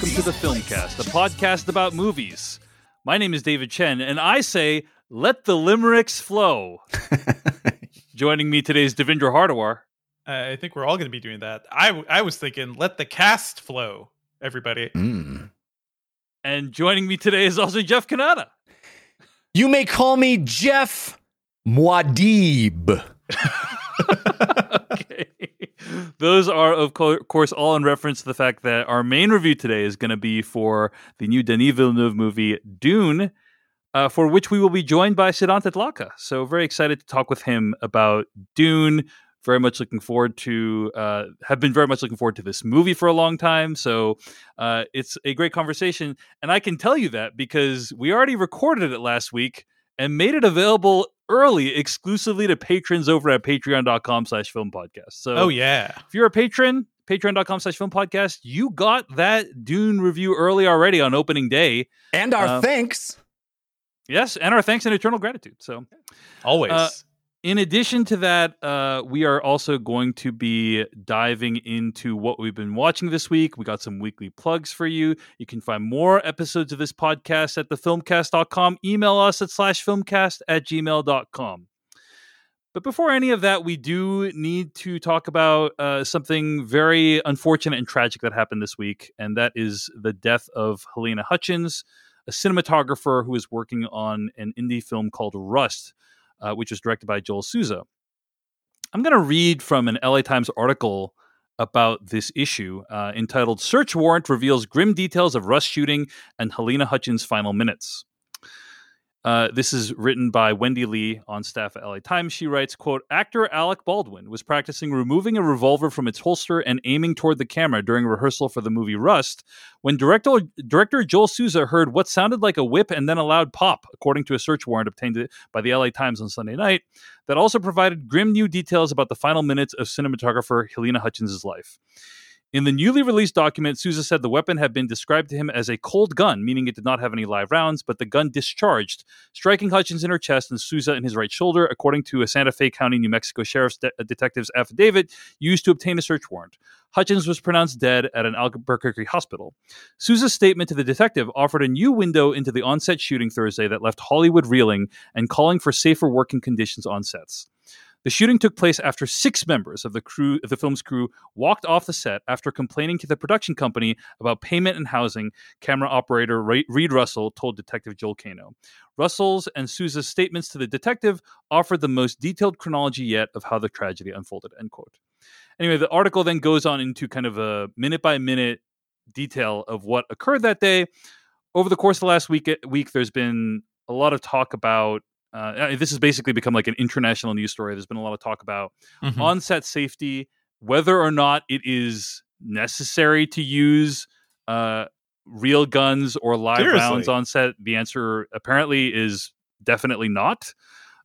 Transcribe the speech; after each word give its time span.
everyone, 0.00 0.16
and 0.16 0.24
welcome 0.26 0.40
to 0.48 0.58
the 0.58 0.70
Filmcast, 0.76 1.00
a 1.00 1.10
podcast 1.10 1.68
about 1.68 1.94
movies. 1.94 2.60
My 3.04 3.18
name 3.18 3.34
is 3.34 3.42
David 3.42 3.70
Chen, 3.70 4.00
and 4.00 4.20
I 4.20 4.40
say, 4.40 4.84
let 5.10 5.44
the 5.44 5.56
limericks 5.56 6.20
flow. 6.20 6.78
Joining 8.14 8.50
me 8.50 8.62
today 8.62 8.84
is 8.84 8.94
Devindra 8.94 9.32
Hardawar. 9.32 9.80
I 10.26 10.56
think 10.56 10.76
we're 10.76 10.84
all 10.84 10.96
going 10.96 11.06
to 11.06 11.10
be 11.10 11.20
doing 11.20 11.40
that. 11.40 11.64
I, 11.72 11.88
w- 11.88 12.06
I 12.08 12.22
was 12.22 12.36
thinking, 12.36 12.74
let 12.74 12.98
the 12.98 13.04
cast 13.04 13.60
flow, 13.60 14.10
everybody. 14.42 14.90
Mm. 14.94 15.50
And 16.44 16.72
joining 16.72 17.06
me 17.06 17.16
today 17.16 17.46
is 17.46 17.58
also 17.58 17.80
Jeff 17.82 18.06
Cannata. 18.06 18.48
You 19.54 19.68
may 19.68 19.84
call 19.84 20.16
me 20.16 20.36
Jeff 20.36 21.18
Muad'Dib. 21.66 23.02
Those 26.18 26.48
are, 26.48 26.72
of 26.72 26.94
co- 26.94 27.18
course, 27.18 27.52
all 27.52 27.76
in 27.76 27.84
reference 27.84 28.20
to 28.20 28.24
the 28.24 28.34
fact 28.34 28.64
that 28.64 28.88
our 28.88 29.04
main 29.04 29.30
review 29.30 29.54
today 29.54 29.84
is 29.84 29.94
going 29.94 30.10
to 30.10 30.16
be 30.16 30.42
for 30.42 30.90
the 31.18 31.28
new 31.28 31.44
Denis 31.44 31.74
Villeneuve 31.74 32.16
movie, 32.16 32.58
Dune, 32.78 33.30
uh, 33.94 34.08
for 34.08 34.26
which 34.26 34.50
we 34.50 34.58
will 34.58 34.70
be 34.70 34.82
joined 34.82 35.14
by 35.14 35.30
Siddhant 35.30 35.62
Adlakha. 35.62 36.10
So, 36.16 36.44
very 36.44 36.64
excited 36.64 37.00
to 37.00 37.06
talk 37.06 37.30
with 37.30 37.42
him 37.42 37.74
about 37.82 38.26
Dune. 38.56 39.04
Very 39.44 39.60
much 39.60 39.78
looking 39.78 40.00
forward 40.00 40.36
to, 40.38 40.90
uh, 40.96 41.24
have 41.46 41.60
been 41.60 41.72
very 41.72 41.86
much 41.86 42.02
looking 42.02 42.16
forward 42.18 42.34
to 42.36 42.42
this 42.42 42.64
movie 42.64 42.94
for 42.94 43.06
a 43.06 43.12
long 43.12 43.38
time. 43.38 43.76
So, 43.76 44.18
uh, 44.58 44.84
it's 44.92 45.16
a 45.24 45.34
great 45.34 45.52
conversation. 45.52 46.16
And 46.42 46.50
I 46.50 46.58
can 46.58 46.76
tell 46.76 46.98
you 46.98 47.08
that 47.10 47.36
because 47.36 47.92
we 47.96 48.12
already 48.12 48.34
recorded 48.34 48.92
it 48.92 48.98
last 48.98 49.32
week 49.32 49.66
and 49.98 50.18
made 50.18 50.34
it 50.34 50.42
available 50.42 51.06
early 51.28 51.74
exclusively 51.74 52.46
to 52.46 52.56
patrons 52.56 53.08
over 53.08 53.30
at 53.30 53.42
patreon.com 53.42 54.26
slash 54.26 54.50
film 54.50 54.70
podcast. 54.70 55.12
So 55.12 55.34
Oh, 55.36 55.48
yeah. 55.48 55.92
if 56.06 56.14
you're 56.14 56.26
a 56.26 56.30
patron, 56.30 56.86
patreon.com 57.06 57.60
slash 57.60 57.76
film 57.76 57.90
podcast, 57.90 58.38
you 58.42 58.70
got 58.70 59.16
that 59.16 59.64
Dune 59.64 60.00
review 60.00 60.34
early 60.34 60.66
already 60.66 61.00
on 61.00 61.14
opening 61.14 61.48
day. 61.48 61.88
And 62.12 62.34
our 62.34 62.46
Uh, 62.46 62.60
thanks. 62.60 63.16
Yes, 64.08 64.36
and 64.38 64.54
our 64.54 64.62
thanks 64.62 64.86
and 64.86 64.94
eternal 64.94 65.18
gratitude. 65.18 65.56
So 65.58 65.84
Always. 66.44 66.72
Uh, 66.72 66.88
in 67.42 67.58
addition 67.58 68.04
to 68.06 68.16
that, 68.18 68.54
uh, 68.62 69.02
we 69.06 69.24
are 69.24 69.40
also 69.40 69.78
going 69.78 70.12
to 70.14 70.32
be 70.32 70.84
diving 71.04 71.56
into 71.58 72.16
what 72.16 72.40
we've 72.40 72.54
been 72.54 72.74
watching 72.74 73.10
this 73.10 73.30
week. 73.30 73.56
We 73.56 73.64
got 73.64 73.80
some 73.80 74.00
weekly 74.00 74.30
plugs 74.30 74.72
for 74.72 74.86
you. 74.86 75.14
You 75.38 75.46
can 75.46 75.60
find 75.60 75.84
more 75.84 76.26
episodes 76.26 76.72
of 76.72 76.78
this 76.78 76.92
podcast 76.92 77.56
at 77.56 77.68
thefilmcast.com. 77.68 78.78
Email 78.84 79.18
us 79.18 79.40
at 79.40 79.50
slash 79.50 79.84
filmcast 79.84 80.40
at 80.48 80.66
gmail.com. 80.66 81.68
But 82.74 82.82
before 82.82 83.10
any 83.10 83.30
of 83.30 83.40
that, 83.40 83.64
we 83.64 83.76
do 83.76 84.30
need 84.34 84.74
to 84.76 84.98
talk 84.98 85.26
about 85.26 85.72
uh, 85.78 86.04
something 86.04 86.66
very 86.66 87.22
unfortunate 87.24 87.78
and 87.78 87.88
tragic 87.88 88.22
that 88.22 88.32
happened 88.32 88.62
this 88.62 88.76
week, 88.76 89.12
and 89.18 89.36
that 89.36 89.52
is 89.54 89.90
the 90.00 90.12
death 90.12 90.48
of 90.54 90.84
Halyna 90.94 91.24
Hutchins, 91.24 91.84
a 92.26 92.30
cinematographer 92.30 93.24
who 93.24 93.34
is 93.34 93.50
working 93.50 93.86
on 93.86 94.30
an 94.36 94.52
indie 94.58 94.82
film 94.82 95.10
called 95.10 95.34
Rust, 95.36 95.94
uh, 96.40 96.54
which 96.54 96.70
was 96.70 96.80
directed 96.80 97.06
by 97.06 97.20
Joel 97.20 97.42
Souza. 97.42 97.82
I'm 98.92 99.02
going 99.02 99.12
to 99.12 99.18
read 99.18 99.62
from 99.62 99.88
an 99.88 99.98
LA 100.02 100.22
Times 100.22 100.50
article 100.56 101.14
about 101.58 102.06
this 102.06 102.30
issue 102.36 102.82
uh, 102.90 103.12
entitled 103.14 103.60
Search 103.60 103.94
Warrant 103.94 104.28
Reveals 104.28 104.64
Grim 104.64 104.94
Details 104.94 105.34
of 105.34 105.46
Rust 105.46 105.68
Shooting 105.68 106.06
and 106.38 106.52
Halyna 106.52 106.86
Hutchins' 106.86 107.24
Final 107.24 107.52
Minutes. 107.52 108.04
Uh, 109.28 109.50
this 109.52 109.74
is 109.74 109.92
written 109.92 110.30
by 110.30 110.54
Wendy 110.54 110.86
Lee 110.86 111.20
on 111.28 111.44
staff 111.44 111.76
at 111.76 111.84
LA 111.84 111.98
Times. 111.98 112.32
She 112.32 112.46
writes, 112.46 112.74
quote, 112.74 113.02
Actor 113.10 113.52
Alec 113.52 113.84
Baldwin 113.84 114.30
was 114.30 114.42
practicing 114.42 114.90
removing 114.90 115.36
a 115.36 115.42
revolver 115.42 115.90
from 115.90 116.08
its 116.08 116.20
holster 116.20 116.60
and 116.60 116.80
aiming 116.86 117.14
toward 117.14 117.36
the 117.36 117.44
camera 117.44 117.82
during 117.82 118.06
rehearsal 118.06 118.48
for 118.48 118.62
the 118.62 118.70
movie 118.70 118.96
Rust 118.96 119.44
when 119.82 119.98
director, 119.98 120.40
director 120.66 121.04
Joel 121.04 121.28
Souza 121.28 121.66
heard 121.66 121.92
what 121.92 122.08
sounded 122.08 122.40
like 122.40 122.56
a 122.56 122.64
whip 122.64 122.90
and 122.90 123.06
then 123.06 123.18
a 123.18 123.22
loud 123.22 123.52
pop, 123.52 123.84
according 123.92 124.24
to 124.24 124.34
a 124.34 124.38
search 124.38 124.66
warrant 124.66 124.88
obtained 124.88 125.28
by 125.52 125.60
the 125.60 125.74
LA 125.74 125.90
Times 125.90 126.22
on 126.22 126.30
Sunday 126.30 126.56
night, 126.56 126.84
that 127.26 127.36
also 127.36 127.58
provided 127.58 128.08
grim 128.08 128.32
new 128.32 128.48
details 128.48 128.90
about 128.90 129.10
the 129.10 129.14
final 129.14 129.42
minutes 129.42 129.74
of 129.74 129.88
cinematographer 129.88 130.68
Halyna 130.74 131.02
Hutchins' 131.02 131.44
life. 131.44 131.78
In 132.50 132.64
the 132.64 132.72
newly 132.72 133.02
released 133.02 133.34
document, 133.34 133.78
Souza 133.78 134.02
said 134.02 134.22
the 134.22 134.30
weapon 134.30 134.56
had 134.56 134.72
been 134.72 134.86
described 134.86 135.28
to 135.28 135.36
him 135.36 135.50
as 135.50 135.68
a 135.68 135.76
cold 135.76 136.16
gun, 136.16 136.42
meaning 136.42 136.66
it 136.66 136.74
did 136.74 136.84
not 136.84 136.98
have 136.98 137.12
any 137.12 137.26
live 137.26 137.50
rounds, 137.50 137.82
but 137.82 137.98
the 137.98 138.06
gun 138.06 138.30
discharged, 138.30 139.04
striking 139.34 139.68
Hutchins 139.68 140.02
in 140.02 140.10
her 140.10 140.18
chest 140.18 140.50
and 140.50 140.58
Souza 140.58 140.94
in 140.94 141.04
his 141.04 141.14
right 141.14 141.30
shoulder, 141.30 141.66
according 141.66 142.04
to 142.04 142.22
a 142.22 142.26
Santa 142.26 142.50
Fe 142.50 142.70
County, 142.70 142.98
New 142.98 143.10
Mexico 143.10 143.42
sheriff's 143.42 143.76
de- 143.76 143.88
uh, 143.98 144.02
detective's 144.02 144.50
affidavit 144.56 145.12
used 145.38 145.66
to 145.66 145.70
obtain 145.70 145.98
a 145.98 146.02
search 146.02 146.30
warrant. 146.30 146.56
Hutchins 146.92 147.26
was 147.26 147.38
pronounced 147.38 147.80
dead 147.80 148.08
at 148.14 148.24
an 148.24 148.34
Albuquerque 148.34 149.04
hospital. 149.04 149.52
Souza's 149.98 150.32
statement 150.32 150.70
to 150.70 150.74
the 150.74 150.82
detective 150.82 151.30
offered 151.36 151.62
a 151.62 151.68
new 151.68 151.92
window 151.92 152.32
into 152.32 152.50
the 152.50 152.62
on-set 152.62 152.98
shooting 152.98 153.28
Thursday 153.28 153.68
that 153.68 153.82
left 153.82 154.00
Hollywood 154.00 154.46
reeling 154.46 154.88
and 155.14 155.28
calling 155.28 155.58
for 155.58 155.70
safer 155.70 156.08
working 156.08 156.40
conditions 156.40 156.86
on 156.86 157.02
sets. 157.02 157.48
The 158.08 158.12
shooting 158.12 158.38
took 158.38 158.56
place 158.56 158.80
after 158.80 159.06
six 159.06 159.46
members 159.46 159.84
of 159.84 159.92
the 159.92 160.00
crew, 160.00 160.40
of 160.42 160.48
the 160.48 160.56
film's 160.56 160.80
crew, 160.80 161.10
walked 161.34 161.66
off 161.66 161.84
the 161.84 161.92
set 161.92 162.22
after 162.26 162.50
complaining 162.50 162.96
to 163.00 163.06
the 163.06 163.18
production 163.18 163.54
company 163.54 163.98
about 164.18 164.40
payment 164.40 164.78
and 164.78 164.88
housing. 164.88 165.30
Camera 165.60 165.90
operator 165.90 166.42
Reed 166.42 166.90
Russell 166.90 167.30
told 167.32 167.56
Detective 167.56 167.98
Joel 167.98 168.14
Cano. 168.14 168.54
Russell's 168.96 169.46
and 169.54 169.68
Souza's 169.68 170.08
statements 170.08 170.48
to 170.48 170.56
the 170.56 170.66
detective 170.66 171.20
offered 171.50 171.82
the 171.82 171.88
most 171.88 172.18
detailed 172.18 172.56
chronology 172.56 173.04
yet 173.04 173.28
of 173.34 173.44
how 173.44 173.58
the 173.58 173.68
tragedy 173.68 174.10
unfolded. 174.10 174.52
End 174.58 174.70
quote. 174.70 174.96
Anyway, 175.60 175.76
the 175.76 175.90
article 175.90 176.24
then 176.24 176.38
goes 176.38 176.64
on 176.64 176.80
into 176.80 177.08
kind 177.08 177.26
of 177.26 177.36
a 177.36 177.68
minute 177.76 178.00
by 178.00 178.16
minute 178.16 178.60
detail 179.12 179.64
of 179.68 179.84
what 179.84 180.06
occurred 180.08 180.40
that 180.40 180.60
day. 180.60 180.86
Over 181.54 181.68
the 181.68 181.76
course 181.76 181.98
of 181.98 182.00
the 182.00 182.06
last 182.06 182.30
week, 182.30 182.48
week 182.66 182.92
there's 182.92 183.10
been 183.10 183.64
a 183.86 183.92
lot 183.92 184.14
of 184.14 184.22
talk 184.22 184.54
about 184.54 185.02
uh, 185.38 185.76
this 185.76 185.90
has 185.90 185.98
basically 185.98 186.32
become 186.32 186.54
like 186.54 186.66
an 186.68 186.74
international 186.78 187.34
news 187.34 187.52
story. 187.52 187.74
There's 187.74 187.86
been 187.86 187.96
a 187.96 188.02
lot 188.02 188.12
of 188.14 188.20
talk 188.20 188.42
about 188.42 188.72
Mhm. 189.02 189.20
on-set 189.20 189.64
safety, 189.64 190.28
whether 190.60 190.98
or 191.00 191.10
not 191.10 191.42
it 191.48 191.60
is 191.64 192.22
necessary 192.40 193.26
to 193.28 193.42
use 193.42 194.06
uh, 194.48 194.86
real 195.26 195.66
guns 195.66 196.16
or 196.16 196.36
live 196.36 196.58
Seriously. 196.58 196.78
rounds 196.78 197.08
on 197.08 197.24
set. 197.26 197.54
The 197.62 197.76
answer 197.76 198.28
apparently 198.32 198.88
is 198.94 199.32
definitely 199.62 200.08
not. 200.08 200.54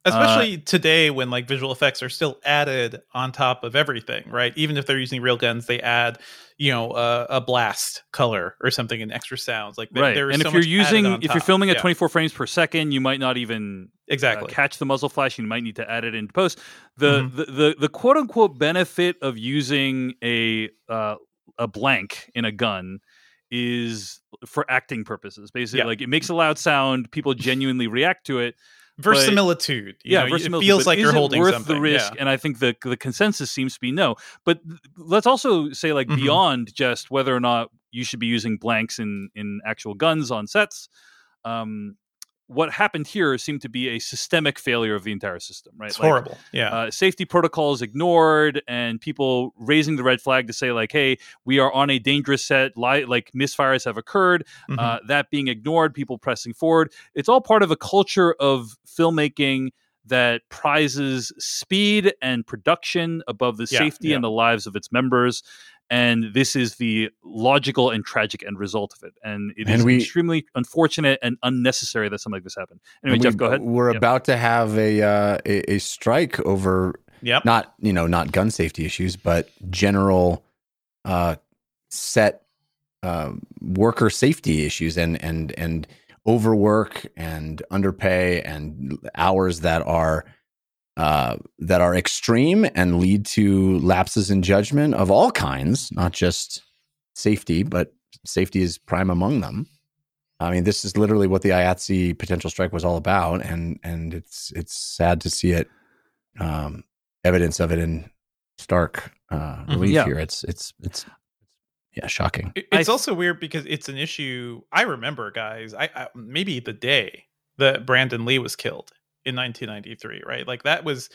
Especially 0.06 0.58
today 0.58 1.10
when 1.10 1.30
like 1.30 1.48
visual 1.48 1.72
effects 1.72 2.04
are 2.04 2.10
still 2.10 2.38
added 2.44 3.02
on 3.14 3.32
top 3.32 3.64
of 3.64 3.74
everything, 3.76 4.24
right? 4.30 4.52
Even 4.58 4.76
if 4.78 4.86
they're 4.86 5.00
using 5.00 5.22
real 5.22 5.38
guns, 5.38 5.66
they 5.66 5.80
add, 5.80 6.20
you 6.58 6.72
know, 6.72 6.92
uh, 6.92 7.26
a 7.30 7.40
blast 7.40 8.04
color 8.12 8.56
or 8.62 8.70
something 8.70 9.02
and 9.02 9.14
extra 9.14 9.38
sounds. 9.38 9.78
Like 9.78 9.90
there- 9.92 10.04
right. 10.04 10.14
there 10.14 10.30
And 10.30 10.42
so 10.42 10.50
if 10.50 10.54
you're 10.54 10.64
using, 10.64 11.06
if 11.06 11.24
you're 11.24 11.34
top. 11.36 11.44
filming 11.44 11.70
at 11.70 11.78
Yeah, 11.78 11.82
24 11.82 12.10
frames 12.10 12.34
per 12.34 12.46
second, 12.46 12.92
you 12.92 13.00
might 13.00 13.22
not 13.22 13.38
even 13.38 13.88
uh, 13.92 14.14
exactly. 14.14 14.52
catch 14.52 14.78
the 14.78 14.86
muzzle 14.86 15.08
flash. 15.08 15.38
You 15.40 15.46
might 15.46 15.64
need 15.64 15.78
to 15.78 15.90
add 15.90 16.04
it 16.04 16.14
in 16.16 16.28
post. 16.28 16.60
The, 16.98 17.22
Mhm. 17.22 17.36
the 17.38 17.46
the 17.46 17.76
the 17.80 17.90
quote 17.90 18.18
unquote 18.18 18.60
benefit 18.60 19.16
of 19.22 19.38
using 19.38 20.16
a 20.22 20.70
uh, 20.90 21.16
a 21.58 21.68
blank 21.68 22.30
in 22.36 22.44
a 22.44 22.52
gun 22.52 23.00
is 23.52 24.20
for 24.46 24.66
acting 24.70 25.06
purposes. 25.06 25.50
Basically, 25.52 25.80
Yeah. 25.80 25.86
like 25.86 26.02
it 26.02 26.10
makes 26.10 26.28
a 26.28 26.34
loud 26.36 26.58
sound. 26.58 27.10
People 27.12 27.34
genuinely 27.36 27.88
react 27.88 28.26
to 28.28 28.40
it. 28.40 28.56
Verisimilitude. 29.00 29.96
you 30.04 30.14
yeah, 30.14 30.26
know, 30.26 30.36
it 30.36 30.42
feels 30.62 30.86
like 30.86 30.98
is 30.98 31.02
you're 31.02 31.12
it 31.12 31.16
holding 31.16 31.40
worth 31.42 31.54
something. 31.54 31.76
the 31.76 31.82
risk. 31.82 32.14
Yeah. 32.14 32.20
And 32.20 32.30
I 32.30 32.38
think 32.38 32.60
the 32.60 32.76
the 32.84 32.98
consensus 32.98 33.50
seems 33.52 33.74
to 33.74 33.80
be 33.80 33.92
no. 33.92 34.16
But 34.46 34.60
let's 34.98 35.26
also 35.28 35.72
say 35.72 35.94
like 35.94 36.08
Mhm. 36.08 36.16
beyond 36.18 36.74
just 36.76 37.10
whether 37.10 37.36
or 37.36 37.40
not 37.40 37.70
you 37.92 38.04
should 38.04 38.20
be 38.20 38.28
using 38.28 38.58
blanks 38.58 39.00
in 39.00 39.30
in 39.36 39.62
actual 39.66 39.94
guns 39.96 40.32
on 40.32 40.48
sets. 40.48 40.90
Um, 41.46 41.98
what 42.54 42.72
happened 42.72 43.08
here 43.08 43.38
seemed 43.38 43.62
to 43.62 43.70
be 43.70 43.90
a 43.90 44.00
systemic 44.00 44.60
failure 44.60 44.96
of 44.96 45.04
the 45.04 45.12
entire 45.12 45.40
system. 45.40 45.74
Right, 45.78 45.90
It's 45.90 46.00
Like, 46.00 46.08
horrible. 46.08 46.38
Yeah. 46.52 46.70
uh, 46.70 46.92
safety 46.92 47.26
protocols 47.26 47.82
ignored 47.82 48.62
and 48.68 49.00
people 49.02 49.54
raising 49.58 49.96
the 49.96 50.04
red 50.04 50.22
flag 50.22 50.48
to 50.48 50.54
say 50.54 50.72
like 50.72 50.92
hey 50.92 51.18
we 51.46 51.60
are 51.60 51.72
on 51.74 51.90
a 51.90 52.00
dangerous 52.00 52.44
set 52.46 52.78
li- 52.78 53.06
like 53.06 53.32
misfires 53.36 53.86
have 53.86 53.98
occurred 53.98 54.46
Mhm. 54.70 54.80
uh, 54.80 55.00
that 55.08 55.30
being 55.30 55.48
ignored 55.48 55.94
people 55.94 56.18
pressing 56.18 56.54
forward 56.54 56.92
it's 57.16 57.28
all 57.30 57.42
part 57.42 57.64
of 57.64 57.72
a 57.72 57.76
culture 57.76 58.34
of 58.40 58.76
filmmaking 58.88 59.70
that 60.06 60.42
prizes 60.50 61.32
speed 61.40 62.14
and 62.22 62.46
production 62.46 63.22
above 63.28 63.58
the 63.58 63.68
Yeah, 63.72 63.80
safety 63.80 64.10
yeah. 64.10 64.16
and 64.16 64.24
the 64.24 64.30
lives 64.30 64.68
of 64.68 64.76
its 64.76 64.92
members 64.92 65.44
and 65.90 66.34
this 66.34 66.56
is 66.56 66.76
the 66.76 67.10
logical 67.24 67.90
and 67.90 68.04
tragic 68.06 68.44
end 68.46 68.58
result 68.60 68.94
of 68.96 69.04
it 69.08 69.14
and 69.24 69.52
it 69.58 69.68
is 69.70 69.76
And 69.76 69.84
we- 69.86 69.98
extremely 69.98 70.46
unfortunate 70.56 71.20
and 71.22 71.38
unnecessary 71.44 72.10
that 72.10 72.20
something 72.20 72.38
like 72.38 72.44
this 72.44 72.56
happened 72.56 72.80
anyway 73.04 73.16
And 73.16 73.24
jeff 73.24 73.34
we- 73.34 73.38
go 73.38 73.46
ahead 73.46 73.62
We're 73.62 73.92
Yeah. 73.92 73.98
about 73.98 74.26
to 74.26 74.38
have 74.38 74.78
a, 74.78 75.02
uh, 75.02 75.38
a 75.46 75.74
a 75.76 75.78
strike 75.80 76.40
over 76.42 76.96
yep. 77.22 77.46
not 77.46 77.74
you 77.80 77.94
know 77.94 78.08
not 78.08 78.32
gun 78.32 78.50
safety 78.52 78.86
issues, 78.86 79.16
but 79.16 79.50
general 79.70 80.44
uh, 81.06 81.36
set 81.90 82.44
uh, 83.04 83.34
worker 83.62 84.10
safety 84.10 84.66
issues 84.66 84.98
and 84.98 85.22
and 85.24 85.54
and 85.60 85.86
overwork 86.26 87.06
and 87.18 87.62
underpay 87.72 88.42
and 88.44 88.98
hours 89.16 89.60
that 89.60 89.82
are 89.86 90.24
uh, 90.98 91.38
that 91.60 91.82
are 91.82 91.96
extreme 91.96 92.66
and 92.76 93.00
lead 93.00 93.26
to 93.26 93.80
lapses 93.80 94.30
in 94.30 94.42
judgment 94.42 94.94
of 94.94 95.10
all 95.10 95.32
kinds, 95.32 95.92
not 95.92 96.12
just 96.12 96.62
safety, 97.16 97.64
but 97.64 97.94
safety 98.26 98.62
is 98.62 98.78
prime 98.78 99.10
among 99.10 99.42
them. 99.42 99.68
I 100.40 100.52
mean, 100.52 100.64
this 100.66 100.84
is 100.86 100.98
literally 100.98 101.28
what 101.28 101.42
the 101.42 101.50
IATSE 101.50 102.18
potential 102.20 102.50
strike 102.50 102.74
was 102.74 102.84
all 102.86 102.98
about, 102.98 103.44
and 103.46 103.80
and 103.84 104.14
it's 104.14 104.52
it's 104.56 104.76
sad 104.76 105.22
to 105.22 105.30
see 105.30 105.52
it, 105.52 105.70
um, 106.40 106.84
evidence 107.24 107.60
of 107.60 107.72
it 107.72 107.80
in 107.80 108.10
stark 108.58 109.12
uh, 109.32 109.64
relief 109.70 109.92
Yeah. 109.92 110.06
here. 110.06 110.20
It's 110.20 110.44
it's 110.44 110.74
it's 110.82 111.06
yeah, 111.96 112.08
shocking. 112.08 112.52
It- 112.56 112.68
I 112.72 112.80
It's 112.80 112.90
also 112.90 113.14
weird 113.14 113.40
because 113.40 113.66
it's 113.68 113.88
an 113.90 113.98
issue. 113.98 114.62
I 114.72 114.82
remember, 114.82 115.32
guys. 115.32 115.74
I, 115.74 115.90
I 115.96 116.08
maybe 116.16 116.60
the 116.60 116.74
day 116.74 117.26
that 117.58 117.86
Brandon 117.86 118.26
Lee 118.26 118.40
was 118.40 118.56
killed 118.56 118.92
in 119.26 119.36
1993, 119.36 120.24
right? 120.26 120.48
Like 120.48 120.64
that 120.64 120.84
was 120.84 121.10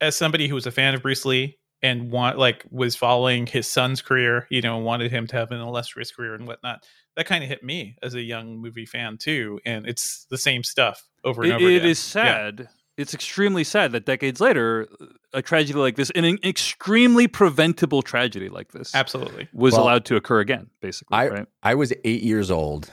as 0.00 0.16
somebody 0.16 0.48
who 0.48 0.54
was 0.54 0.66
a 0.66 0.70
fan 0.70 0.94
of 0.94 1.02
Bruce 1.02 1.24
Lee 1.24 1.58
and 1.82 2.10
want 2.10 2.38
like 2.38 2.64
was 2.70 2.96
following 2.96 3.46
his 3.46 3.66
son's 3.66 4.00
career, 4.02 4.46
you 4.50 4.60
know, 4.62 4.76
and 4.76 4.84
wanted 4.84 5.10
him 5.10 5.26
to 5.28 5.36
have 5.36 5.50
an 5.50 5.60
illustrious 5.60 6.10
career 6.10 6.34
and 6.34 6.46
whatnot. 6.46 6.84
That 7.16 7.26
kind 7.26 7.42
of 7.42 7.48
hit 7.48 7.62
me 7.62 7.96
as 8.02 8.14
a 8.14 8.20
young 8.22 8.58
movie 8.58 8.86
fan 8.86 9.18
too, 9.18 9.60
and 9.64 9.86
it's 9.86 10.26
the 10.30 10.38
same 10.38 10.62
stuff 10.62 11.02
over 11.24 11.42
and 11.42 11.52
It- 11.52 11.54
over 11.56 11.64
it 11.70 11.76
again. 11.76 11.88
is 11.88 11.98
sad. 11.98 12.68
It's 12.98 13.12
extremely 13.12 13.62
sad 13.62 13.92
that 13.92 14.06
decades 14.06 14.40
later, 14.40 14.88
a 15.34 15.42
tragedy 15.42 15.78
like 15.78 15.96
this, 15.96 16.10
an 16.14 16.38
extremely 16.42 17.28
preventable 17.28 18.00
tragedy 18.00 18.48
like 18.48 18.72
this, 18.72 18.94
Absolutely. 18.94 19.48
was 19.52 19.74
Well, 19.74 19.82
allowed 19.84 20.06
to 20.06 20.16
occur 20.16 20.40
again. 20.40 20.70
Basically, 20.80 21.14
I- 21.16 21.28
right? 21.28 21.46
I 21.62 21.74
was 21.74 21.92
eight 22.04 22.22
years 22.22 22.50
old 22.50 22.90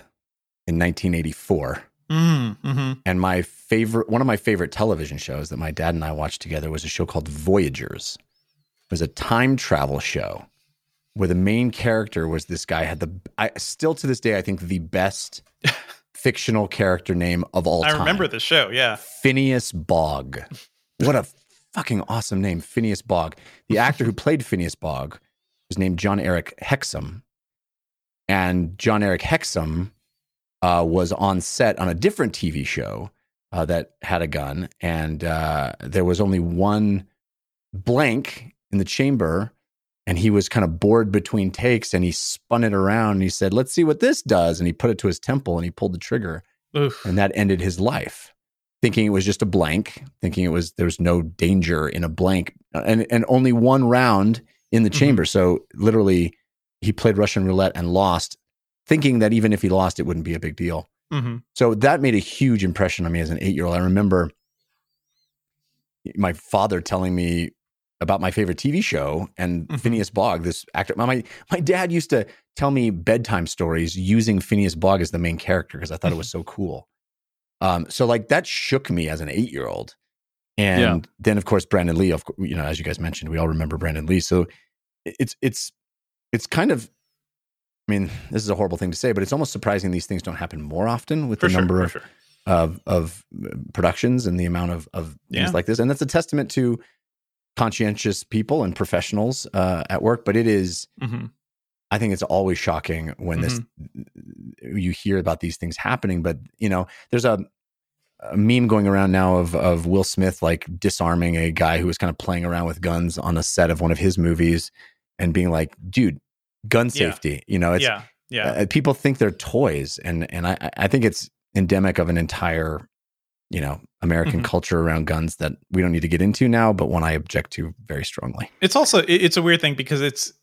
in 0.67 0.77
1984. 0.77 1.83
Mm, 2.09 2.57
hmm 2.57 2.93
And 3.05 3.19
my 3.19 3.41
favorite, 3.41 4.09
one 4.09 4.21
of 4.21 4.27
my 4.27 4.37
favorite 4.37 4.71
television 4.71 5.17
shows 5.17 5.49
that 5.49 5.57
my 5.57 5.71
dad 5.71 5.95
and 5.95 6.03
I 6.03 6.11
watched 6.11 6.41
together 6.41 6.69
was 6.69 6.83
a 6.83 6.89
show 6.89 7.05
called 7.05 7.27
Voyagers. 7.27 8.17
It 8.19 8.91
was 8.91 9.01
a 9.01 9.07
time 9.07 9.55
travel 9.55 9.99
show 9.99 10.45
where 11.15 11.27
the 11.27 11.35
main 11.35 11.71
character 11.71 12.27
was 12.27 12.45
this 12.45 12.65
guy 12.65 12.83
had 12.83 12.99
the, 12.99 13.11
I 13.37 13.51
still 13.57 13.93
to 13.95 14.07
this 14.07 14.19
day, 14.19 14.37
I 14.37 14.41
think 14.41 14.61
the 14.61 14.79
best 14.79 15.43
fictional 16.13 16.67
character 16.67 17.15
name 17.15 17.45
of 17.53 17.67
all 17.67 17.83
I 17.83 17.89
time. 17.89 17.97
I 17.97 17.99
remember 17.99 18.27
the 18.27 18.39
show. 18.39 18.69
Yeah. 18.69 18.95
Phineas 18.95 19.71
Bogg. 19.71 20.39
What 20.99 21.15
a 21.15 21.25
fucking 21.73 22.01
awesome 22.07 22.41
name, 22.41 22.61
Phineas 22.61 23.01
Bogg. 23.01 23.35
The 23.69 23.77
actor 23.77 24.05
who 24.05 24.13
played 24.13 24.45
Phineas 24.45 24.75
Bogg 24.75 25.17
was 25.69 25.77
named 25.77 25.99
Jon-Erik 25.99 26.55
Hexum. 26.61 27.23
And 28.27 28.77
Jon-Erik 28.77 29.21
Hexum 29.21 29.91
uh, 30.63 30.83
was 30.87 31.11
on 31.11 31.41
set 31.41 31.77
on 31.77 31.89
a 31.89 31.93
different 31.93 32.33
TV 32.33 32.65
show 32.65 33.11
uh, 33.51 33.65
that 33.65 33.91
had 34.01 34.21
a 34.21 34.27
gun. 34.27 34.69
And 34.81 35.23
uh, 35.23 35.73
there 35.81 36.05
was 36.05 36.19
only 36.21 36.39
one 36.39 37.05
blank 37.73 38.53
in 38.71 38.77
the 38.77 38.85
chamber. 38.85 39.51
And 40.05 40.19
he 40.19 40.29
was 40.29 40.49
kind 40.49 40.65
of 40.65 40.79
bored 40.81 41.11
between 41.11 41.49
takes 41.49 41.93
and 41.93 42.03
he 42.03 42.11
spun 42.11 42.63
it 42.65 42.73
around 42.73 43.11
and 43.13 43.21
he 43.23 43.29
said, 43.29 43.53
Let's 43.53 43.71
see 43.71 43.85
what 43.85 44.01
this 44.01 44.21
does. 44.21 44.59
And 44.59 44.67
he 44.67 44.73
put 44.73 44.89
it 44.89 44.97
to 44.99 45.07
his 45.07 45.17
temple 45.19 45.57
and 45.57 45.63
he 45.63 45.71
pulled 45.71 45.93
the 45.93 45.97
trigger 45.97 46.43
Oof. 46.75 47.05
and 47.05 47.17
that 47.17 47.31
ended 47.35 47.61
his 47.61 47.79
life 47.79 48.33
thinking 48.81 49.05
it 49.05 49.11
was 49.11 49.23
just 49.23 49.41
a 49.41 49.45
blank 49.45 50.03
thinking 50.19 50.43
it 50.43 50.49
was 50.51 50.73
there 50.73 50.83
was 50.87 50.99
no 50.99 51.21
danger 51.21 51.87
in 51.87 52.03
a 52.03 52.09
blank 52.09 52.53
and 52.73 53.05
and 53.09 53.23
only 53.29 53.53
one 53.53 53.85
round 53.85 54.41
in 54.73 54.83
the 54.83 54.89
Mhm. 54.89 54.93
chamber 54.99 55.23
so 55.23 55.59
literally 55.75 56.33
he 56.81 56.91
played 56.91 57.17
russian 57.17 57.45
roulette 57.45 57.71
and 57.75 57.93
lost 57.93 58.35
thinking 58.87 59.19
that 59.19 59.33
even 59.33 59.53
if 59.53 59.61
he 59.61 59.69
lost 59.69 59.99
it 59.99 60.03
wouldn't 60.03 60.25
be 60.25 60.33
a 60.33 60.39
big 60.39 60.55
deal 60.55 60.89
hmm 61.11 61.37
so 61.55 61.75
that 61.75 62.01
made 62.01 62.15
a 62.15 62.19
huge 62.19 62.63
impression 62.63 63.05
on 63.05 63.11
me 63.11 63.19
as 63.19 63.29
an 63.29 63.37
8-year-old 63.39 63.75
i 63.75 63.79
remember 63.79 64.29
my 66.15 66.33
father 66.33 66.81
telling 66.81 67.15
me 67.15 67.51
about 68.01 68.19
my 68.19 68.31
favorite 68.31 68.57
TV 68.57 68.83
show 68.83 69.29
and 69.37 69.67
Mhm. 69.69 69.79
Phineas 69.79 70.09
Bogg, 70.09 70.43
this 70.43 70.65
actor. 70.73 70.93
My 70.97 71.23
my 71.49 71.59
dad 71.61 71.89
used 71.91 72.09
to 72.09 72.25
tell 72.57 72.69
me 72.71 72.89
bedtime 72.89 73.47
stories 73.47 73.95
using 73.95 74.41
Phineas 74.41 74.75
Bogg 74.75 74.99
as 74.99 75.11
the 75.11 75.19
main 75.19 75.37
character 75.37 75.77
because 75.77 75.91
I 75.91 75.95
thought 75.97 76.11
it 76.11 76.17
was 76.17 76.29
so 76.29 76.43
cool. 76.43 76.89
Um, 77.61 77.85
so 77.89 78.05
like 78.05 78.27
that 78.27 78.45
shook 78.45 78.89
me 78.89 79.07
as 79.07 79.21
an 79.21 79.29
eight 79.29 79.51
year 79.53 79.67
old, 79.67 79.95
and 80.57 80.81
Yeah. 81.05 81.11
then 81.19 81.37
of 81.37 81.45
course 81.45 81.65
Brandon 81.65 81.95
Lee. 81.95 82.11
Of 82.11 82.25
you 82.37 82.55
know, 82.57 82.65
as 82.65 82.77
you 82.77 82.83
guys 82.83 82.99
mentioned, 82.99 83.31
we 83.31 83.37
all 83.37 83.47
remember 83.47 83.77
Brandon 83.77 84.05
Lee. 84.05 84.19
So 84.19 84.47
it's 85.05 85.37
it's 85.41 85.71
it's 86.33 86.45
kind 86.47 86.71
of. 86.71 86.89
I 87.87 87.91
mean, 87.91 88.09
this 88.31 88.43
is 88.43 88.49
a 88.49 88.55
horrible 88.55 88.77
thing 88.77 88.91
to 88.91 88.97
say, 88.97 89.11
but 89.11 89.23
it's 89.23 89.33
almost 89.33 89.51
surprising 89.51 89.91
these 89.91 90.05
things 90.05 90.21
don't 90.21 90.35
happen 90.37 90.61
more 90.61 90.87
often 90.87 91.27
with 91.27 91.39
For 91.41 91.47
the 91.47 91.51
sure. 91.51 91.61
number 91.61 91.83
of 91.83 91.91
sure. 91.91 92.01
of 92.45 92.79
of 92.87 93.25
uh, 93.45 93.49
productions 93.73 94.25
and 94.25 94.39
the 94.39 94.45
amount 94.45 94.71
of 94.71 94.87
of 94.93 95.07
things 95.31 95.47
Yeah. 95.47 95.51
like 95.51 95.65
this, 95.65 95.79
and 95.79 95.89
that's 95.89 96.01
a 96.01 96.05
testament 96.05 96.49
to 96.51 96.79
conscientious 97.55 98.23
people 98.23 98.63
and 98.63 98.75
professionals 98.75 99.45
uh, 99.53 99.83
at 99.89 100.01
work. 100.01 100.25
But 100.25 100.35
it 100.35 100.47
is, 100.47 100.87
hmm 101.01 101.25
I 101.91 101.99
think, 101.99 102.11
it's 102.11 102.23
always 102.23 102.57
shocking 102.57 103.13
when 103.17 103.41
this 103.41 103.61
you 104.63 104.89
hear 104.91 105.19
about 105.19 105.41
these 105.41 105.57
things 105.57 105.77
happening. 105.77 106.23
But 106.23 106.37
you 106.57 106.67
know, 106.67 106.87
there's 107.11 107.25
a, 107.25 107.37
a 108.21 108.35
meme 108.35 108.67
going 108.67 108.87
around 108.87 109.11
now 109.11 109.35
of 109.35 109.53
of 109.53 109.85
Will 109.85 110.03
Smith 110.03 110.41
like 110.41 110.65
disarming 110.79 111.37
a 111.37 111.51
guy 111.51 111.77
who 111.77 111.85
was 111.85 111.99
kind 111.99 112.09
of 112.09 112.17
playing 112.17 112.45
around 112.45 112.65
with 112.65 112.81
guns 112.81 113.19
on 113.19 113.37
a 113.37 113.43
set 113.43 113.69
of 113.69 113.79
one 113.79 113.91
of 113.91 113.99
his 113.99 114.17
movies 114.17 114.71
and 115.19 115.33
being 115.35 115.51
like, 115.51 115.75
"Dude, 115.87 116.19
gun 116.67 116.87
Yeah. 116.87 117.11
safety." 117.11 117.43
You 117.47 117.59
know, 117.59 117.73
it's 117.73 117.83
yeah. 117.83 118.03
Yeah. 118.29 118.51
uh, 118.51 118.65
people 118.69 118.93
think 118.93 119.17
they're 119.19 119.31
toys 119.31 119.99
and 120.03 120.31
and 120.33 120.47
I, 120.47 120.69
I 120.77 120.87
think 120.87 121.05
it's 121.05 121.29
endemic 121.55 121.99
of 121.99 122.09
an 122.09 122.17
entire 122.17 122.87
you 123.51 123.61
know 123.61 123.79
american 124.01 124.39
Mhm. 124.41 124.45
culture 124.45 124.79
around 124.79 125.05
guns 125.05 125.35
that 125.35 125.51
we 125.69 125.81
don't 125.83 125.91
need 125.91 126.01
to 126.01 126.07
get 126.07 126.21
into 126.21 126.47
now 126.47 126.73
but 126.73 126.87
one 126.87 127.03
i 127.03 127.11
object 127.11 127.51
to 127.51 127.75
very 127.85 128.03
strongly 128.03 128.49
it's 128.61 128.75
also 128.75 129.03
it's 129.07 129.37
a 129.37 129.41
weird 129.43 129.61
thing 129.61 129.75
because 129.75 130.01
it's 130.01 130.33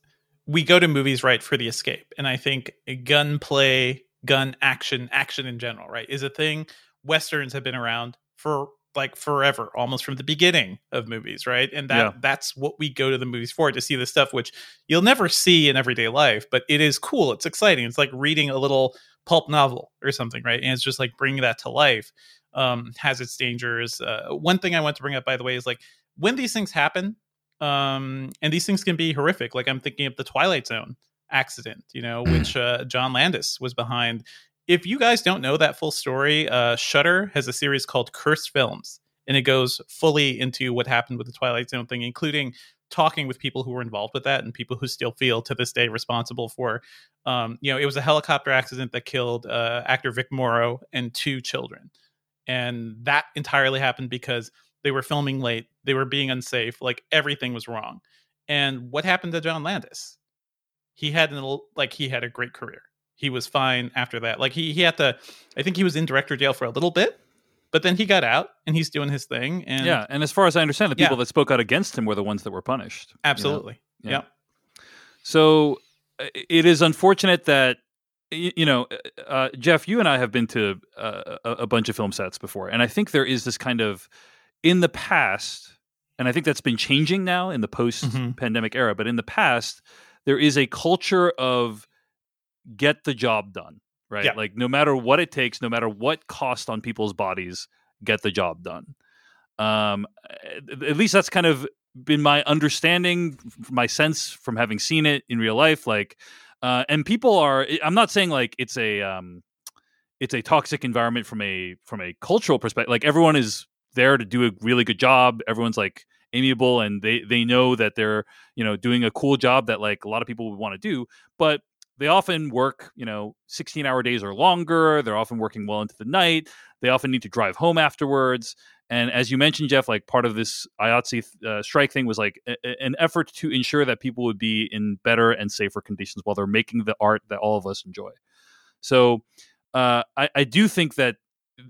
we 0.47 0.63
go 0.63 0.79
to 0.79 0.87
movies 0.87 1.25
right 1.25 1.43
for 1.43 1.57
the 1.57 1.67
escape 1.67 2.07
and 2.17 2.29
i 2.29 2.37
think 2.37 2.71
gun 3.03 3.41
play, 3.41 4.03
gun 4.25 4.55
action 4.63 5.09
action 5.11 5.47
in 5.47 5.59
general 5.59 5.89
right 5.89 6.09
is 6.09 6.23
a 6.23 6.31
thing 6.31 6.67
westerns 7.03 7.53
have 7.55 7.65
been 7.65 7.75
around 7.75 8.17
for 8.37 8.69
like 8.97 9.15
forever 9.17 9.71
almost 9.77 10.05
from 10.05 10.17
the 10.17 10.25
beginning 10.25 10.79
of 10.93 11.07
movies 11.09 11.47
right 11.47 11.71
and 11.73 11.89
that 11.91 11.97
Yeah. 11.97 12.13
that's 12.21 12.57
what 12.57 12.79
we 12.79 12.93
go 12.93 13.11
to 13.11 13.19
the 13.19 13.27
movies 13.27 13.53
for 13.53 13.71
to 13.71 13.81
see 13.81 13.95
the 13.97 14.07
stuff 14.07 14.33
which 14.33 14.53
you'll 14.89 15.03
never 15.03 15.29
see 15.29 15.69
in 15.69 15.77
everyday 15.77 16.09
life 16.09 16.45
but 16.51 16.65
it 16.69 16.81
is 16.81 16.99
cool 16.99 17.33
it's 17.33 17.47
exciting 17.47 17.85
it's 17.85 17.99
like 17.99 18.11
reading 18.13 18.51
a 18.51 18.59
little 18.59 18.97
pulp 19.27 19.49
novel 19.49 19.93
or 20.03 20.11
something 20.11 20.43
right 20.45 20.61
and 20.63 20.73
it's 20.73 20.83
just 20.83 20.99
like 20.99 21.13
bringing 21.17 21.43
that 21.43 21.59
to 21.59 21.69
life 21.69 22.11
um 22.55 22.91
has 22.97 23.21
its 23.21 23.37
dangers 23.37 24.01
uh, 24.01 24.29
one 24.31 24.59
thing 24.59 24.75
i 24.75 24.81
want 24.81 24.97
to 24.97 25.03
bring 25.03 25.15
up 25.15 25.25
by 25.25 25.37
the 25.37 25.45
way 25.45 25.55
is 25.55 25.67
like 25.67 25.79
when 26.19 26.35
these 26.37 26.53
things 26.53 26.73
happen 26.73 27.15
um 27.61 28.31
and 28.43 28.53
these 28.53 28.67
things 28.67 28.83
can 28.83 28.97
be 28.97 29.13
horrific 29.13 29.55
like 29.55 29.69
i'm 29.69 29.79
thinking 29.81 30.07
of 30.07 30.17
the 30.17 30.25
twilight 30.25 30.67
zone 30.67 30.97
accident 31.31 31.85
you 31.93 32.03
know 32.03 32.25
Mm. 32.25 32.33
which 32.33 32.57
uh, 32.57 32.85
john 32.85 33.13
landis 33.13 33.61
was 33.61 33.73
behind 33.75 34.25
if 34.71 34.87
you 34.87 35.01
guys 35.01 35.21
don't 35.21 35.41
know 35.41 35.57
that 35.57 35.77
full 35.77 35.91
story 35.91 36.49
uh 36.49 36.77
shutter 36.77 37.31
has 37.35 37.49
a 37.49 37.53
series 37.53 37.85
called 37.85 38.13
cursed 38.13 38.51
films 38.51 39.01
and 39.27 39.37
it 39.37 39.43
goes 39.43 39.81
fully 39.89 40.39
into 40.39 40.73
what 40.73 40.87
happened 40.87 41.19
with 41.19 41.27
the 41.27 41.33
twilight 41.33 41.69
zone 41.69 41.87
thing 41.87 42.03
including 42.03 42.55
talking 42.89 43.27
with 43.27 43.39
people 43.41 43.65
who 43.65 43.73
were 43.73 43.83
involved 43.83 44.13
with 44.15 44.23
that 44.25 44.45
and 44.45 44.55
people 44.55 44.77
who 44.77 44.87
still 44.87 45.11
feel 45.13 45.43
to 45.43 45.55
this 45.57 45.73
day 45.73 45.89
responsible 45.89 46.49
for 46.49 46.83
um 47.27 47.59
you 47.61 47.73
know 47.73 47.79
it 47.79 47.85
was 47.85 47.97
a 47.97 48.01
helicopter 48.01 48.53
accident 48.53 48.93
that 48.93 49.05
killed 49.05 49.45
uh 49.47 49.83
actor 49.87 50.13
vic 50.13 50.29
morrow 50.31 50.81
and 50.93 51.13
two 51.15 51.41
children. 51.41 51.91
And 52.47 52.97
that 53.05 53.27
entirely 53.37 53.79
happened 53.81 54.11
because 54.11 54.51
they 54.83 54.91
were 54.93 55.03
filming 55.03 55.41
late 55.41 55.67
they 55.85 55.95
were 55.95 56.05
being 56.05 56.31
unsafe 56.31 56.81
like 56.81 57.03
everything 57.13 57.55
was 57.55 57.69
wrong. 57.69 58.01
And 58.49 58.91
what 58.93 59.05
happened 59.05 59.33
to 59.33 59.41
john 59.41 59.65
landis? 59.65 60.17
He 60.95 61.11
had 61.11 61.33
an 61.33 61.59
like 61.77 61.93
he 61.93 62.09
had 62.09 62.25
a 62.25 62.29
great 62.29 62.53
career 62.53 62.83
he 63.21 63.29
was 63.31 63.47
fine 63.47 63.91
after 63.95 64.19
that 64.21 64.41
like 64.41 64.53
he 64.53 64.73
he 64.73 64.81
had 64.81 64.97
to 64.97 65.17
i 65.57 65.63
think 65.63 65.77
he 65.77 65.85
was 65.85 65.95
in 65.95 66.07
director 66.07 66.37
jail 66.37 66.53
for 66.53 66.65
a 66.65 66.71
little 66.71 66.91
bit 66.91 67.21
but 67.73 67.83
then 67.85 67.95
he 67.97 68.05
got 68.07 68.25
out 68.25 68.49
and 68.67 68.75
he's 68.75 68.91
doing 68.91 69.09
his 69.11 69.27
thing 69.27 69.63
and 69.65 69.87
yeah, 69.87 70.05
and 70.09 70.25
as 70.25 70.33
far 70.33 70.47
as 70.49 70.57
I 70.57 70.61
understand, 70.63 70.91
the 70.91 70.97
Yeah. 70.99 71.07
people 71.07 71.19
that 71.19 71.27
spoke 71.29 71.53
out 71.53 71.61
against 71.61 71.97
him 71.97 72.05
were 72.05 72.17
the 72.17 72.25
ones 72.25 72.43
that 72.43 72.51
were 72.51 72.63
punished. 72.63 73.11
you 73.11 73.15
know? 73.15 73.31
absolutely 73.31 73.81
Yeah. 74.03 74.11
yeah 74.11 74.23
So 75.23 75.79
uh, 76.19 76.25
it 76.35 76.65
is 76.65 76.83
unfortunate 76.83 77.45
that 77.45 77.77
you 78.33 78.65
know, 78.65 78.87
uh, 79.27 79.49
Jeff, 79.59 79.89
you 79.89 79.99
and 79.99 80.09
I 80.09 80.19
have 80.19 80.31
been 80.31 80.47
to 80.49 80.81
uh, 80.97 81.37
a, 81.45 81.51
a 81.51 81.67
bunch 81.67 81.89
of 81.89 81.97
film 81.97 82.13
sets 82.13 82.39
before, 82.39 82.69
and 82.69 82.81
I 82.81 82.87
think 82.87 83.11
there 83.11 83.25
is 83.25 83.43
this 83.45 83.59
kind 83.59 83.81
of 83.81 84.09
in 84.63 84.79
the 84.81 84.89
past, 84.89 85.73
and 86.19 86.29
I 86.29 86.33
think 86.33 86.47
that's 86.47 86.61
been 86.61 86.77
changing 86.77 87.25
now 87.25 87.51
in 87.51 87.61
the 87.61 87.67
post-pandemic 87.69 88.77
era. 88.77 88.95
But 88.95 89.09
in 89.09 89.17
the 89.17 89.25
past, 89.25 89.83
there 90.27 90.39
is 90.39 90.57
a 90.57 90.67
culture 90.69 91.31
of 91.39 91.89
get 92.77 93.05
the 93.05 93.15
job 93.15 93.53
done, 93.53 93.81
right? 94.09 94.25
Yeah. 94.25 94.33
Like 94.33 94.57
no 94.57 94.69
matter 94.69 94.95
what 94.95 95.21
it 95.21 95.31
takes, 95.31 95.63
no 95.63 95.69
matter 95.69 95.89
what 95.89 96.27
cost 96.27 96.71
on 96.71 96.81
people's 96.81 97.13
bodies, 97.13 97.69
get 98.05 98.23
the 98.23 98.31
job 98.31 98.63
done. 98.63 98.95
Um, 99.59 100.07
at 100.71 100.83
at 100.83 100.97
least 100.97 101.13
that's 101.13 101.31
kind 101.31 101.47
of 101.47 101.67
been 101.95 102.23
my 102.23 102.43
understanding, 102.45 103.39
my 103.71 103.87
sense 103.87 104.31
from 104.31 104.57
having 104.57 104.79
seen 104.79 105.07
it 105.07 105.25
in 105.29 105.39
real 105.39 105.55
life. 105.55 105.87
Like, 105.87 106.17
uh, 106.63 106.85
and 106.89 107.05
people 107.05 107.39
are. 107.39 107.67
I'm 107.83 107.95
not 107.95 108.11
saying 108.11 108.31
like 108.31 108.55
it's 108.59 108.77
a 108.77 109.03
um, 109.03 109.43
it's 110.21 110.35
a 110.35 110.43
toxic 110.43 110.85
environment 110.85 111.27
from 111.27 111.41
a 111.43 111.77
from 111.85 112.01
a 112.01 112.15
cultural 112.21 112.59
perspective. 112.59 112.91
Like 112.91 113.05
everyone 113.05 113.37
is 113.37 113.67
there 113.95 114.17
to 114.17 114.25
do 114.25 114.47
a 114.47 114.51
really 114.61 114.85
good 114.85 114.99
job. 114.99 115.41
Everyone's 115.49 115.77
like 115.77 116.07
amiable 116.33 116.81
and 116.81 117.03
they 117.03 117.23
they 117.29 117.45
know 117.45 117.75
that 117.75 117.95
they're 117.97 118.25
you 118.55 118.65
know 118.65 118.77
doing 118.77 119.03
a 119.03 119.11
cool 119.11 119.37
job 119.37 119.67
that 119.67 119.81
like 119.81 120.05
a 120.05 120.09
lot 120.09 120.23
of 120.23 120.29
people 120.29 120.51
would 120.51 120.59
want 120.59 120.75
to 120.75 120.79
do. 120.79 121.07
But 121.39 121.63
they 122.01 122.07
often 122.07 122.49
work, 122.49 122.91
you 122.97 123.05
know, 123.05 123.37
16 123.47 123.85
hour 123.85 124.03
days 124.03 124.25
or 124.25 124.35
longer. 124.35 125.03
They're 125.03 125.17
often 125.17 125.37
working 125.37 125.67
well 125.67 125.83
into 125.83 125.95
the 125.99 126.07
night. 126.07 126.49
They 126.81 126.89
often 126.89 127.11
need 127.11 127.23
to 127.23 127.29
drive 127.29 127.57
home 127.57 127.77
afterwards. 127.77 128.57
And 128.89 129.13
as 129.13 129.31
you 129.31 129.37
mentioned, 129.37 129.69
Jeff, 129.69 129.87
like 129.87 130.07
part 130.07 130.25
of 130.25 130.35
this 130.35 130.67
IATSE 130.81 131.45
uh, 131.47 131.63
strike 131.63 131.93
thing 131.93 132.07
was 132.07 132.17
like 132.17 132.41
a, 132.49 132.57
an 132.81 132.97
effort 132.99 133.31
to 133.35 133.51
ensure 133.51 133.85
that 133.85 134.01
people 134.01 134.25
would 134.25 134.39
be 134.39 134.67
in 134.73 134.99
better 135.05 135.31
and 135.31 135.53
safer 135.53 135.83
conditions 135.83 136.23
while 136.25 136.35
they're 136.35 136.47
making 136.47 136.85
the 136.85 136.97
art 137.03 137.21
that 137.29 137.39
all 137.39 137.59
of 137.59 137.67
us 137.67 137.85
enjoy. 137.85 138.11
So 138.81 139.23
uh, 139.75 140.03
I, 140.17 140.31
I 140.35 140.45
do 140.45 140.69
think 140.69 140.95
that 140.95 141.17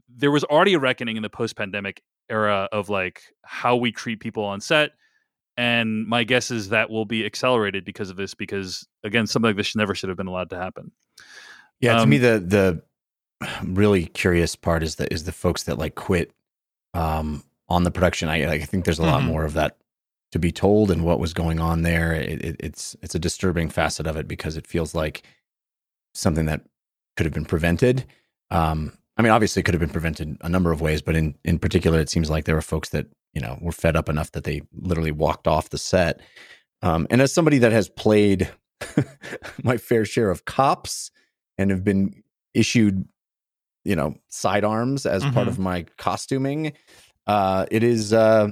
there 0.08 0.30
was 0.30 0.44
already 0.44 0.74
a 0.74 0.78
reckoning 0.78 1.16
in 1.16 1.24
the 1.24 1.28
post 1.28 1.56
pandemic 1.56 2.02
era 2.30 2.68
of 2.70 2.88
like 2.88 3.20
how 3.42 3.74
we 3.74 3.90
treat 3.90 4.20
people 4.20 4.44
on 4.44 4.60
set 4.60 4.92
and 5.60 6.06
my 6.06 6.24
guess 6.24 6.50
is 6.50 6.70
that 6.70 6.88
will 6.90 7.04
be 7.04 7.24
accelerated 7.26 7.84
because 7.84 8.08
of 8.10 8.16
this 8.16 8.34
because 8.34 8.86
again 9.04 9.26
something 9.26 9.48
like 9.50 9.56
this 9.56 9.76
never 9.76 9.94
should 9.94 10.08
have 10.08 10.16
been 10.18 10.26
allowed 10.26 10.50
to 10.50 10.56
happen 10.56 10.90
Yeah, 11.80 11.96
to 11.96 12.02
Um, 12.02 12.10
me 12.10 12.18
the 12.18 12.34
the 12.40 12.82
really 13.64 14.06
curious 14.06 14.56
part 14.56 14.82
is 14.82 14.96
that 14.96 15.12
is 15.12 15.24
the 15.24 15.32
folks 15.32 15.62
that 15.64 15.78
like 15.78 15.94
quit 15.94 16.32
um, 16.94 17.42
on 17.68 17.84
the 17.84 17.90
production. 17.90 18.28
I 18.28 18.50
I 18.52 18.58
think 18.60 18.84
there's 18.84 18.98
a 18.98 19.04
lot 19.04 19.22
Mhm. 19.22 19.26
more 19.26 19.44
of 19.44 19.54
that 19.54 19.76
to 20.32 20.38
be 20.38 20.52
told 20.52 20.90
and 20.90 21.04
what 21.04 21.18
was 21.20 21.32
going 21.34 21.60
on 21.60 21.82
there. 21.82 22.12
It, 22.14 22.44
it, 22.44 22.56
it's 22.60 22.96
it's 23.02 23.14
a 23.14 23.18
disturbing 23.18 23.68
facet 23.70 24.06
of 24.06 24.16
it 24.16 24.26
because 24.28 24.56
it 24.56 24.66
feels 24.66 24.94
like 24.94 25.22
something 26.14 26.46
that 26.46 26.62
could 27.16 27.26
have 27.26 27.34
been 27.34 27.44
prevented. 27.54 28.04
Um, 28.50 28.92
I 29.16 29.22
mean, 29.22 29.32
obviously, 29.32 29.60
it 29.60 29.64
could 29.64 29.74
have 29.74 29.80
been 29.80 29.90
prevented 29.90 30.36
a 30.40 30.48
number 30.48 30.72
of 30.72 30.80
ways, 30.80 31.02
but 31.02 31.14
in 31.16 31.34
in 31.44 31.58
particular, 31.58 32.00
it 32.00 32.08
seems 32.08 32.30
like 32.30 32.44
there 32.44 32.54
were 32.54 32.62
folks 32.62 32.90
that 32.90 33.06
you 33.34 33.40
know 33.40 33.58
were 33.60 33.72
fed 33.72 33.96
up 33.96 34.08
enough 34.08 34.32
that 34.32 34.44
they 34.44 34.62
literally 34.72 35.12
walked 35.12 35.46
off 35.46 35.70
the 35.70 35.78
set. 35.78 36.20
Um, 36.82 37.06
and 37.10 37.20
as 37.20 37.32
somebody 37.32 37.58
that 37.58 37.72
has 37.72 37.88
played 37.90 38.50
my 39.62 39.76
fair 39.76 40.04
share 40.04 40.30
of 40.30 40.44
cops 40.46 41.10
and 41.58 41.70
have 41.70 41.84
been 41.84 42.22
issued, 42.54 43.06
you 43.84 43.94
know, 43.94 44.14
sidearms 44.28 45.04
as 45.06 45.22
part 45.24 45.46
Mhm. 45.46 45.48
of 45.48 45.58
my 45.58 45.82
costuming, 45.98 46.72
uh, 47.26 47.66
it 47.70 47.82
is 47.82 48.12
uh, 48.14 48.48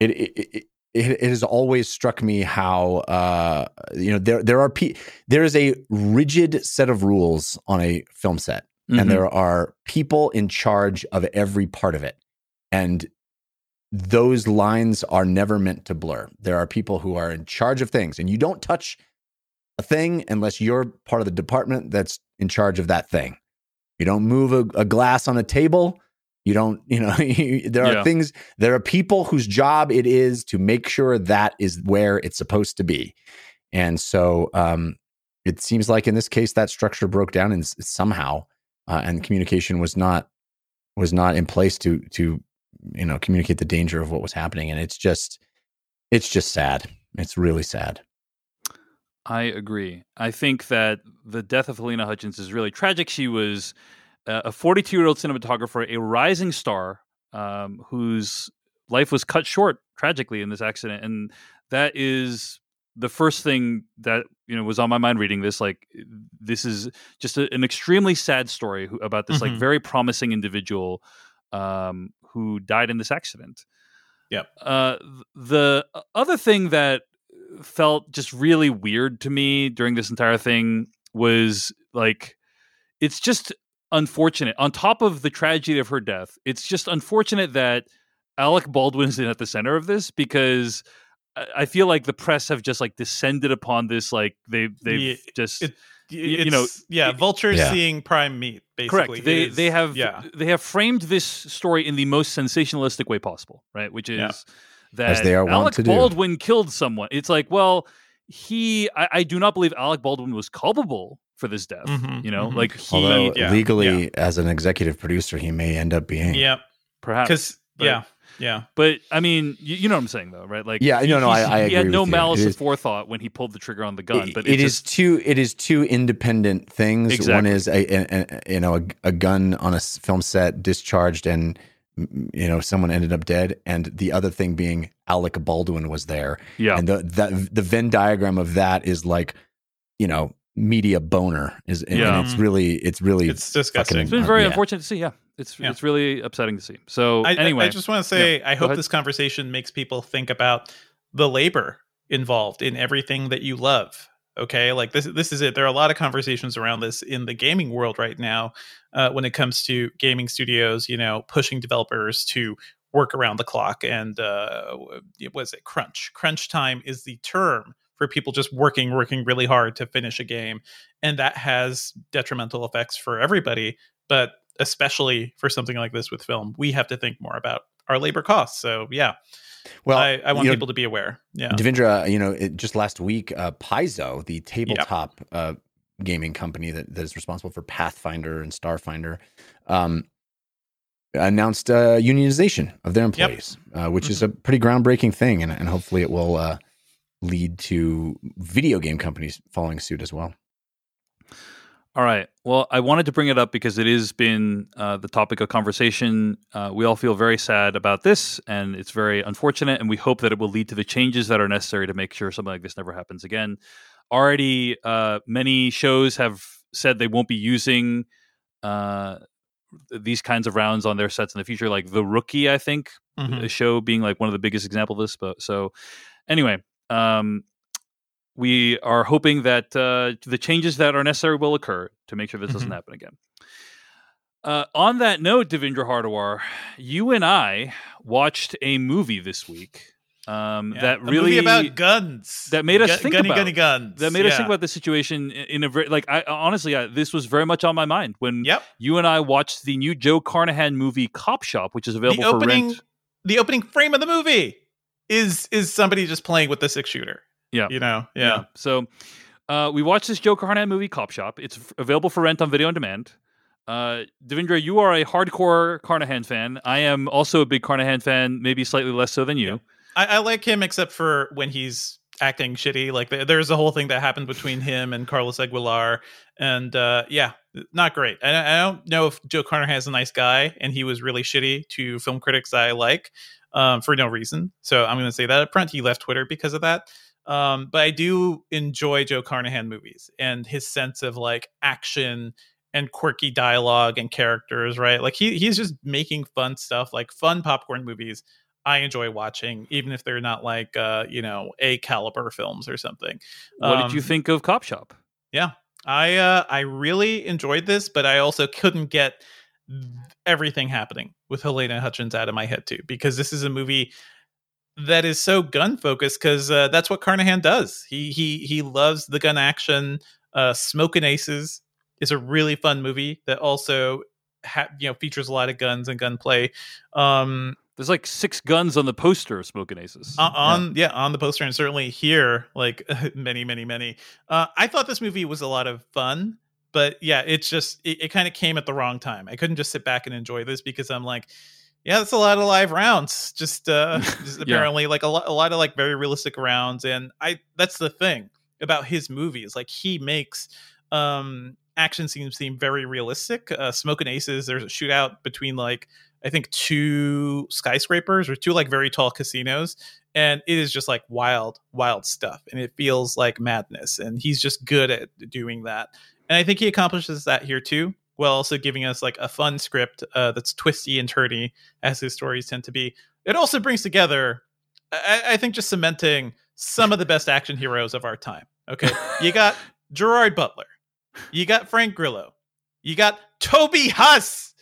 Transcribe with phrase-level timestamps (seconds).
[0.00, 4.60] it, it, it it it has always struck me how uh, you know there there
[4.60, 4.94] are pe-
[5.28, 9.00] there is a rigid set of rules on a film set Mhm.
[9.00, 12.16] and there are people in charge of every part of it.
[12.72, 13.06] And
[13.92, 16.28] those lines are never meant to blur.
[16.40, 18.98] There are people who are in charge of things and you don't touch
[19.78, 23.36] a thing unless you're part of the department that's in charge of that thing.
[23.98, 25.98] You don't move a, a glass on a table.
[26.44, 27.14] You don't you know
[27.70, 28.02] there are Yeah.
[28.04, 32.36] things there are people whose job it is to make sure that is where it's
[32.38, 33.14] supposed to be.
[33.72, 34.96] And so um
[35.44, 38.44] it seems like in this case that structure broke down in, somehow
[38.88, 40.28] uh, and communication was not
[40.96, 42.42] was not in place to to
[42.94, 45.38] you know communicate the danger of what was happening and it's just
[46.10, 48.00] it's just sad it's really sad
[49.28, 50.04] I agree.
[50.16, 53.10] I think that the death of Halyna Hutchins is really tragic.
[53.10, 53.74] She was
[54.26, 57.00] uh, a 42 year old cinematographer, a rising star
[57.34, 58.48] um, whose
[58.88, 61.04] life was cut short tragically in this accident.
[61.04, 61.30] And
[61.70, 62.58] that is
[62.98, 65.60] the first thing that you know was on my mind reading this.
[65.60, 65.86] Like,
[66.40, 66.90] this is
[67.20, 69.58] just a, an extremely sad story about this like Mhm.
[69.58, 71.00] very promising individual
[71.52, 73.64] um, who died in this accident.
[74.30, 74.46] Yep.
[74.60, 74.96] Uh,
[75.34, 77.02] the other thing that
[77.62, 82.36] felt just really weird to me during this entire thing was like
[83.00, 83.52] it's just
[83.90, 87.84] unfortunate on top of the tragedy of her death it's just unfortunate that
[88.36, 90.84] alec baldwin is at the center of this because
[91.38, 95.00] I- i feel like the press have just like descended upon this like they they've
[95.00, 95.74] Yeah, just it-
[96.10, 97.70] you It's, know, yeah, it- vultures Yeah.
[97.70, 98.62] seeing prime meat.
[98.78, 102.06] Basically, correct they It is- they have yeah, they have framed this story in the
[102.06, 104.30] most sensationalistic way possible right which is Yeah.
[104.94, 105.90] that As they are wont alec to do.
[105.90, 107.86] baldwin killed someone it's like well
[108.26, 112.30] he I, I do not believe alec baldwin was culpable for this death Mhm, you
[112.30, 112.54] know mhm.
[112.56, 116.56] like he although yeah, legally as an executive producer he may end up being yeah,
[117.02, 118.02] perhaps because yeah,
[118.38, 120.64] yeah, but i mean you, you know what i'm saying though right?
[120.66, 123.08] Like Yeah, he, no, no, I- I he had no malice It of is- forethought
[123.08, 125.38] when he pulled the trigger on the gun It- but it it's is two it
[125.38, 127.28] is two independent things.
[127.28, 131.26] One is a, a, a you know a, a gun on a film set discharged
[131.26, 131.58] and
[132.32, 136.38] you know someone ended up dead and the other thing being alec baldwin was there.
[136.56, 136.78] Yeah.
[136.78, 139.34] And the that the venn diagram of that is like
[139.98, 142.18] you know media boner is Yeah.
[142.18, 143.98] and it's really it's really it's disgusting.
[143.98, 144.48] it's been very yeah.
[144.48, 145.70] unfortunate to see yeah it's Yeah.
[145.70, 148.66] it's really upsetting to see so I, anyway I just want to say, I hope
[148.66, 148.78] ahead.
[148.78, 150.74] this conversation makes people think about
[151.12, 151.78] the labor
[152.10, 154.08] involved in everything that you love.
[154.38, 155.56] Okay, like this, this is it.
[155.56, 158.52] There are a lot of conversations around this in the gaming world right now,
[158.92, 160.88] uh, when it comes to gaming studios.
[160.88, 162.56] You know, pushing developers to
[162.92, 164.76] work around the clock, and uh,
[165.34, 166.12] was it crunch?
[166.14, 170.24] Crunch time is the term for people just working, working really hard to finish a
[170.24, 170.60] game,
[171.02, 173.76] and that has detrimental effects for everybody.
[174.08, 177.98] But especially for something like this with film, we have to think more about our
[177.98, 178.60] labor costs.
[178.60, 179.14] So yeah,
[179.84, 181.20] well I, I want you know, people to be aware.
[181.34, 181.50] Yeah.
[181.50, 185.54] Devindra, you know, it, just last week, uh, Paizo, the tabletop uh,
[186.02, 189.18] gaming company that, that is responsible for Pathfinder and Starfinder,
[189.66, 190.04] um,
[191.14, 195.68] announced uh, unionization of their employees, uh, which is a pretty groundbreaking thing, and, and
[195.68, 196.58] hopefully it will uh,
[197.22, 200.34] lead to video game companies following suit as well.
[201.98, 202.28] All right.
[202.44, 205.48] Well, I wanted to bring it up because it has been uh, the topic of
[205.48, 206.36] conversation.
[206.54, 209.80] Uh, we all feel very sad about this, and it's very unfortunate.
[209.80, 212.14] And we hope that it will lead to the changes that are necessary to make
[212.14, 213.56] sure something like this never happens again.
[214.12, 216.40] Already, uh, many shows have
[216.72, 218.04] said they won't be using
[218.62, 219.18] uh,
[219.90, 222.90] these kinds of rounds on their sets in the future, like The Rookie, I think,
[223.18, 223.40] Mhm.
[223.40, 225.16] the show being like one of the biggest examples of this.
[225.16, 225.72] But so,
[226.28, 226.58] anyway,
[226.90, 227.44] um,
[228.38, 232.38] we are hoping that uh, the changes that are necessary will occur to make sure
[232.40, 232.72] this doesn't Mhm.
[232.78, 233.16] happen again.
[234.44, 236.38] Uh, on that note, Devindra Hardawar,
[236.76, 239.82] you and I watched a movie this week
[240.28, 243.98] um, Yeah, that really about guns that made us Gu- think gunny about- gunny guns
[244.00, 247.12] that made us think about the situation in a very like I honestly I, this
[247.14, 248.62] was very much on my mind when Yep.
[248.78, 252.30] you and I watched the new Joe Carnahan movie Cop Shop, which is available the
[252.30, 252.80] for opening rent.
[253.24, 254.56] the opening frame of the movie
[255.08, 257.22] is is somebody just playing with the six shooter.
[257.52, 257.68] Yeah.
[257.70, 258.06] You know.
[258.14, 258.44] Yeah.
[258.54, 258.86] So
[259.48, 261.38] uh, we watched this Joe Carnahan movie Cop Shop.
[261.38, 263.12] It's f- available for rent on video on demand.
[263.66, 266.58] Uh, Devindra, you are a hardcore Carnahan fan.
[266.64, 269.60] I am also a big Carnahan fan, maybe slightly less so than you.
[269.96, 272.92] I, I like him except for when he's acting shitty.
[272.92, 276.00] Like there- there's a whole thing that happened between him and Carlos Aguilar,
[276.38, 277.32] and uh, yeah,
[277.72, 278.18] not great.
[278.22, 281.22] I, I don't know if Joe Carnahan is a nice guy, and he was really
[281.22, 283.10] shitty to film critics I like
[283.52, 284.50] um, for no reason.
[284.62, 285.70] So I'm going to say that up front.
[285.70, 286.88] He left Twitter because of that.
[287.28, 292.32] Um, but I do enjoy Joe Carnahan movies and his sense of like action
[292.74, 295.02] and quirky dialogue and characters, right?
[295.02, 298.22] Like he he's just making fun stuff, like fun popcorn movies.
[298.66, 302.76] I enjoy watching, even if they're not like uh, you know, A caliber films or
[302.76, 303.20] something.
[303.58, 304.94] What did you Um, think of Cop Shop?
[305.32, 305.50] Yeah,
[305.86, 309.22] I uh I really enjoyed this, but I also couldn't get
[310.26, 313.92] everything happening with Halyna Hutchins out of my head too, because this is a movie
[314.86, 317.84] that is so gun focused because uh, that's what Carnahan does.
[317.88, 319.98] He he he loves the gun action.
[320.32, 321.62] Uh, Smoking Aces
[322.00, 324.02] is a really fun movie that also
[324.44, 326.52] ha- you know features a lot of guns and gunplay.
[326.92, 330.14] Um, There's like six guns on the poster of Smoking Aces.
[330.18, 330.90] on, on yeah.
[330.90, 332.82] on the poster and certainly here like
[333.14, 333.96] many many many
[334.28, 336.38] uh i thought this movie was a lot of fun
[336.72, 339.56] but yeah it's just it, it kind of came at the wrong time i couldn't
[339.56, 341.28] just sit back and enjoy this because i'm like
[341.88, 344.42] yeah that's a lot of live rounds just uh just Yeah.
[344.42, 347.88] apparently like a lot a lot of like very realistic rounds and i that's the
[347.90, 348.28] thing
[348.60, 350.48] about his movies like he makes
[350.92, 355.88] um action scenes seem very realistic uh smoking aces there's a shootout between like
[356.24, 359.76] I think two skyscrapers or two like very tall casinos,
[360.16, 364.00] and it is just like wild, wild stuff, and it feels like madness.
[364.00, 365.90] And he's just good at doing that,
[366.28, 369.58] and I think he accomplishes that here too, while also giving us like a fun
[369.60, 371.52] script uh, that's twisty and turny
[371.84, 372.94] as his stories tend to be.
[373.24, 374.42] It also brings together,
[374.90, 378.44] I, I think, just cementing some of the best action heroes of our time.
[378.68, 378.90] Okay,
[379.22, 379.54] you got
[379.92, 380.66] Gerard Butler,
[381.30, 382.34] you got Frank Grillo,
[382.82, 384.52] you got Toby Huss.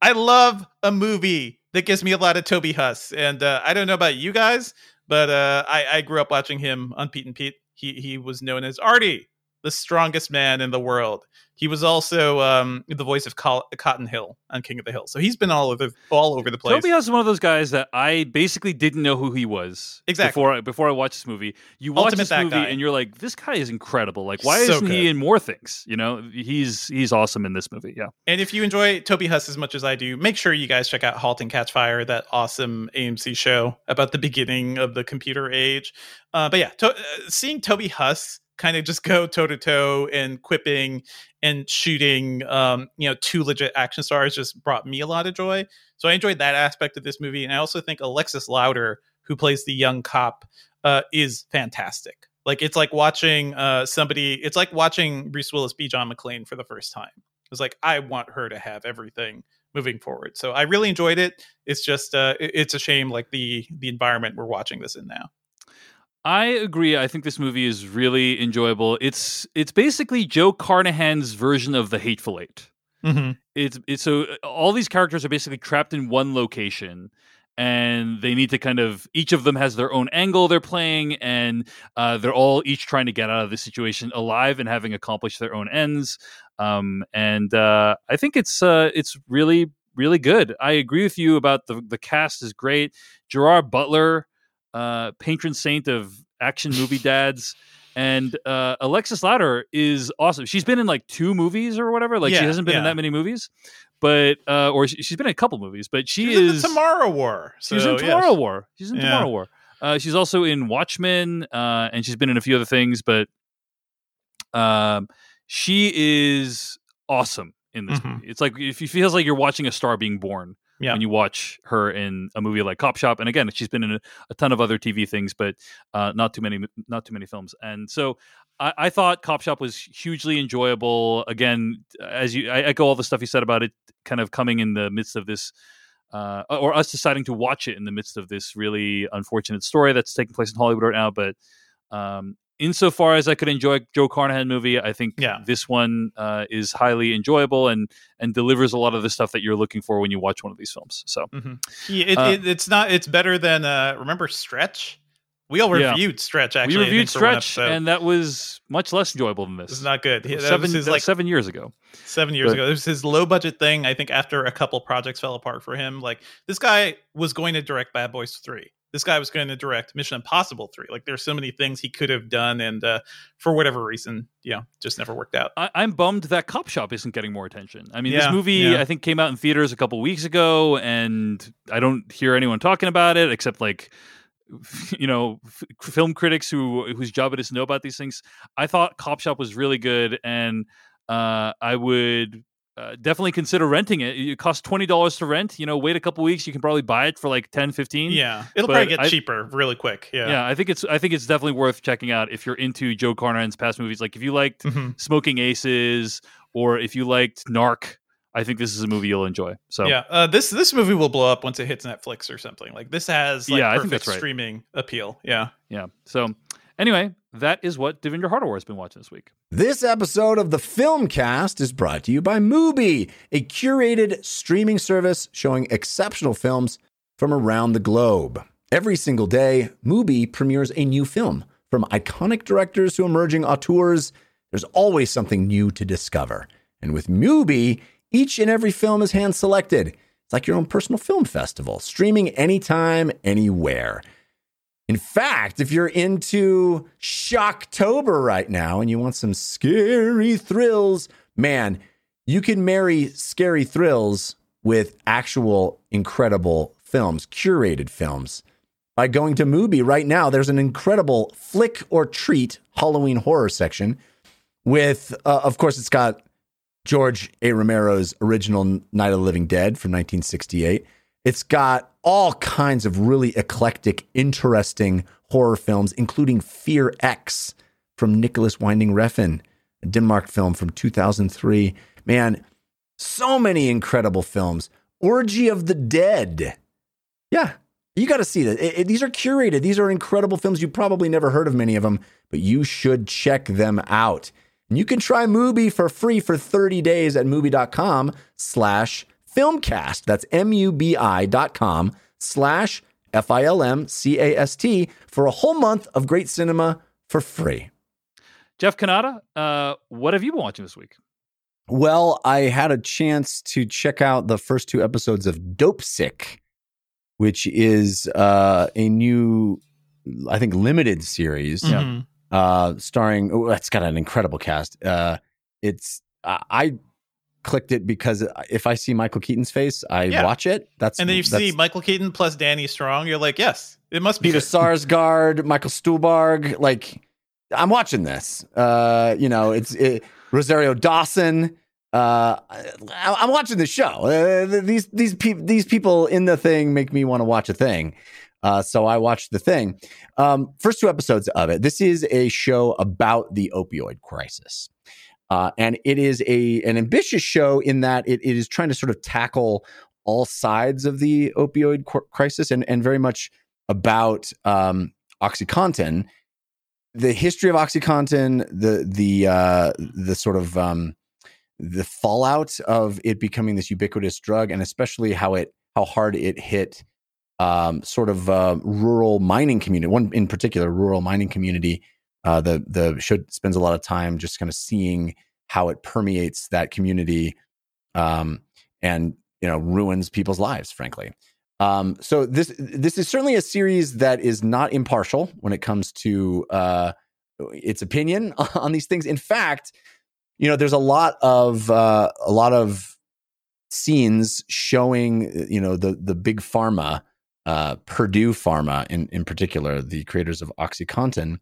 [0.00, 3.74] I love a movie that gives me a lot of Toby Huss, and uh, I
[3.74, 4.72] don't know about you guys,
[5.08, 7.54] but uh, I, I grew up watching him on Pete and Pete.
[7.74, 9.29] He he was known as Artie,
[9.62, 11.26] the strongest man in the world.
[11.54, 15.06] He was also um, the voice of Col- Cotton Hill on King of the Hill,
[15.06, 16.72] so he's been all over all over the place.
[16.74, 20.00] Toby Huss is one of those guys that I basically didn't know who he was
[20.06, 20.30] Exactly.
[20.30, 21.54] before I, before I watched this movie.
[21.78, 22.64] You watch Ultimate this movie guy.
[22.68, 24.24] and you're like, this guy is incredible.
[24.24, 25.84] Like, why So isn't he in more things?
[25.86, 27.92] You know, he's he's awesome in this movie.
[27.94, 28.06] Yeah.
[28.26, 30.88] And if you enjoy Toby Huss as much as I do, make sure you guys
[30.88, 35.04] check out *Halt and Catch Fire*, that awesome AMC show about the beginning of the
[35.04, 35.92] computer age.
[36.32, 40.08] Uh, but yeah, to- uh, seeing Toby Huss kind of just go toe to toe
[40.12, 41.02] and quipping
[41.42, 45.34] and shooting, um, you know, two legit action stars just brought me a lot of
[45.34, 45.66] joy.
[45.96, 49.34] So I enjoyed that aspect of this movie, and I also think Alexis Louder, who
[49.34, 50.44] plays the young cop,
[50.84, 52.26] uh, is fantastic.
[52.46, 54.34] Like it's like watching uh, somebody.
[54.34, 57.10] It's like watching Bruce Willis be John McClane for the first time.
[57.16, 59.42] It was like I want her to have everything
[59.74, 60.36] moving forward.
[60.36, 61.44] So I really enjoyed it.
[61.66, 65.30] It's just uh, it's a shame like the the environment we're watching this in now.
[66.24, 66.96] I agree.
[66.96, 68.98] I think this movie is really enjoyable.
[69.00, 72.70] It's it's basically Joe Carnahan's version of the Hateful 8
[73.02, 73.30] Mm-hmm.
[73.54, 77.10] it's it's so all these characters are basically trapped in one location
[77.56, 81.14] and they need to kind of each of them has their own angle they're playing
[81.16, 84.92] and uh, they're all each trying to get out of the situation alive and having
[84.92, 86.18] accomplished their own ends
[86.58, 91.36] um, and uh, i think it's uh, it's really really good i agree with you
[91.36, 92.94] about the the cast is great
[93.30, 94.26] gerard butler
[94.74, 97.54] uh, patron saint of action movie dads
[97.96, 100.46] and uh, Alexis Louder is awesome.
[100.46, 102.18] She's been in like two movies or whatever.
[102.20, 103.50] Like she hasn't been in that many movies,
[104.00, 105.88] but uh, or she, she's been in a couple movies.
[105.88, 107.54] But she, She was is in Tomorrow War.
[107.60, 108.68] she's in yeah, Tomorrow War.
[108.78, 109.02] She's in Yeah.
[109.02, 109.46] Tomorrow War.
[109.82, 113.02] Uh, she's also in Watchmen, uh, and she's been in a few other things.
[113.02, 113.28] But
[114.54, 115.08] um,
[115.46, 116.78] she is
[117.08, 118.14] awesome in this Mhm.
[118.14, 118.28] movie.
[118.28, 120.92] It's like if it feels like you're watching a star being born Yeah.
[120.92, 123.20] when you watch her in a movie like Cop Shop.
[123.20, 125.54] And again, she's been in a, a ton of other TV things, but
[125.92, 127.54] uh, not too many, not too many films.
[127.60, 128.16] And so
[128.58, 131.24] I, I thought Cop Shop was hugely enjoyable.
[131.26, 133.72] Again, as you, I echo all the stuff you said about it,
[134.04, 135.52] kind of coming in the midst of this.
[136.12, 139.92] Uh, or us deciding to watch it in the midst of this really unfortunate story
[139.92, 141.36] that's taking place in Hollywood right now, but
[141.92, 145.38] um, insofar as I could enjoy Joe Carnahan movie, I think Yeah.
[145.44, 149.42] this one uh, is highly enjoyable and and delivers a lot of the stuff that
[149.42, 151.02] you're looking for when you watch one of these films.
[151.06, 151.58] So Mhm.
[151.88, 152.92] Yeah, it, Uh, it, it's not.
[152.92, 153.64] It's better than.
[153.64, 154.98] Uh, remember Stretch?
[155.48, 155.90] We all Yeah.
[155.90, 156.54] reviewed Stretch.
[156.54, 159.72] Actually, we reviewed Stretch, and that was much less enjoyable than this.
[159.72, 160.22] It's not good.
[160.22, 161.72] That seven, his like seven years ago.
[162.04, 162.66] seven years but- ago.
[162.66, 163.84] It was his low budget thing.
[163.84, 167.54] I think after a couple projects fell apart for him, like this guy was going
[167.54, 168.70] to direct Bad Boys Three.
[168.92, 170.86] This guy was going to direct Mission Impossible Three.
[170.90, 173.00] Like there's so many things he could have done, and uh,
[173.38, 175.52] for whatever reason, you know, just never worked out.
[175.56, 177.86] I, I'm bummed that Cop Shop isn't getting more attention.
[177.94, 178.80] I mean, this movie yeah.
[178.80, 182.58] I think came out in theaters a couple weeks ago, and I don't hear anyone
[182.58, 183.90] talking about it except like
[184.98, 188.22] you know f- film critics who whose job it is to know about these things.
[188.56, 190.66] I thought Cop Shop was really good, and
[191.08, 192.44] uh, I would.
[192.80, 194.16] Uh, definitely consider renting it.
[194.18, 195.58] It costs twenty dollars to rent.
[195.58, 198.10] You know, wait a couple weeks, you can probably buy it for like 10 15
[198.12, 200.08] Yeah, it'll But probably get I- cheaper really quick.
[200.12, 200.28] Yeah.
[200.28, 203.14] yeah, I think it's I think it's definitely worth checking out if you're into Joe
[203.14, 204.00] Carnahan's past movies.
[204.00, 204.98] Like if you liked Mhm.
[205.00, 206.22] Smoking Aces
[206.54, 207.96] or if you liked Narc,
[208.34, 209.54] I think this is a movie you'll enjoy.
[209.68, 212.72] So Yeah, uh, this this movie will blow up once it hits Netflix or something.
[212.72, 214.16] Like this has like Yeah, I think perfect that's right.
[214.16, 215.20] streaming appeal.
[215.22, 215.48] Yeah.
[215.68, 215.86] yeah.
[216.06, 216.28] So
[216.78, 219.30] anyway, that is what Devindra Hardawar has been watching this week.
[219.50, 225.28] This episode of the Filmcast is brought to you by Mubi, a curated streaming service
[225.32, 226.78] showing exceptional films
[227.18, 228.44] from around the globe.
[228.72, 231.44] Every single day, Mubi premieres a new film.
[231.70, 234.12] From iconic directors to emerging auteurs,
[234.50, 236.48] there's always something new to discover.
[236.82, 239.88] And with Mubi, each and every film is hand selected.
[239.88, 244.02] It's like your own personal film festival, streaming anytime, anywhere.
[244.90, 251.78] In fact, if you're into Shocktober right now and you want some scary thrills, man,
[252.26, 258.42] you can marry scary thrills with actual incredible films, curated films.
[258.96, 263.96] By going to Mubi right now, there's an incredible flick or treat Halloween horror section
[264.64, 266.20] with, uh, of course, it's got
[266.84, 267.52] George A.
[267.52, 270.84] Romero's original Night of the Living Dead from 1968.
[271.24, 277.54] It's got all kinds of really eclectic, interesting horror films, including Fear X
[277.98, 279.40] from Nicolas Winding Refn,
[279.82, 281.74] a Denmark film from 2003.
[282.06, 282.44] Man,
[282.98, 284.70] so many incredible films.
[285.00, 286.56] Orgy of the Dead.
[287.30, 287.52] Yeah,
[287.96, 288.58] you got to see that.
[288.58, 289.62] It- it- these are curated.
[289.62, 290.62] These are incredible films.
[290.62, 294.32] You probably never heard of many of them, but you should check them out.
[294.68, 299.06] And you can try Mubi for free for 30 days at Mubi.com slash
[299.40, 300.04] filmcast.
[300.04, 307.70] That's M-U-B-I dot com slash F-I-L-M-C-A-S-T for a whole month of great cinema for free.
[308.58, 310.94] Jeff Cannata, uh, what have you been watching this week?
[311.68, 316.38] Well, I had a chance to check out the first two episodes of Dopesick,
[317.16, 319.60] which is uh, a new,
[320.28, 321.82] I think, limited series Yeah.
[321.82, 322.06] Mhm.
[322.32, 323.30] uh, starring.
[323.32, 324.82] Oh, it's got an incredible cast.
[324.84, 325.18] Uh,
[325.62, 326.74] it's I I
[327.42, 330.24] clicked it because if I see Michael Keaton's face, I Yeah.
[330.24, 330.68] watch it.
[330.78, 333.06] That's And then you see Michael Keaton plus Danny Strong.
[333.06, 334.38] You're like, yes, it must be Peter.
[334.40, 336.58] Sarsgaard, Michael Stuhlbarg.
[336.58, 337.02] Like
[337.52, 338.44] I'm watching this.
[338.54, 341.56] Uh, you know, it's it, Rosario Dawson.
[341.92, 343.84] Uh, I, I'm watching the show.
[344.04, 347.54] Uh, these these people these people in the thing make me want to watch a
[347.54, 347.94] thing.
[348.42, 349.78] Uh, so I watched the thing.
[350.16, 351.60] Um, first two episodes of it.
[351.62, 354.70] This is a show about the opioid crisis.
[355.30, 358.74] Uh, and it is a an ambitious show in that it, it is trying to
[358.74, 359.64] sort of tackle
[360.04, 363.30] all sides of the opioid cr- crisis and, and very much
[363.68, 366.04] about um, OxyContin,
[366.94, 370.94] the history of OxyContin, the the uh, the sort of um,
[371.58, 376.38] the fallout of it becoming this ubiquitous drug, and especially how it how hard it
[376.38, 376.82] hit
[377.38, 379.90] um, sort of uh, rural mining community.
[379.90, 381.82] One in particular, rural mining community.
[382.24, 385.14] Uh, the the show spends a lot of time just kind of seeing
[385.48, 387.34] how it permeates that community,
[387.94, 388.42] um,
[388.82, 390.70] and you know ruins people's lives.
[390.70, 391.12] Frankly,
[391.60, 395.92] um, so this this is certainly a series that is not impartial when it comes
[395.92, 396.92] to uh,
[397.52, 399.06] its opinion on these things.
[399.06, 399.72] In fact,
[400.38, 402.96] you know, there's a lot of uh, a lot of
[403.70, 407.02] scenes showing you know the the big pharma,
[407.44, 411.38] uh, Purdue Pharma in in particular, the creators of OxyContin,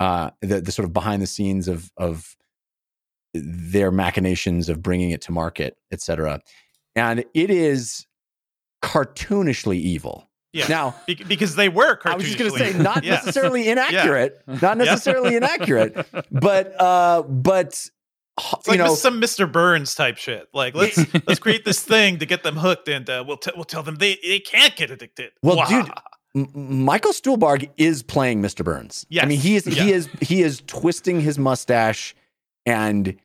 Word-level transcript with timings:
uh, 0.00 0.30
the 0.40 0.60
the 0.60 0.72
sort 0.72 0.84
of 0.84 0.92
behind 0.92 1.22
the 1.22 1.26
scenes 1.26 1.68
of 1.68 1.90
of 1.96 2.36
their 3.34 3.90
machinations 3.90 4.68
of 4.68 4.82
bringing 4.82 5.10
it 5.10 5.20
to 5.22 5.32
market, 5.32 5.76
et 5.92 6.00
cetera. 6.00 6.40
And 6.94 7.24
it 7.34 7.50
is 7.50 8.06
cartoonishly 8.82 9.76
evil. 9.76 10.30
Yeah. 10.52 10.68
Now, 10.68 10.94
Be- 11.06 11.14
because 11.16 11.54
they 11.56 11.68
were. 11.68 11.98
I 12.06 12.14
was 12.14 12.24
just 12.24 12.38
going 12.38 12.50
to 12.50 12.58
say, 12.58 12.72
not 12.78 13.04
Yeah. 13.04 13.14
necessarily 13.16 13.68
inaccurate, 13.68 14.40
not 14.46 14.78
necessarily 14.78 15.36
inaccurate, 15.36 16.06
but 16.30 16.80
uh, 16.80 17.22
but 17.22 17.66
It's 17.68 17.90
you 18.66 18.72
like 18.72 18.78
know, 18.78 18.94
some 18.94 19.20
Mr. 19.20 19.50
Burns 19.50 19.94
type 19.94 20.16
shit. 20.16 20.48
Like 20.54 20.74
let's 20.74 20.96
let's 21.26 21.40
create 21.40 21.64
this 21.66 21.82
thing 21.82 22.18
to 22.20 22.26
get 22.26 22.42
them 22.42 22.56
hooked, 22.56 22.88
and 22.88 23.08
uh, 23.10 23.22
we'll 23.26 23.36
t- 23.36 23.50
we'll 23.54 23.64
tell 23.64 23.82
them 23.82 23.96
they 23.96 24.18
they 24.22 24.38
can't 24.40 24.74
get 24.76 24.90
addicted. 24.90 25.32
Well, 25.42 25.56
Wah. 25.56 25.66
dude, 25.66 25.90
Michael 26.54 27.12
Stuhlbarg 27.12 27.70
is 27.78 28.02
playing 28.02 28.42
Mr. 28.42 28.64
Burns. 28.64 29.06
I 29.24 29.26
mean, 29.26 29.38
he 29.40 29.56
is 29.56 29.64
he 29.64 29.92
is 29.92 30.08
he 30.20 30.42
is 30.42 30.62
twisting 30.66 31.20
his 31.20 31.38
mustache, 31.38 32.14
and 32.66 33.16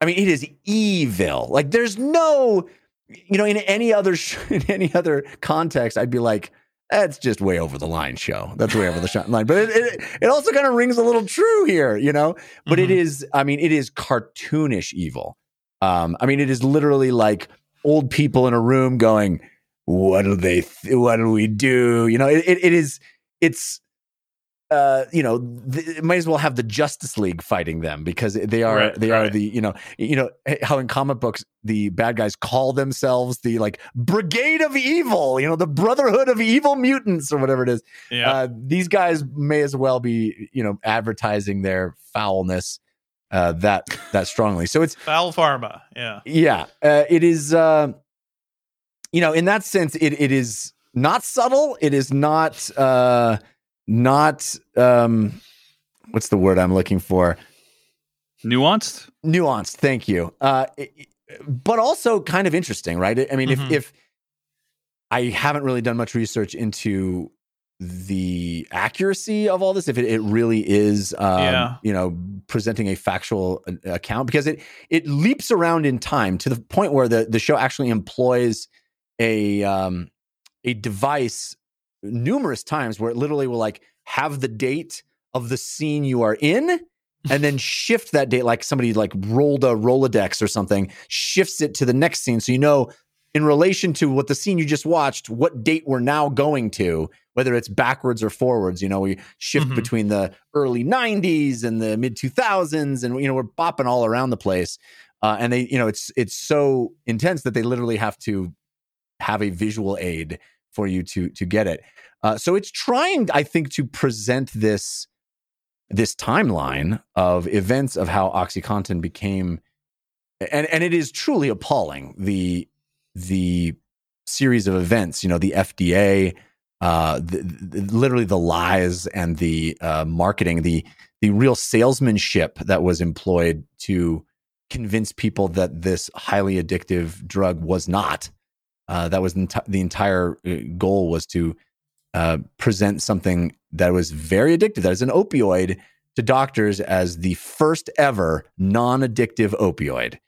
I 0.00 0.06
mean, 0.06 0.16
it 0.18 0.28
is 0.28 0.46
evil. 0.64 1.48
Like, 1.50 1.70
there's 1.72 1.98
no, 1.98 2.68
you 3.08 3.38
know, 3.38 3.44
in 3.44 3.58
any 3.58 3.92
other 3.92 4.16
sh- 4.16 4.38
in 4.50 4.62
any 4.70 4.92
other 4.94 5.24
context, 5.40 5.98
I'd 5.98 6.10
be 6.10 6.18
like, 6.18 6.52
that's 6.90 7.18
just 7.18 7.40
way 7.40 7.58
over 7.58 7.76
the 7.76 7.86
line. 7.86 8.16
Show 8.16 8.52
that's 8.56 8.74
way 8.74 8.88
over 8.88 8.98
the 9.00 9.08
shot 9.08 9.28
line. 9.30 9.44
But 9.46 9.58
it 9.58 9.70
it, 9.70 10.00
it 10.22 10.26
also 10.28 10.50
kind 10.52 10.66
of 10.66 10.74
rings 10.74 10.96
a 10.96 11.02
little 11.02 11.26
true 11.26 11.64
here, 11.66 11.96
you 11.96 12.12
know. 12.12 12.34
But 12.66 12.78
it 12.78 12.88
Mhm. 12.88 12.96
is, 12.96 13.26
I 13.34 13.44
mean, 13.44 13.60
it 13.60 13.72
is 13.72 13.90
cartoonish 13.90 14.92
evil. 14.94 15.36
Um, 15.82 16.16
I 16.20 16.26
mean, 16.26 16.40
it 16.40 16.48
is 16.48 16.64
literally 16.64 17.10
like 17.10 17.48
old 17.84 18.08
people 18.10 18.48
in 18.48 18.54
a 18.54 18.60
room 18.60 18.96
going, 18.96 19.40
"What 19.84 20.22
do 20.22 20.36
they? 20.36 20.62
Th- 20.62 20.96
what 20.96 21.16
do 21.16 21.30
we 21.30 21.46
do?" 21.46 22.06
You 22.06 22.18
know, 22.18 22.28
it, 22.28 22.44
it, 22.46 22.64
it 22.64 22.72
is. 22.72 23.00
It's. 23.40 23.80
Uh, 24.70 25.04
you 25.12 25.22
know, 25.22 25.38
th- 25.70 26.02
might 26.02 26.16
as 26.16 26.26
well 26.26 26.38
have 26.38 26.56
the 26.56 26.62
Justice 26.62 27.16
League 27.16 27.42
fighting 27.42 27.80
them 27.80 28.02
because 28.02 28.34
they 28.34 28.64
are 28.64 28.76
Right, 28.76 28.94
they 28.98 29.10
are 29.12 29.28
the 29.28 29.42
you 29.42 29.60
know 29.60 29.74
you 29.98 30.16
know 30.16 30.30
how 30.62 30.78
in 30.78 30.88
comic 30.88 31.20
books 31.20 31.44
the 31.62 31.90
bad 31.90 32.16
guys 32.16 32.34
call 32.34 32.72
themselves 32.72 33.38
the 33.40 33.58
like 33.60 33.78
Brigade 33.94 34.62
of 34.62 34.74
Evil, 34.74 35.38
you 35.38 35.46
know, 35.46 35.54
the 35.54 35.68
Brotherhood 35.68 36.28
of 36.28 36.40
Evil 36.40 36.74
Mutants 36.74 37.30
or 37.30 37.38
whatever 37.38 37.62
it 37.62 37.68
is. 37.68 37.82
Yeah. 38.10 38.32
Uh, 38.32 38.48
these 38.50 38.88
guys 38.88 39.22
may 39.36 39.60
as 39.60 39.76
well 39.76 40.00
be 40.00 40.48
you 40.52 40.64
know 40.64 40.78
advertising 40.82 41.62
their 41.62 41.94
foulness 42.12 42.80
uh, 43.30 43.52
that 43.52 43.86
that 44.12 44.26
strongly. 44.28 44.66
So 44.66 44.82
it's 44.82 44.94
Foul 44.94 45.32
Pharma. 45.32 45.82
Yeah. 45.94 46.20
yeah, 46.24 46.66
uh, 46.82 47.04
it 47.10 47.22
is. 47.22 47.52
You 49.14 49.20
know, 49.20 49.32
in 49.32 49.44
that 49.44 49.62
sense, 49.62 49.94
it 49.94 50.12
it 50.20 50.32
is 50.32 50.72
not 50.92 51.22
subtle. 51.22 51.78
It 51.80 51.94
is 51.94 52.12
not 52.12 52.68
uh, 52.76 53.38
not 53.86 54.56
um, 54.76 55.40
what's 56.10 56.28
the 56.30 56.36
word 56.36 56.58
I'm 56.58 56.74
looking 56.74 56.98
for? 56.98 57.36
Nuanced. 58.44 59.08
Nuanced. 59.24 59.76
Thank 59.76 60.08
you. 60.08 60.34
Uh, 60.40 60.66
it- 60.76 61.06
but 61.48 61.78
also 61.78 62.20
kind 62.20 62.46
of 62.46 62.54
interesting, 62.54 62.98
right? 62.98 63.32
I 63.32 63.36
mean, 63.36 63.48
Mhm. 63.48 63.70
if 63.70 63.70
if 63.72 63.92
I 65.10 65.22
haven't 65.26 65.62
really 65.62 65.80
done 65.80 65.96
much 65.96 66.14
research 66.16 66.54
into 66.54 67.30
the 67.80 68.66
accuracy 68.70 69.48
of 69.48 69.62
all 69.62 69.72
this, 69.74 69.88
if 69.88 69.96
it, 69.98 70.04
it 70.04 70.20
really 70.20 70.68
is, 70.68 71.14
um, 71.18 71.38
Yeah. 71.42 71.76
you 71.82 71.92
know, 71.92 72.16
presenting 72.48 72.88
a 72.88 72.94
factual 72.96 73.62
uh, 73.68 73.92
account, 73.92 74.26
because 74.26 74.46
it 74.48 74.60
it 74.90 75.06
leaps 75.06 75.50
around 75.52 75.86
in 75.86 75.98
time 75.98 76.36
to 76.38 76.48
the 76.48 76.56
point 76.60 76.92
where 76.92 77.08
the 77.08 77.26
the 77.28 77.38
show 77.38 77.56
actually 77.56 77.88
employs 77.90 78.68
a 79.18 79.62
um, 79.64 80.08
a 80.64 80.74
device 80.74 81.56
numerous 82.02 82.62
times 82.62 82.98
where 83.00 83.10
it 83.10 83.16
literally 83.16 83.46
will 83.46 83.58
like 83.58 83.80
have 84.04 84.40
the 84.40 84.48
date 84.48 85.02
of 85.32 85.48
the 85.48 85.56
scene 85.56 86.04
you 86.04 86.22
are 86.22 86.36
in 86.40 86.80
and 87.30 87.42
then 87.42 87.56
shift 87.58 88.12
that 88.12 88.28
date 88.28 88.44
like 88.44 88.62
somebody 88.62 88.92
like 88.92 89.12
rolled 89.16 89.64
a 89.64 89.68
rolodex 89.68 90.42
or 90.42 90.46
something 90.46 90.90
shifts 91.08 91.60
it 91.60 91.74
to 91.74 91.84
the 91.86 91.94
next 91.94 92.20
scene 92.20 92.40
so 92.40 92.52
you 92.52 92.58
know 92.58 92.90
in 93.34 93.44
relation 93.44 93.92
to 93.94 94.08
what 94.10 94.26
the 94.28 94.34
scene 94.34 94.58
you 94.58 94.64
just 94.66 94.86
watched 94.86 95.28
what 95.30 95.64
date 95.64 95.82
we're 95.86 95.98
now 96.00 96.28
going 96.28 96.70
to 96.70 97.08
whether 97.32 97.54
it's 97.54 97.68
backwards 97.68 98.22
or 98.22 98.28
forwards 98.30 98.82
you 98.82 98.88
know 98.88 99.00
we 99.00 99.18
shift 99.38 99.68
Mhm. 99.68 99.74
between 99.74 100.08
the 100.08 100.30
early 100.54 100.84
90s 100.84 101.64
and 101.64 101.80
the 101.80 101.96
mid 101.96 102.16
2000s 102.16 103.02
and 103.02 103.18
you 103.20 103.26
know 103.26 103.34
we're 103.34 103.42
bopping 103.44 103.86
all 103.86 104.04
around 104.04 104.28
the 104.30 104.36
place 104.36 104.78
uh, 105.22 105.36
and 105.40 105.52
they 105.52 105.66
you 105.70 105.78
know 105.78 105.88
it's 105.88 106.10
it's 106.16 106.34
so 106.34 106.92
intense 107.06 107.42
that 107.42 107.54
they 107.54 107.62
literally 107.62 107.96
have 107.96 108.18
to 108.18 108.52
have 109.20 109.42
a 109.42 109.50
visual 109.50 109.96
aid 110.00 110.38
for 110.72 110.86
you 110.86 111.02
to 111.02 111.28
to 111.30 111.44
get 111.44 111.66
it. 111.66 111.82
Uh, 112.24 112.38
so 112.38 112.54
it's 112.54 112.70
trying 112.70 113.28
i 113.34 113.42
think 113.42 113.70
to 113.70 113.84
present 113.84 114.50
this 114.54 115.06
this 115.90 116.14
timeline 116.14 117.00
of 117.14 117.46
events 117.48 117.96
of 117.96 118.08
how 118.08 118.30
oxycontin 118.30 119.00
became 119.00 119.60
and 120.50 120.66
and 120.68 120.82
it 120.82 120.94
is 120.94 121.12
truly 121.12 121.48
appalling 121.48 122.14
the 122.16 122.66
the 123.14 123.74
series 124.26 124.66
of 124.66 124.74
events 124.74 125.22
you 125.22 125.28
know 125.28 125.36
the 125.36 125.52
fda 125.54 126.34
uh 126.80 127.18
the, 127.18 127.42
the, 127.42 127.94
literally 127.94 128.24
the 128.24 128.38
lies 128.38 129.06
and 129.08 129.36
the 129.36 129.76
uh 129.82 130.04
marketing 130.06 130.62
the 130.62 130.84
the 131.20 131.28
real 131.30 131.54
salesmanship 131.54 132.58
that 132.60 132.82
was 132.82 133.02
employed 133.02 133.64
to 133.78 134.24
convince 134.70 135.12
people 135.12 135.48
that 135.48 135.82
this 135.82 136.10
highly 136.14 136.62
addictive 136.62 137.26
drug 137.26 137.62
was 137.62 137.86
not 137.86 138.30
uh 138.88 139.08
that 139.08 139.22
was 139.22 139.34
enti- 139.34 139.64
the 139.66 139.80
entire 139.80 140.38
uh, 140.46 140.56
goal 140.76 141.10
was 141.10 141.26
to 141.26 141.56
uh, 142.14 142.38
present 142.58 143.02
something 143.02 143.54
that 143.72 143.92
was 143.92 144.12
very 144.12 144.56
addictive, 144.56 144.82
that 144.82 144.92
is 144.92 145.02
an 145.02 145.08
opioid, 145.10 145.76
to 146.14 146.22
doctors 146.22 146.78
as 146.80 147.18
the 147.18 147.34
first 147.34 147.90
ever 147.98 148.44
non-addictive 148.56 149.50
opioid 149.58 150.18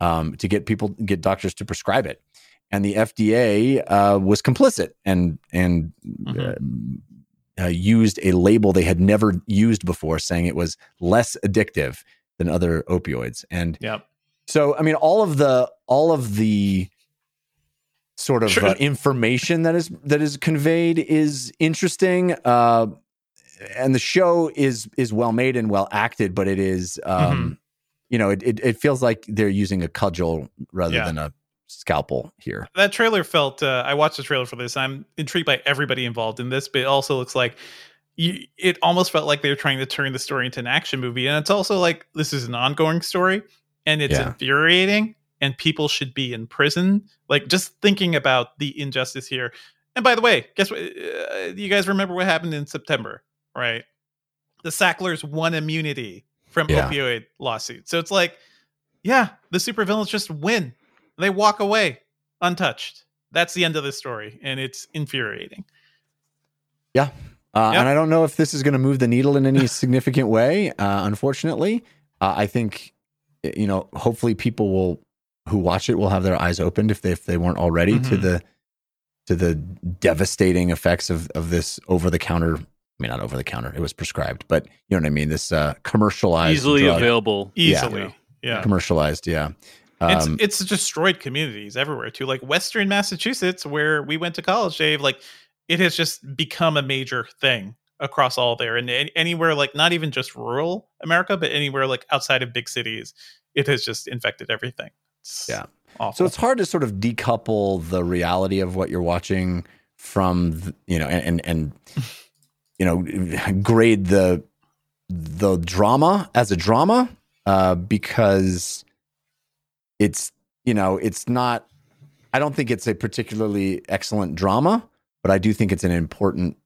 um, 0.00 0.36
to 0.36 0.46
get 0.46 0.66
people, 0.66 0.90
get 1.04 1.20
doctors 1.20 1.52
to 1.54 1.64
prescribe 1.64 2.06
it. 2.06 2.22
And 2.70 2.84
the 2.84 2.94
FDA 2.94 3.82
uh, 3.88 4.18
was 4.18 4.40
complicit 4.40 4.90
and 5.04 5.38
and 5.52 5.92
uh, 6.28 6.54
uh, 7.60 7.66
used 7.66 8.18
a 8.22 8.32
label 8.32 8.72
they 8.72 8.84
had 8.84 9.00
never 9.00 9.42
used 9.46 9.84
before, 9.84 10.18
saying 10.18 10.46
it 10.46 10.56
was 10.56 10.76
less 11.00 11.36
addictive 11.44 12.02
than 12.38 12.48
other 12.48 12.82
opioids. 12.88 13.44
And 13.50 13.76
Yep. 13.80 14.06
so, 14.46 14.76
I 14.76 14.82
mean, 14.82 14.94
all 14.94 15.22
of 15.22 15.36
the 15.36 15.70
all 15.86 16.12
of 16.12 16.36
the 16.36 16.88
sort 18.22 18.42
of 18.42 18.50
Sure. 18.50 18.68
uh, 18.68 18.74
information 18.74 19.62
that 19.62 19.74
is 19.74 19.90
that 20.04 20.20
is 20.22 20.36
conveyed 20.36 20.98
is 20.98 21.52
interesting, 21.58 22.34
uh, 22.44 22.86
and 23.76 23.94
the 23.94 23.98
show 23.98 24.50
is 24.54 24.88
is 24.96 25.12
well 25.12 25.32
made 25.32 25.56
and 25.56 25.70
well 25.70 25.88
acted, 25.92 26.34
but 26.34 26.46
it 26.48 26.58
is, 26.58 27.00
um, 27.04 27.20
Mm-hmm. 27.20 27.52
you 28.10 28.18
know, 28.18 28.30
it, 28.30 28.42
it 28.42 28.60
it 28.60 28.76
feels 28.80 29.02
like 29.02 29.24
they're 29.28 29.48
using 29.48 29.82
a 29.82 29.88
cudgel 29.88 30.48
rather 30.72 30.96
Yeah. 30.96 31.04
than 31.06 31.18
a 31.18 31.32
scalpel 31.68 32.32
here. 32.38 32.66
that 32.76 32.92
trailer 32.92 33.24
felt 33.24 33.62
uh, 33.62 33.82
i 33.86 33.94
watched 33.94 34.18
the 34.18 34.22
trailer 34.22 34.44
for 34.44 34.56
this 34.56 34.76
i'm 34.76 35.06
intrigued 35.16 35.46
by 35.46 35.58
everybody 35.64 36.04
involved 36.04 36.38
in 36.38 36.50
this 36.50 36.68
but 36.68 36.82
it 36.82 36.84
also 36.84 37.16
looks 37.16 37.34
like 37.34 37.56
you, 38.16 38.40
it 38.58 38.76
almost 38.82 39.10
felt 39.10 39.26
like 39.26 39.40
they 39.40 39.48
were 39.48 39.56
trying 39.56 39.78
to 39.78 39.86
turn 39.86 40.12
the 40.12 40.18
story 40.18 40.44
into 40.44 40.60
an 40.60 40.66
action 40.66 41.00
movie 41.00 41.26
and 41.26 41.38
it's 41.38 41.48
also 41.48 41.78
like 41.78 42.06
this 42.14 42.34
is 42.34 42.44
an 42.44 42.54
ongoing 42.54 43.00
story 43.00 43.40
and 43.86 44.02
it's 44.02 44.12
Yeah. 44.18 44.26
infuriating 44.28 45.14
and 45.42 45.58
people 45.58 45.88
should 45.88 46.14
be 46.14 46.32
in 46.32 46.46
prison 46.46 47.02
like 47.28 47.48
just 47.48 47.78
thinking 47.82 48.14
about 48.16 48.58
the 48.58 48.80
injustice 48.80 49.26
here 49.26 49.52
and 49.96 50.02
by 50.02 50.14
the 50.14 50.22
way 50.22 50.46
guess 50.56 50.70
what 50.70 50.80
uh, 50.80 51.52
you 51.54 51.68
guys 51.68 51.86
remember 51.86 52.14
what 52.14 52.24
happened 52.24 52.54
in 52.54 52.66
september 52.66 53.22
right 53.54 53.84
the 54.62 54.70
sacklers 54.72 55.22
won 55.22 55.52
immunity 55.52 56.24
from 56.46 56.70
Yeah. 56.70 56.88
opioid 56.88 57.26
lawsuits 57.38 57.90
so 57.90 57.98
it's 57.98 58.10
like 58.10 58.38
yeah 59.02 59.28
the 59.50 59.58
supervillains 59.58 60.08
just 60.08 60.30
win 60.30 60.72
they 61.18 61.28
walk 61.28 61.60
away 61.60 61.98
untouched. 62.40 63.04
That's 63.30 63.54
the 63.54 63.64
end 63.64 63.76
of 63.76 63.84
the 63.84 63.92
story, 63.92 64.38
and 64.42 64.58
it's 64.58 64.86
infuriating. 64.94 65.64
Uh, 66.98 67.00
Yep. 67.04 67.14
And 67.54 67.88
I 67.88 67.94
don't 67.94 68.08
know 68.10 68.24
if 68.24 68.36
this 68.36 68.54
is 68.54 68.62
going 68.62 68.72
to 68.72 68.78
move 68.78 68.98
the 68.98 69.08
needle 69.08 69.36
in 69.36 69.46
any 69.46 69.66
significant 69.68 70.28
way. 70.28 70.70
Uh, 70.72 71.06
unfortunately, 71.06 71.84
uh, 72.20 72.34
I 72.36 72.46
think 72.46 72.94
you 73.42 73.66
know. 73.66 73.88
Hopefully, 73.94 74.34
people 74.34 74.72
will 74.72 75.00
who 75.48 75.58
watch 75.58 75.88
it 75.90 75.96
will 75.98 76.08
have 76.10 76.22
their 76.22 76.40
eyes 76.40 76.60
opened 76.60 76.90
if 76.90 77.00
they 77.02 77.12
if 77.12 77.24
they 77.24 77.36
weren't 77.36 77.58
already 77.58 77.98
to 77.98 78.16
Mhm. 78.16 78.22
the 78.22 78.42
to 79.26 79.34
the 79.36 79.54
devastating 79.54 80.70
effects 80.70 81.10
of 81.10 81.28
of 81.30 81.50
this 81.50 81.78
over 81.88 82.10
the 82.10 82.18
counter. 82.18 82.56
I 82.56 82.60
mean, 83.02 83.10
not 83.10 83.20
over 83.20 83.36
the 83.36 83.44
counter; 83.44 83.72
it 83.74 83.80
was 83.80 83.92
prescribed, 83.92 84.44
but 84.48 84.66
you 84.88 84.96
know 84.96 84.98
what 85.02 85.06
I 85.06 85.10
mean. 85.10 85.28
This 85.28 85.50
uh, 85.50 85.74
commercialized, 85.82 86.54
Easily 86.54 86.82
drug. 86.82 86.98
available. 86.98 87.52
Easily, 87.56 88.14
yeah. 88.42 88.62
commercialized. 88.62 89.26
Yeah, 89.26 89.52
It's 90.00 90.26
Um, 90.26 90.36
it's 90.40 90.58
destroyed 90.60 91.18
communities 91.18 91.76
everywhere 91.76 92.10
too. 92.10 92.26
Like 92.26 92.40
Western 92.42 92.88
Massachusetts, 92.88 93.66
where 93.66 94.02
we 94.02 94.16
went 94.16 94.34
to 94.36 94.42
college, 94.42 94.76
Dave. 94.78 95.00
Like 95.00 95.20
it 95.68 95.80
has 95.80 95.96
just 95.96 96.36
become 96.36 96.76
a 96.76 96.82
major 96.82 97.26
thing 97.40 97.74
across 97.98 98.36
all 98.38 98.54
there, 98.56 98.76
and 98.76 98.90
anywhere 99.16 99.54
like 99.54 99.74
not 99.74 99.92
even 99.92 100.10
just 100.12 100.34
rural 100.36 100.88
America, 101.02 101.36
but 101.36 101.50
anywhere 101.50 101.86
like 101.86 102.04
outside 102.12 102.42
of 102.42 102.52
big 102.52 102.68
cities, 102.68 103.14
it 103.54 103.66
has 103.66 103.84
just 103.84 104.06
infected 104.06 104.50
everything. 104.50 104.90
It's 105.22 105.46
Yeah. 105.48 105.66
awful. 105.98 106.16
So 106.16 106.24
it's 106.26 106.36
hard 106.36 106.58
to 106.58 106.66
sort 106.66 106.82
of 106.82 106.92
decouple 106.94 107.88
the 107.88 108.04
reality 108.04 108.60
of 108.60 108.76
what 108.76 108.90
you're 108.90 109.02
watching 109.02 109.64
from, 109.96 110.60
th- 110.60 110.74
you 110.86 110.98
know, 110.98 111.06
and, 111.06 111.40
and, 111.44 111.72
and 111.96 112.04
you 112.78 112.84
know, 112.86 113.52
grade 113.62 114.06
the 114.06 114.42
the 115.08 115.56
drama 115.58 116.30
as 116.34 116.50
a 116.50 116.56
drama 116.56 117.08
uh, 117.44 117.74
because 117.74 118.84
it's 119.98 120.32
you 120.64 120.74
know 120.74 120.96
it's 120.96 121.28
not. 121.28 121.66
I 122.32 122.38
don't 122.38 122.54
think 122.54 122.70
it's 122.70 122.86
a 122.86 122.94
particularly 122.94 123.82
excellent 123.90 124.36
drama, 124.36 124.88
but 125.22 125.30
I 125.30 125.36
do 125.38 125.52
think 125.52 125.70
it's 125.70 125.84
an 125.84 125.90
important 125.90 126.56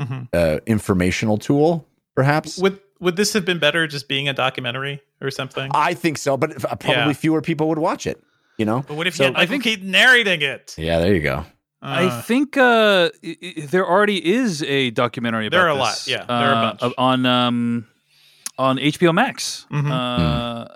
Mhm. 0.00 0.28
uh, 0.32 0.60
informational 0.64 1.38
tool, 1.38 1.84
perhaps. 2.14 2.56
would 2.58 2.78
would 3.00 3.16
this 3.16 3.32
have 3.32 3.44
been 3.44 3.58
better 3.58 3.86
just 3.86 4.08
being 4.08 4.28
a 4.28 4.32
documentary 4.32 5.00
or 5.20 5.30
something? 5.30 5.70
I 5.74 5.94
think 5.94 6.18
so, 6.18 6.36
but 6.36 6.58
probably 6.58 6.92
Yeah. 6.94 7.12
fewer 7.12 7.40
people 7.42 7.68
would 7.68 7.78
watch 7.78 8.06
it. 8.06 8.22
You 8.58 8.64
know. 8.64 8.84
but 8.88 8.96
what 8.96 9.06
if 9.06 9.14
so 9.14 9.22
you 9.24 9.32
had 9.32 9.40
I 9.40 9.46
think- 9.46 9.62
Keaton 9.62 9.90
narrating 9.92 10.42
it? 10.42 10.74
Yeah, 10.76 10.98
there 10.98 11.14
you 11.14 11.20
go. 11.22 11.44
I 11.80 12.06
Uh, 12.06 12.22
think 12.22 12.56
uh, 12.56 13.10
i- 13.24 13.36
i- 13.40 13.60
there 13.70 13.86
already 13.88 14.18
is 14.34 14.64
a 14.64 14.90
documentary 14.90 15.46
about 15.46 15.56
There 15.58 15.66
are 15.66 15.70
a 15.70 15.74
lot, 15.76 15.94
this, 15.94 16.08
yeah, 16.08 16.24
there 16.24 16.36
are 16.36 16.52
a 16.52 16.56
uh, 16.66 16.74
bunch. 16.74 16.94
on 16.98 17.24
um, 17.26 17.86
on 18.58 18.78
HBO 18.78 19.12
Max. 19.14 19.64
Mhm. 19.70 19.88
Uh, 19.92 20.66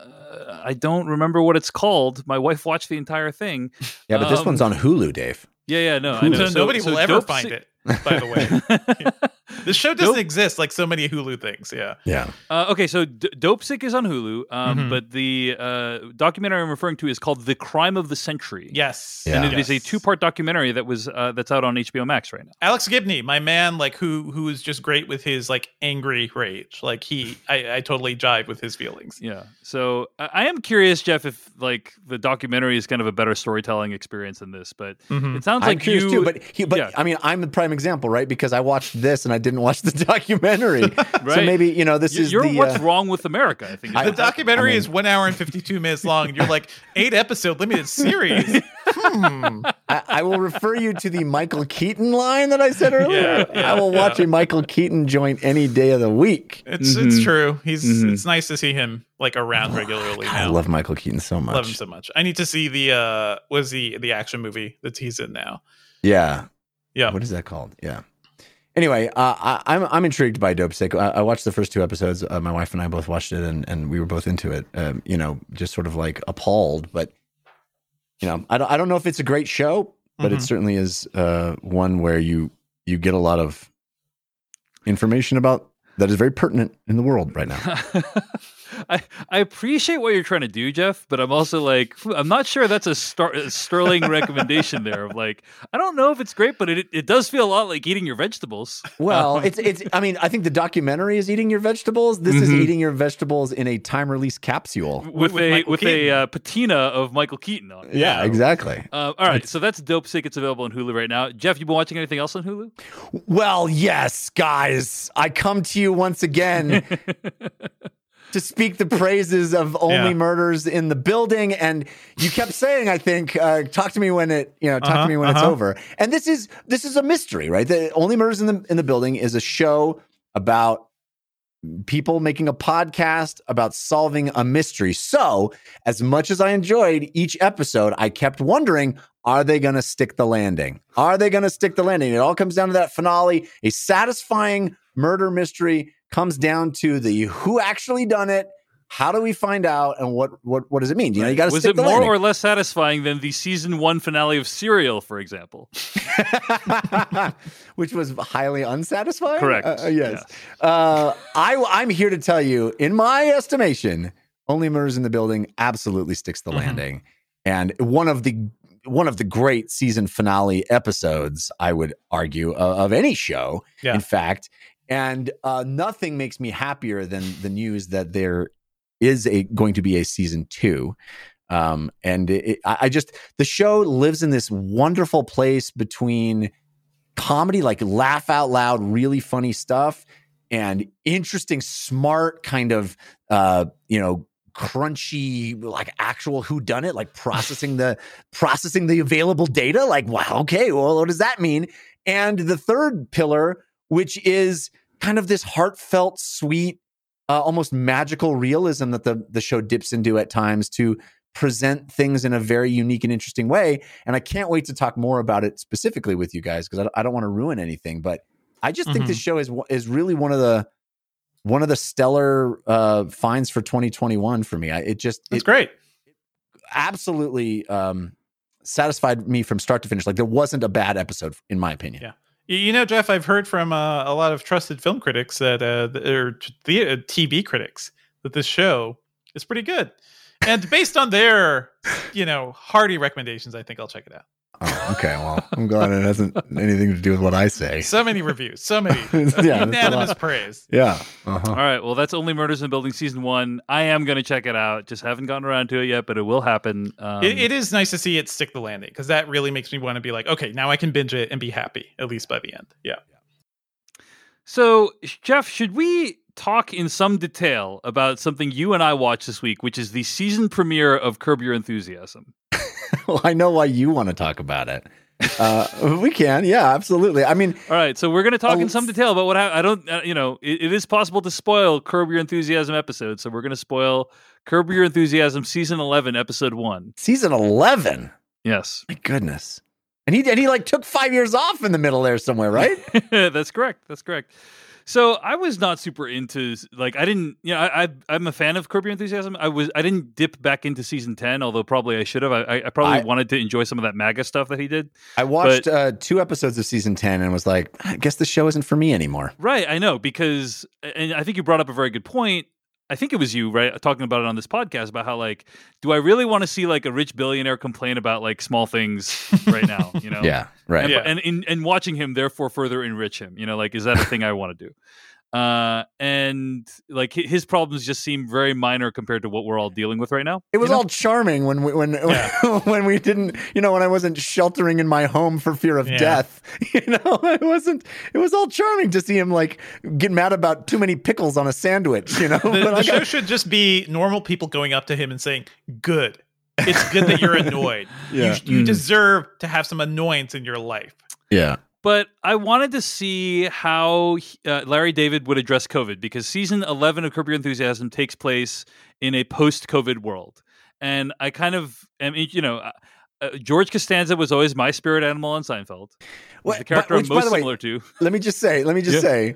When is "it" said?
7.54-7.66, 19.52-19.58, 35.36-35.44, 73.32-73.42, 74.50-74.66, 80.32-80.38, 96.68-96.86, 96.92-97.06, 107.88-107.94, 124.30-124.54, 142.12-142.16, 148.30-148.46, 150.90-150.98, 151.64-151.74, 182.28-182.58, 196.84-196.94, 215.44-215.58, 224.80-224.98, 225.42-225.44, 244.06-244.14, 245.90-246.02, 254.46-254.56, 255.80-255.86, 256.18-256.22, 257.24-257.38, 257.38-257.52, 258.18-258.28, 261.14-261.30, 274.68-274.86, 280.42-280.62, 280.62-280.72, 313.12-313.16, 314.20-314.26, 330.52-330.58, 337.22-337.40, 338.12-338.18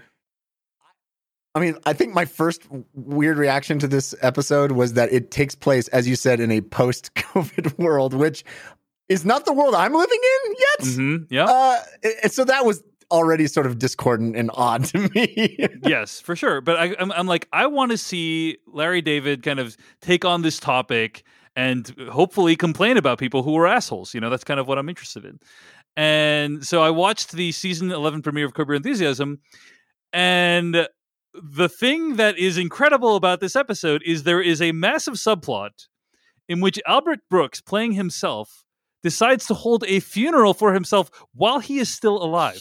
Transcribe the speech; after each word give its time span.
I 1.55 1.61
mean, 1.61 1.79
I 1.87 1.95
think 1.95 2.13
my 2.15 2.27
first 2.27 2.63
weird 2.93 3.39
reaction 3.39 3.79
to 3.79 3.89
this 3.89 4.15
episode 4.21 4.73
was 4.73 4.93
that 4.93 5.11
it 5.13 5.31
takes 5.31 5.55
place, 5.55 5.89
as 5.89 6.07
you 6.07 6.15
said, 6.15 6.39
in 6.39 6.51
a 6.51 6.61
post-COVID 6.61 7.79
world, 7.79 8.13
which 8.13 8.45
is 9.09 9.25
not 9.25 9.45
the 9.45 9.53
world 9.53 9.75
I'm 9.75 9.93
living 9.93 10.21
in 10.47 10.55
yet. 10.59 10.95
hmm 10.95 11.17
yeah. 11.31 11.45
Uh, 11.45 11.83
and 12.23 12.33
so 12.33 12.45
that 12.45 12.65
was 12.65 12.83
already 13.11 13.47
sort 13.47 13.67
of 13.67 13.79
discordant 13.79 14.37
and 14.37 14.51
odd 14.55 14.85
to 14.87 15.09
me. 15.15 15.57
yes, 15.87 16.21
for 16.21 16.35
sure. 16.35 16.61
But 16.61 16.77
I, 16.77 16.97
I'm, 16.99 17.13
I'm 17.13 17.27
like, 17.27 17.49
I 17.53 17.67
want 17.67 17.93
to 17.93 17.99
see 17.99 18.59
Larry 18.67 19.03
David 19.03 19.43
kind 19.43 19.61
of 19.61 19.77
take 20.01 20.25
on 20.25 20.43
this 20.43 20.59
topic 20.59 21.25
and 21.55 21.89
hopefully 22.11 22.57
complain 22.57 22.97
about 22.97 23.19
people 23.19 23.43
who 23.43 23.57
are 23.57 23.67
assholes. 23.67 24.13
You 24.13 24.21
know, 24.21 24.29
that's 24.29 24.45
kind 24.45 24.61
of 24.61 24.69
what 24.69 24.79
I'm 24.79 24.89
interested 24.89 25.25
in. 25.25 25.39
And 25.97 26.65
so 26.67 26.83
I 26.83 26.91
watched 26.91 27.33
the 27.33 27.53
season 27.53 27.91
11 27.91 28.23
premiere 28.23 28.45
of 28.45 28.55
Curb 28.55 28.69
Your 28.69 28.77
Enthusiasm, 28.77 29.41
and 30.13 30.87
the 31.33 31.69
thing 31.69 32.17
that 32.17 32.39
is 32.39 32.59
incredible 32.59 33.17
about 33.17 33.41
this 33.41 33.57
episode 33.57 34.03
is 34.05 34.23
there 34.23 34.43
is 34.43 34.61
a 34.61 34.73
massive 34.73 35.15
subplot 35.15 35.89
in 36.49 36.61
which 36.61 36.79
Albert 36.87 37.21
Brooks, 37.31 37.61
playing 37.61 37.93
himself, 37.93 38.66
decides 39.07 39.47
to 39.47 39.55
hold 39.55 39.85
a 39.87 40.01
funeral 40.01 40.53
for 40.55 40.73
himself 40.75 41.11
while 41.35 41.59
he 41.61 41.79
is 41.79 41.89
still 41.89 42.23
alive. 42.23 42.61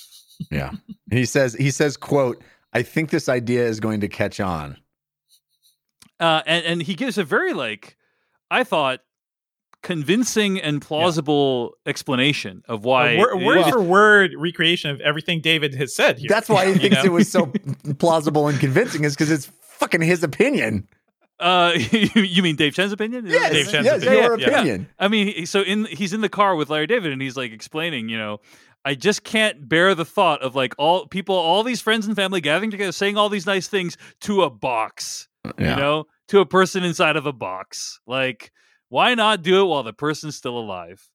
yeah. 0.51 0.71
He 1.11 1.25
says, 1.25 1.53
he 1.55 1.71
says, 1.71 1.97
quote, 1.97 2.41
I 2.73 2.81
think 2.83 3.09
this 3.09 3.27
idea 3.29 3.65
is 3.65 3.79
going 3.79 4.01
to 4.01 4.07
catch 4.07 4.39
on. 4.39 4.77
uh, 6.19 6.41
and 6.45 6.65
and 6.65 6.81
he 6.81 6.93
gives 6.95 7.17
a 7.17 7.23
very 7.23 7.53
like 7.53 7.97
I 8.51 8.63
thought 8.63 8.99
convincing 9.81 10.59
and 10.59 10.81
plausible 10.81 11.73
explanation 11.85 12.63
of 12.67 12.83
why 12.83 13.11
A 13.11 13.17
wor- 13.17 13.37
word 13.37 13.57
it- 13.59 13.69
for 13.71 13.81
word 13.81 14.31
recreation 14.37 14.89
of 14.91 14.99
everything 15.01 15.41
David 15.41 15.75
has 15.75 15.95
said 15.95 16.17
here. 16.17 16.27
That's 16.29 16.49
why 16.49 16.71
he 16.73 16.79
thinks 16.79 16.97
know? 16.97 17.03
it 17.05 17.11
was 17.11 17.31
so 17.31 17.51
plausible 17.99 18.47
and 18.47 18.59
convincing 18.59 19.03
is 19.03 19.13
because 19.13 19.29
it's 19.31 19.45
fucking 19.61 20.01
his 20.01 20.23
opinion. 20.23 20.87
Uh, 21.39 21.73
you 21.91 22.41
mean 22.43 22.55
Dave 22.55 22.73
Chen's 22.73 22.91
opinion? 22.91 23.25
Yes, 23.27 23.51
Dave 23.51 23.69
Chen's 23.71 23.85
yes, 23.85 24.01
opinion. 24.03 24.23
your 24.23 24.39
Yeah. 24.39 24.47
opinion. 24.47 24.87
I 24.99 25.07
mean, 25.07 25.45
so 25.45 25.61
in 25.61 25.85
he's 25.85 26.13
in 26.13 26.21
the 26.21 26.29
car 26.29 26.55
with 26.55 26.69
Larry 26.69 26.87
David, 26.87 27.11
and 27.11 27.21
he's 27.21 27.35
like 27.37 27.51
explaining, 27.51 28.09
you 28.09 28.17
know, 28.17 28.39
I 28.83 28.95
just 28.95 29.23
can't 29.23 29.67
bear 29.67 29.95
the 29.95 30.05
thought 30.05 30.41
of 30.41 30.55
like 30.55 30.73
all 30.77 31.07
people, 31.07 31.35
all 31.35 31.63
these 31.63 31.81
friends 31.81 32.05
and 32.07 32.15
family 32.15 32.39
gathering 32.41 32.71
together, 32.71 32.91
saying 32.91 33.17
all 33.17 33.29
these 33.29 33.45
nice 33.47 33.67
things 33.67 33.97
to 34.21 34.43
a 34.43 34.49
box, 34.49 35.27
Yeah. 35.57 35.71
you 35.71 35.81
know, 35.81 36.05
to 36.29 36.39
a 36.39 36.45
person 36.45 36.83
inside 36.83 37.15
of 37.15 37.25
a 37.25 37.33
box. 37.33 37.99
Like, 38.07 38.51
why 38.89 39.15
not 39.15 39.41
do 39.41 39.61
it 39.61 39.65
while 39.65 39.83
the 39.83 39.93
person's 39.93 40.35
still 40.35 40.57
alive? 40.57 41.07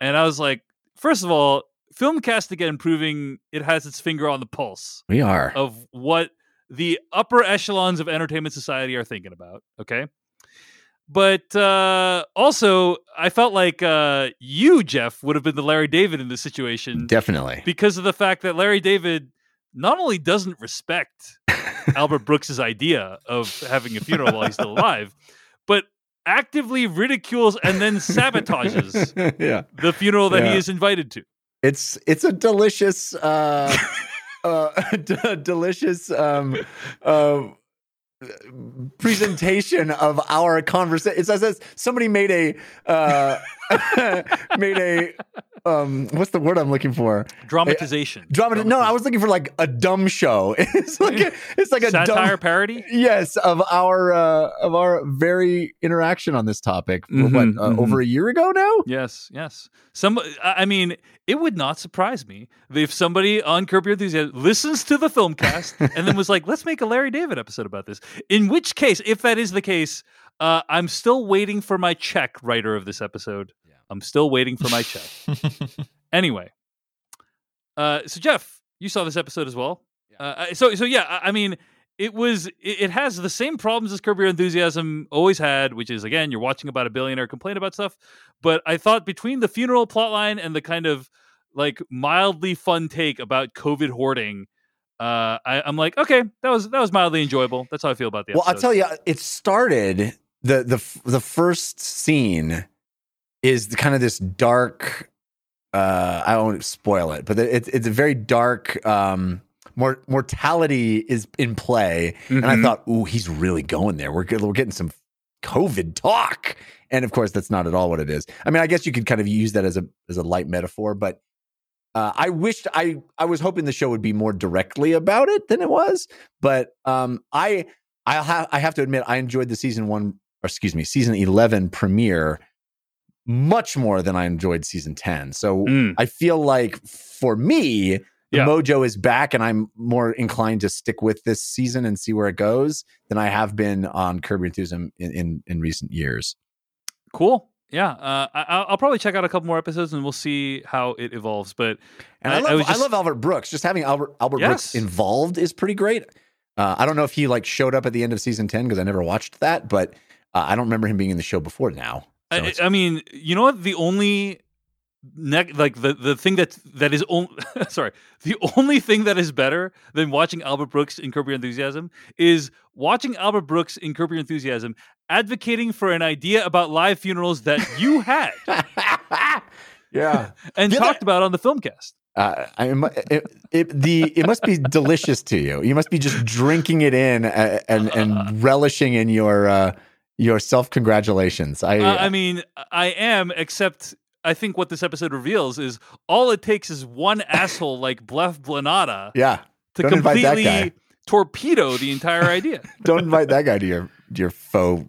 And 0.00 0.16
I 0.16 0.24
was 0.24 0.38
like, 0.38 0.62
first 0.96 1.24
of 1.24 1.30
all, 1.30 1.64
Filmcast 1.98 2.50
again 2.52 2.76
proving 2.78 3.38
it 3.50 3.62
has 3.62 3.86
its 3.86 4.00
finger 4.00 4.28
on 4.28 4.38
the 4.40 4.46
pulse 4.46 5.02
We 5.08 5.20
are. 5.22 5.50
of 5.56 5.76
what 5.90 6.30
the 6.70 6.98
upper 7.12 7.42
echelons 7.42 8.00
of 8.00 8.08
entertainment 8.08 8.52
society 8.52 8.96
are 8.96 9.04
thinking 9.04 9.32
about. 9.32 9.62
Okay. 9.80 10.06
But 11.10 11.56
uh, 11.56 12.24
also, 12.36 12.96
I 13.16 13.30
felt 13.30 13.54
like 13.54 13.82
uh, 13.82 14.28
you, 14.40 14.82
Jeff, 14.82 15.22
would 15.22 15.36
have 15.36 15.42
been 15.42 15.56
the 15.56 15.62
Larry 15.62 15.88
David 15.88 16.20
in 16.20 16.28
this 16.28 16.42
situation 16.42 17.06
Definitely. 17.06 17.62
because 17.64 17.96
of 17.96 18.04
the 18.04 18.12
fact 18.12 18.42
that 18.42 18.56
Larry 18.56 18.80
David 18.80 19.32
not 19.72 19.98
only 19.98 20.18
doesn't 20.18 20.60
respect 20.60 21.38
Albert 21.96 22.20
Brooks's 22.26 22.60
idea 22.60 23.18
of 23.26 23.58
having 23.60 23.96
a 23.96 24.00
funeral 24.00 24.32
while 24.34 24.44
he's 24.44 24.54
still 24.54 24.72
alive, 24.78 25.14
but 25.66 25.84
actively 26.26 26.86
ridicules 26.86 27.56
and 27.62 27.80
then 27.80 27.96
sabotages 27.96 29.14
yeah. 29.40 29.62
the 29.80 29.94
funeral 29.94 30.28
that 30.28 30.44
Yeah. 30.44 30.52
he 30.52 30.58
is 30.58 30.68
invited 30.68 31.10
to. 31.12 31.22
It's 31.62 31.98
it's 32.06 32.22
a 32.22 32.32
delicious 32.32 33.14
uh 33.14 33.74
uh 34.44 34.96
d- 34.96 35.36
delicious 35.42 36.10
um 36.10 36.56
uh 37.02 37.42
presentation 38.98 39.90
of 39.92 40.20
our 40.28 40.60
conversation. 40.62 41.20
It's 41.20 41.28
as 41.28 41.42
if 41.42 41.58
somebody 41.76 42.08
made 42.08 42.30
a 42.30 42.56
uh 42.90 43.38
made 44.58 44.78
a 44.78 45.14
um 45.66 46.08
what's 46.12 46.30
the 46.30 46.40
word 46.40 46.58
I'm 46.58 46.70
looking 46.70 46.92
for? 46.92 47.26
Dramatization. 47.46 48.26
Drama 48.30 48.64
No, 48.64 48.80
I 48.80 48.92
was 48.92 49.04
looking 49.04 49.20
for 49.20 49.28
like 49.28 49.52
a 49.58 49.66
dumb 49.66 50.08
show. 50.08 50.54
It's 50.78 51.00
like 51.00 51.20
a, 51.20 51.32
it's 51.56 51.72
like 51.72 51.82
a 51.82 51.90
satire 51.90 52.28
dumb 52.28 52.38
parody. 52.38 52.84
Yes, 52.90 53.36
of 53.36 53.62
our 53.70 54.12
uh, 54.12 54.50
of 54.60 54.74
our 54.74 55.04
very 55.04 55.74
interaction 55.82 56.34
on 56.34 56.46
this 56.46 56.60
topic. 56.60 57.06
Mhm, 57.08 57.32
what 57.32 57.42
uh, 57.42 57.70
mhm. 57.70 57.78
over 57.78 58.00
a 58.00 58.06
year 58.06 58.28
ago 58.28 58.52
now? 58.52 58.82
Yes, 58.86 59.28
yes. 59.32 59.68
Some, 59.92 60.20
I 60.42 60.64
mean, 60.64 60.96
it 61.26 61.40
would 61.40 61.56
not 61.56 61.78
surprise 61.78 62.26
me 62.26 62.48
if 62.72 62.92
somebody 62.92 63.42
on 63.42 63.66
Curb 63.66 63.86
Your 63.86 63.94
Enthusiasm 63.94 64.30
listens 64.34 64.84
to 64.84 64.96
the 64.96 65.10
film 65.10 65.34
cast 65.34 65.74
and 65.80 66.06
then 66.06 66.16
was 66.16 66.28
like, 66.28 66.46
"Let's 66.46 66.64
make 66.64 66.80
a 66.80 66.86
Larry 66.86 67.10
David 67.10 67.38
episode 67.38 67.66
about 67.66 67.86
this." 67.86 68.00
In 68.28 68.48
which 68.48 68.74
case, 68.74 69.02
if 69.04 69.22
that 69.22 69.38
is 69.38 69.50
the 69.52 69.62
case, 69.62 70.04
uh, 70.40 70.62
I'm 70.68 70.88
still 70.88 71.26
waiting 71.26 71.60
for 71.60 71.78
my 71.78 71.94
check. 71.94 72.36
Writer 72.42 72.76
of 72.76 72.84
this 72.84 73.00
episode. 73.02 73.52
I'm 73.90 74.00
still 74.00 74.30
waiting 74.30 74.56
for 74.56 74.68
my 74.68 74.82
check. 74.82 75.02
anyway, 76.12 76.50
uh, 77.76 78.00
so 78.06 78.20
Jeff, 78.20 78.60
you 78.78 78.88
saw 78.88 79.04
this 79.04 79.16
episode 79.16 79.46
as 79.46 79.56
well. 79.56 79.82
Uh, 80.18 80.46
so, 80.52 80.74
so 80.74 80.84
yeah, 80.84 81.02
I, 81.02 81.28
I 81.28 81.32
mean, 81.32 81.56
it 81.98 82.14
was 82.14 82.46
it, 82.46 82.54
it 82.62 82.90
has 82.90 83.16
the 83.16 83.30
same 83.30 83.58
problems 83.58 83.92
as 83.92 84.00
Curb 84.00 84.18
Your 84.18 84.28
Enthusiasm 84.28 85.06
always 85.10 85.38
had, 85.38 85.74
which 85.74 85.90
is 85.90 86.04
again, 86.04 86.30
you're 86.30 86.40
watching 86.40 86.68
about 86.68 86.86
a 86.86 86.90
billionaire 86.90 87.26
complain 87.26 87.56
about 87.56 87.74
stuff. 87.74 87.96
But 88.42 88.62
I 88.66 88.76
thought 88.76 89.04
between 89.04 89.40
the 89.40 89.48
funeral 89.48 89.86
plotline 89.86 90.38
and 90.42 90.54
the 90.54 90.60
kind 90.60 90.86
of 90.86 91.10
like 91.54 91.80
mildly 91.90 92.54
fun 92.54 92.88
take 92.88 93.18
about 93.18 93.54
COVID 93.54 93.90
hoarding, 93.90 94.46
uh, 95.00 95.38
I, 95.44 95.62
I'm 95.64 95.76
like, 95.76 95.96
okay, 95.98 96.22
that 96.42 96.48
was 96.48 96.70
that 96.70 96.80
was 96.80 96.92
mildly 96.92 97.22
enjoyable. 97.22 97.66
That's 97.70 97.82
how 97.82 97.90
I 97.90 97.94
feel 97.94 98.08
about 98.08 98.26
the 98.26 98.34
Well. 98.34 98.44
I'll 98.46 98.54
tell 98.54 98.74
you, 98.74 98.86
it 99.06 99.18
started 99.18 100.16
the 100.42 100.62
the 100.64 101.00
the 101.04 101.20
first 101.20 101.80
scene 101.80 102.64
is 103.42 103.68
the, 103.68 103.76
kind 103.76 103.94
of 103.94 104.00
this 104.00 104.18
dark. 104.18 105.10
Uh, 105.72 106.22
I 106.26 106.36
won't 106.38 106.64
spoil 106.64 107.12
it, 107.12 107.24
but 107.24 107.38
it's 107.38 107.68
it's 107.68 107.86
a 107.86 107.90
very 107.90 108.14
dark. 108.14 108.84
Um, 108.86 109.42
mor- 109.76 110.02
mortality 110.08 110.98
is 111.08 111.28
in 111.38 111.54
play, 111.54 112.14
and 112.28 112.46
I 112.46 112.56
Mhm. 112.56 112.62
thought, 112.62 112.82
ooh, 112.88 113.04
he's 113.04 113.28
really 113.28 113.62
going 113.62 113.96
there. 113.98 114.10
We're 114.10 114.24
we're 114.40 114.52
getting 114.52 114.72
some 114.72 114.90
COVID 115.44 115.94
talk, 115.94 116.56
and 116.90 117.04
of 117.04 117.12
course, 117.12 117.32
that's 117.32 117.50
not 117.50 117.66
at 117.66 117.74
all 117.74 117.90
what 117.90 118.00
it 118.00 118.08
is. 118.10 118.26
I 118.46 118.50
mean, 118.50 118.62
I 118.62 118.66
guess 118.66 118.86
you 118.86 118.92
could 118.92 119.04
kind 119.06 119.20
of 119.20 119.28
use 119.28 119.52
that 119.52 119.64
as 119.66 119.76
a 119.76 119.84
as 120.08 120.16
a 120.16 120.22
light 120.22 120.48
metaphor, 120.48 120.94
but 120.94 121.20
uh, 121.94 122.12
I 122.16 122.30
wished 122.30 122.66
I 122.72 122.96
I 123.18 123.26
was 123.26 123.40
hoping 123.40 123.66
the 123.66 123.72
show 123.72 123.90
would 123.90 124.02
be 124.02 124.14
more 124.14 124.32
directly 124.32 124.92
about 124.92 125.28
it 125.28 125.48
than 125.48 125.60
it 125.60 125.68
was. 125.68 126.08
But 126.40 126.70
um, 126.86 127.22
I 127.32 127.66
I 128.06 128.14
have 128.22 128.48
I 128.50 128.58
have 128.58 128.74
to 128.76 128.82
admit 128.82 129.04
I 129.06 129.16
enjoyed 129.18 129.50
the 129.50 129.56
season 129.56 129.86
one, 129.86 130.14
or 130.42 130.46
excuse 130.46 130.74
me, 130.74 130.82
season 130.84 131.14
eleven 131.14 131.68
premiere 131.68 132.40
much 133.28 133.76
more 133.76 134.02
than 134.02 134.16
I 134.16 134.24
enjoyed 134.24 134.64
season 134.64 134.94
10. 134.96 135.32
So 135.34 135.64
Mm. 135.66 135.94
I 135.98 136.06
feel 136.06 136.38
like 136.42 136.84
for 136.86 137.36
me, 137.36 137.98
the 138.30 138.38
Yeah. 138.38 138.46
mojo 138.46 138.84
is 138.84 138.96
back 138.96 139.34
and 139.34 139.42
I'm 139.44 139.70
more 139.76 140.12
inclined 140.12 140.62
to 140.62 140.68
stick 140.68 141.00
with 141.02 141.22
this 141.24 141.42
season 141.42 141.84
and 141.84 141.98
see 141.98 142.12
where 142.12 142.26
it 142.28 142.36
goes 142.36 142.84
than 143.08 143.18
I 143.18 143.26
have 143.28 143.54
been 143.54 143.86
on 143.86 144.20
Curb 144.20 144.40
Your 144.40 144.46
Enthusiasm 144.46 144.92
in, 144.98 145.12
in, 145.12 145.42
in 145.46 145.60
recent 145.60 145.92
years. 145.92 146.36
Cool. 147.12 147.48
Yeah, 147.70 147.90
uh, 147.90 148.28
I, 148.32 148.44
I'll 148.48 148.66
I'll 148.70 148.78
probably 148.78 148.98
check 148.98 149.14
out 149.14 149.24
a 149.24 149.28
couple 149.28 149.46
more 149.46 149.58
episodes 149.58 149.92
and 149.92 150.02
we'll 150.02 150.12
see 150.12 150.62
how 150.64 150.92
it 150.98 151.12
evolves. 151.12 151.52
But 151.52 151.76
And 152.22 152.32
I- 152.32 152.36
I, 152.36 152.38
I 152.38 152.42
love, 152.42 152.60
I, 152.60 152.64
just- 152.64 152.80
love 152.80 152.94
Albert 152.94 153.14
Brooks. 153.16 153.50
Just 153.50 153.62
having 153.62 153.82
Albert 153.82 154.14
Albert 154.20 154.38
Brooks 154.38 154.74
involved 154.74 155.36
is 155.36 155.52
pretty 155.52 155.74
great. 155.74 156.04
Uh, 156.56 156.76
I 156.78 156.86
don't 156.86 156.96
know 156.96 157.04
if 157.04 157.12
he 157.12 157.26
like 157.26 157.44
showed 157.44 157.74
up 157.74 157.84
at 157.84 157.92
the 157.92 158.02
end 158.02 158.12
of 158.14 158.20
season 158.22 158.48
10 158.48 158.64
because 158.64 158.78
I 158.78 158.84
never 158.84 159.02
watched 159.02 159.40
that, 159.40 159.68
but 159.68 159.92
uh, 160.34 160.44
I 160.48 160.54
don't 160.56 160.64
remember 160.64 160.88
him 160.88 160.96
being 160.96 161.10
in 161.10 161.18
the 161.18 161.22
show 161.22 161.40
before 161.40 161.70
now. 161.70 162.06
So 162.32 162.38
I, 162.38 162.54
I 162.62 162.68
mean, 162.68 163.02
you 163.12 163.34
know 163.34 163.42
what? 163.42 163.62
The 163.62 163.74
only 163.74 164.40
ne- 165.16 165.52
like 165.52 165.80
the 165.80 165.94
the 165.94 166.16
thing 166.16 166.36
that 166.36 166.58
that 166.74 166.92
is 166.92 167.04
only 167.08 167.30
sorry, 167.68 167.92
the 168.22 168.36
only 168.56 168.80
thing 168.80 169.04
that 169.04 169.18
is 169.18 169.32
better 169.32 169.72
than 169.94 170.10
watching 170.10 170.42
Albert 170.42 170.66
Brooks 170.66 170.98
in 170.98 171.12
Curb 171.12 171.26
Your 171.26 171.36
Enthusiasm 171.36 171.90
is 172.16 172.50
watching 172.74 173.16
Albert 173.16 173.42
Brooks 173.42 173.76
in 173.76 173.94
Curb 173.94 174.10
Your 174.10 174.20
Enthusiasm 174.20 174.74
advocating 175.08 175.72
for 175.72 175.90
an 175.90 176.02
idea 176.02 176.44
about 176.44 176.70
live 176.70 176.98
funerals 176.98 177.42
that 177.42 177.66
you 177.78 178.00
had 178.02 178.32
yeah. 179.90 180.30
and 180.56 180.72
other- 180.72 180.84
talked 180.84 181.02
about 181.02 181.22
on 181.22 181.32
the 181.32 181.38
filmcast. 181.38 181.94
Uh, 182.16 182.46
I, 182.58 182.68
it, 183.12 183.24
it, 183.52 183.68
the 183.80 184.12
it 184.16 184.26
must 184.26 184.42
be 184.42 184.58
delicious 184.58 185.22
to 185.22 185.38
you. 185.38 185.62
You 185.62 185.76
must 185.76 185.88
be 185.88 186.00
just 186.00 186.24
drinking 186.24 186.80
it 186.80 186.92
in 186.92 187.24
uh, 187.24 187.60
and 187.68 187.94
and 187.94 188.42
relishing 188.42 188.94
in 188.94 189.08
your 189.08 189.48
uh, 189.48 189.72
your 190.18 190.38
self 190.40 190.68
congratulations. 190.68 191.62
I, 191.62 191.78
Uh, 191.78 191.96
I 191.96 192.08
mean, 192.08 192.42
I 192.70 192.86
am, 192.86 193.32
except 193.34 193.94
I 194.24 194.34
think 194.34 194.58
what 194.58 194.68
this 194.68 194.82
episode 194.82 195.12
reveals 195.12 195.58
is 195.58 195.78
all 196.08 196.30
it 196.30 196.42
takes 196.42 196.68
is 196.68 196.84
one 196.84 197.20
asshole 197.28 197.78
like 197.78 198.04
Blef 198.04 198.40
Blanata 198.40 199.12
yeah. 199.14 199.40
to 199.76 199.82
Don't 199.82 199.92
completely 200.02 200.72
torpedo 201.06 201.76
the 201.76 201.90
entire 201.90 202.24
idea. 202.24 202.60
Don't 202.82 203.04
invite 203.04 203.28
that 203.28 203.44
guy 203.44 203.58
to 203.58 203.66
your 203.66 203.88
your 204.14 204.30
faux 204.30 204.88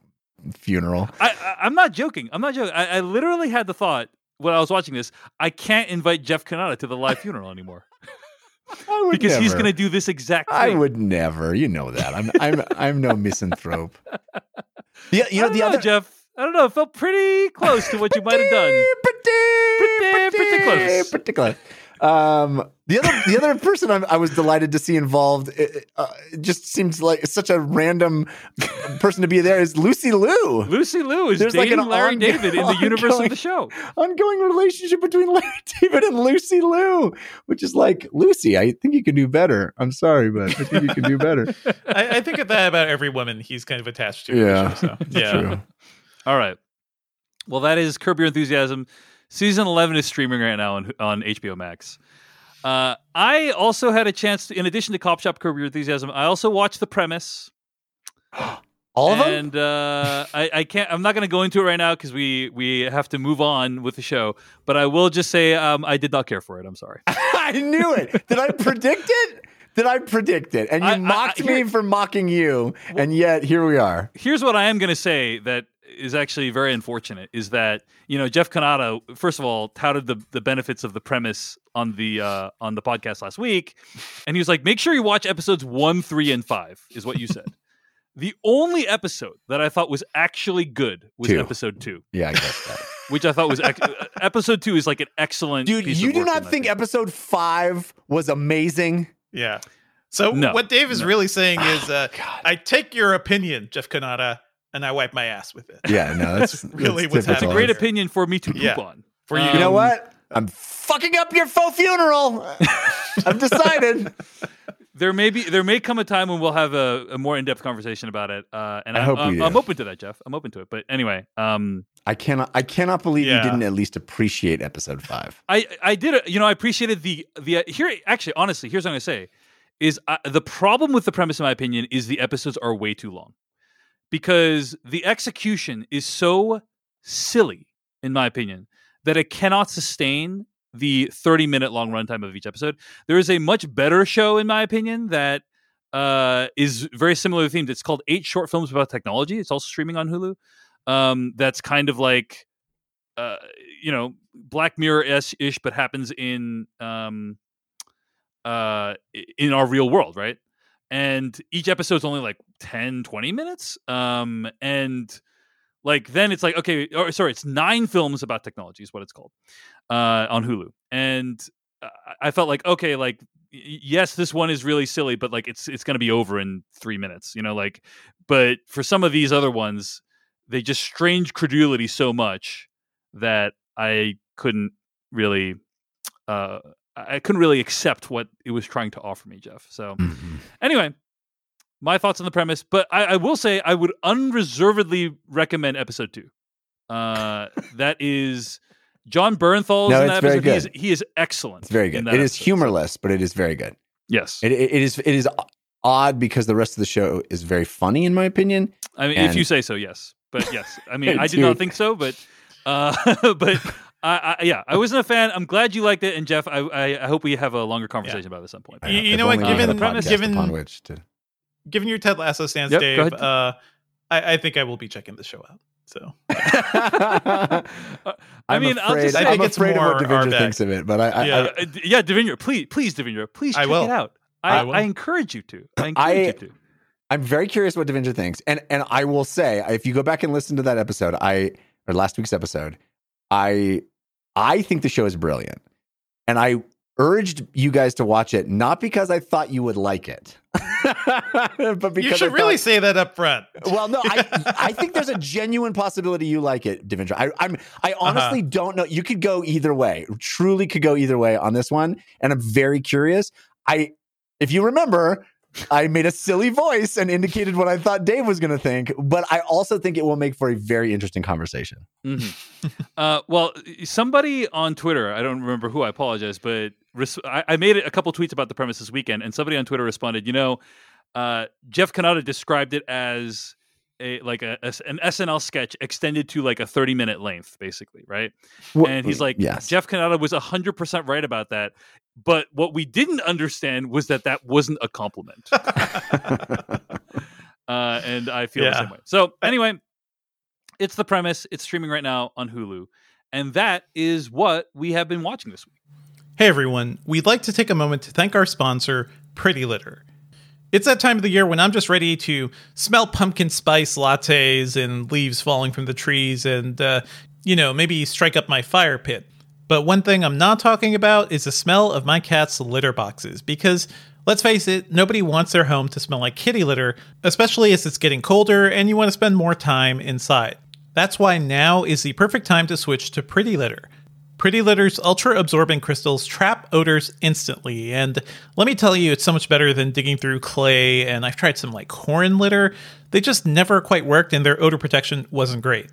funeral. 0.57 1.09
I, 1.19 1.29
I, 1.29 1.55
I'm 1.61 1.75
not 1.75 1.93
joking. 1.93 2.29
I'm 2.33 2.41
not 2.41 2.55
joking. 2.55 2.73
I, 2.73 2.97
I 2.97 2.99
literally 3.01 3.49
had 3.49 3.67
the 3.67 3.73
thought 3.73 4.09
when 4.37 4.53
I 4.53 4.59
was 4.59 4.69
watching 4.69 4.93
this, 4.93 5.11
I 5.39 5.49
can't 5.49 5.89
invite 5.89 6.23
Jeff 6.23 6.45
Cannata 6.45 6.77
to 6.77 6.87
the 6.87 6.97
live 6.97 7.19
funeral 7.19 7.51
anymore 7.51 7.85
I 8.87 9.01
would 9.05 9.11
because 9.11 9.37
he's 9.37 9.53
going 9.53 9.65
to 9.65 9.73
do 9.73 9.89
this 9.89 10.07
exact 10.07 10.49
thing. 10.49 10.59
I 10.59 10.75
would 10.75 10.97
never. 10.97 11.55
You 11.55 11.67
know 11.67 11.91
that. 11.91 12.13
I'm 12.13 12.31
I'm 12.39 12.63
I'm 12.77 13.01
no 13.01 13.15
misanthrope. 13.15 13.97
Yeah, 15.11 15.25
you 15.31 15.39
I 15.39 15.41
know 15.41 15.47
don't 15.49 15.57
the 15.57 15.63
other 15.63 15.77
Jeff. 15.77 16.09
I 16.37 16.43
don't 16.43 16.53
know. 16.53 16.65
It 16.65 16.73
felt 16.73 16.93
pretty 16.93 17.49
close 17.49 17.87
to 17.89 17.97
what 17.97 18.15
you 18.15 18.21
might 18.21 18.39
have 18.39 18.49
done. 18.51 18.85
Pretty, 19.03 19.29
Pretty- 20.11 20.37
pretty 20.37 20.63
close. 20.63 21.09
Pretty 21.09 21.31
close. 21.33 21.55
Um, 22.01 22.69
the 22.87 22.99
other, 22.99 23.11
the 23.27 23.37
other 23.37 23.59
person 23.59 23.91
I'm, 23.91 24.05
I 24.05 24.17
was 24.17 24.31
delighted 24.31 24.71
to 24.71 24.79
see 24.79 24.95
involved, 24.95 25.49
it, 25.49 25.91
uh, 25.95 26.07
it 26.31 26.41
just 26.41 26.65
seems 26.65 27.01
like 27.01 27.25
such 27.27 27.49
a 27.49 27.59
random 27.59 28.27
person 28.99 29.21
to 29.21 29.27
be 29.27 29.41
there 29.41 29.59
is 29.59 29.77
Lucy 29.77 30.11
Liu. 30.11 30.63
Lucy 30.63 31.03
Liu 31.03 31.29
is 31.29 31.39
There's 31.39 31.55
like 31.55 31.71
an 31.71 31.87
Larry 31.87 32.15
ongo- 32.15 32.19
David 32.19 32.55
in 32.55 32.65
the 32.65 32.77
universe 32.81 33.19
of 33.19 33.29
the 33.29 33.35
show. 33.35 33.69
Ongoing 33.95 34.39
relationship 34.39 35.01
between 35.01 35.31
Larry 35.31 35.45
David 35.81 36.03
and 36.03 36.19
Lucy 36.19 36.61
Liu, 36.61 37.13
which 37.45 37.61
is 37.63 37.75
like 37.75 38.07
Lucy. 38.11 38.57
I 38.57 38.71
think 38.71 38.93
you 38.93 39.03
can 39.03 39.15
do 39.15 39.27
better. 39.27 39.73
I'm 39.77 39.91
sorry, 39.91 40.31
but 40.31 40.49
I 40.59 40.63
think 40.63 40.83
you 40.83 40.89
can 40.89 41.03
do 41.03 41.17
better. 41.17 41.53
I, 41.87 42.17
I 42.17 42.21
think 42.21 42.39
of 42.39 42.47
that 42.47 42.67
about 42.69 42.87
every 42.87 43.09
woman 43.09 43.39
he's 43.39 43.65
kind 43.65 43.81
of 43.81 43.87
attached 43.87 44.27
to. 44.27 44.37
Yeah. 44.37 44.73
show, 44.73 44.87
so, 44.87 44.97
yeah. 45.09 45.31
True. 45.31 45.61
All 46.25 46.37
right. 46.37 46.57
Well, 47.47 47.61
that 47.61 47.77
is 47.77 47.97
Curb 47.97 48.19
Your 48.19 48.27
Enthusiasm. 48.27 48.87
Season 49.29 49.67
11 49.67 49.95
is 49.95 50.05
streaming 50.05 50.41
right 50.41 50.55
now 50.55 50.75
on, 50.75 50.91
on 50.99 51.21
HBO 51.21 51.55
Max. 51.55 51.99
Uh, 52.63 52.95
I 53.15 53.51
also 53.51 53.91
had 53.91 54.07
a 54.07 54.11
chance, 54.11 54.47
to, 54.47 54.57
in 54.57 54.65
addition 54.65 54.91
to 54.93 54.99
Cop 54.99 55.19
Shop 55.21 55.39
Curb 55.39 55.57
Your 55.57 55.67
Enthusiasm, 55.67 56.11
I 56.11 56.25
also 56.25 56.49
watched 56.49 56.79
The 56.79 56.87
Premise. 56.87 57.51
All 58.95 59.13
of 59.13 59.19
them. 59.19 59.33
and 59.33 59.55
uh, 59.55 60.25
I, 60.33 60.49
I 60.51 60.63
can't. 60.65 60.91
I'm 60.91 61.01
not 61.01 61.13
going 61.15 61.21
to 61.21 61.29
go 61.29 61.43
into 61.43 61.59
it 61.61 61.63
right 61.63 61.77
now 61.77 61.93
because 61.93 62.11
we 62.11 62.49
we 62.49 62.81
have 62.81 63.07
to 63.09 63.19
move 63.19 63.39
on 63.39 63.81
with 63.81 63.95
the 63.95 64.01
show. 64.01 64.35
But 64.65 64.75
I 64.75 64.87
will 64.87 65.09
just 65.09 65.29
say 65.31 65.53
um, 65.53 65.85
I 65.85 65.95
did 65.95 66.11
not 66.11 66.25
care 66.25 66.41
for 66.41 66.59
it. 66.59 66.65
I'm 66.65 66.75
sorry. 66.75 66.99
I 67.07 67.51
knew 67.53 67.93
it. 67.93 68.27
Did 68.27 68.39
I 68.39 68.49
predict 68.51 69.05
it? 69.07 69.45
Did 69.75 69.85
I 69.85 69.99
predict 69.99 70.53
it? 70.55 70.67
And 70.71 70.83
you 70.83 70.89
I- 70.89 70.97
mocked 70.97 71.41
I- 71.41 71.45
me 71.45 71.63
for 71.63 71.81
mocking 71.81 72.27
you, 72.27 72.73
and 72.97 73.15
yet 73.15 73.43
here 73.43 73.65
we 73.65 73.77
are. 73.77 74.11
Here's 74.15 74.43
what 74.43 74.57
I 74.57 74.65
am 74.65 74.79
going 74.79 74.89
to 74.89 74.95
say 74.95 75.37
that 75.39 75.65
is 75.97 76.13
actually 76.15 76.49
very 76.49 76.73
unfortunate 76.73 77.29
is 77.33 77.49
that 77.51 77.83
you 78.07 78.17
know 78.17 78.27
Jeff 78.29 78.49
Cannata 78.49 78.99
first 79.17 79.39
of 79.39 79.45
all 79.45 79.69
touted 79.69 80.07
the 80.07 80.21
the 80.31 80.41
benefits 80.41 80.83
of 80.83 80.93
the 80.93 81.01
premise 81.01 81.57
on 81.75 81.95
the 81.95 82.21
uh, 82.21 82.49
on 82.61 82.75
the 82.75 82.81
podcast 82.81 83.21
last 83.21 83.37
week, 83.37 83.75
and 84.27 84.35
he 84.35 84.39
was 84.39 84.47
like, 84.47 84.63
make 84.63 84.79
sure 84.79 84.93
you 84.93 85.03
watch 85.03 85.25
episodes 85.25 85.63
one, 85.65 86.01
three, 86.01 86.31
and 86.31 86.45
five 86.45 86.79
is 86.91 87.05
what 87.05 87.19
you 87.19 87.27
said. 87.27 87.45
the 88.15 88.33
only 88.43 88.87
episode 88.87 89.37
that 89.47 89.61
I 89.61 89.69
thought 89.69 89.89
was 89.89 90.03
actually 90.13 90.65
good 90.65 91.09
was 91.17 91.29
Two. 91.29 91.39
episode 91.39 91.79
two, 91.79 92.03
Yeah, 92.11 92.29
I 92.29 92.33
guess 92.33 92.67
that. 92.67 92.79
which 93.09 93.23
I 93.25 93.31
thought 93.31 93.49
was 93.49 93.59
ex- 93.59 93.79
uh, 93.81 93.93
episode 94.21 94.61
two 94.61 94.75
is 94.75 94.85
like 94.87 94.99
an 94.99 95.07
excellent. 95.17 95.67
Dude, 95.67 95.85
piece 95.85 95.99
you 95.99 96.09
of 96.09 96.15
do 96.15 96.25
not 96.25 96.43
think 96.43 96.65
opinion. 96.65 96.71
episode 96.71 97.13
five 97.13 97.93
was 98.07 98.27
amazing? 98.29 99.07
Yeah. 99.31 99.59
So 100.09 100.31
No. 100.31 100.53
what 100.53 100.69
Dave 100.69 100.89
is 100.91 101.01
No. 101.01 101.07
really 101.07 101.27
saying 101.27 101.61
is, 101.61 101.89
uh, 101.89 102.07
God. 102.17 102.41
I 102.43 102.55
take 102.55 102.93
your 102.95 103.13
opinion, 103.13 103.69
Jeff 103.71 103.87
Cannata, 103.89 104.39
and 104.73 104.85
I 104.85 104.91
wipe 104.91 105.13
my 105.13 105.25
ass 105.25 105.53
with 105.55 105.69
it. 105.69 105.79
Yeah, 105.89 106.13
no, 106.13 106.39
that's 106.39 106.63
really 106.73 107.03
that's 107.07 107.27
what's 107.27 107.41
It's 107.41 107.51
a 107.51 107.53
great 107.53 107.69
opinion 107.69 108.07
for 108.07 108.25
me 108.27 108.39
to 108.39 108.51
poop 108.53 108.61
Yeah. 108.61 108.75
on. 108.75 109.03
For 109.25 109.37
you. 109.39 109.45
You 109.45 109.59
know 109.59 109.67
Um, 109.69 109.73
what? 109.75 110.13
I'm 110.31 110.47
fucking 110.47 111.15
up 111.15 111.33
your 111.33 111.45
faux 111.47 111.75
funeral. 111.75 112.41
I've 113.25 113.39
decided. 113.39 114.13
there 114.95 115.13
may 115.13 115.29
be 115.29 115.43
there 115.43 115.63
may 115.63 115.79
come 115.79 115.97
a 115.99 116.03
time 116.03 116.29
when 116.29 116.39
we'll 116.39 116.51
have 116.51 116.73
a, 116.73 117.05
a 117.11 117.17
more 117.17 117.37
in-depth 117.37 117.61
conversation 117.63 118.09
about 118.09 118.29
it 118.29 118.45
uh, 118.51 118.81
and 118.85 118.97
I 118.97 119.01
I'm, 119.01 119.05
hope 119.05 119.17
I'm, 119.19 119.35
do. 119.37 119.43
I'm 119.43 119.55
open 119.55 119.75
to 119.77 119.83
that 119.85 119.97
jeff 119.99 120.21
i'm 120.25 120.33
open 120.35 120.51
to 120.51 120.59
it 120.61 120.67
but 120.69 120.83
anyway 120.89 121.25
um 121.37 121.85
I 122.05 122.15
cannot. 122.15 122.49
I 122.55 122.63
cannot 122.63 123.03
believe 123.03 123.27
Yeah. 123.27 123.37
you 123.37 123.43
didn't 123.43 123.63
at 123.63 123.71
least 123.73 123.95
appreciate 123.95 124.61
episode 124.61 125.01
five. 125.01 125.41
i 125.47 125.65
i 125.81 125.95
did 125.95 126.21
you 126.27 126.37
know 126.39 126.45
i 126.45 126.51
appreciated 126.51 127.01
the 127.03 127.25
the 127.39 127.63
here 127.67 127.89
actually 128.07 128.33
honestly 128.35 128.67
here's 128.67 128.83
what 128.83 128.89
i'm 128.89 128.93
gonna 128.93 128.99
say 129.01 129.29
is 129.79 129.99
uh, 130.09 130.17
the 130.25 130.41
problem 130.41 130.91
with 130.91 131.05
the 131.05 131.11
premise 131.13 131.39
in 131.39 131.43
my 131.45 131.51
opinion 131.51 131.87
is 131.91 132.07
the 132.07 132.19
episodes 132.19 132.57
are 132.57 132.75
way 132.75 132.93
too 132.93 133.11
long 133.11 133.33
because 134.09 134.75
the 134.83 135.05
execution 135.05 135.85
is 135.91 136.05
so 136.05 136.61
silly 137.01 137.67
in 138.03 138.13
my 138.13 138.25
opinion 138.25 138.67
that 139.03 139.17
it 139.17 139.29
cannot 139.29 139.69
sustain 139.69 140.45
the 140.73 141.09
30 141.13 141.47
minute 141.47 141.71
long 141.71 141.89
runtime 141.89 142.27
of 142.27 142.35
each 142.35 142.45
episode. 142.45 142.75
There 143.07 143.17
is 143.17 143.29
a 143.29 143.39
much 143.39 143.73
better 143.73 144.05
show 144.05 144.37
in 144.37 144.47
my 144.47 144.61
opinion 144.61 145.07
that 145.07 145.43
uh, 145.93 146.47
is 146.55 146.87
very 146.93 147.15
similar 147.15 147.49
themed. 147.49 147.69
It's 147.69 147.81
called 147.81 148.03
eight 148.07 148.25
short 148.25 148.49
films 148.49 148.71
about 148.71 148.89
technology. 148.89 149.39
It's 149.39 149.51
also 149.51 149.65
streaming 149.65 149.97
on 149.97 150.07
hulu 150.07 150.35
um, 150.87 151.33
that's 151.35 151.61
kind 151.61 151.89
of 151.89 151.99
like 151.99 152.45
uh, 153.17 153.37
you 153.81 153.91
know 153.91 154.15
black 154.33 154.77
mirror 154.77 155.03
ish 155.03 155.59
but 155.61 155.73
happens 155.73 156.11
in 156.11 156.67
um, 156.79 157.37
uh, 158.43 158.95
in 159.37 159.53
our 159.53 159.67
real 159.67 159.89
world 159.89 160.15
right 160.15 160.37
and 160.91 161.39
each 161.51 161.67
episode's 161.67 162.05
only 162.05 162.19
like 162.19 162.37
10 162.59 163.03
20 163.03 163.31
minutes 163.31 163.77
um, 163.87 164.49
and 164.61 165.19
like 165.83 166.09
then 166.09 166.31
it's 166.31 166.43
like 166.43 166.57
okay 166.57 166.87
or 166.95 167.11
sorry 167.11 167.31
it's 167.31 167.45
nine 167.45 167.87
films 167.87 168.23
about 168.23 168.43
technology 168.43 168.83
is 168.83 168.93
what 168.93 169.03
it's 169.03 169.13
called 169.13 169.31
uh, 169.89 170.27
on 170.29 170.43
hulu 170.43 170.67
and 170.91 171.47
i 172.21 172.31
felt 172.31 172.47
like 172.49 172.65
okay 172.65 172.95
like 172.95 173.19
yes 173.51 174.15
this 174.15 174.33
one 174.33 174.49
is 174.49 174.63
really 174.63 174.85
silly 174.85 175.15
but 175.15 175.31
like 175.31 175.47
it's 175.47 175.67
it's 175.67 175.83
going 175.83 175.95
to 175.95 175.99
be 175.99 176.11
over 176.11 176.39
in 176.39 176.63
three 176.79 176.97
minutes 176.97 177.33
you 177.35 177.41
know 177.41 177.55
like 177.55 177.83
but 178.27 178.59
for 178.67 178.83
some 178.83 179.03
of 179.03 179.11
these 179.11 179.31
other 179.31 179.49
ones 179.49 180.01
they 180.47 180.61
just 180.61 180.83
strange 180.83 181.33
credulity 181.33 181.87
so 181.87 182.11
much 182.13 182.67
that 183.13 183.53
i 183.77 184.13
couldn't 184.35 184.71
really 185.11 185.55
uh 186.27 186.59
i 187.07 187.19
couldn't 187.19 187.39
really 187.39 187.59
accept 187.59 188.09
what 188.09 188.27
it 188.45 188.51
was 188.51 188.65
trying 188.65 188.91
to 188.91 188.99
offer 189.01 189.27
me 189.29 189.37
jeff 189.39 189.65
so 189.69 189.95
anyway 190.61 190.93
my 191.81 191.97
thoughts 191.97 192.19
on 192.19 192.25
the 192.25 192.31
premise 192.31 192.63
but 192.63 192.87
I, 192.91 193.05
I 193.05 193.15
will 193.17 193.37
say 193.37 193.61
i 193.61 193.73
would 193.73 193.93
unreservedly 194.03 195.15
recommend 195.27 195.77
episode 195.77 196.11
two 196.13 196.29
uh 196.89 197.47
that 197.75 197.97
is 197.99 198.59
jon 199.07 199.35
bernthal 199.37 199.89
No, 199.89 200.01
in 200.01 200.07
that 200.07 200.21
very 200.21 200.37
episode 200.39 200.51
he 200.51 200.57
is, 200.57 200.69
he 200.73 200.91
is 200.91 201.03
excellent 201.17 201.63
It's 201.63 201.71
very 201.71 201.89
good. 201.89 202.07
It 202.07 202.13
is 202.15 202.31
episode. 202.33 202.43
humorless, 202.43 202.97
but 202.97 203.11
it 203.11 203.21
is 203.21 203.33
very 203.33 203.55
good. 203.55 203.75
yes 204.07 204.39
It, 204.43 204.51
it, 204.51 204.71
it 204.71 204.81
is. 204.81 204.99
It 204.99 205.07
is 205.15 205.27
odd 205.83 206.19
because 206.19 206.45
the 206.47 206.55
rest 206.55 206.73
of 206.73 206.81
the 206.81 206.85
show 206.85 207.21
is 207.29 207.43
very 207.43 207.63
funny, 207.65 208.05
in 208.05 208.13
my 208.13 208.25
opinion. 208.25 208.73
i 208.97 209.07
mean 209.07 209.17
if 209.17 209.35
you 209.35 209.43
say 209.43 209.61
so 209.61 209.75
yes 209.75 210.13
but 210.31 210.51
yes 210.51 210.79
i 210.91 210.97
mean 210.97 211.17
I 211.19 211.23
i 211.25 211.27
did 211.27 211.39
not 211.39 211.57
think 211.57 211.73
so 211.73 211.95
but 211.95 212.15
uh 212.65 213.33
but 213.35 213.57
I, 214.01 214.35
I, 214.39 214.43
yeah, 214.43 214.63
I 214.67 214.77
wasn't 214.77 214.99
a 215.01 215.03
fan. 215.03 215.31
I'm 215.35 215.45
glad 215.45 215.75
you 215.75 215.81
liked 215.81 216.03
it, 216.03 216.15
and 216.15 216.25
Jeff, 216.25 216.47
I, 216.47 216.59
I, 216.59 217.03
I 217.03 217.07
hope 217.07 217.23
we 217.23 217.35
have 217.35 217.53
a 217.53 217.63
longer 217.63 217.87
conversation 217.89 218.27
about 218.27 218.41
it 218.41 218.43
at 218.45 218.49
some 218.49 218.61
point. 218.61 218.81
You- 218.85 218.91
you 219.01 219.13
If 219.13 219.17
know 219.17 219.25
what, 219.27 219.39
only 219.39 219.43
we 219.53 219.59
had 219.59 219.67
given- 219.67 219.77
a 219.77 219.79
podcast 219.81 220.09
given- 220.09 220.31
upon 220.33 220.51
which 220.51 220.81
to 220.83 220.97
Given 221.69 221.87
your 221.89 221.97
Ted 221.99 222.17
Lasso 222.17 222.45
stance, 222.47 222.71
Yep, 222.71 222.81
Dave, 222.81 223.13
uh, 223.13 223.53
I, 224.09 224.33
I 224.33 224.37
think 224.37 224.55
I 224.57 224.63
will 224.63 224.77
be 224.77 224.87
checking 224.87 225.15
the 225.17 225.23
show 225.23 225.39
out. 225.49 225.59
So 225.85 226.13
I 226.29 227.63
I'm 228.47 228.61
mean, 228.61 228.77
I'll 228.79 228.95
just 228.95 229.15
I 229.15 229.23
think 229.25 229.39
I'm 229.41 229.45
it's 229.45 229.57
afraid 229.57 229.75
of 229.77 229.83
what 229.83 230.07
more 230.09 230.29
thinks 230.31 230.59
of 230.59 230.69
it, 230.69 230.85
but 230.85 231.01
I, 231.01 231.09
I, 231.09 231.25
Yeah. 231.25 231.35
I, 231.57 231.61
Uh, 231.61 231.65
yeah, 231.83 232.01
Devindra, 232.01 232.39
please, 232.39 232.67
please, 232.69 232.95
Devindra, 232.95 233.27
please 233.31 233.55
I 233.55 233.61
check 233.63 233.69
will. 233.69 233.83
it 233.85 233.89
out. 233.89 234.13
I, 234.43 234.59
I 234.59 234.63
will. 234.63 234.73
I 234.73 234.81
encourage 234.81 235.35
you 235.35 235.41
to. 235.43 235.67
I 235.77 235.87
encourage 235.87 235.97
I- 236.17 236.21
you 236.27 236.33
to. 236.33 236.51
I'm 237.11 237.21
very 237.23 237.47
curious 237.47 237.75
what 237.75 237.87
Devindra 237.87 238.13
thinks, 238.15 238.39
and 238.45 238.59
and 238.69 238.83
I 238.91 239.03
will 239.03 239.23
say, 239.25 239.63
if 239.67 239.83
you 239.87 239.95
go 239.95 240.03
back 240.03 240.21
and 240.21 240.31
listen 240.31 240.55
to 240.57 240.61
that 240.63 240.77
episode, 240.77 241.15
I 241.19 241.51
or 241.87 241.95
last 241.95 242.17
week's 242.19 242.33
episode, 242.33 242.77
I 243.31 243.81
I 244.35 244.61
think 244.61 244.81
the 244.81 244.89
show 244.89 245.05
is 245.05 245.15
brilliant, 245.15 245.61
and 246.27 246.39
I 246.39 246.63
urged 246.97 247.47
you 247.53 247.71
guys 247.71 247.93
to 247.95 248.03
watch 248.05 248.33
it 248.33 248.47
not 248.49 248.79
because 248.81 249.09
I 249.09 249.19
thought 249.19 249.51
you 249.51 249.63
would 249.63 249.77
like 249.77 250.09
it, 250.09 250.37
but 250.53 251.93
because 251.93 252.03
you 252.03 252.17
should 252.17 252.33
really 252.33 252.57
say 252.57 252.79
that 252.79 252.97
up 252.97 253.15
front. 253.15 253.45
Well, 253.65 253.87
no, 253.87 254.01
I 254.03 254.53
I 254.57 254.71
think 254.73 254.93
there's 254.93 255.09
a 255.09 255.17
genuine 255.17 255.73
possibility 255.73 256.25
you 256.27 256.41
like 256.41 256.65
it, 256.65 256.87
Devindra. 256.87 257.13
I, 257.17 257.31
I'm 257.39 257.55
I 257.83 257.93
Uh-huh. 257.93 258.05
honestly 258.07 258.41
don't 258.41 258.75
know. 258.75 258.83
You 258.85 259.03
could 259.03 259.21
go 259.21 259.43
either 259.43 259.73
way. 259.73 260.05
Truly, 260.19 260.67
could 260.67 260.81
go 260.81 260.95
either 260.95 261.17
way 261.17 261.35
on 261.37 261.53
this 261.53 261.71
one, 261.71 262.01
and 262.21 262.33
I'm 262.33 262.41
very 262.41 262.79
curious. 262.81 263.31
I, 263.67 263.91
if 264.39 264.51
you 264.51 264.63
remember, 264.65 265.25
I 265.71 265.87
made 265.87 266.05
a 266.05 266.11
silly 266.11 266.49
voice 266.49 266.95
and 266.97 267.09
indicated 267.09 267.55
what 267.55 267.67
I 267.67 267.77
thought 267.77 268.05
Dave 268.05 268.25
was 268.27 268.39
going 268.39 268.51
to 268.51 268.57
think, 268.59 268.93
but 268.97 269.25
I 269.31 269.39
also 269.41 269.79
think 269.79 269.97
it 269.97 270.05
will 270.05 270.15
make 270.15 270.35
for 270.35 270.49
a 270.49 270.55
very 270.55 270.93
interesting 270.93 271.23
conversation. 271.23 271.87
Mhm. 272.05 272.71
uh, 272.97 273.21
well, 273.27 273.51
somebody 273.83 274.47
on 274.49 274.75
Twitter, 274.75 275.11
I 275.13 275.21
don't 275.21 275.41
remember 275.41 275.69
who, 275.69 275.81
I 275.81 275.89
apologize, 275.89 276.37
but 276.37 276.73
res- 276.93 277.17
I, 277.25 277.43
I 277.47 277.57
made 277.57 277.77
a 277.77 277.89
couple 277.91 278.13
tweets 278.13 278.31
about 278.31 278.47
the 278.47 278.55
premise 278.55 278.79
this 278.79 278.91
weekend, 278.91 279.23
and 279.23 279.33
somebody 279.33 279.57
on 279.57 279.65
Twitter 279.65 279.83
responded, 279.83 280.27
you 280.27 280.33
know, 280.33 280.59
uh, 281.15 281.45
Jeff 281.69 281.91
Cannata 281.93 282.23
described 282.23 282.73
it 282.75 282.83
as 282.87 283.55
a 283.99 284.19
like 284.21 284.43
a, 284.43 284.57
a- 284.61 284.73
an 284.87 284.99
SNL 285.03 285.41
sketch 285.41 285.75
extended 285.81 286.29
to 286.29 286.41
like 286.43 286.59
a 286.59 286.67
30 286.67 286.93
minute 286.93 287.19
length, 287.21 287.57
basically, 287.59 288.03
right? 288.07 288.31
And 288.75 289.05
he's 289.05 289.19
like, 289.19 289.37
yes, 289.39 289.67
Jeff 289.67 289.87
Cannata 289.87 290.19
was 290.19 290.31
100% 290.31 291.07
right 291.07 291.25
about 291.25 291.49
that. 291.49 291.73
But 292.23 292.47
what 292.51 292.73
we 292.73 292.85
didn't 292.85 293.21
understand 293.21 293.89
was 293.89 294.07
that 294.07 294.23
that 294.23 294.45
wasn't 294.45 294.79
a 294.81 294.87
compliment. 294.87 295.49
uh, 295.51 296.81
and 297.67 298.29
I 298.29 298.47
feel 298.47 298.65
the 298.65 298.73
same 298.73 298.89
way. 298.89 298.97
So 299.05 299.33
anyway, 299.41 299.79
it's 300.79 300.95
the 300.95 301.05
premise. 301.05 301.45
It's 301.51 301.63
streaming 301.63 301.89
right 301.89 302.03
now 302.03 302.31
on 302.35 302.49
Hulu, 302.49 302.87
and 303.31 303.53
that 303.53 303.83
is 303.95 304.31
what 304.31 304.67
we 304.73 304.93
have 304.93 305.07
been 305.07 305.23
watching 305.23 305.51
this 305.51 305.65
week. 305.65 305.75
Hey 306.37 306.47
everyone, 306.47 306.99
we'd 307.05 307.25
like 307.25 307.41
to 307.43 307.53
take 307.53 307.69
a 307.69 307.75
moment 307.75 308.03
to 308.03 308.11
thank 308.11 308.33
our 308.33 308.45
sponsor, 308.45 309.09
Pretty 309.35 309.65
Litter. 309.65 310.05
It's 310.71 310.85
that 310.85 310.99
time 310.99 311.17
of 311.17 311.23
the 311.23 311.29
year 311.29 311.45
when 311.45 311.59
I'm 311.59 311.71
just 311.71 311.89
ready 311.89 312.15
to 312.15 312.51
smell 312.75 313.07
pumpkin 313.07 313.49
spice 313.49 313.97
lattes 313.97 314.81
and 314.81 315.11
leaves 315.11 315.41
falling 315.41 315.71
from 315.71 315.85
the 315.85 315.93
trees 315.93 316.45
and, 316.45 316.79
uh, 316.79 317.01
you 317.43 317.55
know, 317.55 317.73
maybe 317.73 318.05
strike 318.05 318.37
up 318.37 318.47
my 318.47 318.61
fire 318.61 318.97
pit. 318.97 319.27
But 319.69 319.83
one 319.83 320.01
thing 320.01 320.25
I'm 320.25 320.37
not 320.37 320.59
talking 320.59 320.93
about 320.93 321.31
is 321.31 321.45
the 321.45 321.51
smell 321.53 321.93
of 321.93 322.05
my 322.05 322.19
cat's 322.19 322.59
litter 322.59 322.91
boxes 322.91 323.41
because. 323.41 323.87
Let's 324.25 324.43
face 324.43 324.67
it, 324.67 324.91
nobody 324.91 325.23
wants 325.23 325.53
their 325.53 325.63
home 325.63 325.87
to 325.89 325.99
smell 325.99 326.19
like 326.19 326.35
kitty 326.35 326.63
litter, 326.63 326.95
especially 327.23 327.71
as 327.71 327.87
it's 327.87 327.97
getting 327.97 328.21
colder 328.21 328.69
and 328.69 328.87
you 328.87 328.95
want 328.95 329.07
to 329.07 329.13
spend 329.13 329.35
more 329.35 329.55
time 329.55 329.99
inside. 329.99 330.57
That's 330.93 331.17
why 331.17 331.39
now 331.39 331.83
is 331.83 332.03
the 332.03 332.13
perfect 332.13 332.45
time 332.45 332.67
to 332.67 332.77
switch 332.77 333.09
to 333.11 333.23
Pretty 333.23 333.57
Litter. 333.57 333.89
Pretty 334.37 334.61
Litter's 334.61 334.99
ultra 334.99 335.39
absorbent 335.39 335.81
crystals 335.81 336.25
trap 336.25 336.67
odors 336.73 337.11
instantly, 337.21 337.93
and 337.93 338.19
let 338.55 338.67
me 338.67 338.75
tell 338.75 338.95
you, 338.95 339.11
it's 339.11 339.23
so 339.23 339.33
much 339.33 339.49
better 339.49 339.73
than 339.73 339.91
digging 339.91 340.17
through 340.17 340.41
clay. 340.41 341.07
And 341.07 341.25
I've 341.25 341.35
tried 341.35 341.57
some 341.57 341.71
like 341.71 341.87
corn 341.87 342.37
litter, 342.37 342.75
they 343.11 343.21
just 343.21 343.45
never 343.45 343.81
quite 343.81 344.05
worked, 344.05 344.33
and 344.33 344.45
their 344.45 344.61
odor 344.61 344.77
protection 344.77 345.25
wasn't 345.31 345.63
great. 345.63 345.89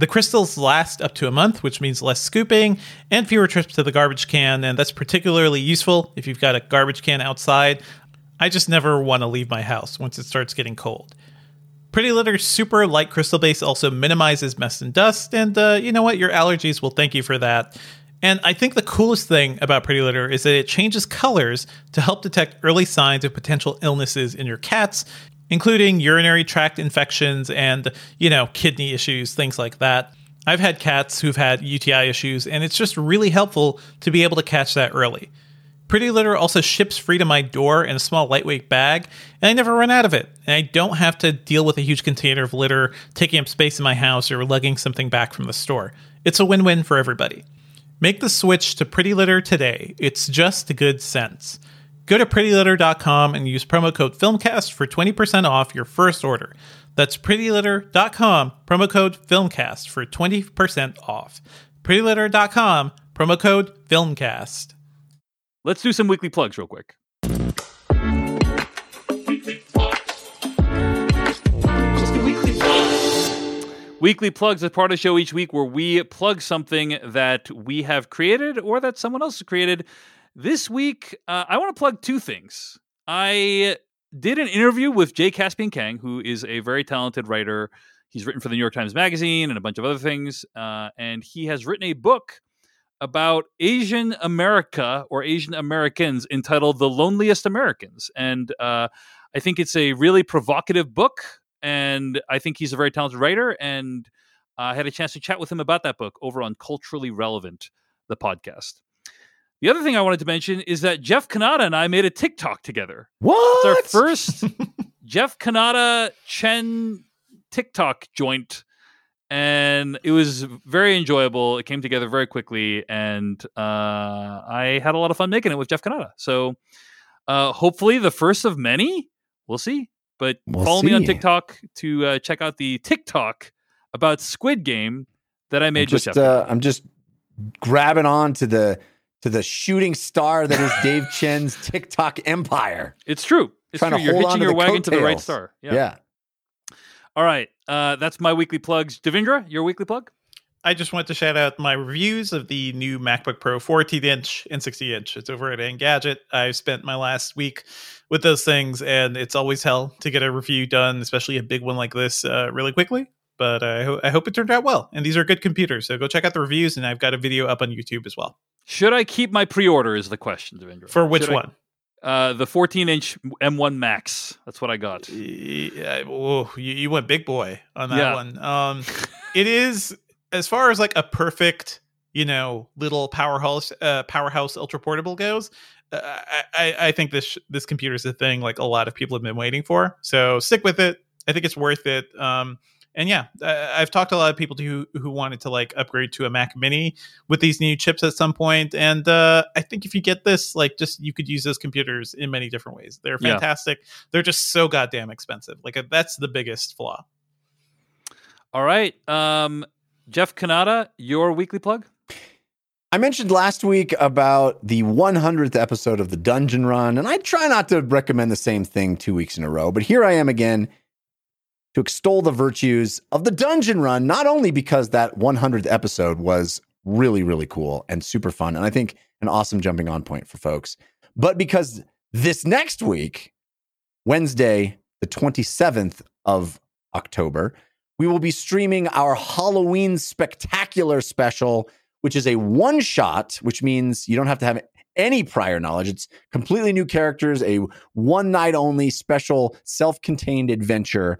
The 0.00 0.06
crystals 0.06 0.56
last 0.56 1.02
up 1.02 1.14
to 1.16 1.28
a 1.28 1.30
month, 1.30 1.62
which 1.62 1.82
means 1.82 2.00
less 2.00 2.22
scooping 2.22 2.78
and 3.10 3.28
fewer 3.28 3.46
trips 3.46 3.74
to 3.74 3.82
the 3.82 3.92
garbage 3.92 4.28
can, 4.28 4.64
and 4.64 4.78
that's 4.78 4.92
particularly 4.92 5.60
useful 5.60 6.14
if 6.16 6.26
you've 6.26 6.40
got 6.40 6.56
a 6.56 6.60
garbage 6.60 7.02
can 7.02 7.20
outside. 7.20 7.82
I 8.40 8.48
just 8.48 8.66
never 8.66 9.02
want 9.02 9.22
to 9.22 9.26
leave 9.26 9.50
my 9.50 9.60
house 9.60 9.98
once 9.98 10.18
it 10.18 10.24
starts 10.24 10.54
getting 10.54 10.74
cold. 10.74 11.14
Pretty 11.92 12.12
Litter's 12.12 12.46
super 12.46 12.86
light 12.86 13.10
crystal 13.10 13.38
base 13.38 13.62
also 13.62 13.90
minimizes 13.90 14.58
mess 14.58 14.80
and 14.80 14.94
dust, 14.94 15.34
and 15.34 15.58
uh, 15.58 15.78
you 15.82 15.92
know 15.92 16.02
what? 16.02 16.16
Your 16.16 16.30
allergies 16.30 16.80
will 16.80 16.92
thank 16.92 17.14
you 17.14 17.22
for 17.22 17.36
that. 17.36 17.76
And 18.22 18.40
I 18.42 18.54
think 18.54 18.74
the 18.74 18.82
coolest 18.82 19.28
thing 19.28 19.58
about 19.60 19.84
Pretty 19.84 20.00
Litter 20.00 20.26
is 20.28 20.44
that 20.44 20.54
it 20.54 20.66
changes 20.66 21.04
colors 21.04 21.66
to 21.92 22.00
help 22.00 22.22
detect 22.22 22.56
early 22.62 22.86
signs 22.86 23.24
of 23.24 23.34
potential 23.34 23.78
illnesses 23.82 24.34
in 24.34 24.46
your 24.46 24.58
cats, 24.58 25.04
including 25.50 26.00
urinary 26.00 26.44
tract 26.44 26.78
infections 26.78 27.50
and, 27.50 27.92
you 28.18 28.30
know, 28.30 28.48
kidney 28.52 28.92
issues, 28.92 29.34
things 29.34 29.58
like 29.58 29.78
that. 29.78 30.14
I've 30.46 30.60
had 30.60 30.80
cats 30.80 31.20
who've 31.20 31.36
had 31.36 31.62
UTI 31.62 32.08
issues, 32.08 32.46
and 32.46 32.64
it's 32.64 32.76
just 32.76 32.96
really 32.96 33.30
helpful 33.30 33.78
to 34.00 34.10
be 34.10 34.22
able 34.22 34.36
to 34.36 34.42
catch 34.42 34.74
that 34.74 34.92
early. 34.94 35.30
Pretty 35.86 36.10
Litter 36.12 36.36
also 36.36 36.60
ships 36.60 36.96
free 36.96 37.18
to 37.18 37.24
my 37.24 37.42
door 37.42 37.84
in 37.84 37.96
a 37.96 37.98
small 37.98 38.28
lightweight 38.28 38.68
bag, 38.68 39.06
and 39.42 39.50
I 39.50 39.52
never 39.52 39.74
run 39.74 39.90
out 39.90 40.04
of 40.04 40.14
it. 40.14 40.28
And 40.46 40.54
I 40.54 40.62
don't 40.62 40.96
have 40.96 41.18
to 41.18 41.32
deal 41.32 41.64
with 41.64 41.78
a 41.78 41.82
huge 41.82 42.04
container 42.04 42.44
of 42.44 42.54
litter 42.54 42.94
taking 43.14 43.40
up 43.40 43.48
space 43.48 43.78
in 43.78 43.82
my 43.82 43.94
house 43.94 44.30
or 44.30 44.44
lugging 44.44 44.76
something 44.76 45.08
back 45.08 45.34
from 45.34 45.46
the 45.46 45.52
store. 45.52 45.92
It's 46.24 46.38
a 46.38 46.44
win 46.44 46.62
win 46.62 46.84
for 46.84 46.96
everybody. 46.96 47.44
Make 47.98 48.20
the 48.20 48.28
switch 48.28 48.76
to 48.76 48.86
Pretty 48.86 49.14
Litter 49.14 49.40
today. 49.40 49.96
It's 49.98 50.28
just 50.28 50.74
good 50.76 51.02
sense. 51.02 51.58
Go 52.10 52.18
to 52.18 52.26
prettylitter.com 52.26 53.36
and 53.36 53.46
use 53.46 53.64
promo 53.64 53.94
code 53.94 54.18
FILMCAST 54.18 54.72
for 54.72 54.84
20% 54.84 55.44
off 55.44 55.76
your 55.76 55.84
first 55.84 56.24
order. 56.24 56.56
That's 56.96 57.16
prettylitter.com, 57.16 58.52
promo 58.66 58.90
code 58.90 59.16
FILMCAST 59.28 59.88
for 59.88 60.04
20% 60.04 61.08
off. 61.08 61.40
prettylitter.com, 61.84 62.90
promo 63.14 63.38
code 63.38 63.88
FILMCAST. 63.88 64.74
Let's 65.62 65.82
do 65.82 65.92
some 65.92 66.08
weekly 66.08 66.30
plugs 66.30 66.58
real 66.58 66.66
quick. 66.66 66.96
Weekly 74.00 74.30
plugs 74.32 74.64
is 74.64 74.70
part 74.70 74.90
of 74.90 74.94
the 74.94 75.00
show 75.00 75.16
each 75.16 75.32
week 75.32 75.52
where 75.52 75.64
we 75.64 76.02
plug 76.02 76.42
something 76.42 76.98
that 77.04 77.48
we 77.52 77.84
have 77.84 78.10
created 78.10 78.58
or 78.58 78.80
that 78.80 78.98
someone 78.98 79.22
else 79.22 79.38
has 79.38 79.46
created. 79.46 79.84
This 80.42 80.70
week, 80.70 81.14
uh, 81.28 81.44
I 81.50 81.58
want 81.58 81.76
to 81.76 81.78
plug 81.78 82.00
two 82.00 82.18
things. 82.18 82.78
I 83.06 83.76
did 84.18 84.38
an 84.38 84.48
interview 84.48 84.90
with 84.90 85.12
Jay 85.12 85.30
Caspian 85.30 85.68
Kang, 85.68 85.98
who 85.98 86.22
is 86.24 86.46
a 86.46 86.60
very 86.60 86.82
talented 86.82 87.28
writer. 87.28 87.70
He's 88.08 88.24
written 88.24 88.40
for 88.40 88.48
the 88.48 88.54
New 88.54 88.60
York 88.60 88.72
Times 88.72 88.94
Magazine 88.94 89.50
and 89.50 89.58
a 89.58 89.60
bunch 89.60 89.76
of 89.76 89.84
other 89.84 89.98
things. 89.98 90.46
Uh, 90.56 90.88
and 90.96 91.22
he 91.22 91.44
has 91.44 91.66
written 91.66 91.84
a 91.84 91.92
book 91.92 92.40
about 93.02 93.44
Asian 93.60 94.16
America 94.22 95.04
or 95.10 95.22
Asian 95.22 95.52
Americans 95.52 96.26
entitled 96.30 96.78
The 96.78 96.88
Loneliest 96.88 97.44
Americans. 97.44 98.10
And 98.16 98.50
uh, 98.58 98.88
I 99.36 99.40
think 99.40 99.58
it's 99.58 99.76
a 99.76 99.92
really 99.92 100.22
provocative 100.22 100.94
book. 100.94 101.20
And 101.60 102.18
I 102.30 102.38
think 102.38 102.56
he's 102.56 102.72
a 102.72 102.78
very 102.78 102.90
talented 102.90 103.20
writer. 103.20 103.58
And 103.60 104.08
I 104.56 104.74
had 104.74 104.86
a 104.86 104.90
chance 104.90 105.12
to 105.12 105.20
chat 105.20 105.38
with 105.38 105.52
him 105.52 105.60
about 105.60 105.82
that 105.82 105.98
book 105.98 106.14
over 106.22 106.42
on 106.42 106.54
Culturally 106.54 107.10
Relevant, 107.10 107.68
the 108.08 108.16
podcast. 108.16 108.80
The 109.60 109.68
other 109.68 109.82
thing 109.82 109.96
I 109.96 110.00
wanted 110.00 110.20
to 110.20 110.26
mention 110.26 110.60
is 110.62 110.80
that 110.80 111.00
Jeff 111.00 111.28
Cannata 111.28 111.60
and 111.60 111.76
I 111.76 111.86
made 111.88 112.04
a 112.04 112.10
TikTok 112.10 112.62
together. 112.62 113.08
what? 113.18 113.78
It's 113.78 113.94
our 113.94 114.02
first 114.02 114.44
Jeff 115.04 115.38
Cannata 115.38 116.10
Chen 116.26 117.04
TikTok 117.50 118.06
joint, 118.14 118.64
and 119.28 119.98
it 120.02 120.12
was 120.12 120.42
very 120.64 120.96
enjoyable. 120.96 121.58
It 121.58 121.66
came 121.66 121.82
together 121.82 122.08
very 122.08 122.26
quickly, 122.26 122.84
and 122.88 123.42
uh, 123.56 123.60
I 123.60 124.80
had 124.82 124.94
a 124.94 124.98
lot 124.98 125.10
of 125.10 125.16
fun 125.18 125.28
making 125.30 125.52
it 125.52 125.58
with 125.58 125.68
Jeff 125.68 125.82
Cannata. 125.82 126.10
So, 126.16 126.54
uh, 127.28 127.52
hopefully, 127.52 127.98
the 127.98 128.10
first 128.10 128.44
of 128.46 128.56
many. 128.56 129.08
We'll 129.46 129.58
see. 129.58 129.90
But 130.18 130.38
We'll 130.46 130.64
follow 130.64 130.82
me 130.82 130.92
on. 130.94 131.04
TikTok 131.04 131.58
to 131.76 132.06
uh, 132.06 132.18
check 132.18 132.40
out 132.40 132.56
the 132.56 132.78
TikTok 132.78 133.52
about 133.92 134.20
Squid 134.20 134.64
Game 134.64 135.06
that 135.50 135.62
I 135.62 135.66
I'm 135.66 135.74
made 135.74 135.90
with 135.92 136.04
just 136.04 136.16
uh, 136.18 136.46
I'm 136.48 136.60
just 136.60 136.82
grabbing 137.60 138.06
on 138.06 138.34
to 138.34 138.46
the 138.46 138.78
to 139.22 139.30
the 139.30 139.42
shooting 139.42 139.94
star 139.94 140.46
that 140.46 140.60
is 140.60 140.72
Dave 140.82 141.06
Chen's 141.12 141.56
TikTok 141.66 142.20
empire. 142.26 142.96
it's 143.06 143.24
true. 143.24 143.52
It's 143.72 143.80
trying 143.80 143.92
true. 143.92 143.98
to 143.98 144.04
You're 144.04 144.14
hold 144.14 144.24
on 144.26 144.30
hitching 144.32 144.40
to 144.40 144.44
your 144.44 144.52
the 144.52 144.56
wagon 144.56 144.82
to 144.82 144.90
the 144.90 145.00
right 145.02 145.20
star. 145.20 145.52
Yeah. 145.62 145.96
All 147.16 147.24
right. 147.24 147.48
Uh, 147.68 147.96
that's 147.96 148.20
my 148.20 148.32
weekly 148.32 148.58
plugs. 148.58 148.98
Devindra, 148.98 149.44
your 149.48 149.62
weekly 149.62 149.84
plug? 149.84 150.10
I 150.62 150.74
just 150.74 150.92
want 150.92 151.06
to 151.06 151.14
shout 151.14 151.36
out 151.38 151.58
my 151.58 151.72
reviews 151.72 152.32
of 152.34 152.48
the 152.48 152.72
new 152.74 152.98
MacBook 152.98 153.40
Pro 153.40 153.58
14 153.58 154.04
inch 154.04 154.46
and 154.50 154.62
60 154.62 154.94
inch. 154.94 155.16
It's 155.16 155.30
over 155.30 155.50
at 155.52 155.58
Engadget. 155.58 156.16
I've 156.32 156.54
spent 156.56 156.84
my 156.84 156.96
last 156.96 157.34
week 157.34 157.64
with 158.10 158.22
those 158.22 158.44
things, 158.44 158.82
and 158.82 159.16
it's 159.16 159.34
always 159.34 159.62
hell 159.62 159.94
to 160.00 160.10
get 160.10 160.22
a 160.22 160.30
review 160.30 160.66
done, 160.66 161.00
especially 161.00 161.38
a 161.38 161.42
big 161.42 161.62
one 161.62 161.76
like 161.76 161.94
this, 161.94 162.24
uh, 162.26 162.50
really 162.52 162.72
quickly. 162.72 163.08
But 163.40 163.62
I, 163.62 163.84
ho- 163.84 164.00
I 164.04 164.10
hope 164.10 164.28
it 164.28 164.34
turned 164.34 164.50
out 164.50 164.64
well. 164.64 164.90
And 164.92 165.04
these 165.04 165.16
are 165.16 165.24
good 165.24 165.40
computers, 165.40 165.86
so 165.86 165.96
go 165.96 166.06
check 166.06 166.26
out 166.26 166.34
the 166.34 166.40
reviews. 166.40 166.76
And 166.76 166.86
I've 166.86 166.98
got 166.98 167.14
a 167.14 167.16
video 167.18 167.46
up 167.46 167.62
on 167.62 167.70
YouTube 167.70 168.04
as 168.04 168.14
well. 168.14 168.38
Should 168.66 168.92
I 168.92 169.02
keep 169.02 169.32
my 169.32 169.46
pre-order? 169.46 169.96
Is 169.96 170.10
the 170.10 170.18
question, 170.18 170.58
Devindra? 170.58 170.90
For 170.90 171.06
which 171.06 171.22
Should 171.22 171.30
I- 171.32 171.34
one? 171.34 171.50
Uh, 172.02 172.32
the 172.34 172.46
14-inch 172.46 173.18
M1 173.42 173.76
Max. 173.76 174.36
That's 174.44 174.60
what 174.60 174.70
I 174.70 174.76
got. 174.76 175.08
Yeah, 175.08 176.02
oh, 176.06 176.52
you, 176.56 176.74
you 176.74 176.90
went 176.90 177.06
big 177.06 177.24
boy 177.24 177.60
on 177.74 177.88
that 177.90 177.96
Yeah. 177.98 178.14
one. 178.14 178.38
Um, 178.38 178.84
it 179.34 179.46
is 179.46 179.96
as 180.32 180.46
far 180.46 180.70
as 180.70 180.78
like 180.78 180.92
a 180.96 181.02
perfect, 181.02 181.80
you 182.12 182.24
know, 182.26 182.68
little 182.76 183.08
powerhouse 183.08 183.72
uh, 183.82 184.02
powerhouse 184.04 184.56
ultra 184.56 184.78
portable 184.80 185.14
goes. 185.16 185.50
Uh, 185.92 186.00
I, 186.54 186.74
I 186.78 186.92
think 186.92 187.10
this 187.10 187.36
this 187.50 187.66
computer 187.66 187.94
is 187.94 188.04
a 188.06 188.12
thing 188.12 188.40
like 188.40 188.58
a 188.58 188.64
lot 188.64 188.86
of 188.88 188.94
people 188.94 189.14
have 189.16 189.22
been 189.22 189.36
waiting 189.36 189.62
for. 189.62 189.96
So 190.02 190.40
stick 190.40 190.62
with 190.64 190.78
it. 190.80 191.02
I 191.28 191.32
think 191.32 191.44
it's 191.44 191.56
worth 191.56 191.86
it. 191.86 192.06
Um, 192.18 192.58
and 192.94 193.08
yeah, 193.08 193.26
I've 193.42 193.90
talked 193.90 194.08
to 194.10 194.16
a 194.16 194.18
lot 194.18 194.30
of 194.30 194.36
people 194.36 194.56
who 194.58 194.86
who 195.00 195.10
wanted 195.10 195.40
to 195.42 195.50
like 195.50 195.72
upgrade 195.76 196.12
to 196.14 196.24
a 196.24 196.30
Mac 196.30 196.56
Mini 196.56 196.96
with 197.28 197.40
these 197.40 197.60
new 197.60 197.76
chips 197.76 198.02
at 198.02 198.14
some 198.14 198.32
point, 198.32 198.74
and 198.74 199.06
uh, 199.06 199.44
I 199.56 199.60
think 199.62 199.84
if 199.84 199.94
you 199.94 200.00
get 200.00 200.24
this, 200.24 200.54
like, 200.56 200.76
just 200.78 201.00
you 201.00 201.12
could 201.12 201.28
use 201.28 201.44
those 201.44 201.58
computers 201.58 202.14
in 202.14 202.30
many 202.30 202.48
different 202.48 202.76
ways. 202.78 202.98
They're 203.04 203.18
Yeah. 203.20 203.32
fantastic. 203.32 203.78
They're 204.10 204.22
just 204.22 204.50
so 204.52 204.66
goddamn 204.68 205.10
expensive. 205.10 205.58
Like 205.62 205.76
uh, 205.76 205.84
that's 205.90 206.16
the 206.16 206.28
biggest 206.28 206.76
flaw. 206.76 207.04
All 208.52 208.64
right. 208.64 208.94
Um, 209.08 209.64
Jeff 210.08 210.34
Cannata, 210.34 210.88
your 210.98 211.32
weekly 211.32 211.58
plug? 211.60 211.86
I 212.92 212.98
mentioned 212.98 213.30
last 213.30 213.62
week 213.62 213.94
about 214.00 214.66
the 214.66 214.82
100th 214.82 215.54
episode 215.54 216.00
of 216.00 216.08
the 216.10 216.16
Dungeon 216.16 216.66
Run, 216.66 216.98
and 216.98 217.06
I 217.06 217.18
try 217.18 217.46
not 217.46 217.68
to 217.68 217.82
recommend 217.82 218.32
the 218.32 218.36
same 218.36 218.64
thing 218.64 218.96
two 218.96 219.14
weeks 219.14 219.38
in 219.38 219.44
a 219.44 219.48
row, 219.48 219.70
but 219.70 219.84
here 219.84 220.02
I 220.02 220.14
am 220.14 220.28
again 220.28 220.66
to 221.74 221.80
extol 221.80 222.22
the 222.22 222.30
virtues 222.30 223.00
of 223.12 223.24
the 223.24 223.30
Dungeon 223.30 223.80
Run, 223.80 224.06
not 224.06 224.26
only 224.26 224.50
because 224.50 224.90
that 224.90 225.18
100th 225.18 225.66
episode 225.70 226.18
was 226.18 226.60
really, 226.84 227.22
really 227.22 227.46
cool 227.46 227.84
and 227.88 228.04
super 228.04 228.30
fun, 228.30 228.56
and 228.56 228.64
I 228.64 228.70
think 228.70 228.96
an 229.20 229.28
awesome 229.28 229.60
jumping 229.60 229.88
on 229.88 230.02
point 230.02 230.26
for 230.26 230.38
folks, 230.38 230.76
but 231.16 231.38
because 231.38 231.82
this 232.12 232.46
next 232.46 232.82
week, 232.82 233.32
Wednesday, 234.04 234.78
the 235.00 235.06
27th 235.06 236.02
of 236.24 236.60
October, 236.94 237.54
we 237.98 238.06
will 238.06 238.18
be 238.18 238.30
streaming 238.30 238.88
our 238.88 239.14
Halloween 239.14 239.98
spectacular 239.98 241.00
special 241.00 241.68
which 242.00 242.16
is 242.16 242.26
a 242.26 242.36
one 242.36 242.80
shot, 242.80 243.38
which 243.42 243.62
means 243.62 244.08
you 244.08 244.16
don't 244.16 244.26
have 244.26 244.38
to 244.38 244.44
have 244.44 244.62
any 244.96 245.22
prior 245.22 245.60
knowledge. 245.60 245.88
It's 245.88 246.08
completely 246.32 246.72
new 246.72 246.84
characters, 246.84 247.42
a 247.42 247.60
one 247.92 248.30
night 248.30 248.54
only 248.54 248.90
special 248.90 249.56
self 249.64 250.00
contained 250.00 250.50
adventure. 250.50 251.18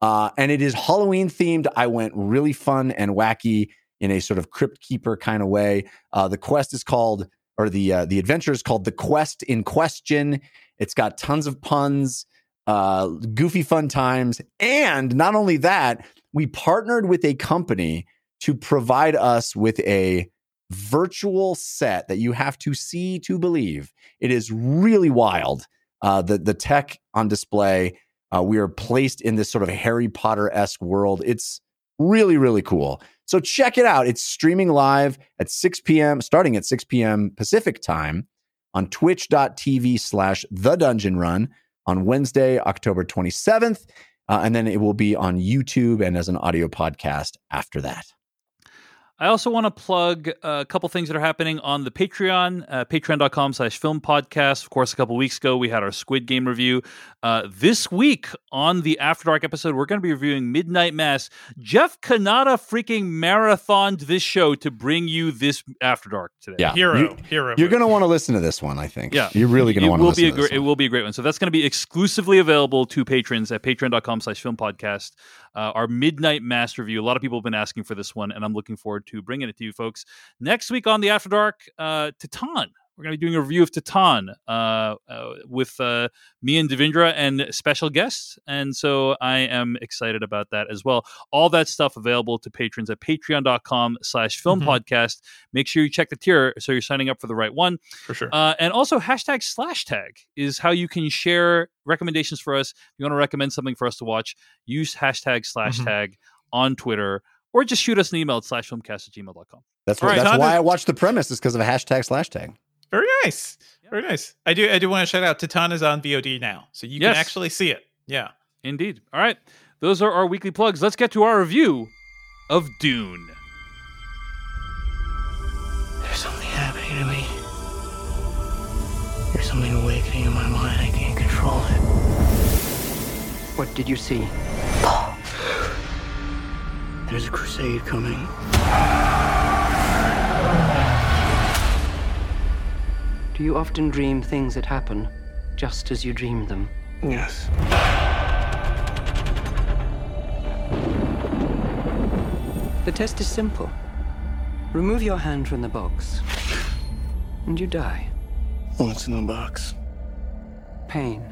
Uh, 0.00 0.30
and 0.36 0.50
it 0.50 0.62
is 0.62 0.74
Halloween 0.74 1.28
themed. 1.28 1.66
I 1.76 1.86
went 1.86 2.12
really 2.14 2.52
fun 2.52 2.92
and 2.92 3.12
wacky 3.12 3.68
in 4.00 4.10
a 4.10 4.20
sort 4.20 4.38
of 4.38 4.50
crypt 4.50 4.80
keeper 4.80 5.16
kind 5.16 5.42
of 5.42 5.48
way. 5.48 5.84
Uh, 6.12 6.28
the 6.28 6.38
quest 6.38 6.72
is 6.72 6.84
called, 6.84 7.26
or 7.56 7.68
the 7.68 7.92
uh, 7.92 8.04
the 8.04 8.18
adventure 8.18 8.52
is 8.52 8.62
called 8.62 8.84
the 8.84 8.92
Quest 8.92 9.42
in 9.42 9.64
Question. 9.64 10.40
It's 10.78 10.94
got 10.94 11.18
tons 11.18 11.46
of 11.46 11.60
puns, 11.60 12.26
uh, 12.66 13.08
goofy 13.08 13.62
fun 13.62 13.88
times, 13.88 14.40
and 14.60 15.14
not 15.16 15.34
only 15.34 15.56
that, 15.58 16.06
we 16.32 16.46
partnered 16.46 17.08
with 17.08 17.24
a 17.24 17.34
company 17.34 18.06
to 18.40 18.54
provide 18.54 19.16
us 19.16 19.56
with 19.56 19.80
a 19.80 20.30
virtual 20.70 21.54
set 21.54 22.06
that 22.08 22.18
you 22.18 22.32
have 22.32 22.58
to 22.58 22.74
see 22.74 23.18
to 23.18 23.38
believe. 23.38 23.92
It 24.20 24.30
is 24.30 24.52
really 24.52 25.10
wild. 25.10 25.64
Uh, 26.02 26.22
the 26.22 26.38
the 26.38 26.54
tech 26.54 27.00
on 27.14 27.26
display. 27.26 27.98
Uh, 28.34 28.42
we 28.42 28.58
are 28.58 28.68
placed 28.68 29.20
in 29.20 29.36
this 29.36 29.50
sort 29.50 29.62
of 29.62 29.68
Harry 29.68 30.08
Potter 30.08 30.50
esque 30.52 30.82
world. 30.82 31.22
It's 31.24 31.60
really 31.98 32.36
really 32.36 32.62
cool. 32.62 33.02
So 33.26 33.40
check 33.40 33.76
it 33.76 33.84
out. 33.84 34.06
It's 34.06 34.22
streaming 34.22 34.68
live 34.68 35.18
at 35.38 35.50
6 35.50 35.80
p.m. 35.82 36.20
starting 36.20 36.56
at 36.56 36.64
6 36.64 36.84
p.m. 36.84 37.30
Pacific 37.36 37.80
time 37.80 38.26
on 38.74 38.88
twitch.tv 38.88 40.00
slash 40.00 40.44
the 40.50 40.76
dungeon 40.76 41.18
run 41.18 41.50
on 41.86 42.04
Wednesday, 42.04 42.58
October 42.60 43.04
27th. 43.04 43.86
Uh, 44.28 44.40
and 44.42 44.54
then 44.54 44.66
it 44.66 44.80
will 44.80 44.94
be 44.94 45.16
on 45.16 45.38
YouTube 45.38 46.04
and 46.04 46.16
as 46.16 46.28
an 46.28 46.36
audio 46.36 46.68
podcast 46.68 47.36
after 47.50 47.80
that. 47.80 48.12
I 49.20 49.26
also 49.26 49.50
want 49.50 49.66
to 49.66 49.70
plug 49.72 50.28
a 50.44 50.64
couple 50.64 50.88
things 50.88 51.08
that 51.08 51.16
are 51.16 51.20
happening 51.20 51.58
on 51.60 51.82
the 51.82 51.90
Patreon, 51.90 52.64
uh, 52.68 52.84
patreon.com 52.84 53.52
slash 53.52 53.76
film 53.76 54.00
podcast. 54.00 54.62
Of 54.62 54.70
course, 54.70 54.92
a 54.92 54.96
couple 54.96 55.16
weeks 55.16 55.38
ago, 55.38 55.56
we 55.56 55.68
had 55.68 55.82
our 55.82 55.90
Squid 55.90 56.26
Game 56.26 56.46
review. 56.46 56.82
Uh, 57.20 57.42
this 57.52 57.90
week 57.90 58.28
on 58.52 58.82
the 58.82 58.96
After 59.00 59.24
Dark 59.24 59.42
episode, 59.42 59.74
we're 59.74 59.86
going 59.86 59.98
to 60.00 60.02
be 60.02 60.12
reviewing 60.12 60.52
Midnight 60.52 60.94
Mass. 60.94 61.30
Jeff 61.58 62.00
Cannata 62.00 62.56
freaking 62.58 63.06
marathoned 63.06 64.02
this 64.02 64.22
show 64.22 64.54
to 64.54 64.70
bring 64.70 65.08
you 65.08 65.32
this 65.32 65.64
After 65.80 66.08
Dark 66.10 66.30
today. 66.40 66.56
Yeah. 66.60 66.74
Hero, 66.74 66.98
You- 67.00 67.16
hero. 67.28 67.54
You're 67.58 67.70
going 67.70 67.80
to 67.82 67.88
want 67.88 68.02
to 68.02 68.06
listen 68.06 68.36
to 68.36 68.40
this 68.40 68.62
one, 68.62 68.78
I 68.78 68.86
think. 68.86 69.14
Yeah. 69.14 69.30
You're 69.32 69.48
really 69.48 69.72
going 69.72 69.82
to 69.82 69.90
want 69.90 69.98
to 69.98 70.04
will 70.04 70.10
listen 70.10 70.22
be 70.22 70.28
a 70.28 70.30
to 70.30 70.36
this 70.36 70.48
great, 70.48 70.56
it 70.56 70.60
will 70.60 70.76
be 70.76 70.86
a 70.86 70.88
great 70.88 71.02
one. 71.02 71.12
So 71.12 71.22
that's 71.22 71.38
going 71.40 71.48
to 71.48 71.50
be 71.52 71.64
exclusively 71.66 72.38
available 72.38 72.86
to 72.86 73.04
patrons 73.04 73.50
at 73.50 73.64
patreon.com 73.64 74.20
slash 74.20 74.40
film 74.40 74.56
podcast. 74.56 75.12
Uh, 75.54 75.72
our 75.74 75.86
midnight 75.86 76.42
mass 76.42 76.78
review. 76.78 77.00
A 77.00 77.04
lot 77.04 77.16
of 77.16 77.22
people 77.22 77.38
have 77.38 77.44
been 77.44 77.54
asking 77.54 77.84
for 77.84 77.94
this 77.94 78.14
one, 78.14 78.32
and 78.32 78.44
I'm 78.44 78.52
looking 78.54 78.76
forward 78.76 79.06
to 79.08 79.22
bringing 79.22 79.48
it 79.48 79.56
to 79.58 79.64
you 79.64 79.72
folks. 79.72 80.04
Next 80.40 80.70
week 80.70 80.86
on 80.86 81.00
the 81.00 81.10
After 81.10 81.28
Dark, 81.28 81.62
uh, 81.78 82.12
Titane. 82.18 82.70
We're 82.98 83.04
going 83.04 83.12
to 83.14 83.18
be 83.18 83.26
doing 83.26 83.36
a 83.36 83.40
review 83.40 83.62
of 83.62 83.70
Titane 83.70 84.34
uh, 84.48 84.50
uh, 85.08 85.34
with 85.46 85.78
uh, 85.78 86.08
me 86.42 86.58
and 86.58 86.68
Devindra 86.68 87.12
and 87.14 87.46
special 87.52 87.90
guests. 87.90 88.40
And 88.48 88.74
so 88.74 89.16
I 89.20 89.38
am 89.38 89.76
excited 89.80 90.24
about 90.24 90.48
that 90.50 90.66
as 90.68 90.84
well. 90.84 91.04
All 91.30 91.48
that 91.50 91.68
stuff 91.68 91.96
available 91.96 92.40
to 92.40 92.50
patrons 92.50 92.90
at 92.90 92.98
patreon.com 92.98 93.98
slash 94.02 94.40
film 94.42 94.62
Mhm. 94.62 94.66
podcast. 94.66 95.20
Make 95.52 95.68
sure 95.68 95.84
you 95.84 95.88
check 95.90 96.08
the 96.08 96.16
tier 96.16 96.54
so 96.58 96.72
you're 96.72 96.80
signing 96.80 97.08
up 97.08 97.20
for 97.20 97.28
the 97.28 97.36
right 97.36 97.54
one. 97.54 97.78
for 98.04 98.14
sure. 98.14 98.30
Uh, 98.32 98.54
and 98.58 98.72
also 98.72 98.98
hashtag 98.98 99.44
slash 99.44 99.84
tag 99.84 100.16
is 100.34 100.58
how 100.58 100.70
you 100.70 100.88
can 100.88 101.08
share 101.08 101.68
recommendations 101.86 102.40
for 102.40 102.56
us. 102.56 102.72
If 102.72 102.76
you 102.98 103.04
want 103.04 103.12
to 103.12 103.16
recommend 103.16 103.52
something 103.52 103.76
for 103.76 103.86
us 103.86 103.96
to 103.98 104.04
watch, 104.04 104.34
use 104.66 104.96
hashtag 104.96 105.46
slash 105.46 105.78
Mhm. 105.78 105.84
tag 105.84 106.16
on 106.52 106.74
Twitter 106.74 107.22
or 107.52 107.62
just 107.62 107.80
shoot 107.80 107.96
us 107.98 108.10
an 108.10 108.18
email 108.18 108.38
at 108.38 108.44
slash 108.44 108.68
filmcast 108.70 109.06
at 109.06 109.14
gmail.com. 109.14 109.60
That's, 109.86 110.02
All 110.02 110.08
what, 110.08 110.16
right, 110.16 110.24
that's 110.24 110.38
why 110.38 110.48
this- 110.48 110.56
I 110.56 110.60
watched 110.60 110.86
the 110.88 110.94
premise, 110.94 111.30
is 111.30 111.38
because 111.38 111.54
of 111.54 111.60
a 111.60 111.64
hashtag 111.64 112.04
slash 112.04 112.28
tag. 112.28 112.56
Very 112.90 113.06
nice. 113.24 113.58
Very 113.90 114.02
nice. 114.02 114.34
I 114.46 114.52
do 114.54 114.70
I 114.70 114.78
do 114.78 114.88
want 114.88 115.02
to 115.02 115.10
shout 115.10 115.22
out 115.24 115.38
Titane 115.38 115.72
is 115.72 115.82
on 115.82 116.00
VOD 116.02 116.40
now. 116.40 116.68
So 116.72 116.86
you 116.86 117.00
Yes. 117.00 117.14
can 117.14 117.20
actually 117.20 117.48
see 117.48 117.70
it. 117.70 117.84
Yeah. 118.06 118.28
Indeed. 118.64 119.00
All 119.12 119.20
right. 119.20 119.38
Those 119.80 120.02
are 120.02 120.10
our 120.12 120.26
weekly 120.26 120.50
plugs. 120.50 120.82
Let's 120.82 120.96
get 120.96 121.10
to 121.12 121.22
our 121.22 121.38
review 121.40 121.88
of 122.50 122.66
Dune. 122.80 123.28
There's 126.02 126.18
something 126.18 126.48
happening 126.48 126.98
to 126.98 127.04
me. 127.06 127.26
There's 129.32 129.46
something 129.48 129.74
awakening 129.82 130.24
in 130.26 130.32
my 130.34 130.48
mind. 130.48 130.80
I 130.80 130.90
can't 130.90 131.16
control 131.16 131.60
it. 131.66 131.80
What 133.56 133.72
did 133.74 133.88
you 133.88 133.96
see? 133.96 134.26
There's 137.08 137.26
a 137.26 137.30
crusade 137.30 137.84
coming. 137.86 138.18
Do 143.38 143.44
you 143.44 143.56
often 143.56 143.88
dream 143.88 144.20
things 144.20 144.56
that 144.56 144.66
happen 144.66 145.08
just 145.54 145.92
as 145.92 146.04
you 146.04 146.12
dream 146.12 146.48
them? 146.48 146.68
Yes. 147.04 147.46
The 152.84 152.90
test 152.90 153.20
is 153.20 153.28
simple. 153.28 153.70
Remove 154.72 155.04
your 155.04 155.18
hand 155.18 155.46
from 155.46 155.62
the 155.62 155.68
box, 155.68 156.20
and 157.46 157.60
you 157.60 157.68
die. 157.68 158.08
What's 158.76 159.06
in 159.06 159.14
the 159.14 159.32
box? 159.32 159.72
Pain. 160.88 161.22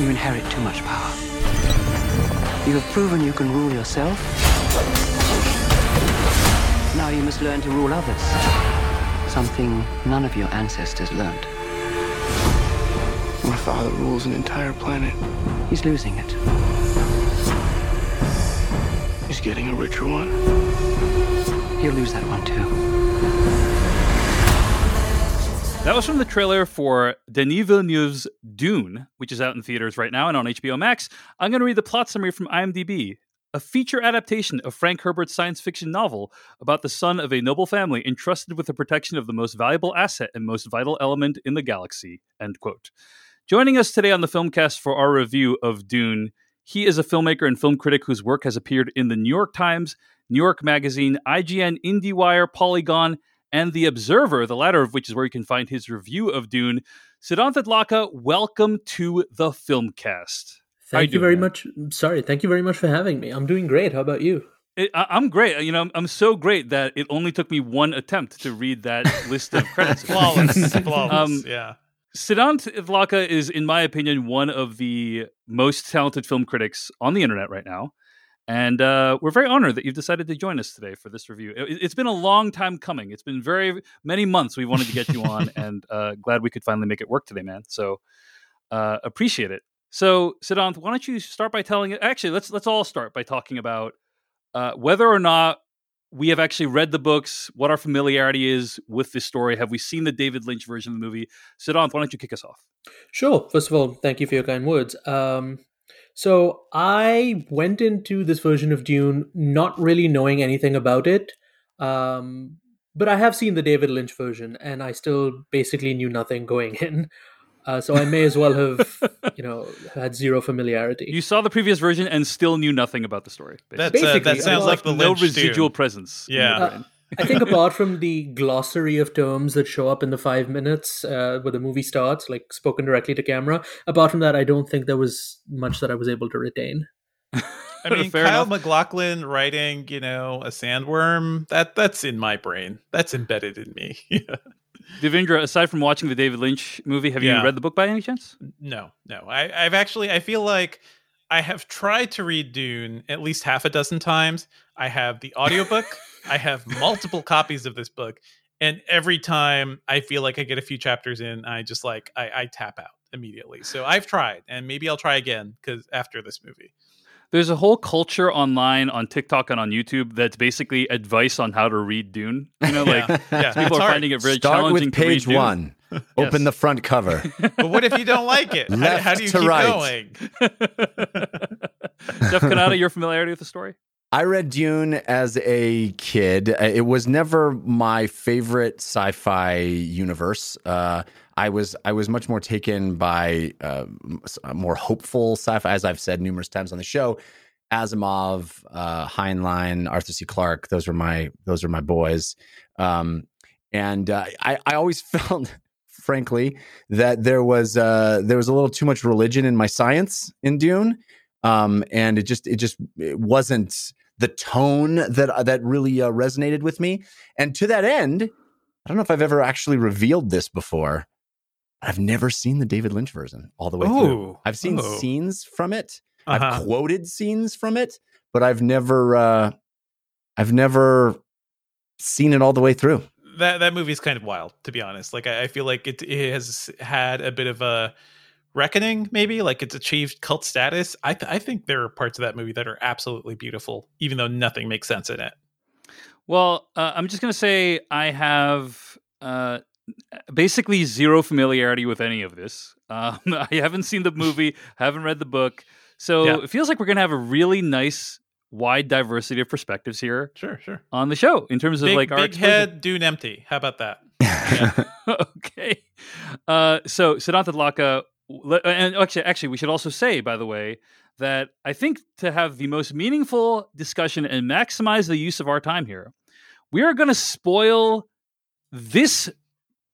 You 0.00 0.08
inherit 0.08 0.50
too 0.50 0.62
much 0.62 0.82
power. 0.82 1.14
You 2.66 2.80
have 2.80 2.90
proven 2.94 3.20
you 3.20 3.34
can 3.34 3.52
rule 3.52 3.70
yourself. 3.70 4.18
Now 7.06 7.12
you 7.12 7.22
must 7.22 7.40
learn 7.40 7.60
to 7.60 7.70
rule 7.70 7.94
others. 7.94 8.20
Something 9.32 9.84
none 10.06 10.24
of 10.24 10.36
your 10.36 10.48
ancestors 10.48 11.12
learned. 11.12 11.46
My 13.44 13.54
father 13.54 13.90
rules 13.90 14.26
an 14.26 14.32
entire 14.32 14.72
planet. 14.72 15.14
He's 15.70 15.84
losing 15.84 16.14
it. 16.18 16.32
He's 19.28 19.40
getting 19.40 19.68
a 19.68 19.74
richer 19.74 20.04
one. 20.04 20.30
He'll 21.78 21.92
lose 21.92 22.12
that 22.12 22.26
one 22.26 22.44
too. 22.44 22.64
That 25.84 25.94
was 25.94 26.04
from 26.04 26.18
the 26.18 26.24
trailer 26.24 26.66
for 26.66 27.14
Denis 27.30 27.66
Villeneuve's 27.66 28.26
Dune, 28.56 29.06
which 29.18 29.30
is 29.30 29.40
out 29.40 29.54
in 29.54 29.62
theaters 29.62 29.96
right 29.96 30.10
now 30.10 30.26
and 30.26 30.36
on 30.36 30.46
HBO 30.46 30.76
Max. 30.76 31.08
I'm 31.38 31.52
going 31.52 31.60
to 31.60 31.66
read 31.66 31.76
the 31.76 31.82
plot 31.84 32.08
summary 32.08 32.32
from 32.32 32.48
IMDb. 32.48 33.18
A 33.54 33.60
feature 33.60 34.02
adaptation 34.02 34.60
of 34.64 34.74
Frank 34.74 35.00
Herbert's 35.02 35.34
science 35.34 35.60
fiction 35.60 35.90
novel 35.90 36.32
about 36.60 36.82
the 36.82 36.88
son 36.88 37.20
of 37.20 37.32
a 37.32 37.40
noble 37.40 37.64
family 37.64 38.06
entrusted 38.06 38.56
with 38.56 38.66
the 38.66 38.74
protection 38.74 39.16
of 39.16 39.26
the 39.26 39.32
most 39.32 39.54
valuable 39.54 39.94
asset 39.96 40.30
and 40.34 40.44
most 40.44 40.66
vital 40.70 40.98
element 41.00 41.38
in 41.44 41.54
the 41.54 41.62
galaxy. 41.62 42.20
End 42.40 42.60
quote. 42.60 42.90
Joining 43.48 43.78
us 43.78 43.92
today 43.92 44.10
on 44.10 44.20
the 44.20 44.26
Filmcast 44.26 44.80
for 44.80 44.96
our 44.96 45.12
review 45.12 45.56
of 45.62 45.86
Dune, 45.86 46.32
he 46.64 46.84
is 46.84 46.98
a 46.98 47.04
filmmaker 47.04 47.46
and 47.46 47.58
film 47.58 47.76
critic 47.76 48.04
whose 48.04 48.22
work 48.22 48.42
has 48.42 48.56
appeared 48.56 48.92
in 48.96 49.08
the 49.08 49.16
New 49.16 49.28
York 49.28 49.54
Times, 49.54 49.96
New 50.28 50.42
York 50.42 50.64
Magazine, 50.64 51.16
IGN, 51.26 51.76
IndieWire, 51.84 52.52
Polygon, 52.52 53.18
and 53.52 53.72
The 53.72 53.86
Observer, 53.86 54.46
the 54.46 54.56
latter 54.56 54.82
of 54.82 54.92
which 54.92 55.08
is 55.08 55.14
where 55.14 55.24
you 55.24 55.30
can 55.30 55.44
find 55.44 55.70
his 55.70 55.88
review 55.88 56.28
of 56.28 56.48
Dune. 56.48 56.80
Siddhant 57.22 57.54
Adlakha, 57.54 58.10
welcome 58.12 58.80
to 58.86 59.24
the 59.30 59.50
Filmcast. 59.50 60.56
How 60.92 60.98
you 60.98 61.02
Thank 61.02 61.14
you 61.14 61.20
very 61.20 61.36
man? 61.36 61.40
much. 61.40 61.66
Sorry, 61.90 62.22
thank 62.22 62.42
you 62.42 62.48
very 62.48 62.62
much 62.62 62.76
for 62.76 62.88
having 62.88 63.18
me. 63.18 63.30
I'm 63.30 63.46
doing 63.46 63.66
great. 63.66 63.92
How 63.92 64.00
about 64.00 64.20
you? 64.20 64.44
It, 64.76 64.90
I, 64.94 65.06
I'm 65.10 65.28
great. 65.28 65.60
You 65.64 65.72
know, 65.72 65.80
I'm, 65.80 65.90
I'm 65.94 66.06
so 66.06 66.36
great 66.36 66.68
that 66.70 66.92
it 66.96 67.06
only 67.10 67.32
took 67.32 67.50
me 67.50 67.60
one 67.60 67.92
attempt 67.92 68.40
to 68.42 68.52
read 68.52 68.82
that 68.84 69.06
list 69.28 69.54
of 69.54 69.64
credits. 69.64 70.02
Flawless, 70.04 70.72
flawless. 70.74 71.12
Um, 71.12 71.42
yeah. 71.46 71.74
Siddhant 72.16 72.72
Adlakha 72.76 73.26
is, 73.26 73.50
in 73.50 73.66
my 73.66 73.82
opinion, 73.82 74.26
one 74.26 74.48
of 74.48 74.76
the 74.76 75.26
most 75.46 75.90
talented 75.90 76.24
film 76.24 76.44
critics 76.44 76.90
on 77.00 77.14
the 77.14 77.22
internet 77.22 77.50
right 77.50 77.64
now. 77.64 77.92
And 78.48 78.80
uh, 78.80 79.18
we're 79.20 79.32
very 79.32 79.48
honored 79.48 79.74
that 79.74 79.84
you've 79.84 79.94
decided 79.94 80.28
to 80.28 80.36
join 80.36 80.60
us 80.60 80.72
today 80.72 80.94
for 80.94 81.08
this 81.08 81.28
review. 81.28 81.52
It, 81.56 81.78
it's 81.82 81.94
been 81.94 82.06
a 82.06 82.12
long 82.12 82.52
time 82.52 82.78
coming. 82.78 83.10
It's 83.10 83.22
been 83.22 83.42
very 83.42 83.82
many 84.04 84.24
months 84.24 84.56
we 84.56 84.64
wanted 84.66 84.86
to 84.86 84.92
get 84.92 85.08
you 85.08 85.24
on, 85.24 85.50
and 85.56 85.84
uh, 85.90 86.14
glad 86.22 86.42
we 86.42 86.50
could 86.50 86.62
finally 86.62 86.86
make 86.86 87.00
it 87.00 87.10
work 87.10 87.26
today, 87.26 87.42
man. 87.42 87.62
So 87.66 88.00
uh, 88.70 88.98
appreciate 89.02 89.50
it. 89.50 89.62
So 89.96 90.36
Siddhant, 90.44 90.76
why 90.76 90.90
don't 90.90 91.08
you 91.08 91.18
start 91.18 91.52
by 91.52 91.62
telling 91.62 91.92
it? 91.92 92.00
Actually, 92.02 92.28
let's 92.28 92.50
let's 92.50 92.66
all 92.66 92.84
start 92.84 93.14
by 93.14 93.22
talking 93.22 93.56
about 93.56 93.94
uh, 94.52 94.72
whether 94.72 95.08
or 95.08 95.18
not 95.18 95.60
we 96.10 96.28
have 96.28 96.38
actually 96.38 96.66
read 96.66 96.90
the 96.90 96.98
books, 96.98 97.50
what 97.54 97.70
our 97.70 97.78
familiarity 97.78 98.46
is 98.46 98.78
with 98.88 99.12
this 99.12 99.24
story. 99.24 99.56
Have 99.56 99.70
we 99.70 99.78
seen 99.78 100.04
the 100.04 100.12
David 100.12 100.46
Lynch 100.46 100.66
version 100.66 100.92
of 100.92 101.00
the 101.00 101.06
movie? 101.06 101.30
Siddhant, 101.58 101.94
why 101.94 102.00
don't 102.00 102.12
you 102.12 102.18
kick 102.18 102.34
us 102.34 102.44
off? 102.44 102.62
Sure. 103.10 103.48
First 103.50 103.70
of 103.70 103.74
all, 103.74 103.94
thank 103.94 104.20
you 104.20 104.26
for 104.26 104.34
your 104.34 104.44
kind 104.44 104.66
words. 104.66 104.94
Um, 105.06 105.60
so 106.12 106.64
I 106.74 107.46
went 107.50 107.80
into 107.80 108.22
this 108.22 108.40
version 108.40 108.72
of 108.72 108.84
Dune 108.84 109.30
not 109.32 109.80
really 109.80 110.08
knowing 110.08 110.42
anything 110.42 110.76
about 110.76 111.06
it, 111.06 111.32
um, 111.78 112.58
but 112.94 113.08
I 113.08 113.16
have 113.16 113.34
seen 113.34 113.54
the 113.54 113.62
David 113.62 113.88
Lynch 113.88 114.14
version, 114.14 114.58
and 114.60 114.82
I 114.82 114.92
still 114.92 115.32
basically 115.50 115.94
knew 115.94 116.10
nothing 116.10 116.44
going 116.44 116.74
in. 116.82 117.08
Uh, 117.66 117.80
so 117.80 117.96
I 117.96 118.04
may 118.04 118.22
as 118.24 118.36
well 118.36 118.52
have, 118.52 118.98
you 119.36 119.42
know, 119.42 119.66
had 119.94 120.14
zero 120.14 120.40
familiarity. 120.40 121.06
You 121.08 121.20
saw 121.20 121.40
the 121.40 121.50
previous 121.50 121.78
version 121.80 122.06
and 122.06 122.24
still 122.26 122.58
knew 122.58 122.72
nothing 122.72 123.04
about 123.04 123.24
the 123.24 123.30
story. 123.30 123.58
basically. 123.70 123.76
That's, 123.76 123.96
uh, 123.96 124.06
Basically, 124.06 124.32
that 124.34 124.42
sounds 124.42 124.64
I 124.64 124.66
like 124.68 124.82
the 124.82 124.94
no 124.94 125.14
residual 125.14 125.68
Dune. 125.68 125.74
presence. 125.74 126.26
Yeah. 126.28 126.68
brain. 126.68 126.84
I 127.18 127.24
think 127.24 127.40
apart 127.40 127.72
from 127.72 128.00
the 128.00 128.24
glossary 128.24 128.98
of 128.98 129.14
terms 129.14 129.54
that 129.54 129.66
show 129.68 129.88
up 129.88 130.02
in 130.02 130.10
the 130.10 130.18
five 130.18 130.48
minutes 130.48 131.04
uh, 131.04 131.38
where 131.42 131.52
the 131.52 131.60
movie 131.60 131.82
starts, 131.82 132.28
like 132.28 132.52
spoken 132.52 132.84
directly 132.84 133.14
to 133.14 133.22
camera, 133.22 133.64
apart 133.86 134.10
from 134.10 134.20
that, 134.20 134.34
I 134.34 134.42
don't 134.44 134.68
think 134.68 134.86
there 134.86 134.96
was 134.96 135.38
much 135.48 135.78
that 135.80 135.90
I 135.90 135.94
was 135.94 136.08
able 136.08 136.28
to 136.30 136.38
retain. 136.38 136.86
I 137.32 137.42
mean, 137.90 138.10
Fair 138.10 138.24
Kyle 138.26 138.42
enough. 138.42 138.48
MacLachlan 138.48 139.24
writing, 139.24 139.86
you 139.88 140.00
know, 140.00 140.42
a 140.44 140.48
sandworm. 140.48 141.46
That 141.48 141.76
that's 141.76 142.02
in 142.02 142.18
my 142.18 142.36
brain. 142.36 142.80
That's 142.90 143.14
embedded 143.14 143.56
in 143.58 143.72
me. 143.76 143.98
Yeah. 145.00 145.08
Devindra, 145.10 145.42
aside 145.42 145.70
from 145.70 145.80
watching 145.80 146.08
the 146.08 146.14
David 146.14 146.38
Lynch 146.40 146.80
movie, 146.84 147.10
have 147.10 147.22
Yeah. 147.22 147.38
you 147.38 147.44
read 147.44 147.56
the 147.56 147.60
book 147.60 147.74
by 147.74 147.86
any 147.88 148.00
chance? 148.00 148.36
No, 148.60 148.90
no. 149.08 149.26
I, 149.28 149.64
I've 149.64 149.74
actually. 149.74 150.10
I 150.10 150.20
feel 150.20 150.42
like 150.42 150.80
I 151.30 151.40
have 151.40 151.66
tried 151.68 152.12
to 152.12 152.24
read 152.24 152.52
Dune 152.52 153.02
at 153.08 153.20
least 153.20 153.42
half 153.44 153.64
a 153.64 153.70
dozen 153.70 153.98
times. 153.98 154.46
I 154.76 154.88
have 154.88 155.20
the 155.20 155.34
audiobook. 155.36 155.86
I 156.28 156.38
have 156.38 156.66
multiple 156.80 157.22
copies 157.22 157.66
of 157.66 157.74
this 157.74 157.88
book, 157.88 158.18
and 158.60 158.80
every 158.88 159.18
time 159.18 159.80
I 159.86 160.00
feel 160.00 160.22
like 160.22 160.38
I 160.38 160.42
get 160.42 160.58
a 160.58 160.62
few 160.62 160.76
chapters 160.78 161.20
in, 161.20 161.44
I 161.44 161.62
just 161.62 161.84
like 161.84 162.10
I, 162.16 162.30
I 162.34 162.46
tap 162.46 162.78
out 162.80 162.90
immediately. 163.12 163.62
So 163.62 163.84
I've 163.84 164.06
tried, 164.06 164.42
and 164.48 164.66
maybe 164.66 164.88
I'll 164.88 164.96
try 164.96 165.16
again 165.16 165.54
because 165.60 165.88
after 165.92 166.22
this 166.22 166.40
movie. 166.44 166.72
There's 167.32 167.50
a 167.50 167.56
whole 167.56 167.76
culture 167.76 168.32
online 168.32 168.88
on 168.90 169.06
TikTok 169.06 169.50
and 169.50 169.58
on 169.60 169.70
YouTube 169.70 170.14
that's 170.14 170.36
basically 170.36 170.86
advice 170.88 171.38
on 171.38 171.52
how 171.52 171.68
to 171.68 171.76
read 171.76 172.12
Dune. 172.12 172.48
You 172.64 172.72
know, 172.72 172.84
like 172.94 173.08
yeah, 173.08 173.18
yeah, 173.30 173.52
people 173.52 173.64
it's 173.66 173.76
are 173.76 173.80
hard. 173.80 173.92
finding 173.94 174.10
it 174.12 174.22
very 174.22 174.36
Start 174.36 174.56
challenging 174.58 174.72
with 174.74 174.82
to 174.94 175.00
read 175.00 175.08
page 175.08 175.24
Dune. 175.24 175.34
one. 175.34 175.74
Open 176.16 176.44
the 176.44 176.52
front 176.52 176.82
cover. 176.82 177.22
But 177.56 177.70
what 177.70 177.84
if 177.84 177.96
you 177.98 178.04
don't 178.04 178.26
like 178.26 178.54
it? 178.54 178.68
How, 178.70 178.76
Left 178.76 179.02
how 179.04 179.14
do 179.14 179.22
you 179.22 179.28
to 179.30 179.38
keep 179.38 179.48
right. 179.48 179.66
going? 179.66 180.10
Jeff 182.30 182.42
Cannata, 182.42 182.78
your 182.78 182.90
familiarity 182.90 183.30
with 183.32 183.38
the 183.38 183.44
story? 183.44 183.74
I 184.12 184.22
read 184.24 184.50
Dune 184.50 184.94
as 184.94 185.36
a 185.44 185.92
kid. 185.92 186.50
Uh, 186.50 186.64
It 186.64 186.82
was 186.86 187.06
never 187.06 187.52
my 187.52 188.06
favorite 188.06 188.76
sci-fi 188.80 189.58
universe. 189.58 190.56
Uh, 190.64 191.02
I 191.36 191.48
was 191.48 191.76
I 191.84 191.92
was 191.92 192.08
much 192.08 192.28
more 192.28 192.40
taken 192.40 192.96
by 192.96 193.52
uh, 193.60 193.86
more 194.54 194.74
hopeful 194.74 195.36
sci-fi, 195.36 195.72
as 195.72 195.84
I've 195.84 196.00
said 196.00 196.20
numerous 196.20 196.48
times 196.48 196.72
on 196.72 196.78
the 196.78 196.84
show. 196.84 197.18
Asimov, 197.72 198.62
uh, 198.70 199.06
Heinlein, 199.08 199.90
Arthur 199.90 200.12
C. 200.12 200.24
Clarke. 200.24 200.68
Those 200.68 200.86
were 200.86 200.94
my 200.94 201.30
those 201.44 201.64
are 201.64 201.68
my 201.68 201.80
boys. 201.80 202.36
Um, 202.78 203.24
and 203.72 204.08
uh, 204.08 204.26
I 204.40 204.58
I 204.66 204.74
always 204.74 205.00
felt, 205.02 205.54
frankly, 205.88 206.56
that 206.90 207.24
there 207.24 207.42
was 207.42 207.76
uh, 207.76 208.22
there 208.24 208.36
was 208.36 208.48
a 208.48 208.54
little 208.54 208.70
too 208.70 208.86
much 208.86 209.04
religion 209.04 209.44
in 209.44 209.56
my 209.56 209.66
science 209.66 210.32
in 210.42 210.58
Dune 210.58 210.98
um, 211.46 211.84
and 211.92 212.18
it 212.18 212.24
just 212.24 212.46
it 212.46 212.56
just 212.56 212.76
it 212.96 213.18
wasn't 213.20 213.92
the 214.18 214.28
tone 214.28 214.96
that 214.96 215.30
uh, 215.30 215.42
that 215.44 215.62
really 215.62 216.02
uh, 216.02 216.10
resonated 216.10 216.62
with 216.62 216.80
me. 216.80 217.04
And 217.38 217.54
to 217.54 217.66
that 217.68 217.84
end, 217.84 218.22
I 218.22 218.88
don't 218.88 218.96
know 218.96 219.02
if 219.02 219.10
I've 219.10 219.22
ever 219.22 219.42
actually 219.42 219.76
revealed 219.76 220.30
this 220.30 220.48
before. 220.48 221.06
I've 221.82 221.98
never 221.98 222.30
seen 222.30 222.58
the 222.58 222.66
David 222.66 222.92
Lynch 222.92 223.10
version 223.10 223.52
all 223.58 223.70
the 223.70 223.76
way 223.76 223.86
through. 223.86 224.38
I've 224.44 224.58
seen 224.58 224.78
Ooh. 224.78 224.98
scenes 224.98 225.44
from 225.44 225.72
it. 225.72 226.00
Uh-huh. 226.26 226.44
I've 226.44 226.64
quoted 226.64 227.06
scenes 227.06 227.54
from 227.54 227.76
it, 227.76 227.98
but 228.32 228.42
I've 228.42 228.60
never 228.62 229.14
uh, 229.16 229.50
I've 230.36 230.52
never 230.52 231.16
seen 231.98 232.32
it 232.32 232.42
all 232.42 232.52
the 232.52 232.60
way 232.60 232.74
through. 232.74 233.02
that 233.38 233.58
that 233.58 233.74
movie 233.74 233.92
is 233.92 234.00
kind 234.00 234.16
of 234.16 234.22
wild 234.22 234.52
to 234.64 234.72
be 234.72 234.80
honest 234.82 235.12
like 235.12 235.26
i, 235.26 235.42
I 235.42 235.46
feel 235.46 235.64
like 235.64 235.86
it, 235.86 236.02
it 236.02 236.32
has 236.32 236.70
had 236.80 237.20
a 237.20 237.30
bit 237.32 237.46
of 237.46 237.60
a 237.62 237.94
reckoning 238.54 239.08
maybe 239.12 239.42
like 239.42 239.62
it's 239.62 239.74
achieved 239.74 240.20
cult 240.22 240.44
status 240.44 240.96
I, 241.02 241.12
th- 241.14 241.30
I 241.30 241.38
think 241.38 241.66
there 241.66 241.82
are 241.82 241.88
parts 241.90 242.18
of 242.18 242.22
that 242.22 242.34
movie 242.36 242.52
that 242.52 242.66
are 242.66 242.78
absolutely 242.80 243.34
beautiful 243.34 243.88
even 243.98 244.16
though 244.18 244.26
nothing 244.28 244.68
makes 244.68 244.88
sense 244.88 245.10
in 245.10 245.20
it 245.20 245.34
Well, 246.26 246.68
uh, 246.76 246.92
I'm 246.94 247.08
just 247.08 247.20
going 247.22 247.30
to 247.32 247.38
say 247.38 247.80
I 247.90 248.06
have 248.10 248.98
uh, 249.20 249.58
basically 250.32 250.84
zero 250.84 251.22
familiarity 251.22 251.86
with 251.86 252.00
any 252.00 252.22
of 252.22 252.36
this. 252.36 252.74
Um, 252.90 253.20
I 253.26 253.48
haven't 253.52 253.84
seen 253.84 254.02
the 254.02 254.10
movie, 254.12 254.56
haven't 254.76 255.02
read 255.02 255.18
the 255.18 255.24
book. 255.26 255.64
So 255.98 256.24
Yeah. 256.24 256.42
it 256.44 256.50
feels 256.50 256.68
like 256.68 256.78
we're 256.78 256.86
going 256.86 256.96
to 256.96 257.02
have 257.02 257.12
a 257.12 257.16
really 257.16 257.62
nice, 257.62 258.20
wide 258.52 258.88
diversity 258.88 259.40
of 259.40 259.48
perspectives 259.48 259.98
here 260.00 260.30
sure 260.36 260.58
sure 260.62 260.80
on 260.92 261.08
the 261.08 261.16
show 261.16 261.46
in 261.50 261.58
terms 261.58 261.82
of 261.82 261.86
big, 261.88 261.96
like 261.96 262.12
our 262.12 262.18
big 262.18 262.26
exposure. 262.30 262.46
head 262.50 262.80
dune 262.80 263.02
empty 263.02 263.44
how 263.48 263.56
about 263.56 263.78
that 263.78 263.98
okay. 265.08 265.82
Uh, 266.46 266.78
so 266.86 267.16
Siddhant 267.16 267.46
Adlakha, 267.46 268.02
le- 268.28 268.60
and 268.64 268.94
actually, 268.96 269.22
actually, 269.22 269.48
we 269.50 269.56
should 269.56 269.68
also 269.68 269.90
say, 269.90 270.20
by 270.20 270.36
the 270.36 270.46
way, 270.46 270.78
that 271.18 271.48
I 271.64 271.72
think 271.72 272.00
to 272.18 272.30
have 272.30 272.56
the 272.56 272.66
most 272.68 272.94
meaningful 272.94 273.68
discussion 273.74 274.24
and 274.24 274.48
maximize 274.48 275.08
the 275.08 275.16
use 275.16 275.40
of 275.40 275.48
our 275.48 275.60
time 275.60 275.84
here, 275.86 276.12
we 276.72 276.82
are 276.82 276.94
going 276.94 277.08
to 277.08 277.14
spoil 277.14 278.08
this 278.72 279.28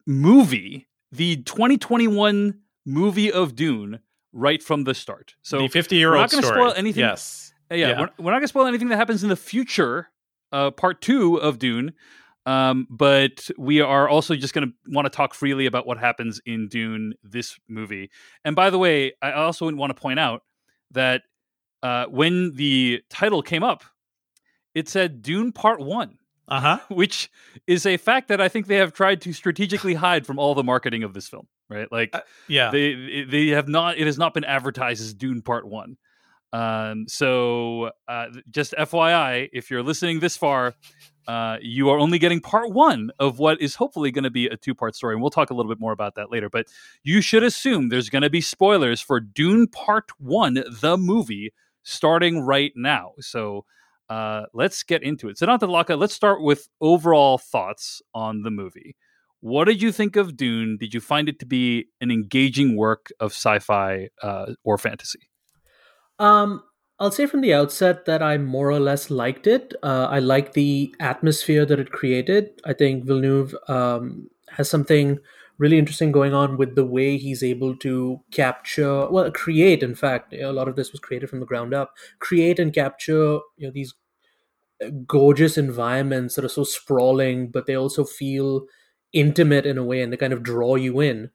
movie, 0.07 0.89
the 1.11 1.37
2021 1.37 2.59
movie 2.87 3.31
of 3.33 3.55
Dune, 3.55 4.01
right 4.33 4.63
from 4.63 4.85
the 4.85 4.95
start. 4.95 5.35
So 5.43 5.59
the 5.59 5.69
50 5.69 5.97
year 5.97 6.11
we're 6.11 6.17
old 6.17 6.23
not 6.25 6.31
gonna 6.31 6.47
spoil 6.47 6.73
anything- 6.77 7.01
yes 7.01 7.53
uh, 7.71 7.75
yeah, 7.75 7.89
Yeah. 7.89 8.01
We're, 8.01 8.09
we're 8.19 8.31
not 8.33 8.39
going 8.39 8.43
to 8.43 8.49
spoil 8.49 8.67
anything 8.67 8.89
that 8.89 8.97
happens 8.97 9.23
in 9.23 9.31
the 9.31 9.37
future, 9.37 10.09
uh, 10.53 10.71
part 10.73 11.01
two 11.01 11.37
of 11.37 11.59
Dune. 11.59 11.93
Um, 12.45 12.87
but 12.91 13.49
we 13.57 13.81
are 13.81 14.09
also 14.09 14.35
just 14.35 14.53
going 14.53 14.69
to 14.69 14.75
want 14.93 15.07
to 15.07 15.11
talk 15.11 15.33
freely 15.33 15.65
about 15.67 15.87
what 15.87 15.97
happens 15.97 16.41
in 16.45 16.69
Dune, 16.69 17.15
this 17.23 17.57
movie. 17.69 18.11
And 18.45 18.55
by 18.57 18.69
the 18.69 18.79
way, 18.79 19.13
I 19.23 19.33
also 19.33 19.73
want 19.73 19.95
to 19.95 20.01
point 20.01 20.19
out 20.19 20.43
that 20.91 21.23
uh, 21.83 22.07
when 22.07 22.55
the 22.57 23.01
title 23.09 23.43
came 23.43 23.63
up, 23.63 23.85
it 24.75 24.89
said 24.89 25.23
Dune 25.23 25.53
Part 25.53 25.81
One, 25.81 26.19
uh-huh 26.49 26.79
which 26.89 27.31
is 27.67 27.87
a 27.87 27.97
fact 27.97 28.29
that 28.29 28.41
I 28.41 28.49
think 28.49 28.67
they 28.67 28.77
have 28.77 28.93
tried 28.93 29.21
to 29.23 29.33
strategically 29.33 29.95
hide 29.95 30.27
from 30.27 30.39
all 30.39 30.55
the 30.55 30.65
marketing 30.65 31.03
of 31.05 31.15
this 31.15 31.29
film. 31.29 31.47
Right? 31.69 31.91
Like 31.91 32.11
Uh, 32.15 32.21
yeah 32.49 32.71
they 32.71 33.25
they 33.29 33.49
have 33.49 33.69
not 33.69 33.97
it 33.97 34.07
has 34.07 34.19
not 34.19 34.35
been 34.35 34.45
advertised 34.45 35.01
as 35.01 35.15
dune 35.15 35.41
part 35.41 35.67
one 35.67 35.97
um 36.53 37.07
so 37.09 37.91
uh 38.09 38.27
just 38.51 38.75
fyi 38.77 39.49
if 39.55 39.71
you're 39.71 39.83
listening 39.83 40.21
this 40.21 40.37
far 40.37 40.75
uh 41.29 41.57
you 41.63 41.89
are 41.89 41.99
only 41.99 42.19
getting 42.19 42.41
part 42.41 42.71
one 42.73 43.11
of 43.19 43.39
what 43.39 43.59
is 43.63 43.75
hopefully 43.77 44.11
going 44.11 44.25
to 44.25 44.31
be 44.31 44.47
a 44.49 44.57
two 44.57 44.75
part 44.75 44.95
story 44.95 45.15
and 45.15 45.23
we'll 45.23 45.31
talk 45.31 45.49
a 45.49 45.55
little 45.55 45.71
bit 45.71 45.81
more 45.81 45.93
about 45.93 46.15
that 46.15 46.31
later 46.31 46.51
but 46.51 46.67
you 47.03 47.23
should 47.23 47.43
assume 47.43 47.89
there's 47.89 48.11
going 48.11 48.23
to 48.23 48.29
be 48.29 48.43
spoilers 48.43 49.01
for 49.01 49.19
dune 49.19 49.67
part 49.67 50.11
one 50.19 50.63
the 50.81 50.99
movie 50.99 51.55
starting 51.85 52.41
right 52.41 52.73
now 52.77 53.13
so 53.19 53.65
uh 54.13 54.43
let's 54.53 54.83
get 54.83 55.03
into 55.03 55.29
it 55.29 55.37
Siddhant 55.39 55.61
Adlakha, 55.61 55.99
let's 55.99 56.15
start 56.15 56.43
with 56.43 56.69
overall 56.81 57.39
thoughts 57.39 58.03
on 58.15 58.43
the 58.43 58.51
movie 58.51 58.97
what 59.43 59.65
did 59.65 59.83
you 59.83 59.91
think 59.91 60.15
of 60.15 60.37
Dune? 60.37 60.77
Did 60.79 60.95
you 60.95 61.01
find 61.01 61.29
it 61.29 61.41
to 61.41 61.47
be 61.47 61.89
an 62.01 62.13
engaging 62.13 62.77
work 62.77 63.11
of 63.19 63.33
sci-fi 63.33 64.09
uh, 64.23 64.55
or 64.63 64.79
fantasy? 64.79 65.19
Um, 66.21 66.63
I'll 67.01 67.11
say 67.11 67.27
from 67.27 67.41
the 67.41 67.53
outset 67.53 68.05
that 68.05 68.23
I 68.23 68.39
more 68.39 68.71
or 68.71 68.79
less 68.79 69.11
liked 69.11 69.49
it. 69.49 69.75
Uh, 69.83 70.07
I 70.09 70.21
like 70.21 70.53
the 70.53 70.95
atmosphere 71.01 71.67
that 71.67 71.81
it 71.81 71.91
created. 71.91 72.51
I 72.65 72.73
think 72.73 73.05
Villeneuve 73.05 73.57
um, 73.67 74.29
has 74.51 74.71
something 74.71 75.19
really 75.59 75.79
interesting 75.79 76.13
going 76.13 76.35
on 76.35 76.57
with 76.57 76.77
the 76.77 76.85
way 76.85 77.17
he's 77.17 77.43
able 77.43 77.77
to 77.79 78.21
capture, 78.31 79.09
well, 79.11 79.29
create. 79.33 79.83
In 79.83 79.97
fact, 79.97 80.33
a 80.33 80.53
lot 80.53 80.69
of 80.69 80.77
this 80.77 80.93
was 80.93 81.01
created 81.01 81.29
from 81.29 81.41
the 81.41 81.47
ground 81.47 81.75
up. 81.75 81.95
Create 82.21 82.61
and 82.61 82.73
capture, 82.73 83.41
you 83.57 83.67
know, 83.67 83.73
these 83.73 83.93
gorgeous 85.07 85.59
environments 85.59 86.35
that 86.35 86.45
are 86.45 86.49
so 86.49 86.65
sprawling, 86.65 87.51
but 87.51 87.67
they 87.67 87.77
also 87.77 88.05
feel 88.05 88.67
intimate 89.13 89.67
in 89.67 89.79
a 89.79 89.85
way, 89.85 90.03
and 90.03 90.13
they 90.13 90.17
kind 90.17 90.33
of 90.33 90.43
draw 90.43 90.75
you 90.77 91.01
in. 91.01 91.31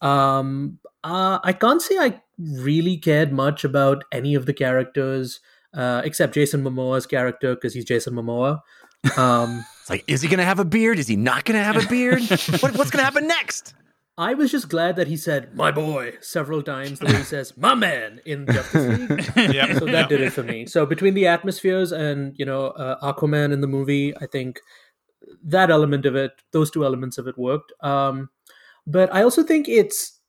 Um, 0.00 0.78
uh, 1.04 1.38
I 1.42 1.52
can't 1.52 1.82
say 1.82 1.98
I 1.98 2.20
really 2.38 2.96
cared 2.96 3.32
much 3.32 3.64
about 3.64 4.04
any 4.12 4.34
of 4.34 4.46
the 4.46 4.54
characters 4.54 5.40
uh, 5.74 6.02
except 6.04 6.34
Jason 6.34 6.62
Momoa's 6.62 7.06
character 7.06 7.54
because 7.54 7.74
he's 7.74 7.84
Jason 7.84 8.14
Momoa. 8.14 8.60
Um, 9.16 9.64
It's 9.86 9.90
like, 9.90 10.04
is 10.08 10.20
he 10.20 10.26
going 10.26 10.38
to 10.38 10.44
have 10.44 10.58
a 10.58 10.64
beard? 10.64 10.98
Is 10.98 11.06
he 11.06 11.14
not 11.14 11.44
going 11.44 11.56
to 11.56 11.62
have 11.62 11.76
a 11.76 11.88
beard? 11.88 12.20
what, 12.58 12.76
what's 12.76 12.90
going 12.90 12.98
to 12.98 13.04
happen 13.04 13.28
next? 13.28 13.72
I 14.18 14.32
was 14.32 14.50
just 14.50 14.70
glad 14.70 14.96
that 14.96 15.08
he 15.08 15.16
said 15.16 15.54
"my 15.54 15.70
boy" 15.70 16.14
several 16.20 16.62
times. 16.62 16.98
The 16.98 17.06
way 17.06 17.16
he 17.16 17.22
says 17.34 17.56
"my 17.56 17.74
man" 17.74 18.20
in 18.24 18.46
Justice 18.46 19.10
League. 19.10 19.30
yeah. 19.54 19.78
so 19.78 19.84
that 19.86 20.08
did 20.08 20.20
it 20.20 20.32
for 20.32 20.42
me. 20.42 20.66
So 20.66 20.86
between 20.86 21.14
the 21.14 21.26
atmospheres 21.26 21.92
and 21.92 22.34
you 22.38 22.46
know 22.46 22.68
uh, 22.68 23.12
Aquaman 23.12 23.52
in 23.52 23.60
the 23.60 23.66
movie, 23.66 24.16
I 24.16 24.26
think 24.26 24.60
that 25.44 25.70
element 25.70 26.06
of 26.06 26.14
it, 26.16 26.32
those 26.52 26.70
two 26.70 26.84
elements 26.84 27.18
of 27.18 27.26
it 27.26 27.36
worked. 27.36 27.72
Um, 27.80 28.30
but 28.86 29.12
I 29.14 29.22
also 29.22 29.42
think 29.42 29.68
it's 29.68 30.20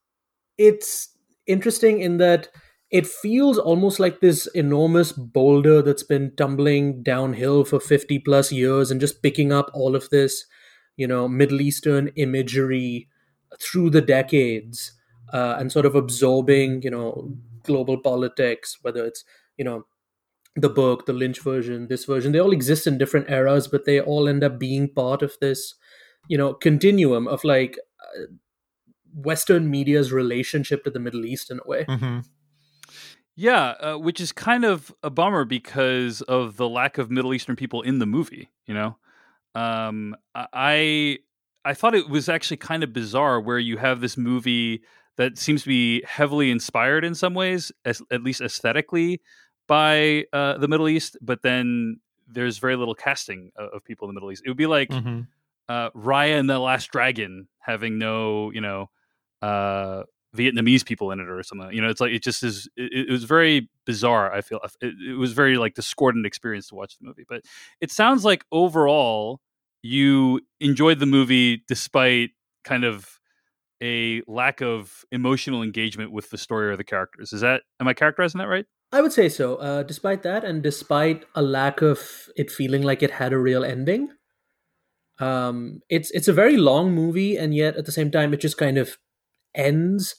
it's 0.57 1.09
interesting 1.45 2.01
in 2.01 2.17
that 2.17 2.49
it 2.89 3.05
feels 3.05 3.57
almost 3.57 3.99
like 3.99 4.19
this 4.19 4.47
enormous 4.47 5.11
boulder 5.11 5.81
that's 5.81 6.03
been 6.03 6.33
tumbling 6.35 7.03
downhill 7.03 7.65
for 7.65 7.79
50 7.79 8.19
plus 8.19 8.51
years 8.51 8.91
and 8.91 9.01
just 9.01 9.21
picking 9.21 9.51
up 9.51 9.69
all 9.73 9.95
of 9.95 10.09
this 10.09 10.45
you 10.95 11.07
know 11.07 11.27
middle 11.27 11.61
eastern 11.61 12.09
imagery 12.15 13.07
through 13.59 13.89
the 13.89 14.01
decades 14.01 14.93
uh, 15.33 15.55
and 15.59 15.71
sort 15.71 15.85
of 15.85 15.95
absorbing 15.95 16.81
you 16.81 16.91
know 16.91 17.33
global 17.63 17.97
politics 17.97 18.77
whether 18.81 19.05
it's 19.05 19.23
you 19.57 19.65
know 19.65 19.85
the 20.55 20.69
book 20.69 21.05
the 21.05 21.13
lynch 21.13 21.41
version 21.41 21.87
this 21.87 22.05
version 22.05 22.31
they 22.31 22.39
all 22.39 22.51
exist 22.51 22.87
in 22.87 22.97
different 22.97 23.29
eras 23.29 23.67
but 23.67 23.85
they 23.85 23.99
all 23.99 24.27
end 24.27 24.43
up 24.43 24.57
being 24.57 24.89
part 24.89 25.21
of 25.21 25.35
this 25.41 25.75
you 26.27 26.37
know 26.37 26.53
continuum 26.53 27.27
of 27.27 27.43
like 27.43 27.77
uh, 28.01 28.25
western 29.13 29.69
media's 29.69 30.11
relationship 30.11 30.83
to 30.83 30.89
the 30.89 30.99
middle 30.99 31.25
east 31.25 31.51
in 31.51 31.59
a 31.63 31.67
way 31.67 31.85
Mm-hmm. 31.85 32.19
Yeah, 33.39 33.75
uh, 33.79 33.97
which 33.97 34.19
is 34.19 34.31
kind 34.31 34.65
of 34.65 34.91
a 35.03 35.11
bummer 35.11 35.45
because 35.45 36.23
of 36.23 36.57
the 36.57 36.67
lack 36.67 36.97
of 36.97 37.11
Middle 37.11 37.35
Eastern 37.35 37.55
people 37.55 37.83
in 37.83 37.99
the 37.99 38.07
movie. 38.07 38.49
You 38.65 38.73
know, 38.73 38.97
um, 39.53 40.15
I 40.33 41.19
I 41.67 41.73
thought 41.73 41.93
it 41.95 42.09
was 42.09 42.29
actually 42.29 42.57
kind 42.57 42.81
of 42.81 42.93
bizarre 42.93 43.41
where 43.41 43.59
you 43.59 43.77
have 43.77 43.99
this 43.99 44.17
movie 44.17 44.81
that 45.17 45.37
seems 45.37 45.63
to 45.63 45.67
be 45.67 46.01
heavily 46.07 46.49
inspired 46.49 47.03
in 47.03 47.13
some 47.13 47.33
ways, 47.33 47.71
as, 47.83 48.01
at 48.09 48.23
least 48.23 48.39
aesthetically, 48.39 49.19
by 49.67 50.25
uh, 50.31 50.57
the 50.57 50.67
Middle 50.69 50.87
East, 50.87 51.17
but 51.21 51.41
then 51.41 51.99
there's 52.27 52.57
very 52.57 52.77
little 52.77 52.95
casting 52.95 53.51
of, 53.57 53.69
of 53.73 53.83
people 53.83 54.07
in 54.07 54.15
the 54.15 54.17
Middle 54.17 54.31
East. 54.31 54.43
It 54.45 54.49
would 54.49 54.57
be 54.57 54.67
like 54.67 54.91
hmm 54.91 55.21
uh, 55.69 55.89
Raya 55.89 56.39
and 56.39 56.49
the 56.49 56.59
Last 56.59 56.91
Dragon 56.91 57.49
having 57.59 57.97
no, 57.97 58.51
you 58.51 58.61
know, 58.61 58.89
uh, 59.41 60.03
Vietnamese 60.33 60.85
people 60.85 61.11
in 61.11 61.19
it 61.19 61.27
or 61.27 61.43
something. 61.43 61.73
You 61.73 61.81
know, 61.81 61.89
it's 61.89 61.99
like 61.99 62.11
it 62.11 62.23
just 62.23 62.41
is. 62.43 62.69
It, 62.77 63.09
it 63.09 63.11
was 63.11 63.25
very 63.25 63.69
bizarre. 63.85 64.33
I 64.33 64.39
feel 64.39 64.61
it, 64.81 64.93
it 65.09 65.17
was 65.17 65.33
very 65.33 65.57
like 65.57 65.73
discordant 65.73 66.25
experience 66.25 66.69
to 66.69 66.75
watch 66.75 66.97
the 66.97 67.05
movie. 67.05 67.25
But 67.27 67.41
it 67.81 67.91
sounds 67.91 68.23
like 68.23 68.45
overall 68.51 69.41
you 69.87 70.41
enjoyed 70.59 70.99
the 70.99 71.05
movie 71.05 71.63
despite 71.67 72.31
kind 72.63 72.83
of 72.83 73.19
a 73.81 74.21
lack 74.27 74.61
of 74.61 75.05
emotional 75.11 75.61
engagement 75.63 76.11
with 76.11 76.29
the 76.29 76.37
story 76.37 76.69
or 76.69 76.75
the 76.75 76.83
characters. 76.83 77.31
Is 77.33 77.41
that 77.41 77.61
am 77.79 77.87
I 77.87 77.93
characterizing 77.93 78.39
that 78.39 78.47
right? 78.47 78.65
I 78.91 79.01
would 79.01 79.13
say 79.13 79.29
so. 79.29 79.55
Uh, 79.55 79.83
despite 79.83 80.23
that, 80.23 80.43
and 80.43 80.63
despite 80.63 81.25
a 81.35 81.41
lack 81.41 81.81
of 81.81 82.29
it 82.35 82.49
feeling 82.49 82.83
like 82.83 83.03
it 83.03 83.11
had 83.11 83.33
a 83.33 83.37
real 83.37 83.63
ending, 83.63 84.09
um, 85.19 85.81
it's 85.89 86.11
it's 86.11 86.27
a 86.27 86.33
very 86.33 86.57
long 86.57 86.93
movie, 86.93 87.37
and 87.37 87.53
yet 87.55 87.75
at 87.75 87.85
the 87.85 87.91
same 87.91 88.11
time, 88.11 88.33
it 88.33 88.39
just 88.41 88.57
kind 88.57 88.77
of 88.77 88.97
ends, 89.55 90.15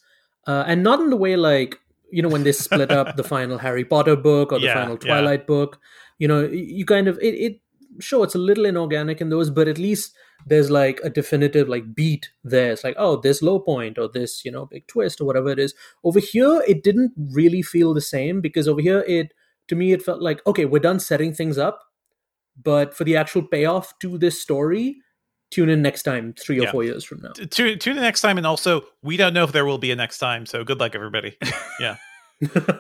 uh, 0.47 0.65
and 0.67 0.83
not 0.83 1.01
in 1.01 1.11
the 1.11 1.17
way 1.17 1.37
like 1.37 1.79
you 2.11 2.23
know 2.23 2.29
when 2.29 2.43
they 2.45 2.53
split 2.53 2.91
up 2.91 3.17
the 3.17 3.25
final 3.35 3.59
Harry 3.59 3.85
Potter 3.85 4.17
book 4.17 4.53
or 4.53 4.59
the 4.59 4.67
Yeah, 4.67 4.75
final 4.75 4.95
yeah. 4.95 5.07
Twilight 5.07 5.47
book. 5.47 5.79
You 6.19 6.29
know, 6.29 6.41
you 6.47 6.85
kind 6.85 7.09
of 7.09 7.19
it. 7.23 7.35
it 7.35 7.61
sure 8.01 8.25
it's 8.25 8.35
a 8.35 8.39
little 8.39 8.65
inorganic 8.67 9.21
in 9.21 9.31
those, 9.31 9.51
but 9.51 9.69
at 9.69 9.79
least 9.79 10.15
there's 10.47 10.71
like 10.71 11.01
a 11.03 11.11
definitive 11.11 11.69
like 11.69 11.95
beat 11.95 12.31
there. 12.45 12.73
It's 12.73 12.85
like 12.85 12.95
oh, 12.99 13.17
this 13.21 13.43
low 13.43 13.59
point 13.59 13.99
or 13.99 14.09
this 14.09 14.45
you 14.45 14.51
know 14.51 14.67
big 14.67 14.87
twist 14.87 15.21
or 15.21 15.25
whatever 15.25 15.51
it 15.51 15.59
is. 15.59 15.75
Over 16.05 16.21
here, 16.21 16.63
it 16.67 16.83
didn't 16.83 17.13
really 17.17 17.63
feel 17.63 17.95
the 17.95 18.01
same 18.01 18.41
because 18.41 18.69
over 18.69 18.81
here, 18.81 19.05
it 19.09 19.33
to 19.69 19.75
me 19.77 19.93
it 19.93 20.03
felt 20.03 20.23
like 20.23 20.45
okay, 20.47 20.65
we're 20.65 20.79
done 20.79 21.01
setting 21.01 21.33
things 21.35 21.59
up, 21.59 21.81
but 22.63 22.95
for 22.95 23.05
the 23.05 23.17
actual 23.17 23.43
payoff 23.43 23.99
to 24.01 24.17
this 24.19 24.41
story, 24.41 24.97
tune 25.51 25.69
in 25.69 25.83
next 25.83 26.03
time, 26.03 26.35
three 26.39 26.59
or 26.61 26.65
Yeah. 26.65 26.71
four 26.73 26.85
years 26.85 27.05
from 27.05 27.21
now. 27.23 27.33
Tune, 27.51 27.79
tune 27.79 27.97
in 27.97 28.03
next 28.03 28.21
time, 28.21 28.37
and 28.39 28.47
also 28.47 28.83
we 29.03 29.17
don't 29.17 29.35
know 29.35 29.45
if 29.45 29.53
there 29.53 29.65
will 29.65 29.79
be 29.79 29.91
a 29.91 29.97
next 29.97 30.19
time. 30.19 30.47
So 30.47 30.65
good 30.65 30.79
luck, 30.81 30.95
everybody. 30.95 31.37
Yeah, 31.81 31.97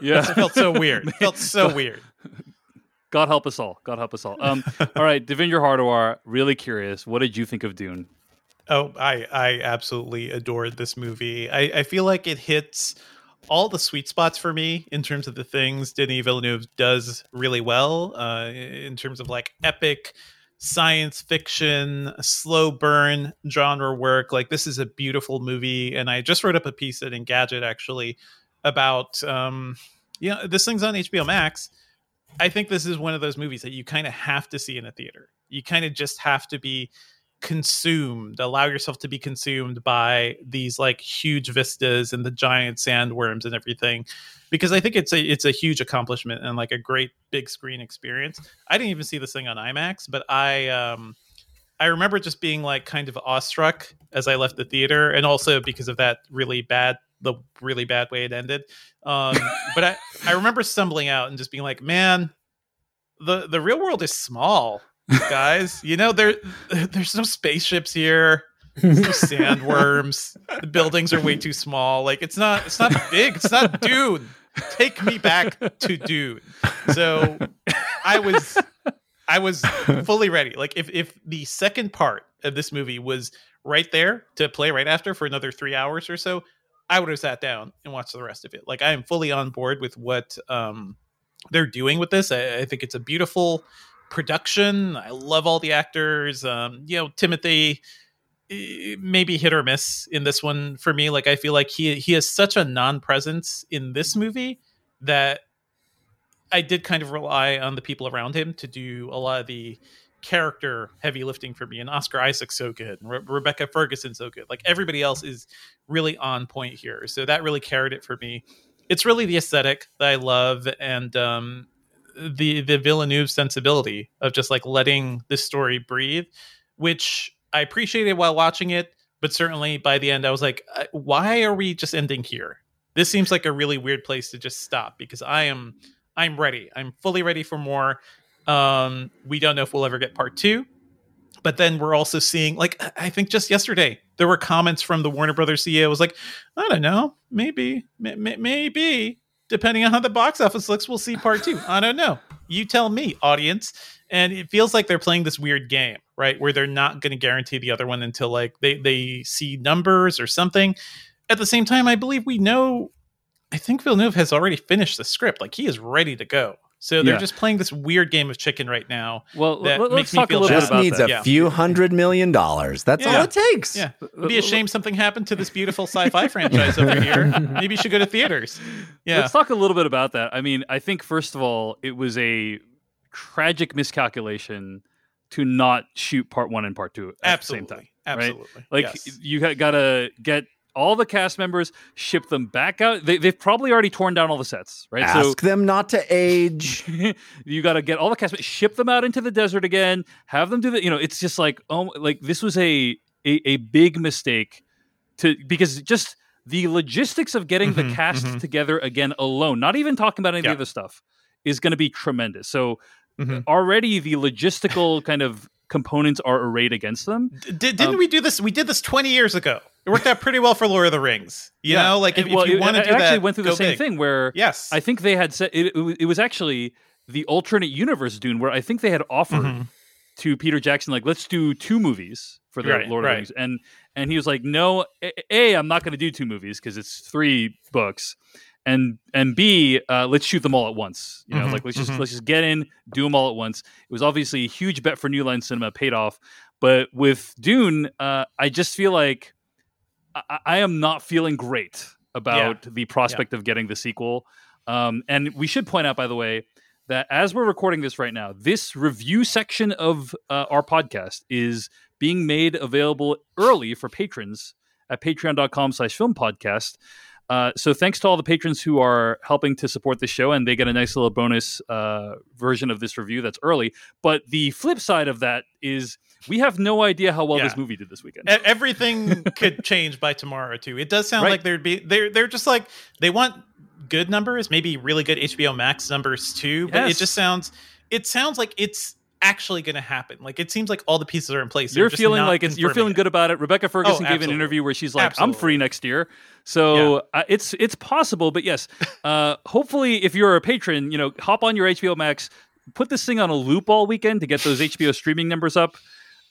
Yeah, 0.00 0.20
it 0.20 0.34
felt 0.34 0.54
so 0.54 0.70
weird. 0.70 1.06
It 1.08 1.14
felt 1.16 1.36
so 1.36 1.72
weird. 1.80 2.00
God 3.10 3.28
help 3.28 3.46
us 3.46 3.58
all. 3.58 3.80
God 3.84 3.98
help 3.98 4.14
us 4.14 4.24
all. 4.24 4.36
Um, 4.40 4.62
all 4.96 5.04
right, 5.04 5.24
Devindra 5.24 5.60
Hardawar. 5.60 6.18
Really 6.24 6.54
curious. 6.54 7.06
What 7.06 7.20
did 7.20 7.36
you 7.36 7.46
think 7.46 7.64
of 7.64 7.74
Dune? 7.74 8.06
Oh, 8.68 8.92
I 8.98 9.26
I 9.32 9.60
absolutely 9.62 10.30
adored 10.30 10.76
this 10.76 10.96
movie. 10.96 11.48
I, 11.50 11.60
I 11.60 11.82
feel 11.82 12.04
like 12.04 12.26
it 12.26 12.38
hits 12.38 12.94
all 13.48 13.68
the 13.68 13.78
sweet 13.78 14.08
spots 14.08 14.36
for 14.36 14.52
me 14.52 14.86
in 14.92 15.02
terms 15.02 15.26
of 15.26 15.34
the 15.34 15.44
things 15.44 15.92
Denis 15.92 16.24
Villeneuve 16.24 16.66
does 16.76 17.24
really 17.32 17.60
well. 17.60 18.14
Uh, 18.14 18.50
in 18.50 18.96
terms 18.96 19.20
of 19.20 19.28
like 19.28 19.54
epic 19.62 20.12
science 20.58 21.22
fiction, 21.22 22.12
slow 22.20 22.70
burn 22.70 23.32
genre 23.48 23.94
work. 23.94 24.32
Like 24.32 24.50
this 24.50 24.66
is 24.66 24.78
a 24.78 24.86
beautiful 24.86 25.40
movie, 25.40 25.94
and 25.94 26.10
I 26.10 26.20
just 26.20 26.44
wrote 26.44 26.56
up 26.56 26.66
a 26.66 26.72
piece 26.72 27.02
at 27.02 27.12
Engadget 27.12 27.62
actually 27.62 28.18
about 28.64 29.22
um, 29.24 29.76
you 30.18 30.30
know 30.30 30.46
this 30.46 30.64
thing's 30.64 30.82
on 30.82 30.94
HBO 30.94 31.24
Max. 31.24 31.70
I 32.40 32.48
think 32.48 32.68
this 32.68 32.86
is 32.86 32.98
one 32.98 33.14
of 33.14 33.20
those 33.20 33.36
movies 33.36 33.62
that 33.62 33.72
you 33.72 33.84
kind 33.84 34.06
of 34.06 34.12
have 34.12 34.48
to 34.50 34.58
see 34.58 34.78
in 34.78 34.86
a 34.86 34.92
theater. 34.92 35.30
You 35.48 35.62
kind 35.62 35.84
of 35.84 35.94
just 35.94 36.20
have 36.20 36.46
to 36.48 36.58
be 36.58 36.90
consumed 37.40 38.40
allow 38.40 38.64
yourself 38.64 38.98
to 38.98 39.06
be 39.06 39.18
consumed 39.18 39.82
by 39.84 40.36
these 40.44 40.78
like 40.78 41.00
huge 41.00 41.52
vistas 41.52 42.12
and 42.12 42.26
the 42.26 42.32
giant 42.32 42.78
sandworms 42.78 43.44
and 43.44 43.54
everything 43.54 44.04
because 44.50 44.72
i 44.72 44.80
think 44.80 44.96
it's 44.96 45.12
a 45.12 45.20
it's 45.20 45.44
a 45.44 45.52
huge 45.52 45.80
accomplishment 45.80 46.44
and 46.44 46.56
like 46.56 46.72
a 46.72 46.78
great 46.78 47.12
big 47.30 47.48
screen 47.48 47.80
experience 47.80 48.40
i 48.68 48.76
didn't 48.76 48.90
even 48.90 49.04
see 49.04 49.18
this 49.18 49.32
thing 49.32 49.46
on 49.46 49.56
imax 49.56 50.10
but 50.10 50.24
i 50.28 50.66
um 50.68 51.14
i 51.78 51.86
remember 51.86 52.18
just 52.18 52.40
being 52.40 52.60
like 52.60 52.84
kind 52.84 53.08
of 53.08 53.16
awestruck 53.24 53.94
as 54.12 54.26
i 54.26 54.34
left 54.34 54.56
the 54.56 54.64
theater 54.64 55.12
and 55.12 55.24
also 55.24 55.60
because 55.60 55.86
of 55.86 55.96
that 55.96 56.18
really 56.30 56.62
bad 56.62 56.96
the 57.20 57.34
really 57.60 57.84
bad 57.84 58.08
way 58.10 58.24
it 58.24 58.32
ended 58.32 58.62
um 59.04 59.36
but 59.74 59.84
i 59.84 59.96
i 60.26 60.32
remember 60.32 60.62
stumbling 60.62 61.08
out 61.08 61.28
and 61.28 61.38
just 61.38 61.50
being 61.50 61.64
like 61.64 61.82
man 61.82 62.30
the 63.20 63.46
the 63.48 63.60
real 63.60 63.78
world 63.78 64.02
is 64.02 64.12
small 64.12 64.80
guys. 65.08 65.82
You 65.82 65.96
know, 65.96 66.12
there 66.12 66.36
there's 66.70 67.14
no 67.14 67.22
spaceships 67.22 67.92
here. 67.92 68.44
No 68.82 68.90
sandworms. 69.10 70.36
The 70.60 70.66
buildings 70.66 71.12
are 71.12 71.20
way 71.20 71.36
too 71.36 71.52
small. 71.52 72.04
Like 72.04 72.22
it's 72.22 72.36
not 72.36 72.66
it's 72.66 72.78
not 72.78 72.92
big. 73.10 73.36
It's 73.36 73.50
not 73.50 73.80
Dune. 73.80 74.28
Take 74.70 75.02
me 75.02 75.18
back 75.18 75.58
to 75.80 75.96
Dune. 75.96 76.40
So 76.92 77.38
I 78.04 78.18
was 78.20 78.56
I 79.26 79.38
was 79.40 79.62
fully 80.04 80.30
ready. 80.30 80.50
Like 80.50 80.74
if 80.76 80.88
if 80.90 81.18
the 81.26 81.44
second 81.44 81.92
part 81.92 82.24
of 82.44 82.54
this 82.54 82.70
movie 82.70 83.00
was 83.00 83.32
right 83.64 83.90
there 83.90 84.24
to 84.36 84.48
play 84.48 84.70
right 84.70 84.86
after 84.86 85.12
for 85.12 85.26
another 85.26 85.50
three 85.50 85.74
hours 85.74 86.08
or 86.08 86.16
so, 86.16 86.44
I 86.90 87.00
would 87.00 87.08
have 87.08 87.18
sat 87.18 87.40
down 87.40 87.72
and 87.84 87.92
watched 87.92 88.12
the 88.12 88.22
rest 88.22 88.44
of 88.44 88.54
it. 88.54 88.64
Like 88.66 88.82
I 88.82 88.92
am 88.92 89.02
fully 89.02 89.32
on 89.32 89.50
board 89.50 89.80
with 89.80 89.96
what 89.96 90.38
um 90.48 90.96
they're 91.50 91.66
doing 91.66 91.98
with 91.98 92.10
this. 92.10 92.32
I, 92.32 92.58
I 92.58 92.64
think 92.64 92.82
it's 92.82 92.94
a 92.94 93.00
beautiful 93.00 93.64
production. 94.10 94.96
I 94.96 95.10
love 95.10 95.46
all 95.46 95.60
the 95.60 95.72
actors. 95.72 96.44
Um, 96.44 96.82
you 96.86 96.96
know, 96.96 97.08
Timothée 97.08 97.80
eh, 98.50 98.96
maybe 99.00 99.36
hit 99.36 99.52
or 99.52 99.62
miss 99.62 100.08
in 100.10 100.24
this 100.24 100.42
one 100.42 100.76
for 100.76 100.92
me. 100.92 101.10
Like 101.10 101.26
I 101.26 101.36
feel 101.36 101.52
like 101.52 101.70
he 101.70 101.96
he 101.96 102.12
has 102.12 102.28
such 102.28 102.56
a 102.56 102.64
non-presence 102.64 103.64
in 103.70 103.92
this 103.92 104.16
movie 104.16 104.60
that 105.00 105.40
I 106.50 106.62
did 106.62 106.82
kind 106.82 107.02
of 107.02 107.10
rely 107.12 107.58
on 107.58 107.74
the 107.74 107.82
people 107.82 108.08
around 108.08 108.34
him 108.34 108.54
to 108.54 108.66
do 108.66 109.10
a 109.12 109.18
lot 109.18 109.40
of 109.40 109.46
the 109.46 109.78
character 110.22 110.90
heavy 110.98 111.24
lifting 111.24 111.54
for 111.54 111.66
me. 111.66 111.80
And 111.80 111.88
Oscar 111.88 112.20
Isaac's 112.20 112.56
so 112.56 112.72
good, 112.72 112.98
Re- 113.02 113.20
Rebecca 113.24 113.66
Ferguson's 113.66 114.18
so 114.18 114.30
good. 114.30 114.44
Like 114.50 114.62
everybody 114.64 115.02
else 115.02 115.22
is 115.22 115.46
really 115.86 116.16
on 116.18 116.46
point 116.46 116.74
here, 116.74 117.06
so 117.06 117.24
that 117.24 117.42
really 117.42 117.60
carried 117.60 117.92
it 117.92 118.04
for 118.04 118.16
me. 118.20 118.44
It's 118.88 119.04
really 119.04 119.26
the 119.26 119.36
aesthetic 119.36 119.86
that 119.98 120.08
I 120.08 120.14
love, 120.16 120.66
and 120.80 121.14
um, 121.16 121.68
the 122.16 122.62
the 122.62 122.78
Villeneuve 122.78 123.30
sensibility 123.30 124.10
of 124.20 124.32
just 124.32 124.50
like 124.50 124.66
letting 124.66 125.22
this 125.28 125.44
story 125.44 125.78
breathe, 125.78 126.26
which 126.76 127.36
I 127.52 127.60
appreciated 127.60 128.14
while 128.14 128.34
watching 128.34 128.70
it. 128.70 128.92
but 129.20 129.32
certainly 129.32 129.78
by 129.78 129.98
the 129.98 130.10
end, 130.10 130.24
I 130.24 130.30
was 130.30 130.42
like, 130.42 130.64
uh, 130.74 130.84
why 130.92 131.42
are 131.42 131.54
we 131.54 131.74
just 131.74 131.94
ending 131.94 132.22
here? 132.22 132.58
This 132.94 133.10
seems 133.10 133.30
like 133.30 133.46
a 133.46 133.52
really 133.52 133.78
weird 133.78 134.04
place 134.04 134.30
to 134.30 134.38
just 134.38 134.62
stop 134.62 134.98
because 134.98 135.22
I 135.22 135.44
am 135.44 135.74
I'm 136.16 136.38
ready. 136.38 136.68
I'm 136.74 136.92
fully 137.00 137.22
ready 137.22 137.42
for 137.44 137.58
more. 137.58 138.00
Um, 138.48 139.10
we 139.26 139.38
don't 139.38 139.54
know 139.54 139.62
if 139.62 139.72
we'll 139.72 139.84
ever 139.84 139.98
get 139.98 140.14
part 140.14 140.36
two, 140.36 140.66
but 141.42 141.56
then 141.56 141.78
we're 141.78 141.94
also 141.94 142.18
seeing 142.18 142.56
like 142.56 142.82
I 142.96 143.10
think 143.10 143.28
just 143.28 143.50
yesterday 143.50 144.00
there 144.16 144.26
were 144.26 144.36
comments 144.36 144.82
from 144.82 145.02
the 145.02 145.10
Warner 145.10 145.34
Brothers 145.34 145.62
CEO 145.62 145.88
was 145.88 146.00
like, 146.00 146.16
I 146.56 146.66
don't 146.68 146.82
know, 146.82 147.14
maybe, 147.30 147.86
maybe 147.98 149.20
depending 149.48 149.84
on 149.84 149.92
how 149.92 150.00
the 150.00 150.10
box 150.10 150.40
office 150.40 150.68
looks, 150.68 150.88
we'll 150.88 150.98
see 150.98 151.16
part 151.16 151.42
two. 151.42 151.58
I 151.66 151.80
don't 151.80 151.96
know. 151.96 152.18
You 152.48 152.64
tell 152.64 152.88
me, 152.88 153.16
audience. 153.22 153.72
And 154.10 154.32
it 154.32 154.48
feels 154.48 154.72
like 154.72 154.86
they're 154.86 154.98
playing 154.98 155.24
this 155.24 155.38
weird 155.38 155.68
game, 155.68 155.98
right? 156.16 156.40
Where 156.40 156.52
they're 156.52 156.66
not 156.66 157.00
going 157.00 157.10
to 157.10 157.16
guarantee 157.16 157.58
the 157.58 157.70
other 157.70 157.86
one 157.86 158.02
until 158.02 158.30
like 158.30 158.58
they 158.60 158.78
they 158.78 159.22
see 159.22 159.56
numbers 159.58 160.18
or 160.18 160.26
something. 160.26 160.74
At 161.28 161.36
the 161.36 161.46
same 161.46 161.66
time, 161.66 161.86
I 161.86 161.94
believe 161.94 162.24
we 162.24 162.38
know. 162.38 162.90
I 163.52 163.58
think 163.58 163.82
Villeneuve 163.82 164.14
has 164.14 164.32
already 164.32 164.56
finished 164.56 164.96
the 164.96 165.04
script. 165.04 165.40
Like 165.40 165.54
he 165.54 165.66
is 165.66 165.78
ready 165.78 166.16
to 166.16 166.24
go. 166.24 166.56
So 166.80 167.02
they're 167.02 167.14
Yeah. 167.14 167.18
just 167.20 167.34
playing 167.34 167.56
this 167.56 167.72
weird 167.72 168.10
game 168.12 168.30
of 168.30 168.38
chicken 168.38 168.68
right 168.70 168.88
now. 168.88 169.24
Well, 169.34 169.62
That 169.62 169.80
let, 169.80 169.90
makes 169.92 170.10
us 170.10 170.14
me 170.14 170.18
talk 170.20 170.28
a 170.28 170.32
feel 170.32 170.40
little 170.40 170.54
bit 170.56 170.60
Just 170.60 170.70
about 170.70 170.82
needs 170.84 170.98
that. 170.98 171.06
a 171.06 171.08
Yeah. 171.08 171.22
few 171.22 171.50
hundred 171.50 171.92
million 171.92 172.30
dollars. 172.30 172.84
That's 172.84 173.04
Yeah. 173.04 173.16
all 173.18 173.24
it 173.24 173.32
takes. 173.32 173.76
Yeah, 173.76 173.90
it'd 174.00 174.28
be 174.28 174.38
a 174.38 174.42
shame 174.42 174.68
something 174.68 174.94
happened 174.94 175.26
to 175.28 175.36
this 175.36 175.50
beautiful 175.50 175.86
sci-fi 175.88 176.28
franchise 176.28 176.78
over 176.78 177.00
here. 177.00 177.26
Maybe 177.52 177.74
you 177.74 177.80
should 177.82 177.90
go 177.90 177.98
to 177.98 178.06
theaters. 178.06 178.60
Yeah, 179.04 179.18
Let's 179.18 179.32
talk 179.32 179.50
a 179.50 179.54
little 179.56 179.74
bit 179.74 179.86
about 179.86 180.12
that. 180.12 180.32
I 180.32 180.40
mean, 180.40 180.64
I 180.68 180.78
think 180.78 181.02
first 181.02 181.34
of 181.34 181.42
all, 181.42 181.78
it 181.82 181.96
was 181.96 182.16
a 182.16 182.60
tragic 183.12 183.74
miscalculation 183.74 184.82
to 185.30 185.44
not 185.44 185.84
shoot 185.94 186.30
part 186.30 186.50
one 186.50 186.64
and 186.64 186.76
part 186.76 186.94
two 186.94 187.08
at 187.10 187.14
absolutely, 187.24 187.66
the 187.66 187.74
same 187.74 187.78
time. 187.78 187.88
absolutely. 188.06 188.64
Like 188.70 188.84
Yes. 188.84 189.18
you 189.20 189.40
got 189.40 189.72
to 189.72 190.10
get 190.22 190.44
all 190.78 190.94
the 190.96 191.04
cast 191.04 191.38
members, 191.38 191.72
ship 191.94 192.28
them 192.28 192.46
back 192.46 192.80
out. 192.80 193.04
They, 193.04 193.18
they've 193.18 193.38
probably 193.38 193.72
already 193.72 193.90
torn 193.90 194.14
down 194.14 194.30
all 194.30 194.38
the 194.38 194.44
sets, 194.44 194.86
right? 194.92 195.02
Ask 195.02 195.40
them 195.40 195.66
not 195.66 195.88
to 195.90 196.04
age. 196.08 196.84
You 197.44 197.62
got 197.62 197.72
to 197.74 197.82
get 197.82 197.98
all 197.98 198.10
the 198.10 198.16
cast, 198.16 198.42
ship 198.42 198.76
them 198.76 198.88
out 198.88 199.04
into 199.04 199.20
the 199.20 199.30
desert 199.30 199.64
again, 199.64 200.04
have 200.26 200.50
them 200.50 200.60
do 200.60 200.70
the. 200.70 200.82
You 200.82 200.90
know, 200.90 200.96
it's 200.96 201.18
just 201.18 201.38
like 201.38 201.60
oh, 201.68 201.90
like 201.96 202.20
this 202.20 202.42
was 202.42 202.56
a 202.56 202.96
a, 203.26 203.40
a 203.48 203.56
big 203.56 203.98
mistake 203.98 204.62
to 205.18 205.34
because 205.46 205.82
just 205.82 206.16
the 206.46 206.68
logistics 206.68 207.34
of 207.34 207.46
getting 207.46 207.74
the 207.74 207.84
Mhm, 207.84 207.94
cast 207.94 208.26
mhm. 208.26 208.40
together 208.40 208.78
again 208.78 209.12
alone, 209.18 209.60
not 209.60 209.76
even 209.76 209.96
talking 209.96 210.22
about 210.22 210.34
any 210.34 210.44
Yeah. 210.44 210.52
of 210.52 210.58
the 210.58 210.62
other 210.62 210.66
stuff, 210.66 211.02
is 211.44 211.60
going 211.60 211.72
to 211.72 211.76
be 211.76 211.90
tremendous. 211.90 212.48
So 212.48 212.78
Mhm. 213.20 213.42
already 213.46 213.98
the 213.98 214.14
logistical 214.14 215.02
kind 215.04 215.22
of 215.22 215.48
components 215.68 216.20
are 216.24 216.40
arrayed 216.44 216.72
against 216.72 217.06
them. 217.06 217.28
D- 217.28 217.52
did, 217.52 217.76
didn't 217.76 217.88
Um, 217.94 217.96
we 217.98 218.06
do 218.08 218.20
this? 218.20 218.40
We 218.40 218.50
did 218.50 218.66
this 218.66 218.80
20 218.80 219.10
years 219.10 219.34
ago. 219.34 219.60
It 219.86 219.90
worked 219.90 220.06
out 220.06 220.20
pretty 220.20 220.38
well 220.38 220.54
for 220.54 220.66
Lord 220.66 220.86
of 220.86 220.92
the 220.92 221.00
Rings. 221.00 221.50
You 221.62 221.74
Yeah. 221.74 221.82
know, 221.84 221.98
like 221.98 222.18
if, 222.18 222.26
And, 222.26 222.34
well, 222.34 222.44
if 222.44 222.50
you 222.50 222.56
it- 222.56 222.60
want 222.60 222.76
to 222.76 222.82
it 222.82 222.86
do 222.86 222.90
actually 222.92 223.16
that, 223.18 223.22
went 223.22 223.36
through 223.36 223.44
the 223.44 223.56
same 223.56 223.70
big. 223.72 223.78
thing 223.78 223.96
where 223.96 224.32
Yes, 224.34 224.68
I 224.72 224.80
think 224.80 225.00
they 225.02 225.16
had 225.16 225.32
said 225.32 225.50
it, 225.52 225.72
it, 225.74 225.80
was- 225.80 225.96
it 226.00 226.04
was 226.06 226.18
actually 226.18 226.74
the 227.06 227.24
alternate 227.26 227.70
universe 227.70 228.18
Dune 228.18 228.38
where 228.38 228.50
I 228.50 228.60
think 228.60 228.80
they 228.82 228.90
had 228.90 229.02
offered 229.08 229.44
Mhm. 229.44 229.66
to 230.18 230.36
Peter 230.36 230.60
Jackson 230.60 230.92
like 230.92 231.06
let's 231.06 231.26
do 231.26 231.54
two 231.54 231.78
movies 231.80 232.40
for 232.50 232.62
the 232.62 232.70
Right, 232.70 232.88
Lord 232.88 233.04
of 233.04 233.10
the 233.10 233.14
Rings 233.16 233.30
and 233.30 233.60
and 233.96 234.10
he 234.10 234.16
was 234.16 234.26
like 234.26 234.42
no 234.44 234.84
a, 235.02 235.12
a 235.30 235.54
I'm 235.54 235.68
not 235.68 235.84
going 235.84 235.92
to 235.92 235.98
do 235.98 236.10
two 236.10 236.26
movies 236.26 236.58
because 236.60 236.76
it's 236.76 236.98
three 237.00 237.58
books 237.72 238.14
and 238.68 238.98
and 239.14 239.34
B 239.34 239.80
uh, 239.88 240.06
let's 240.06 240.26
shoot 240.26 240.42
them 240.42 240.54
all 240.54 240.68
at 240.68 240.74
once 240.74 241.24
you 241.26 241.36
know 241.38 241.46
Mhm, 241.46 241.52
like 241.52 241.64
let's 241.64 241.76
just 241.76 241.90
mhm. 241.90 241.98
let's 241.98 242.10
just 242.12 242.24
get 242.24 242.44
in 242.44 242.66
do 242.92 243.02
them 243.02 243.14
all 243.14 243.30
at 243.30 243.36
once 243.36 243.60
it 243.60 243.92
was 243.92 244.02
obviously 244.02 244.44
a 244.44 244.48
huge 244.48 244.82
bet 244.82 244.98
for 244.98 245.08
New 245.08 245.24
Line 245.24 245.40
Cinema 245.40 245.70
paid 245.72 245.92
off 245.94 246.18
but 246.60 246.88
with 246.92 247.34
Dune 247.40 247.88
uh, 247.98 248.24
I 248.38 248.48
just 248.48 248.74
feel 248.76 248.92
like 248.92 249.32
I, 250.14 250.38
I 250.44 250.58
am 250.58 250.80
not 250.80 251.02
feeling 251.02 251.36
great 251.36 251.86
about 252.14 252.62
the 252.74 252.84
prospect 252.86 253.32
of 253.32 253.44
getting 253.44 253.66
the 253.68 253.76
sequel. 253.76 254.26
Um, 254.66 255.02
and 255.08 255.34
we 255.34 255.46
should 255.46 255.66
point 255.66 255.86
out, 255.86 255.96
by 255.96 256.06
the 256.06 256.16
way, 256.16 256.46
that 256.88 257.06
as 257.10 257.34
we're 257.34 257.44
recording 257.46 257.80
this 257.80 257.98
right 257.98 258.12
now, 258.12 258.34
this 258.36 258.74
review 258.74 259.24
section 259.24 259.72
of 259.72 260.14
uh, 260.28 260.46
our 260.50 260.62
podcast 260.62 261.22
is 261.30 261.68
being 261.98 262.26
made 262.26 262.54
available 262.56 263.16
early 263.36 263.74
for 263.74 263.88
patrons 263.88 264.54
at 264.90 265.00
patreon.com 265.00 265.72
slash 265.72 265.96
film 265.96 266.14
podcast. 266.14 266.76
Uh, 267.28 267.52
so 267.56 267.74
thanks 267.74 268.00
to 268.00 268.08
all 268.08 268.16
the 268.16 268.22
patrons 268.22 268.62
who 268.62 268.78
are 268.78 269.18
helping 269.22 269.54
to 269.56 269.68
support 269.68 269.98
the 270.00 270.06
show 270.06 270.32
and 270.32 270.48
they 270.48 270.56
get 270.56 270.66
a 270.68 270.72
nice 270.72 270.96
little 270.96 271.10
bonus 271.10 271.60
uh, 271.68 272.14
version 272.36 272.70
of 272.70 272.80
this 272.80 272.96
review 272.96 273.20
that's 273.20 273.38
early. 273.42 273.72
But 274.02 274.22
the 274.28 274.50
flip 274.52 274.80
side 274.80 275.08
of 275.08 275.20
that 275.20 275.44
is 275.60 275.98
we 276.28 276.38
have 276.38 276.58
no 276.58 276.82
idea 276.82 277.12
how 277.12 277.24
well 277.26 277.38
Yeah. 277.38 277.44
this 277.44 277.56
movie 277.56 277.76
did 277.76 277.90
this 277.90 278.02
weekend. 278.02 278.28
E- 278.30 278.36
everything 278.44 279.22
could 279.36 279.62
change 279.62 280.00
by 280.00 280.14
tomorrow 280.14 280.56
too. 280.56 280.78
It 280.78 280.88
does 280.88 281.08
sound 281.08 281.24
Right. 281.24 281.30
like 281.32 281.42
there'd 281.42 281.62
be 281.62 281.80
they're 281.80 282.10
they're 282.10 282.26
just 282.28 282.46
like 282.46 282.64
they 283.00 283.10
want 283.10 283.34
good 283.88 284.10
numbers, 284.10 284.50
maybe 284.50 284.76
really 284.76 285.04
good 285.04 285.18
HBO 285.18 285.54
Max 285.54 285.90
numbers 285.90 286.32
too. 286.34 286.68
But 286.68 286.90
it 286.90 286.96
just 286.96 287.14
sounds 287.14 287.52
it 287.90 288.06
sounds 288.06 288.38
like 288.38 288.54
it's 288.56 288.96
actually 289.22 289.62
going 289.62 289.74
to 289.74 289.80
happen. 289.80 290.18
Like 290.20 290.38
it 290.38 290.50
seems 290.50 290.68
like 290.70 290.82
all 290.86 290.98
the 290.98 291.04
pieces 291.06 291.30
are 291.30 291.40
in 291.40 291.48
place. 291.48 291.74
You're 291.74 291.90
feeling 291.90 292.24
like 292.24 292.42
it's 292.42 292.58
you're 292.58 292.74
feeling 292.74 292.92
it. 292.92 292.96
good 292.96 293.06
about 293.06 293.30
it. 293.30 293.40
Rebecca 293.40 293.68
Ferguson 293.68 294.06
gave 294.06 294.22
an 294.22 294.30
interview 294.30 294.62
where 294.62 294.74
she's 294.74 294.94
like, 294.94 295.20
"I'm 295.20 295.32
free 295.32 295.56
next 295.56 295.84
year," 295.84 296.08
so 296.44 297.02
uh, 297.14 297.22
it's 297.28 297.54
it's 297.60 297.74
possible. 297.74 298.30
But 298.30 298.44
yes, 298.44 298.68
uh, 299.04 299.36
hopefully, 299.46 300.04
if 300.04 300.14
you're 300.14 300.36
a 300.36 300.40
patron, 300.40 300.90
you 300.92 300.98
know, 300.98 301.12
hop 301.18 301.42
on 301.44 301.56
your 301.56 301.66
HBO 301.66 301.96
Max, 301.96 302.30
put 302.74 302.88
this 302.90 303.04
thing 303.04 303.20
on 303.20 303.30
a 303.30 303.34
loop 303.34 303.68
all 303.68 303.86
weekend 303.86 304.20
to 304.20 304.26
get 304.26 304.40
those 304.42 304.60
HBO 304.60 304.94
streaming 304.94 305.28
numbers 305.28 305.56
up, 305.56 305.76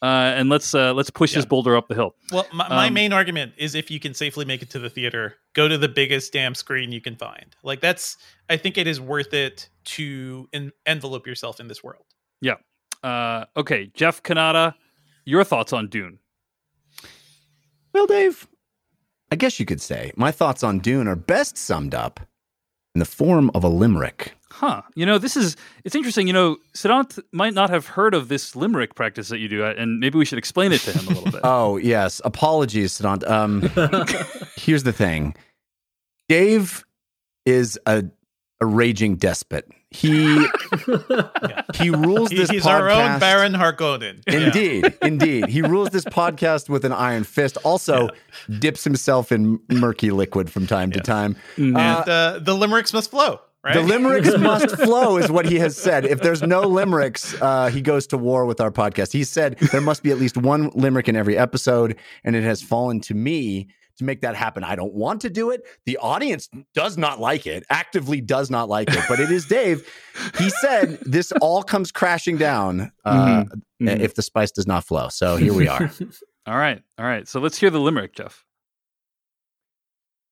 uh, 0.02 0.06
and 0.06 0.50
let's 0.50 0.74
uh, 0.76 0.94
let's 0.94 1.10
push 1.10 1.34
this 1.34 1.46
boulder 1.46 1.76
up 1.76 1.88
the 1.88 1.96
hill. 1.96 2.16
Well, 2.32 2.46
my, 2.54 2.68
my 2.70 2.88
Um, 2.88 2.94
main 2.94 3.14
argument 3.14 3.54
is 3.58 3.76
if 3.76 3.90
you 3.92 4.00
can 4.00 4.14
safely 4.14 4.46
make 4.46 4.62
it 4.62 4.70
to 4.72 4.80
the 4.80 4.90
theater, 4.90 5.36
go 5.54 5.68
to 5.68 5.78
the 5.78 5.90
biggest 5.90 6.34
damn 6.34 6.54
screen 6.56 6.92
you 6.92 7.02
can 7.02 7.16
find. 7.16 7.56
Like 7.64 7.82
that's, 7.82 8.18
I 8.50 8.58
think 8.58 8.78
it 8.78 8.88
is 8.88 9.02
worth 9.02 9.34
it 9.34 9.70
to 9.86 10.48
en- 10.54 10.72
envelope 10.86 11.26
yourself 11.26 11.60
in 11.60 11.68
this 11.68 11.84
world. 11.84 12.04
Uh, 13.04 13.46
okay, 13.56 13.92
Jeff 13.94 14.24
Cannata, 14.24 14.74
your 15.26 15.44
thoughts 15.44 15.74
on 15.74 15.88
Dune? 15.88 16.20
Well, 17.94 18.08
Dave, 18.08 18.48
I 19.32 19.36
guess 19.36 19.60
you 19.60 19.66
could 19.66 19.82
say 19.82 20.12
my 20.16 20.32
thoughts 20.32 20.64
on 20.64 20.80
Dune 20.80 21.08
are 21.08 21.16
best 21.16 21.58
summed 21.58 21.96
up 21.96 22.20
in 22.96 23.00
the 23.00 23.06
form 23.06 23.52
of 23.54 23.64
a 23.64 23.68
limerick. 23.70 24.34
Huh. 24.50 24.82
You 24.96 25.06
know, 25.06 25.18
this 25.18 25.38
is 25.38 25.56
it's 25.84 25.96
interesting. 25.96 26.26
You 26.26 26.34
know, 26.34 26.58
Siddhant 26.74 27.20
might 27.32 27.54
not 27.54 27.70
have 27.70 27.86
heard 27.86 28.14
of 28.14 28.28
this 28.28 28.56
limerick 28.56 28.96
practice 28.96 29.30
that 29.30 29.40
you 29.40 29.48
do, 29.48 29.64
and 29.64 30.00
maybe 30.00 30.18
we 30.18 30.26
should 30.26 30.40
explain 30.40 30.72
it 30.72 30.82
to 30.82 30.92
him 30.92 31.06
a 31.06 31.10
little 31.10 31.32
bit. 31.32 31.42
Oh, 31.44 31.78
yes. 31.78 32.22
Apologies, 32.26 32.94
Siddhant. 32.94 33.30
Um, 33.30 33.62
here's 34.56 34.84
the 34.84 34.94
thing 34.94 35.36
Dave 36.28 36.86
is 37.46 37.80
a, 37.86 38.04
a 38.60 38.66
raging 38.66 39.16
despot. 39.18 39.70
He 39.92 40.46
he 41.76 41.90
rules 41.90 42.30
this 42.30 42.50
he's 42.50 42.64
podcast. 42.64 42.68
our 42.68 42.90
own 42.90 43.20
Baron 43.20 43.54
Harkonnen. 43.54 44.22
Yeah. 44.28 44.34
Indeed, 44.48 44.94
indeed. 45.02 45.48
He 45.48 45.62
rules 45.62 45.90
this 45.90 46.04
podcast 46.06 46.68
with 46.70 46.84
an 46.86 46.92
iron 46.92 47.24
fist. 47.24 47.58
Also, 47.64 48.10
dips 48.60 48.84
himself 48.84 49.32
in 49.32 49.60
murky 49.70 50.12
liquid 50.12 50.52
from 50.52 50.68
time 50.68 50.92
to 50.92 51.00
time. 51.00 51.36
Mhm. 51.56 51.76
Uh, 51.76 51.80
And 51.80 52.10
uh, 52.10 52.40
the 52.40 52.54
limericks 52.54 52.92
must 52.92 53.10
flow, 53.12 53.40
right? 53.64 53.74
The 53.76 53.82
limericks 53.82 54.38
must 54.40 54.72
flow, 54.76 55.18
is 55.18 55.32
what 55.32 55.46
he 55.46 55.58
has 55.60 55.78
said. 55.78 56.06
If 56.06 56.22
there's 56.22 56.42
no 56.42 56.62
limericks, 56.64 57.34
uh, 57.42 57.70
he 57.70 57.82
goes 57.82 58.08
to 58.08 58.18
war 58.18 58.46
with 58.46 58.60
our 58.60 58.72
podcast. 58.72 59.14
He 59.14 59.24
said 59.24 59.58
there 59.72 59.82
must 59.82 60.04
be 60.04 60.12
at 60.12 60.20
least 60.20 60.36
one 60.38 60.70
limerick 60.76 61.08
in 61.08 61.16
every 61.16 61.38
episode, 61.38 61.96
and 62.26 62.36
it 62.36 62.44
has 62.44 62.62
fallen 62.62 63.00
to 63.02 63.14
me 63.14 63.68
to 63.98 64.04
make 64.04 64.22
that 64.22 64.36
happen. 64.36 64.64
I 64.64 64.76
don't 64.76 64.94
want 64.94 65.22
to 65.22 65.30
do 65.30 65.50
it. 65.52 65.64
The 65.86 65.98
audience 65.98 66.50
does 66.74 66.98
not 66.98 67.20
like 67.20 67.46
it, 67.48 67.64
actively 67.70 68.22
does 68.22 68.50
not 68.50 68.70
like 68.70 68.90
it, 68.92 69.04
but 69.10 69.20
it 69.20 69.32
is 69.32 69.46
Dave. 69.46 69.88
He 70.38 70.50
said 70.50 71.00
this 71.02 71.32
all 71.42 71.64
comes 71.64 71.92
crashing 71.92 72.38
down 72.38 72.92
uh, 73.06 73.44
Mhm. 73.82 74.00
if 74.02 74.16
the 74.16 74.22
spice 74.22 74.52
does 74.52 74.68
not 74.68 74.84
flow. 74.86 75.10
So 75.10 75.36
here 75.38 75.54
we 75.54 75.68
are. 75.68 75.92
All 76.48 76.58
right, 76.58 76.82
all 76.98 77.06
right. 77.06 77.28
So 77.28 77.42
let's 77.42 77.58
hear 77.60 77.70
the 77.70 77.80
limerick, 77.82 78.14
Jeff. 78.16 78.46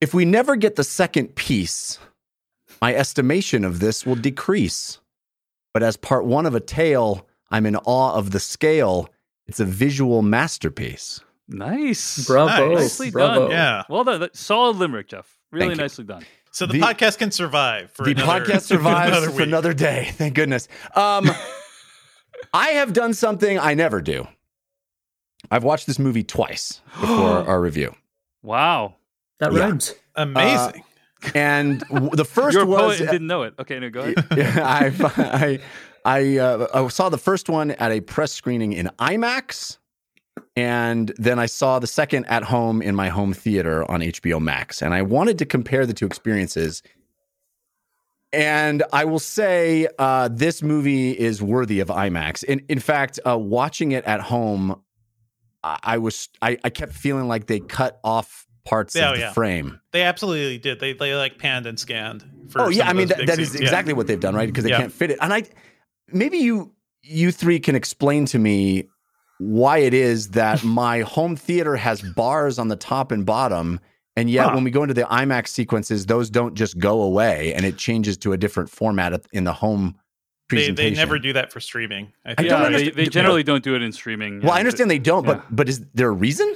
if 0.00 0.14
we 0.14 0.24
never 0.24 0.56
get 0.56 0.76
the 0.76 0.84
second 0.84 1.34
piece, 1.36 1.98
my 2.80 2.94
estimation 2.94 3.64
of 3.64 3.80
this 3.80 4.06
will 4.06 4.14
decrease. 4.14 4.98
But 5.74 5.82
as 5.82 5.98
part 5.98 6.24
one 6.24 6.46
of 6.46 6.54
a 6.54 6.60
tale, 6.60 7.26
I'm 7.50 7.66
in 7.66 7.76
awe 7.76 8.14
of 8.14 8.30
the 8.30 8.40
scale. 8.40 9.08
It's 9.46 9.60
a 9.60 9.66
visual 9.66 10.22
masterpiece. 10.22 11.20
Nice, 11.48 12.26
Bravo. 12.26 12.68
Nice. 12.74 12.78
nicely 12.82 13.10
Bravo. 13.10 13.42
done. 13.42 13.50
Yeah. 13.50 13.82
well 13.88 14.04
done. 14.04 14.28
Solid 14.32 14.76
limerick, 14.76 15.08
Jeff. 15.08 15.38
Really 15.52 15.66
Thank 15.68 15.76
you. 15.78 15.82
nicely 15.84 16.04
done. 16.04 16.24
So 16.50 16.66
the, 16.66 16.74
The- 16.74 16.80
podcast 16.80 17.18
can 17.18 17.30
survive 17.30 17.90
for 17.92 18.04
the 18.04 18.12
another, 18.12 18.44
podcast 18.44 18.62
survives 18.66 19.16
another 19.16 19.30
for 19.30 19.42
another 19.42 19.72
day. 19.74 20.08
Thank 20.14 20.34
goodness. 20.34 20.68
Um, 20.94 21.30
I 22.52 22.68
have 22.70 22.92
done 22.92 23.14
something 23.14 23.58
I 23.58 23.74
never 23.74 24.00
do. 24.00 24.26
I've 25.50 25.62
watched 25.64 25.86
this 25.86 25.98
movie 25.98 26.24
twice 26.24 26.80
before 27.00 27.08
our 27.48 27.60
review. 27.60 27.94
Wow, 28.42 28.96
That 29.38 29.52
Yeah. 29.52 29.60
rhymes. 29.60 29.94
Amazing. 30.16 30.82
And 31.34 31.80
w- 31.90 32.10
the 32.10 32.24
1st 32.24 32.52
you're 32.52 32.66
was 32.66 32.80
poet 32.80 33.00
and 33.00 33.10
didn't 33.10 33.26
know 33.26 33.42
it. 33.42 33.54
Okay, 33.58 33.78
no, 33.78 33.90
go 33.90 34.00
ahead. 34.00 34.16
I 34.58 34.92
I 35.16 35.58
I, 36.04 36.38
uh, 36.38 36.66
I 36.72 36.88
saw 36.88 37.08
the 37.08 37.18
first 37.18 37.48
one 37.48 37.72
at 37.72 37.90
a 37.92 38.00
press 38.00 38.32
screening 38.32 38.72
in 38.72 38.90
IMAX. 38.98 39.78
And 40.56 41.12
then 41.18 41.38
I 41.38 41.46
saw 41.46 41.78
the 41.78 41.86
second 41.86 42.26
at 42.26 42.42
home 42.44 42.82
in 42.82 42.94
my 42.94 43.08
home 43.08 43.32
theater 43.34 43.88
on 43.90 44.00
HBO 44.00 44.40
Max, 44.40 44.82
and 44.82 44.94
I 44.94 45.02
wanted 45.02 45.38
to 45.38 45.46
compare 45.46 45.86
the 45.86 45.94
two 45.94 46.06
experiences. 46.06 46.82
And 48.32 48.82
I 48.92 49.04
will 49.04 49.18
say, 49.20 49.88
uh, 49.98 50.28
this 50.28 50.62
movie 50.62 51.12
is 51.12 51.40
worthy 51.42 51.80
of 51.80 51.88
IMAX. 51.88 52.44
In 52.44 52.64
in 52.68 52.80
fact, 52.80 53.18
uh, 53.26 53.38
watching 53.38 53.92
it 53.92 54.04
at 54.04 54.20
home, 54.20 54.82
I, 55.62 55.78
I 55.82 55.98
was 55.98 56.28
I, 56.42 56.58
I 56.64 56.70
kept 56.70 56.92
feeling 56.92 57.28
like 57.28 57.46
they 57.46 57.60
cut 57.60 57.98
off 58.04 58.46
parts 58.64 58.96
Oh, 58.96 59.10
of 59.10 59.14
the 59.14 59.20
yeah. 59.20 59.32
frame. 59.32 59.80
They 59.92 60.02
absolutely 60.02 60.58
did. 60.58 60.80
They 60.80 60.92
they 60.92 61.14
like 61.14 61.38
panned 61.38 61.66
and 61.66 61.78
scanned. 61.78 62.24
For 62.48 62.62
Oh 62.62 62.68
yeah, 62.68 62.88
I 62.88 62.92
mean 62.92 63.08
that, 63.08 63.26
that 63.26 63.38
is 63.38 63.50
scenes. 63.50 63.60
Yeah. 63.60 63.62
exactly 63.68 63.92
what 63.94 64.06
they've 64.06 64.20
done, 64.20 64.34
right? 64.34 64.46
Because 64.48 64.64
they 64.64 64.70
Yeah. 64.70 64.78
can't 64.78 64.92
fit 64.92 65.12
it. 65.12 65.18
And 65.22 65.32
I 65.32 65.44
maybe 66.12 66.38
you 66.38 66.74
you 67.02 67.30
three 67.30 67.60
can 67.60 67.76
explain 67.76 68.26
to 68.26 68.38
me 68.38 68.88
why 69.38 69.78
it 69.78 69.94
is 69.94 70.28
that 70.30 70.62
my 70.82 71.00
home 71.00 71.36
theater 71.36 71.76
has 71.76 72.02
bars 72.02 72.58
on 72.58 72.68
the 72.68 72.76
top 72.76 73.12
and 73.12 73.24
bottom, 73.26 73.80
and 74.16 74.30
yet 74.30 74.46
Huh. 74.48 74.54
when 74.54 74.64
we 74.64 74.70
go 74.70 74.82
into 74.82 74.94
the 74.94 75.02
IMAX 75.02 75.48
sequences, 75.48 76.06
those 76.06 76.30
don't 76.30 76.54
just 76.54 76.78
go 76.78 77.02
away, 77.02 77.52
and 77.54 77.64
it 77.66 77.76
changes 77.76 78.16
to 78.18 78.32
a 78.32 78.36
different 78.36 78.70
format 78.70 79.20
in 79.32 79.44
the 79.44 79.52
home 79.52 79.94
They, 80.48 80.56
presentation. 80.56 80.94
they 80.94 80.98
never 80.98 81.18
do 81.18 81.32
that 81.34 81.52
for 81.52 81.60
streaming. 81.60 82.12
I 82.24 82.30
I 82.30 82.34
don't 82.34 82.46
yeah, 82.46 82.56
understand- 82.56 82.94
they, 82.96 83.04
they 83.04 83.10
generally 83.10 83.42
don't 83.42 83.62
do 83.62 83.74
it 83.74 83.82
in 83.82 83.92
streaming. 83.92 84.40
Well, 84.40 84.52
I 84.52 84.58
understand 84.58 84.90
they 84.90 84.98
don't, 84.98 85.26
yeah. 85.26 85.34
but 85.34 85.44
but 85.54 85.68
is 85.68 85.84
there 85.94 86.08
a 86.08 86.12
reason? 86.12 86.54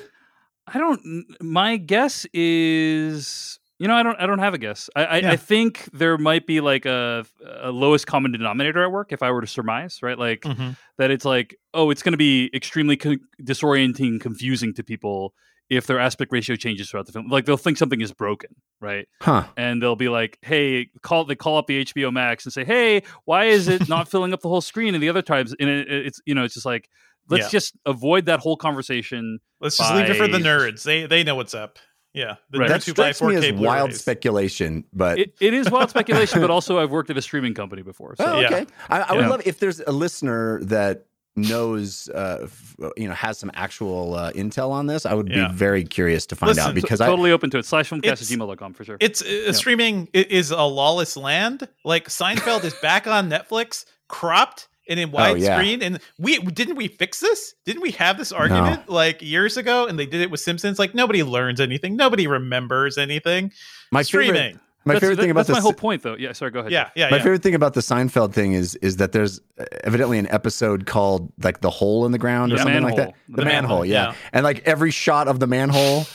I 0.66 0.78
don't. 0.78 1.24
My 1.42 1.76
guess 1.76 2.24
is, 2.32 3.58
you 3.80 3.88
know, 3.88 3.94
I 3.96 4.02
don't. 4.04 4.16
I 4.20 4.26
don't 4.26 4.38
have 4.38 4.54
a 4.54 4.58
guess. 4.58 4.88
I, 4.94 5.04
I, 5.04 5.16
Yeah. 5.18 5.32
I 5.32 5.36
think 5.36 5.88
there 5.92 6.16
might 6.18 6.46
be 6.46 6.60
like 6.60 6.84
a, 6.84 7.24
a 7.62 7.72
lowest 7.72 8.06
common 8.06 8.30
denominator 8.30 8.84
at 8.84 8.92
work. 8.92 9.10
If 9.10 9.22
I 9.22 9.30
were 9.32 9.40
to 9.40 9.46
surmise, 9.46 9.98
right, 10.02 10.18
like 10.18 10.42
Mhm. 10.42 10.76
that, 10.98 11.10
it's 11.10 11.24
like, 11.24 11.56
oh, 11.74 11.90
it's 11.90 12.02
going 12.02 12.12
to 12.12 12.18
be 12.18 12.50
extremely 12.54 12.96
co- 12.96 13.16
disorienting, 13.42 14.20
confusing 14.20 14.74
to 14.74 14.84
people 14.84 15.34
if 15.68 15.86
their 15.86 16.00
aspect 16.00 16.32
ratio 16.32 16.56
changes 16.56 16.90
throughout 16.90 17.06
the 17.06 17.12
film. 17.12 17.28
Like 17.28 17.44
they'll 17.44 17.56
think 17.56 17.78
something 17.78 18.00
is 18.00 18.12
broken, 18.12 18.50
right? 18.80 19.06
Huh? 19.22 19.44
and 19.56 19.80
they'll 19.82 19.96
be 19.96 20.08
like, 20.08 20.38
"Hey, 20.42 20.88
call." 21.02 21.24
They 21.24 21.34
call 21.36 21.58
up 21.58 21.66
the 21.66 21.84
HBO 21.84 22.12
Max 22.12 22.44
and 22.44 22.52
say, 22.52 22.64
"Hey, 22.64 23.02
why 23.24 23.44
is 23.46 23.68
it 23.68 23.88
not 23.88 24.08
filling 24.10 24.32
up 24.32 24.40
the 24.40 24.48
whole 24.48 24.60
screen?" 24.60 24.94
And 24.94 25.02
the 25.02 25.08
other 25.08 25.22
times, 25.22 25.54
and 25.58 25.68
it, 25.70 25.88
it's 25.88 26.20
you 26.26 26.34
know, 26.34 26.44
it's 26.44 26.54
just 26.54 26.66
like, 26.66 26.88
let's 27.28 27.44
Yeah. 27.44 27.50
just 27.50 27.76
avoid 27.86 28.26
that 28.26 28.40
whole 28.40 28.56
conversation. 28.56 29.38
Let's 29.60 29.76
just 29.78 29.94
leave 29.94 30.10
it 30.10 30.16
for 30.16 30.26
the 30.28 30.38
nerds. 30.38 30.82
They 30.82 31.06
they 31.06 31.22
know 31.22 31.34
what's 31.36 31.54
up. 31.54 31.78
Yeah, 32.12 32.36
the 32.50 32.58
Right. 32.58 32.68
That 32.68 32.82
strikes 32.82 33.22
me 33.22 33.36
as 33.36 33.52
wild 33.52 33.56
Blu-rays. 33.90 34.00
speculation, 34.00 34.84
but 34.92 35.18
It, 35.18 35.34
it 35.40 35.54
is 35.54 35.70
wild 35.70 35.90
speculation, 35.96 36.40
but 36.40 36.50
also 36.50 36.78
I've 36.78 36.90
worked 36.90 37.10
at 37.10 37.16
a 37.16 37.22
streaming 37.22 37.54
company 37.54 37.82
before, 37.82 38.16
so 38.16 38.24
Oh, 38.24 38.40
Yeah. 38.40 38.46
okay. 38.48 38.66
I, 38.88 39.00
I 39.00 39.12
would 39.12 39.20
Yeah. 39.22 39.28
love 39.28 39.42
if 39.46 39.60
there's 39.60 39.80
a 39.80 39.92
listener 39.92 40.60
that 40.64 41.06
knows, 41.36 42.08
uh, 42.08 42.40
f- 42.42 42.76
you 42.96 43.06
know, 43.08 43.14
has 43.14 43.38
some 43.38 43.50
actual 43.54 44.14
uh, 44.14 44.32
intel 44.32 44.70
on 44.70 44.86
this. 44.86 45.06
I 45.06 45.14
would 45.14 45.28
Yeah. 45.28 45.46
be 45.48 45.54
very 45.54 45.84
curious 45.84 46.26
to 46.26 46.36
find 46.36 46.50
out 46.50 46.56
Listen, 46.56 46.74
because 46.74 46.98
totally 46.98 47.30
open 47.30 47.50
to 47.50 47.58
it. 47.58 47.64
Slash 47.66 47.88
filmcast 47.90 48.04
at 48.08 48.18
gmail.com 48.18 48.74
for 48.74 48.84
sure. 48.84 48.96
It's 49.00 49.22
uh, 49.22 49.52
streaming 49.52 50.08
i- 50.12 50.26
is 50.28 50.50
a 50.50 50.62
lawless 50.64 51.16
land. 51.16 51.68
Like 51.84 52.08
Seinfeld 52.08 52.64
is 52.64 52.74
back 52.82 53.06
on 53.06 53.30
Netflix, 53.30 53.84
cropped 54.08 54.66
and 54.90 55.00
in 55.00 55.10
Oh, 55.14 55.34
yeah. 55.34 55.58
widescreen. 55.62 55.82
And 55.82 56.00
we 56.18 56.38
didn't 56.38 56.76
we 56.76 56.88
fix 56.88 57.20
this? 57.20 57.54
Didn't 57.64 57.80
we 57.82 57.92
have 57.92 58.18
this 58.18 58.32
argument 58.32 58.88
like 58.90 59.22
years 59.22 59.56
ago? 59.56 59.86
And 59.86 59.98
they 59.98 60.04
did 60.06 60.20
it 60.20 60.30
with 60.30 60.40
Simpsons. 60.40 60.78
Like 60.78 60.94
nobody 60.94 61.22
learns 61.22 61.60
anything. 61.60 61.96
Nobody 61.96 62.26
remembers 62.26 62.98
anything. 62.98 63.52
My 63.92 64.02
streaming. 64.02 64.34
favorite, 64.34 64.60
my 64.84 64.94
that's, 64.94 65.00
favorite 65.00 65.16
that- 65.16 65.22
thing 65.22 65.30
about 65.30 65.46
that's 65.46 65.56
my 65.58 65.62
whole 65.62 65.72
point, 65.72 66.02
though. 66.02 66.16
Yeah, 66.16 66.32
sorry, 66.32 66.50
go 66.50 66.60
ahead. 66.60 66.72
Yeah, 66.72 66.88
yeah, 66.96 67.10
my 67.10 67.16
yeah. 67.18 67.22
favorite 67.22 67.42
thing 67.42 67.54
about 67.54 67.74
the 67.74 67.80
Seinfeld 67.80 68.32
thing 68.32 68.52
is 68.54 68.74
is 68.76 68.96
that 68.96 69.12
there's 69.12 69.40
uh, 69.58 69.64
evidently 69.84 70.18
an 70.18 70.26
episode 70.30 70.86
called 70.86 71.32
like 71.42 71.60
the 71.60 71.70
hole 71.70 72.06
in 72.06 72.12
the 72.12 72.18
ground 72.18 72.52
or 72.52 72.56
The 72.56 72.62
something 72.62 72.82
like 72.82 72.96
that. 72.96 73.14
The, 73.28 73.36
The 73.36 73.44
manhole, 73.44 73.62
manhole, 73.62 73.84
yeah. 73.86 74.08
yeah. 74.08 74.14
And 74.32 74.42
like 74.44 74.62
every 74.66 74.90
shot 74.90 75.28
of 75.28 75.38
the 75.40 75.46
manhole 75.46 76.06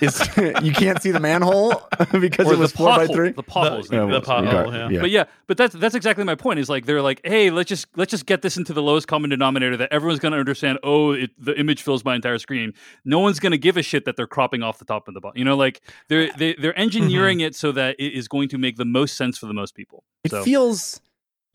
is 0.00 0.20
you 0.62 0.72
can't 0.72 1.00
see 1.02 1.10
the 1.10 1.20
manhole 1.20 1.82
because 2.20 2.46
Or 2.46 2.54
it 2.54 2.58
was 2.58 2.72
the 2.72 2.78
four 2.78 2.88
by 2.96 3.06
three. 3.06 3.30
The 3.32 3.42
potholes. 3.42 3.88
The- 3.88 3.96
Yeah, 3.96 4.06
the 4.06 4.20
pothole, 4.20 4.66
regard- 4.66 4.92
yeah. 4.92 5.00
But 5.00 5.10
yeah, 5.10 5.24
but 5.46 5.56
that's 5.56 5.74
that's 5.74 5.94
exactly 5.94 6.24
my 6.24 6.34
point. 6.34 6.58
Is 6.58 6.68
like 6.68 6.86
they're 6.86 7.02
like, 7.02 7.20
hey, 7.24 7.50
let's 7.50 7.68
just 7.68 7.86
let's 7.96 8.10
just 8.10 8.26
get 8.26 8.42
this 8.42 8.56
into 8.56 8.72
the 8.72 8.82
lowest 8.82 9.08
common 9.08 9.30
denominator 9.30 9.76
that 9.76 9.92
everyone's 9.92 10.20
going 10.20 10.32
to 10.32 10.38
understand. 10.38 10.78
Oh, 10.82 11.12
it, 11.12 11.30
the 11.38 11.58
image 11.58 11.82
fills 11.82 12.04
my 12.04 12.14
entire 12.14 12.38
screen. 12.38 12.72
No 13.04 13.18
one's 13.18 13.40
going 13.40 13.52
to 13.52 13.58
give 13.58 13.76
a 13.76 13.82
shit 13.82 14.04
that 14.04 14.16
they're 14.16 14.26
cropping 14.26 14.62
off 14.62 14.78
the 14.78 14.84
top 14.84 15.06
and 15.08 15.16
the 15.16 15.20
bottom. 15.20 15.38
You 15.38 15.44
know, 15.44 15.56
like 15.56 15.80
they're 16.08 16.30
they, 16.36 16.54
they're 16.54 16.72
mm-hmm. 16.72 16.80
engineering 16.80 17.40
it 17.40 17.54
so 17.54 17.72
that 17.72 17.96
it 17.98 18.12
is 18.12 18.28
going 18.28 18.48
to 18.50 18.58
make 18.58 18.76
the 18.76 18.84
most 18.84 19.16
sense 19.16 19.38
for 19.38 19.46
the 19.46 19.54
most 19.54 19.74
people. 19.74 20.04
It 20.24 20.30
So 20.30 20.42
feels 20.44 21.00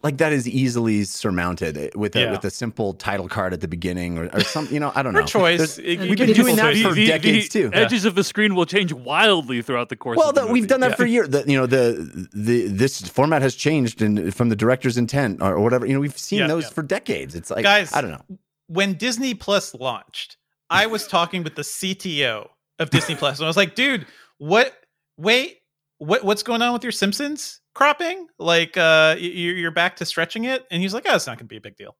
like 0.01 0.17
that 0.19 0.31
is 0.31 0.47
easily 0.47 1.03
surmounted 1.03 1.77
eh, 1.77 1.89
with 1.95 2.15
a 2.15 2.21
Yeah. 2.21 2.31
with 2.31 2.45
a 2.45 2.49
simple 2.49 2.93
title 2.93 3.27
card 3.27 3.51
at 3.53 3.59
the 3.61 3.67
beginning 3.67 4.17
or, 4.17 4.29
or 4.33 4.39
some 4.41 4.67
you 4.71 4.79
know 4.79 4.91
I 4.95 5.03
don't 5.03 5.13
Her 5.13 5.21
know. 5.21 5.27
choice. 5.27 5.77
It- 5.77 5.99
we've 5.99 6.17
been 6.17 6.33
doing 6.33 6.55
that 6.55 6.73
choice. 6.73 6.83
for 6.83 6.93
the, 6.93 7.05
decades 7.07 7.49
the 7.49 7.63
too. 7.63 7.69
edges 7.73 8.05
of 8.05 8.15
the 8.15 8.23
screen 8.23 8.55
will 8.55 8.65
change 8.65 8.93
wildly 8.93 9.61
throughout 9.61 9.89
the 9.89 9.95
course. 9.97 10.17
Well, 10.17 10.29
of 10.29 10.35
the 10.35 10.45
the, 10.45 10.51
we've 10.53 10.67
done 10.67 10.79
that 10.81 10.91
Yeah. 10.91 10.95
for 10.95 11.05
years. 11.05 11.27
You 11.47 11.57
know, 11.57 11.65
the 11.65 12.27
the 12.33 12.67
this 12.67 13.01
format 13.09 13.41
has 13.41 13.55
changed 13.55 14.01
and 14.01 14.33
from 14.33 14.49
the 14.49 14.55
director's 14.55 14.97
intent 14.97 15.41
or, 15.41 15.55
or 15.55 15.59
whatever. 15.59 15.85
You 15.85 15.93
know, 15.93 15.99
we've 15.99 16.17
seen 16.17 16.39
Yeah, 16.39 16.47
those 16.47 16.63
yeah. 16.65 16.69
for 16.71 16.81
decades. 16.83 17.35
It's 17.35 17.51
like 17.51 17.63
Guys, 17.63 17.91
I 17.93 18.01
don't 18.01 18.11
know. 18.11 18.23
when 18.67 18.93
Disney 18.93 19.33
Plus 19.33 19.73
launched, 19.75 20.37
I 20.69 20.85
was 20.85 21.07
talking 21.07 21.43
with 21.43 21.55
the 21.55 21.63
CTO 21.63 22.47
of 22.79 22.89
Disney 22.89 23.15
Plus, 23.15 23.39
and 23.39 23.45
I 23.45 23.49
was 23.49 23.57
like, 23.57 23.75
"Dude, 23.75 24.05
what? 24.37 24.73
Wait, 25.17 25.57
what? 25.99 26.23
What's 26.23 26.43
going 26.43 26.61
on 26.61 26.73
with 26.73 26.83
your 26.83 26.91
Simpsons 26.91 27.61
cropping? 27.75 28.27
Like, 28.39 28.75
uh, 28.75 29.15
you're 29.19 29.55
you're 29.55 29.71
back 29.71 29.95
to 29.97 30.05
stretching 30.05 30.45
it?" 30.45 30.65
And 30.71 30.81
he's 30.81 30.93
like, 30.93 31.05
"Oh, 31.07 31.15
it's 31.15 31.27
not 31.27 31.37
going 31.37 31.45
to 31.47 31.53
be 31.53 31.57
a 31.57 31.61
big 31.61 31.77
deal." 31.77 31.95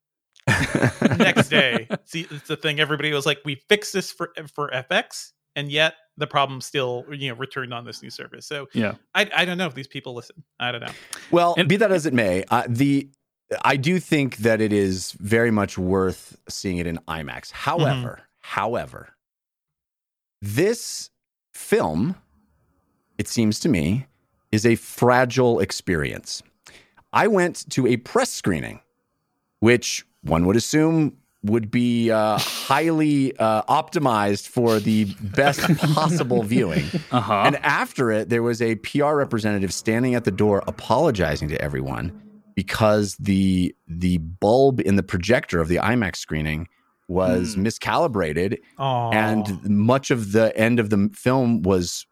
Next 1.18 1.50
day, 1.50 1.88
see, 2.06 2.28
it's 2.30 2.48
the 2.48 2.58
thing. 2.58 2.80
Everybody 2.80 3.14
was 3.14 3.26
like, 3.26 3.40
"We 3.46 3.56
fixed 3.70 3.94
this 3.94 4.12
for 4.12 4.32
for 4.54 4.70
FX," 4.72 5.32
and 5.56 5.72
yet 5.72 5.94
the 6.18 6.28
problem 6.28 6.60
still, 6.60 7.06
you 7.12 7.30
know, 7.30 7.36
returned 7.36 7.74
on 7.74 7.86
this 7.86 8.02
new 8.04 8.10
service. 8.10 8.46
So, 8.46 8.68
Yeah. 8.74 8.96
I 9.16 9.30
I 9.34 9.46
don't 9.46 9.58
know 9.58 9.68
if 9.68 9.74
these 9.76 9.88
people 9.88 10.14
listen. 10.16 10.44
I 10.60 10.72
don't 10.74 10.82
know. 10.82 10.92
Well, 11.32 11.54
And- 11.58 11.70
be 11.70 11.78
that 11.78 11.92
as 11.94 12.06
it 12.06 12.14
may, 12.14 12.44
uh, 12.52 12.64
the 12.68 13.10
I 13.64 13.78
do 13.78 14.00
think 14.00 14.38
that 14.38 14.60
it 14.62 14.74
is 14.74 15.14
very 15.14 15.50
much 15.52 15.78
worth 15.78 16.38
seeing 16.50 16.78
it 16.78 16.88
in 16.88 16.98
IMAX. 17.08 17.52
However, 17.52 18.22
however, 18.40 19.16
this 20.42 21.10
film, 21.54 22.16
it 23.20 23.28
seems 23.28 23.60
to 23.60 23.70
me, 23.70 24.08
is 24.52 24.66
a 24.66 24.76
fragile 24.76 25.60
experience. 25.60 26.41
I 27.14 27.28
went 27.28 27.70
to 27.72 27.86
a 27.86 27.98
press 27.98 28.32
screening, 28.32 28.80
which 29.60 30.06
one 30.24 30.46
would 30.48 30.56
assume 30.56 31.18
would 31.44 31.72
be 31.72 32.12
uh, 32.12 32.38
highly 32.38 33.38
uh, 33.38 33.62
optimized 33.64 34.48
for 34.48 34.80
the 34.80 35.06
best 35.22 35.60
possible 35.94 36.44
viewing. 36.44 36.84
Uh 37.12 37.22
huh. 37.22 37.44
And 37.46 37.56
after 37.58 38.12
it, 38.12 38.30
there 38.30 38.44
was 38.44 38.62
a 38.62 38.76
PR 38.76 39.14
representative 39.16 39.74
standing 39.74 40.14
at 40.16 40.26
the 40.26 40.32
door 40.32 40.62
apologizing 40.68 41.50
to 41.50 41.60
everyone 41.62 42.12
because 42.56 43.16
the 43.16 43.74
the 43.88 44.18
bulb 44.18 44.80
in 44.82 44.96
the 44.96 45.02
projector 45.04 45.60
of 45.62 45.68
the 45.70 45.78
IMAX 45.78 46.18
screening 46.18 46.68
was 47.08 47.56
Hmm. 47.56 47.66
miscalibrated, 47.66 48.60
Oh, 48.78 49.10
and 49.12 49.64
much 49.68 50.12
of 50.12 50.34
the 50.34 50.56
end 50.56 50.80
of 50.80 50.90
the 50.91 51.10
film 51.16 51.64
was 51.64 52.06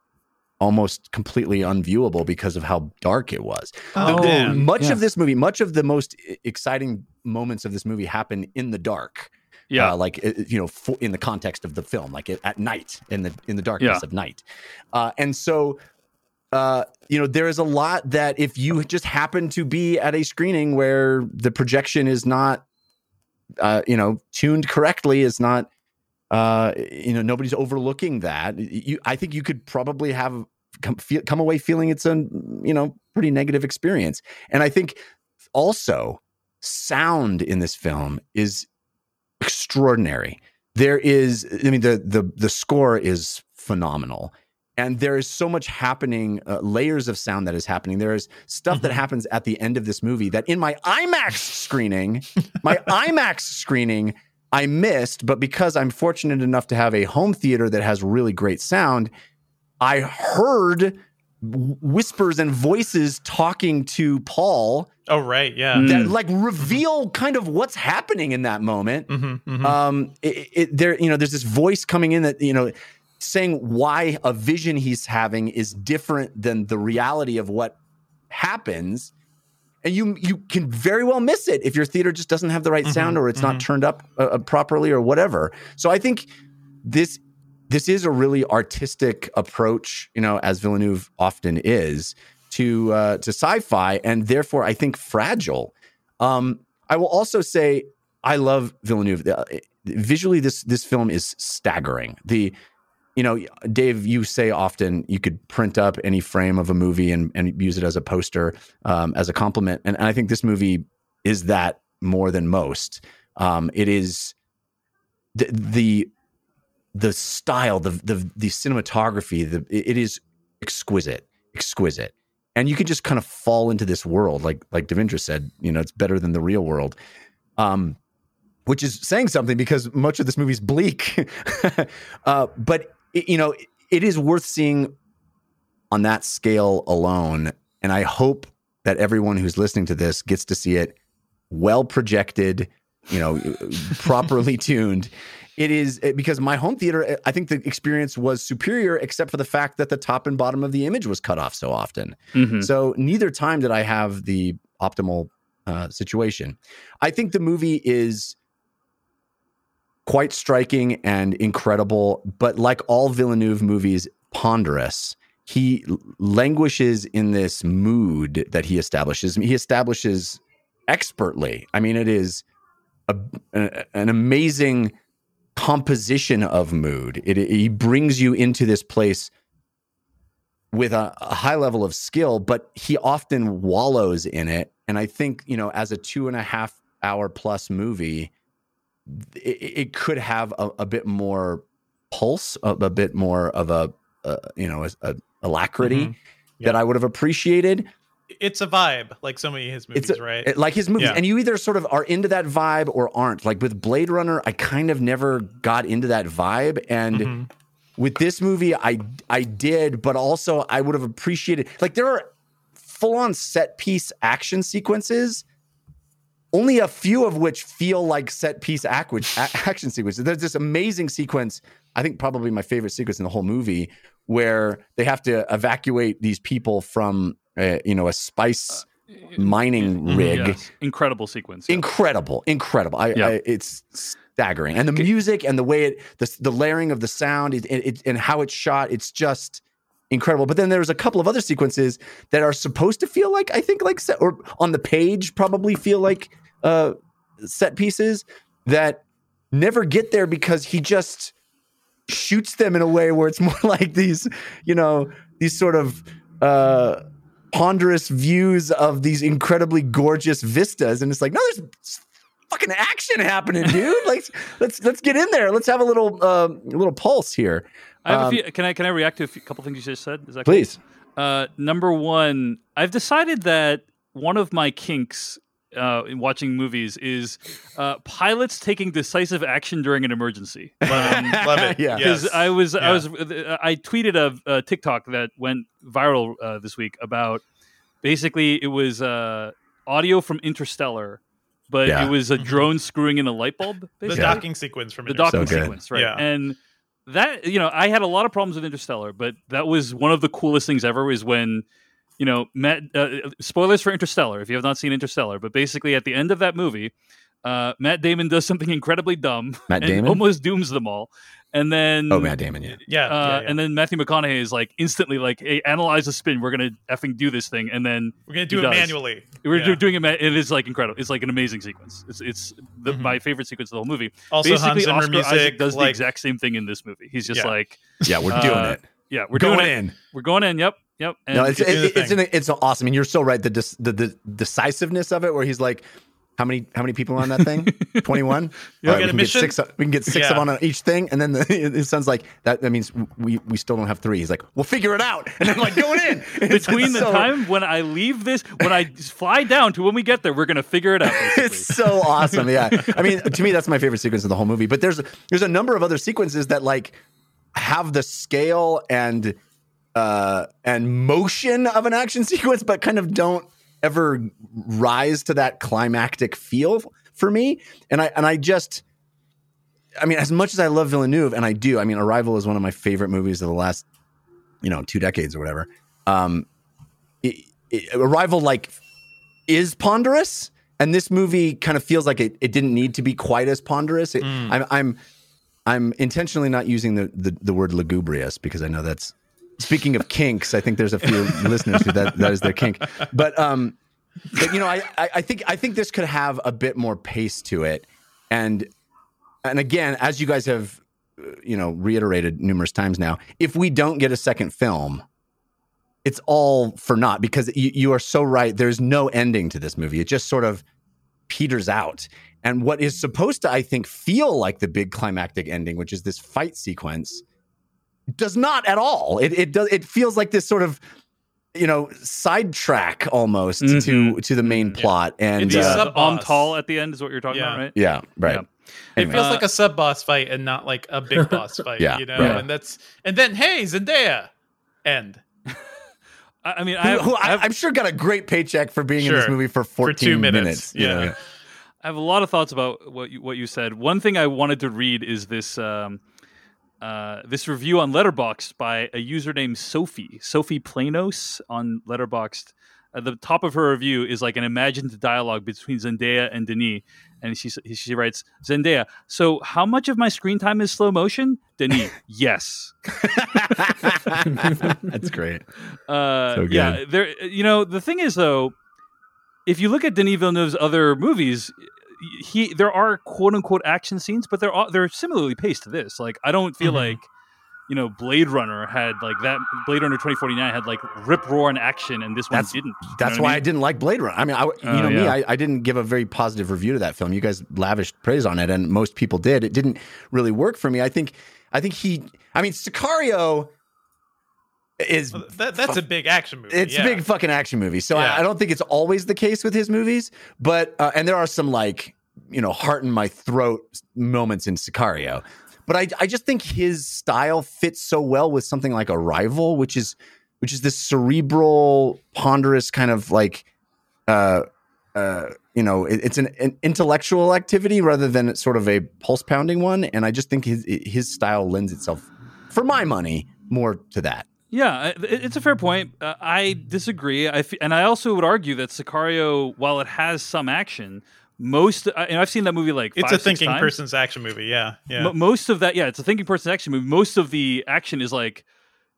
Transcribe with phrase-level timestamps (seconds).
[0.60, 3.72] almost completely unviewable because of how dark it was.
[3.96, 4.94] Oh, The- much Yeah.
[4.94, 8.80] of this movie, much of the most exciting moments of this movie happen in the
[8.80, 9.30] dark
[9.70, 9.92] yeah.
[9.92, 10.18] uh, like
[10.50, 13.58] you know for, in the context of the film like at night in the in
[13.58, 14.08] the darkness Yeah.
[14.08, 14.42] of night
[14.94, 15.78] uh, and so
[16.54, 20.16] uh, you know there is a lot that if you just happen to be at
[20.16, 22.66] a screening where the projection is not
[23.60, 25.70] uh, you know tuned correctly is not
[26.32, 30.44] uh, you know nobody's overlooking that you i think you could probably have
[30.82, 32.16] come, feel, come away feeling it's a
[32.64, 34.98] you know pretty negative experience and i think
[35.54, 36.20] also
[36.62, 38.68] sound in this film is
[39.42, 40.40] extraordinary.
[40.76, 44.34] There is, I mean, the the the score is phenomenal,
[44.78, 47.98] and there is so much happening, uh, layers of sound that is happening.
[47.98, 48.96] There is stuff that Mhm.
[48.96, 52.24] happens at the end of this movie that in my IMAX screening,
[52.64, 54.14] my IMAX screening,
[54.52, 55.26] I missed.
[55.26, 59.10] But because I'm fortunate enough to have a home theater that has really great sound,
[59.80, 60.98] I heard
[61.42, 65.76] whispers and voices talking to Paul Oh right, yeah.
[65.76, 65.88] Mm.
[65.90, 69.08] that like reveal kind of what's happening in that moment.
[69.08, 69.66] Mm-hmm, mm-hmm.
[69.66, 72.72] Um, it, it, there, you know, there's this voice coming in that you know,
[73.20, 77.78] saying why a vision he's having is different than the reality of what
[78.30, 79.14] happens,
[79.88, 82.72] and you you can very well miss it if your theater just doesn't have the
[82.72, 85.52] right sound Mhm, or it's not turned up uh, uh, properly or whatever.
[85.76, 86.28] So I think
[86.84, 87.20] this
[87.70, 92.16] this is a really artistic approach, you know, as Villeneuve often is
[92.52, 95.74] to uh, to sci-fi, and therefore I think fragile.
[96.20, 96.60] Um,
[96.90, 97.84] I will also say
[98.24, 99.28] I love Villeneuve.
[99.28, 99.44] Uh,
[99.86, 102.18] visually, this this film is staggering.
[102.26, 102.54] The
[103.18, 107.12] you know, Dave, you say often you could print up any frame of a movie
[107.12, 108.54] and, and use it as a poster
[108.86, 110.86] um, as a compliment, and, and I think this movie
[111.24, 113.04] is that more than most.
[113.38, 114.36] Um, it is
[115.34, 116.10] the the
[116.94, 120.22] the style, the the the cinematography, the it is
[120.62, 122.14] exquisite, exquisite,
[122.56, 125.50] and you can just kind of fall into this world, like like Devindra said.
[125.60, 126.96] You know, it's better than the real world,
[127.58, 127.98] um,
[128.66, 131.28] which is saying something because much of this movie is bleak.
[132.28, 132.94] uh, but
[133.28, 133.54] you know,
[133.92, 134.96] it is worth seeing
[135.92, 138.48] on that scale alone, and I hope
[138.84, 140.98] that everyone who's listening to this gets to see it
[141.50, 142.68] well projected,
[143.10, 143.40] you know,
[144.00, 145.10] properly tuned.
[145.58, 149.44] It is because my home theater i think the experience was superior except for the
[149.46, 152.16] fact that the top and bottom of the image was cut off so often.
[152.36, 152.64] Mhm.
[152.64, 155.30] so neither time did i have the optimal
[155.66, 156.58] uh, situation.
[157.02, 158.37] I think the movie is
[160.08, 165.16] quite striking and incredible but like all villeneuve movies ponderous
[165.46, 165.86] he
[166.20, 170.40] languishes in this mood that he establishes he establishes
[170.88, 172.44] expertly i mean it is
[173.10, 173.16] a,
[173.94, 174.92] an amazing
[175.56, 177.22] composition of mood.
[177.26, 179.32] It, it- he brings you into this place
[180.74, 184.72] with a, a high level of skill, but he often wallows in it.
[184.88, 188.32] And I think you know, as a two and a half hour plus movie,
[189.36, 189.40] it,
[189.80, 191.64] it could have a, a bit more
[192.12, 193.94] pulse, a, a bit more of a,
[194.24, 196.16] uh you know, a, a alacrity Mhm.
[196.62, 197.88] that I would have appreciated.
[198.42, 200.58] it's a vibe, like so many of his movies, a- right?
[200.58, 201.14] Like his movies, Yeah.
[201.16, 203.46] and you either sort of are into that vibe or aren't.
[203.46, 207.52] Like with Blade Runner, I kind of never got into that vibe, and Mhm.
[207.98, 211.68] with this movie, I I did, but also I would have appreciated.
[211.82, 212.26] Like there are
[212.74, 215.46] full on set piece action sequences.
[216.54, 219.26] Only a few of which feel like set piece ac-
[219.66, 220.24] action sequences.
[220.24, 221.62] There's this amazing sequence,
[221.96, 223.90] I think probably my favorite sequence in the whole movie,
[224.28, 228.86] where they have to evacuate these people from, uh, you know, a spice
[229.38, 230.18] mining Mhm.
[230.18, 230.48] rig.
[230.48, 230.72] Yes.
[230.82, 231.66] Incredible sequence.
[231.70, 231.76] yeah.
[231.76, 233.00] Incredible, incredible.
[233.00, 233.28] I, Yeah.
[233.28, 237.08] I, it's staggering, and the music and the way it, the the layering of the
[237.08, 239.62] sound, it, it, and how it's shot, it's just
[240.10, 240.46] incredible.
[240.46, 242.00] But then there's a couple of other sequences
[242.32, 245.76] that are supposed to feel like I think like set or on the page probably
[245.76, 246.30] feel like
[246.64, 246.94] uh,
[247.46, 248.26] set pieces
[248.66, 249.04] that
[249.52, 251.34] never get there because he just
[252.10, 254.28] shoots them in a way where it's more like these,
[254.66, 255.10] you know,
[255.40, 256.04] these sort of
[256.42, 257.02] uh
[257.54, 262.02] ponderous views of these incredibly gorgeous vistas and it's like no there's
[262.50, 264.24] fucking action happening dude like
[264.60, 267.66] let's let's get in there let's have a little um a little pulse here
[268.06, 269.78] I have Um, a few, can I can I react to a few, couple things
[269.78, 270.22] you just said?
[270.28, 270.54] Is that cool?
[270.54, 270.80] please
[271.18, 273.82] Uh, number one, I've decided that
[274.14, 275.38] one of my kinks
[275.76, 277.38] uh, in watching movies is
[277.78, 280.74] uh, pilots taking decisive action during an emergency.
[280.82, 281.46] Love it.
[281.48, 281.80] Love it.
[281.86, 281.98] Yeah.
[281.98, 282.34] Because Yes.
[282.34, 286.98] I was, I was, I tweeted a, a TikTok that went viral uh, this week
[287.02, 287.42] about
[288.02, 289.52] basically it was uh,
[289.86, 291.20] audio from Interstellar,
[291.70, 292.06] but Yeah.
[292.06, 292.44] it was a Mhm.
[292.44, 293.88] drone screwing in a light bulb.
[294.00, 296.02] the docking sequence from the docking So sequence, right?
[296.02, 296.16] Yeah.
[296.18, 296.56] And
[297.08, 300.12] that you know, I had a lot of problems with Interstellar, but that was one
[300.12, 301.10] of the coolest things ever.
[301.12, 301.64] Is when
[302.20, 302.82] you know, Matt.
[302.96, 306.32] Uh, spoilers for Interstellar if you have not seen Interstellar, but basically at the end
[306.32, 306.92] of that movie,
[307.44, 310.08] uh, Matt Damon does something incredibly dumb, Matt and Damon?
[310.10, 311.10] almost dooms them all,
[311.54, 313.50] and then oh Matt Damon yeah Yeah, uh, yeah, yeah.
[313.50, 316.42] and then Matthew McConaughey is like instantly like, "Hey, analyze the spin.
[316.42, 318.72] We're gonna effing do this thing." And then we're gonna do it does.
[318.76, 319.24] manually.
[319.46, 319.76] we're Yeah.
[319.76, 320.02] doing it.
[320.02, 321.00] ma- It is like incredible.
[321.00, 322.04] It's like an amazing sequence.
[322.10, 322.54] It's it's
[322.84, 323.00] the, Mhm.
[323.00, 324.12] my favorite sequence of the whole movie.
[324.32, 327.08] Also, Basically, Zimmer Oscar music Isaac does the exact same thing in this movie.
[327.12, 327.48] He's just Yeah.
[327.48, 329.78] like, yeah we're Uh, doing it yeah, we're we're going doing it.
[329.78, 330.58] in We're going in.
[330.60, 331.16] Yep, yep.
[331.28, 333.42] And no, it's doing it, it's an, it's awesome, and you're so right.
[333.42, 335.84] The, dis, the the decisiveness of it, where he's like,
[336.38, 337.66] "How many how many people are on that thing?
[338.04, 338.52] Twenty one.
[338.84, 339.60] We can get six.
[339.78, 340.32] We can get six Yeah.
[340.40, 343.58] of on each thing." And then the, his son's like, "That that means we we
[343.58, 344.20] still don't have three.
[344.20, 347.48] He's like, "We'll figure it out." And I'm like, "Going in." Between the so- time
[347.48, 350.64] when I leave this, when I fly down to when we get there, we're gonna
[350.64, 351.12] figure it out.
[351.12, 351.44] Basically.
[351.46, 352.48] it's so awesome.
[352.50, 352.70] Yeah.
[352.96, 354.68] I mean, to me, that's my favorite sequence of the whole movie.
[354.68, 356.92] But there's there's a number of other sequences that like
[357.56, 359.34] have the scale and
[359.96, 363.44] uh, and motion of an action sequence, but kind of don't
[363.84, 364.22] ever
[364.68, 366.82] rise to that climactic feel
[367.14, 367.60] for me.
[367.90, 368.84] And I and I just,
[370.02, 372.48] I mean, as much as I love Villeneuve, and I do, I mean, Arrival is
[372.48, 373.86] one of my favorite movies of the last,
[374.62, 375.68] you know, two decades or whatever.
[376.06, 376.46] Um,
[377.24, 378.70] it, it, Arrival like
[379.48, 383.14] is ponderous, and this movie kind of feels like it, it didn't need to be
[383.14, 384.16] quite as ponderous.
[384.16, 384.52] It, Mm.
[384.52, 384.98] I'm I'm
[385.66, 389.14] I'm intentionally not using the, the the word lugubrious because I know that's
[389.60, 390.54] speaking of kinks.
[390.54, 392.82] I think there's a few listeners who that that is their kink,
[393.14, 393.78] but um,
[394.34, 396.96] but you know, I, I I think I think this could have a bit more
[396.96, 397.88] pace to it,
[398.32, 398.68] and
[399.44, 400.82] and again, as you guys have
[401.44, 405.04] you know reiterated numerous times now, if we don't get a second film,
[406.06, 408.56] it's all for naught because you, you are so right.
[408.56, 410.00] There's no ending to this movie.
[410.00, 410.64] It just sort of
[411.28, 412.08] peters out.
[412.44, 416.04] And what is supposed to, I think, feel like the big climactic ending, which is
[416.04, 417.22] this fight sequence,
[418.16, 419.18] does not at all.
[419.20, 419.68] It it does.
[419.72, 420.80] It feels like this sort of
[421.54, 424.22] you know sidetrack almost to Mhm.
[424.24, 425.16] to the main plot.
[425.20, 427.22] And It's The, a uh, sub- the bomb tall at the end is what you're
[427.22, 427.48] talking Yeah.
[427.54, 427.72] about, right?
[427.76, 428.36] yeah, right.
[428.36, 428.42] Yeah.
[429.04, 431.80] It feels Uh, like a sub boss fight and not like a big boss fight.
[431.82, 432.38] Yeah, you know, right.
[432.38, 434.30] and that's and then hey Zendaya,
[434.86, 435.20] end
[436.46, 438.84] I, I mean, I, who, who, I, I've, I'm sure got a great paycheck for
[438.84, 440.44] being in this movie for 14 for two minutes.
[440.44, 440.76] minutes.
[440.76, 441.16] you know, yeah.
[441.84, 443.74] I have a lot of thoughts about what you, what you said.
[443.74, 446.00] One thing I wanted to read is this um,
[446.82, 452.54] uh, this review on Letterboxd by a user named Sophie Sophie Planos on Letterboxd.
[452.96, 456.82] At the top of her review is like an imagined dialogue between Zendaya and Denis,
[457.22, 458.86] and she she writes Zendaya.
[459.08, 461.38] So how much of my screen time is slow motion?
[461.58, 462.74] Denis, yes.
[464.84, 465.42] That's great.
[465.88, 466.52] Uh, So good.
[466.54, 467.24] yeah, there.
[467.26, 468.54] You know, the thing is though,
[469.46, 471.52] if you look at Denis Villeneuve's other movies,
[472.24, 476.00] he there are quote unquote action scenes, but they're all, they're similarly paced to this.
[476.00, 476.76] Like, I don't feel Mhm.
[476.76, 477.00] like
[477.70, 479.40] you know Blade Runner had like that.
[479.66, 482.76] Blade Runner twenty forty nine had like rip roaring action, and this one That's- didn't.
[482.82, 484.16] You That's know why I, I didn't like Blade Runner.
[484.18, 485.08] I mean, I, you Oh, know me.
[485.08, 487.12] I, I didn't give a very positive review to that film.
[487.14, 489.44] You guys lavished praise on it, and most people did.
[489.44, 489.78] It didn't
[490.12, 490.82] really work for me.
[490.82, 491.12] I think,
[491.52, 492.04] I think he,
[492.36, 493.50] I mean, Sicario
[494.80, 496.56] is that, that's a big action movie.
[496.56, 496.82] it's yeah.
[496.82, 497.80] a big fucking action movie.
[497.80, 498.14] So Yeah.
[498.14, 501.16] I, I don't think it's always the case with his movies, but uh, and there
[501.16, 501.96] are some like
[502.30, 505.24] you know heart in my throat moments in Sicario.
[505.66, 509.76] But I, I just think his style fits so well with something like Arrival, which
[509.76, 509.96] is
[510.40, 513.46] which is this cerebral, ponderous kind of like
[514.08, 514.42] uh
[514.96, 515.26] uh
[515.56, 519.60] you know it- it's an, an intellectual activity rather than sort of a pulse pounding
[519.60, 522.10] one and i just think his his style lends itself
[522.50, 525.92] for my money more to that Yeah, it's a fair point.
[526.00, 527.28] Uh, I disagree.
[527.28, 531.04] I f- and I also would argue that Sicario, while it has some action,
[531.38, 533.60] most uh, and I've seen that movie like It's five, a six thinking times.
[533.60, 534.46] person's action movie.
[534.46, 535.04] Yeah, yeah.
[535.04, 536.88] Mo- most of that, yeah, it's a thinking person's action movie.
[536.88, 538.46] Most of the action is like,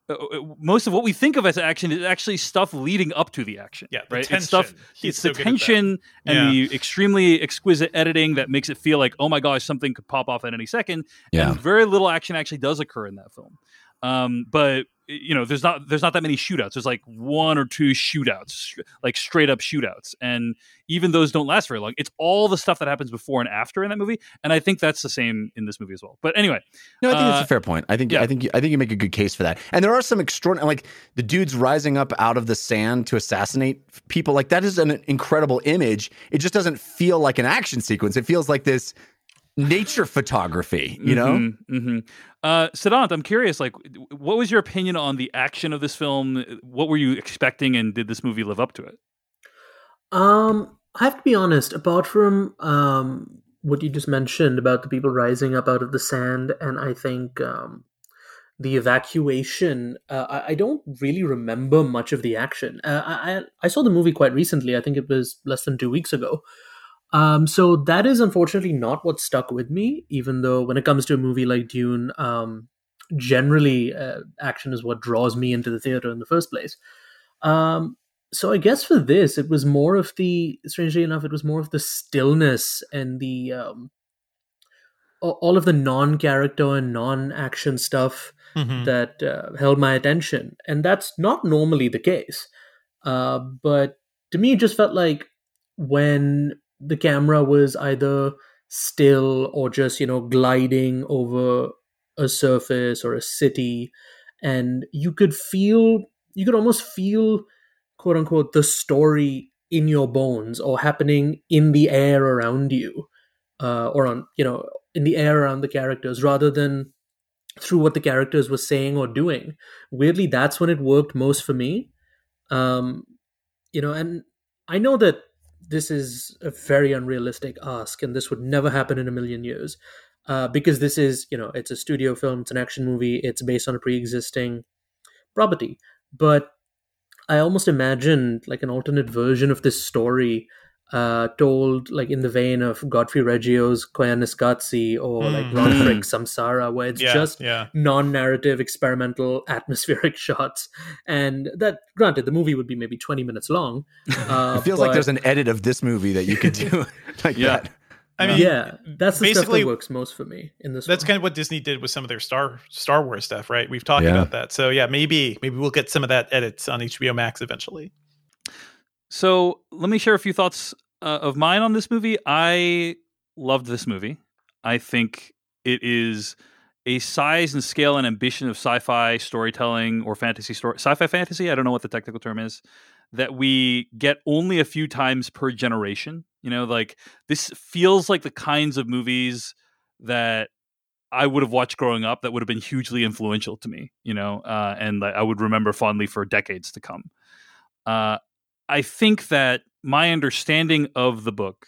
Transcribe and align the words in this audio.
uh, 0.08 0.14
uh, 0.14 0.40
most 0.60 0.86
of 0.86 0.92
what 0.92 1.02
we 1.02 1.12
think 1.12 1.36
of 1.36 1.44
as 1.44 1.58
action 1.58 1.90
is 1.90 2.04
actually 2.04 2.36
stuff 2.36 2.72
leading 2.72 3.12
up 3.14 3.30
to 3.32 3.44
the 3.44 3.58
action. 3.58 3.88
Yeah, 3.90 4.02
the 4.08 4.14
right. 4.16 4.30
It's 4.30 4.46
stuff. 4.46 4.72
He's 4.94 5.10
It's 5.10 5.18
so 5.18 5.28
the 5.28 5.34
good 5.34 5.40
at 5.40 5.44
that. 5.44 5.50
tension 5.50 5.98
and 6.26 6.36
Yeah. 6.36 6.50
the 6.68 6.74
extremely 6.74 7.42
exquisite 7.42 7.90
editing 7.92 8.36
that 8.36 8.48
makes 8.48 8.68
it 8.70 8.78
feel 8.78 8.98
like, 8.98 9.14
oh 9.18 9.28
my 9.28 9.40
gosh, 9.40 9.64
something 9.64 9.94
could 9.94 10.06
pop 10.06 10.28
off 10.28 10.44
at 10.44 10.54
any 10.54 10.66
second. 10.66 11.06
Yeah. 11.32 11.50
And 11.50 11.60
very 11.60 11.84
little 11.86 12.08
action 12.08 12.36
actually 12.36 12.58
does 12.58 12.78
occur 12.78 13.08
in 13.08 13.16
that 13.16 13.32
film. 13.34 13.58
Um, 14.02 14.46
but 14.48 14.86
you 15.10 15.34
know, 15.34 15.44
there's 15.44 15.62
not 15.62 15.88
there's 15.88 16.02
not 16.02 16.12
that 16.12 16.22
many 16.22 16.36
shootouts. 16.36 16.74
There's 16.74 16.86
like 16.86 17.02
one 17.04 17.58
or 17.58 17.64
two 17.64 17.90
shootouts, 17.90 18.78
like 19.02 19.16
straight 19.16 19.50
up 19.50 19.58
shootouts, 19.58 20.14
and 20.20 20.54
even 20.88 21.12
those 21.12 21.32
don't 21.32 21.46
last 21.46 21.68
very 21.68 21.80
long. 21.80 21.94
It's 21.98 22.10
all 22.18 22.48
the 22.48 22.56
stuff 22.58 22.78
that 22.78 22.88
happens 22.88 23.10
before 23.10 23.40
and 23.40 23.48
after 23.48 23.82
in 23.82 23.90
that 23.90 23.96
movie, 23.96 24.18
and 24.44 24.52
I 24.52 24.60
think 24.60 24.78
that's 24.78 25.02
the 25.02 25.08
same 25.08 25.50
in 25.56 25.66
this 25.66 25.80
movie 25.80 25.94
as 25.94 26.02
well. 26.02 26.18
But 26.22 26.36
anyway, 26.38 26.60
No, 27.02 27.10
I 27.10 27.12
think 27.12 27.22
Uh, 27.24 27.30
that's 27.32 27.44
a 27.44 27.48
fair 27.48 27.60
point. 27.60 27.84
I 27.88 27.96
think 27.96 28.12
yeah. 28.12 28.22
I 28.22 28.26
think 28.26 28.44
you- 28.44 28.50
I 28.54 28.60
think 28.60 28.70
you 28.70 28.78
make 28.78 28.92
a 28.92 28.96
good 28.96 29.12
case 29.12 29.34
for 29.34 29.42
that. 29.42 29.58
And 29.72 29.84
there 29.84 29.92
are 29.94 30.02
some 30.02 30.20
extraordinary, 30.20 30.66
like 30.68 30.86
the 31.16 31.22
dudes 31.22 31.54
rising 31.54 31.96
up 31.96 32.12
out 32.18 32.36
of 32.36 32.46
the 32.46 32.54
sand 32.54 33.06
to 33.08 33.16
assassinate 33.16 33.80
people. 34.08 34.34
Like 34.34 34.48
that 34.50 34.64
is 34.64 34.78
an 34.78 35.02
incredible 35.06 35.60
image. 35.64 36.10
It 36.30 36.38
just 36.38 36.54
doesn't 36.54 36.78
feel 36.80 37.18
like 37.18 37.38
an 37.38 37.46
action 37.46 37.80
sequence. 37.80 38.16
It 38.16 38.26
feels 38.26 38.48
like 38.48 38.64
this 38.64 38.94
nature 39.56 40.06
photography. 40.06 40.98
You 41.02 41.14
know, 41.14 41.26
Mhm, 41.38 41.56
mhm. 41.70 42.08
Uh, 42.42 42.68
Siddhant, 42.74 43.12
I'm 43.12 43.22
curious. 43.22 43.60
Like, 43.60 43.72
what 44.10 44.38
was 44.38 44.50
your 44.50 44.60
opinion 44.60 44.96
on 44.96 45.16
the 45.16 45.30
action 45.34 45.72
of 45.72 45.80
this 45.80 45.94
film? 45.94 46.44
What 46.62 46.88
were 46.88 46.96
you 46.96 47.12
expecting, 47.12 47.76
and 47.76 47.92
did 47.94 48.08
this 48.08 48.24
movie 48.24 48.44
live 48.44 48.60
up 48.60 48.72
to 48.74 48.82
it? 48.84 48.98
Um, 50.12 50.76
I 50.98 51.04
have 51.04 51.16
to 51.18 51.22
be 51.22 51.34
honest. 51.34 51.72
Apart 51.72 52.06
from 52.06 52.54
um, 52.60 53.42
what 53.62 53.82
you 53.82 53.88
just 53.90 54.08
mentioned 54.08 54.58
about 54.58 54.82
the 54.82 54.88
people 54.88 55.10
rising 55.10 55.54
up 55.54 55.68
out 55.68 55.82
of 55.82 55.92
the 55.92 55.98
sand, 55.98 56.52
and 56.60 56.78
I 56.80 56.94
think 56.94 57.40
um, 57.40 57.84
the 58.58 58.76
evacuation, 58.76 59.96
uh, 60.08 60.26
I, 60.28 60.52
I 60.52 60.54
don't 60.54 60.82
really 61.00 61.22
remember 61.22 61.84
much 61.84 62.12
of 62.12 62.22
the 62.22 62.36
action. 62.36 62.80
Uh, 62.84 63.02
I 63.04 63.32
I- 63.36 63.44
I 63.62 63.68
saw 63.68 63.82
the 63.82 63.90
movie 63.90 64.12
quite 64.12 64.32
recently. 64.34 64.76
I 64.76 64.80
think 64.80 64.96
it 64.96 65.08
was 65.08 65.38
less 65.44 65.64
than 65.64 65.78
two 65.78 65.90
weeks 65.90 66.12
ago. 66.12 66.42
Um, 67.12 67.46
so 67.46 67.76
that 67.76 68.06
is 68.06 68.20
unfortunately 68.20 68.72
not 68.72 69.04
what 69.04 69.20
stuck 69.20 69.50
with 69.50 69.70
me. 69.70 70.04
Even 70.08 70.42
though 70.42 70.62
when 70.62 70.76
it 70.76 70.84
comes 70.84 71.04
to 71.06 71.14
a 71.14 71.18
movie 71.18 71.46
like 71.46 71.68
Dune, 71.68 72.12
um, 72.18 72.68
generally 73.16 73.92
uh, 73.94 74.20
action 74.40 74.72
is 74.72 74.84
what 74.84 75.00
draws 75.00 75.36
me 75.36 75.52
into 75.52 75.70
the 75.70 75.80
theater 75.80 76.10
in 76.10 76.20
the 76.20 76.26
first 76.26 76.50
place. 76.50 76.76
Um, 77.42 77.96
so 78.32 78.52
I 78.52 78.58
guess 78.58 78.84
for 78.84 78.98
this, 79.00 79.38
it 79.38 79.48
was 79.48 79.66
more 79.66 79.96
of 79.96 80.12
the 80.16 80.60
strangely 80.66 81.02
enough, 81.02 81.24
it 81.24 81.32
was 81.32 81.42
more 81.42 81.58
of 81.60 81.70
the 81.70 81.80
stillness 81.80 82.82
and 82.92 83.18
the 83.18 83.52
um, 83.52 83.90
all 85.20 85.56
of 85.56 85.64
the 85.66 85.72
non-character 85.72 86.76
and 86.76 86.92
non-action 86.92 87.76
stuff 87.76 88.32
Mhm. 88.56 88.84
that 88.86 89.22
uh, 89.22 89.54
held 89.58 89.78
my 89.78 89.94
attention, 89.94 90.56
and 90.66 90.84
that's 90.84 91.12
not 91.18 91.44
normally 91.44 91.88
the 91.88 91.98
case. 91.98 92.48
Uh, 93.04 93.38
but 93.38 93.98
to 94.30 94.38
me, 94.38 94.52
it 94.52 94.58
just 94.60 94.76
felt 94.76 94.94
like 94.94 95.28
when 95.76 96.54
the 96.80 96.96
camera 96.96 97.44
was 97.44 97.76
either 97.76 98.32
still 98.68 99.50
or 99.52 99.70
just 99.70 100.00
you 100.00 100.06
know 100.06 100.20
gliding 100.20 101.04
over 101.08 101.70
a 102.18 102.28
surface 102.28 103.04
or 103.04 103.14
a 103.14 103.22
city, 103.22 103.90
and 104.42 104.86
you 104.92 105.12
could 105.12 105.34
feel, 105.34 106.04
you 106.34 106.44
could 106.44 106.54
almost 106.54 106.82
feel, 106.82 107.44
quote 107.98 108.16
unquote, 108.16 108.52
the 108.52 108.62
story 108.62 109.50
in 109.70 109.88
your 109.88 110.08
bones 110.08 110.60
or 110.60 110.80
happening 110.80 111.40
in 111.48 111.72
the 111.72 111.88
air 111.90 112.24
around 112.24 112.72
you, 112.72 113.08
uh, 113.62 113.88
or 113.90 114.06
on 114.06 114.26
you 114.36 114.44
know 114.44 114.64
in 114.94 115.04
the 115.04 115.16
air 115.16 115.42
around 115.42 115.60
the 115.62 115.68
characters, 115.68 116.22
rather 116.22 116.50
than 116.50 116.92
through 117.60 117.78
what 117.78 117.94
the 117.94 118.00
characters 118.00 118.48
were 118.48 118.56
saying 118.56 118.96
or 118.96 119.06
doing. 119.06 119.56
Weirdly, 119.90 120.26
that's 120.26 120.60
when 120.60 120.70
it 120.70 120.80
worked 120.80 121.14
most 121.14 121.44
for 121.44 121.52
me. 121.54 121.90
Um, 122.50 123.04
you 123.72 123.80
know, 123.82 123.92
and 123.92 124.22
I 124.68 124.78
know 124.78 124.96
that 124.98 125.18
this 125.70 125.90
is 125.90 126.36
a 126.42 126.50
very 126.50 126.92
unrealistic 126.92 127.56
ask, 127.62 128.02
and 128.02 128.14
this 128.14 128.28
would 128.28 128.40
never 128.40 128.70
happen 128.70 128.98
in 128.98 129.08
a 129.08 129.12
million 129.12 129.44
years. 129.44 129.78
Uh, 130.26 130.48
because 130.48 130.80
this 130.80 130.98
is, 130.98 131.26
you 131.30 131.38
know, 131.38 131.50
it's 131.54 131.70
a 131.70 131.76
studio 131.76 132.14
film, 132.14 132.42
it's 132.42 132.50
an 132.50 132.56
action 132.56 132.84
movie, 132.84 133.20
it's 133.22 133.42
based 133.42 133.66
on 133.68 133.74
a 133.74 133.78
pre-existing 133.78 134.64
property. 135.34 135.78
But 136.12 136.50
I 137.28 137.38
almost 137.38 137.68
imagined 137.68 138.44
like 138.46 138.62
an 138.62 138.70
alternate 138.70 139.08
version 139.08 139.50
of 139.50 139.62
this 139.62 139.82
story 139.82 140.48
uh, 140.92 141.28
told 141.38 141.90
like 141.90 142.10
in 142.10 142.20
the 142.20 142.28
vein 142.28 142.62
of 142.62 142.82
Godfrey 142.88 143.22
Reggio's 143.22 143.86
Koyaanisqatsi 143.92 145.00
or 145.00 145.24
like 145.24 145.46
Mm. 145.46 145.54
Ron 145.56 145.70
Mm. 145.72 145.82
Fricke's 145.82 146.10
Samsara, 146.12 146.72
where 146.72 146.88
it's 146.88 147.00
yeah, 147.00 147.12
just 147.14 147.40
yeah. 147.40 147.66
non-narrative 147.74 148.60
experimental 148.60 149.42
atmospheric 149.48 150.16
shots 150.16 150.68
and 151.06 151.48
that 151.56 151.78
granted 151.96 152.24
the 152.26 152.32
movie 152.32 152.54
would 152.54 152.66
be 152.66 152.74
maybe 152.74 152.96
20 152.96 153.22
minutes 153.22 153.48
long 153.50 153.84
uh, 154.28 154.56
it 154.58 154.64
feels 154.64 154.80
like 154.80 154.92
there's 154.92 155.08
an 155.08 155.24
edit 155.24 155.48
of 155.48 155.62
this 155.62 155.82
movie 155.82 156.12
that 156.12 156.24
you 156.24 156.36
could 156.36 156.52
do 156.54 156.84
like 157.24 157.36
Yeah. 157.38 157.48
that. 157.58 157.70
I 158.18 158.26
mean, 158.26 158.38
yeah 158.38 158.76
that's 158.98 159.18
the 159.18 159.26
stuff 159.28 159.42
basically- 159.44 159.60
that 159.60 159.66
works 159.66 159.88
most 159.88 160.14
for 160.14 160.24
me 160.26 160.52
in 160.60 160.72
this 160.74 160.86
that's 160.86 161.04
one. 161.04 161.06
kind 161.06 161.16
of 161.16 161.22
what 161.22 161.34
Disney 161.34 161.58
did 161.60 161.80
with 161.80 161.90
some 161.90 162.04
of 162.04 162.08
their 162.08 162.20
Star 162.20 162.60
Star 162.68 163.02
Wars 163.04 163.24
stuff, 163.24 163.48
right? 163.48 163.70
We've 163.70 163.84
talked 163.84 164.04
Yeah. 164.04 164.10
about 164.10 164.32
that. 164.32 164.52
So 164.52 164.68
yeah, 164.70 164.86
maybe 164.86 165.38
maybe 165.40 165.56
we'll 165.56 165.70
get 165.70 165.88
some 165.88 166.02
of 166.02 166.08
that 166.10 166.28
edits 166.30 166.68
on 166.68 166.80
HBO 166.80 167.14
Max 167.14 167.40
eventually. 167.40 167.92
So 169.10 169.60
let 169.72 169.90
me 169.90 169.98
share 169.98 170.14
a 170.14 170.18
few 170.18 170.32
thoughts 170.32 170.72
uh, 171.02 171.18
of 171.20 171.36
mine 171.36 171.62
on 171.62 171.72
this 171.72 171.90
movie. 171.90 172.16
I 172.24 172.96
loved 173.36 173.66
this 173.66 173.86
movie. 173.86 174.18
I 174.62 174.78
think 174.78 175.32
it 175.64 175.82
is 175.82 176.36
a 176.86 177.00
size 177.00 177.52
and 177.52 177.62
scale 177.62 177.98
and 177.98 178.06
ambition 178.06 178.48
of 178.48 178.56
sci-fi 178.56 179.16
storytelling 179.16 180.02
or 180.02 180.14
fantasy 180.14 180.54
story, 180.54 180.76
sci-fi 180.76 181.06
fantasy. 181.08 181.50
I 181.50 181.54
don't 181.54 181.64
know 181.64 181.72
what 181.72 181.82
the 181.82 181.88
technical 181.88 182.20
term 182.20 182.38
is. 182.38 182.62
That 183.12 183.34
we 183.34 183.88
get 183.98 184.18
only 184.26 184.60
a 184.60 184.64
few 184.64 184.86
times 184.86 185.28
per 185.28 185.50
generation. 185.50 186.24
You 186.42 186.50
know, 186.50 186.64
like 186.64 186.96
this 187.28 187.50
feels 187.56 188.08
like 188.08 188.22
the 188.22 188.30
kinds 188.30 188.76
of 188.76 188.88
movies 188.88 189.54
that 189.98 190.50
I 191.10 191.26
would 191.26 191.42
have 191.42 191.52
watched 191.52 191.76
growing 191.76 192.04
up 192.04 192.22
that 192.22 192.32
would 192.32 192.42
have 192.42 192.46
been 192.48 192.60
hugely 192.60 193.02
influential 193.02 193.56
to 193.58 193.68
me. 193.68 193.90
You 194.04 194.14
know, 194.14 194.40
uh, 194.40 194.76
and 194.78 195.04
I 195.04 195.22
would 195.22 195.40
remember 195.40 195.72
fondly 195.72 196.06
for 196.06 196.24
decades 196.24 196.70
to 196.72 196.80
come. 196.80 197.10
Uh, 197.84 198.18
I 198.70 198.82
think 198.82 199.28
that 199.28 199.62
my 199.82 200.12
understanding 200.12 200.88
of 200.94 201.24
the 201.24 201.32
book 201.32 201.66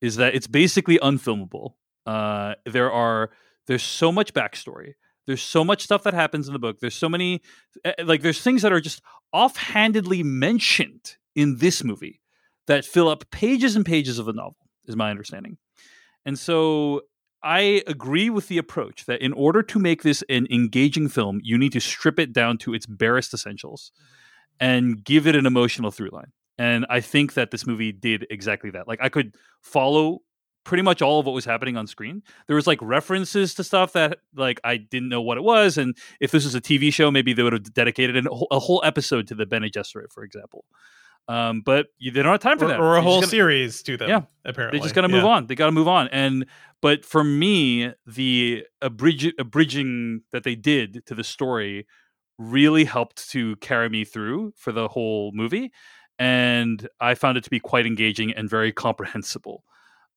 is 0.00 0.16
that 0.16 0.34
it's 0.34 0.46
basically 0.46 0.98
unfilmable. 1.00 1.74
Uh, 2.06 2.54
there 2.64 2.90
are 2.90 3.30
there's 3.66 3.82
so 3.82 4.12
much 4.12 4.32
backstory. 4.32 4.94
There's 5.26 5.42
so 5.42 5.64
much 5.64 5.82
stuff 5.82 6.04
that 6.04 6.14
happens 6.14 6.46
in 6.46 6.52
the 6.52 6.58
book. 6.58 6.78
There's 6.80 6.94
so 6.94 7.08
many 7.08 7.42
eh, 7.84 7.92
like 8.04 8.22
there's 8.22 8.40
things 8.40 8.62
that 8.62 8.72
are 8.72 8.80
just 8.80 9.02
offhandedly 9.32 10.22
mentioned 10.22 11.16
in 11.34 11.58
this 11.58 11.82
movie 11.82 12.20
that 12.68 12.84
fill 12.84 13.08
up 13.08 13.28
pages 13.30 13.74
and 13.74 13.84
pages 13.84 14.18
of 14.18 14.26
the 14.26 14.32
novel. 14.32 14.56
Is 14.86 14.96
my 14.96 15.10
understanding, 15.10 15.58
and 16.24 16.38
so 16.38 17.02
I 17.42 17.82
agree 17.86 18.30
with 18.30 18.48
the 18.48 18.58
approach 18.58 19.06
that 19.06 19.20
in 19.20 19.32
order 19.32 19.62
to 19.64 19.78
make 19.78 20.02
this 20.02 20.22
an 20.28 20.46
engaging 20.50 21.08
film, 21.08 21.40
you 21.42 21.58
need 21.58 21.72
to 21.72 21.80
strip 21.80 22.18
it 22.18 22.32
down 22.32 22.58
to 22.58 22.74
its 22.74 22.86
barest 22.86 23.34
essentials 23.34 23.92
and 24.60 25.02
give 25.04 25.26
it 25.26 25.34
an 25.34 25.46
emotional 25.46 25.90
through 25.90 26.10
line. 26.12 26.32
And 26.58 26.84
I 26.90 27.00
think 27.00 27.34
that 27.34 27.50
this 27.50 27.66
movie 27.66 27.90
did 27.92 28.26
exactly 28.30 28.70
that. 28.70 28.86
Like 28.86 28.98
I 29.02 29.08
could 29.08 29.34
follow 29.62 30.20
pretty 30.64 30.82
much 30.82 31.00
all 31.00 31.18
of 31.20 31.24
what 31.26 31.32
was 31.34 31.46
happening 31.46 31.76
on 31.78 31.86
screen. 31.86 32.22
There 32.46 32.54
was 32.56 32.66
like 32.66 32.78
references 32.82 33.54
to 33.54 33.64
stuff 33.64 33.94
that 33.94 34.18
like 34.36 34.60
I 34.62 34.76
didn't 34.76 35.08
know 35.08 35.22
what 35.22 35.38
it 35.38 35.42
was, 35.42 35.78
and 35.78 35.96
if 36.20 36.30
this 36.30 36.44
was 36.44 36.54
a 36.54 36.60
TV 36.60 36.92
show, 36.92 37.10
maybe 37.10 37.32
they 37.32 37.42
would 37.42 37.54
have 37.54 37.72
dedicated 37.72 38.16
an, 38.16 38.28
a 38.50 38.58
whole 38.58 38.82
episode 38.84 39.26
to 39.28 39.34
the 39.34 39.46
Bene 39.46 39.70
Gesserit, 39.70 40.12
for 40.12 40.22
example. 40.22 40.64
Um, 41.28 41.62
but 41.64 41.86
you, 41.98 42.10
they 42.10 42.22
don't 42.22 42.32
have 42.32 42.40
time 42.40 42.58
for 42.58 42.64
Or, 42.64 42.68
that. 42.68 42.80
or 42.80 42.90
a 42.90 42.92
They're 42.94 43.02
whole 43.02 43.20
gonna- 43.20 43.26
series 43.28 43.82
to 43.84 43.96
them. 43.96 44.08
Yeah. 44.08 44.20
apparently 44.44 44.78
they 44.78 44.82
just 44.82 44.94
got 44.94 45.02
to 45.02 45.08
move 45.08 45.22
Yeah. 45.22 45.28
on. 45.30 45.46
They 45.46 45.54
got 45.54 45.66
to 45.66 45.72
move 45.72 45.86
on. 45.86 46.08
And 46.08 46.46
but 46.82 47.04
for 47.04 47.22
me, 47.22 47.92
the 48.06 48.64
abridg- 48.82 49.34
abridging 49.38 50.22
that 50.32 50.42
they 50.44 50.56
did 50.56 51.06
to 51.06 51.14
the 51.14 51.22
story 51.22 51.86
really 52.40 52.84
helped 52.84 53.28
to 53.30 53.54
carry 53.56 53.88
me 53.90 54.04
through 54.04 54.52
for 54.56 54.72
the 54.72 54.88
whole 54.88 55.30
movie, 55.34 55.70
and 56.18 56.88
I 57.00 57.14
found 57.14 57.36
it 57.38 57.44
to 57.44 57.50
be 57.50 57.60
quite 57.60 57.86
engaging 57.86 58.32
and 58.32 58.48
very 58.48 58.72
comprehensible. 58.72 59.62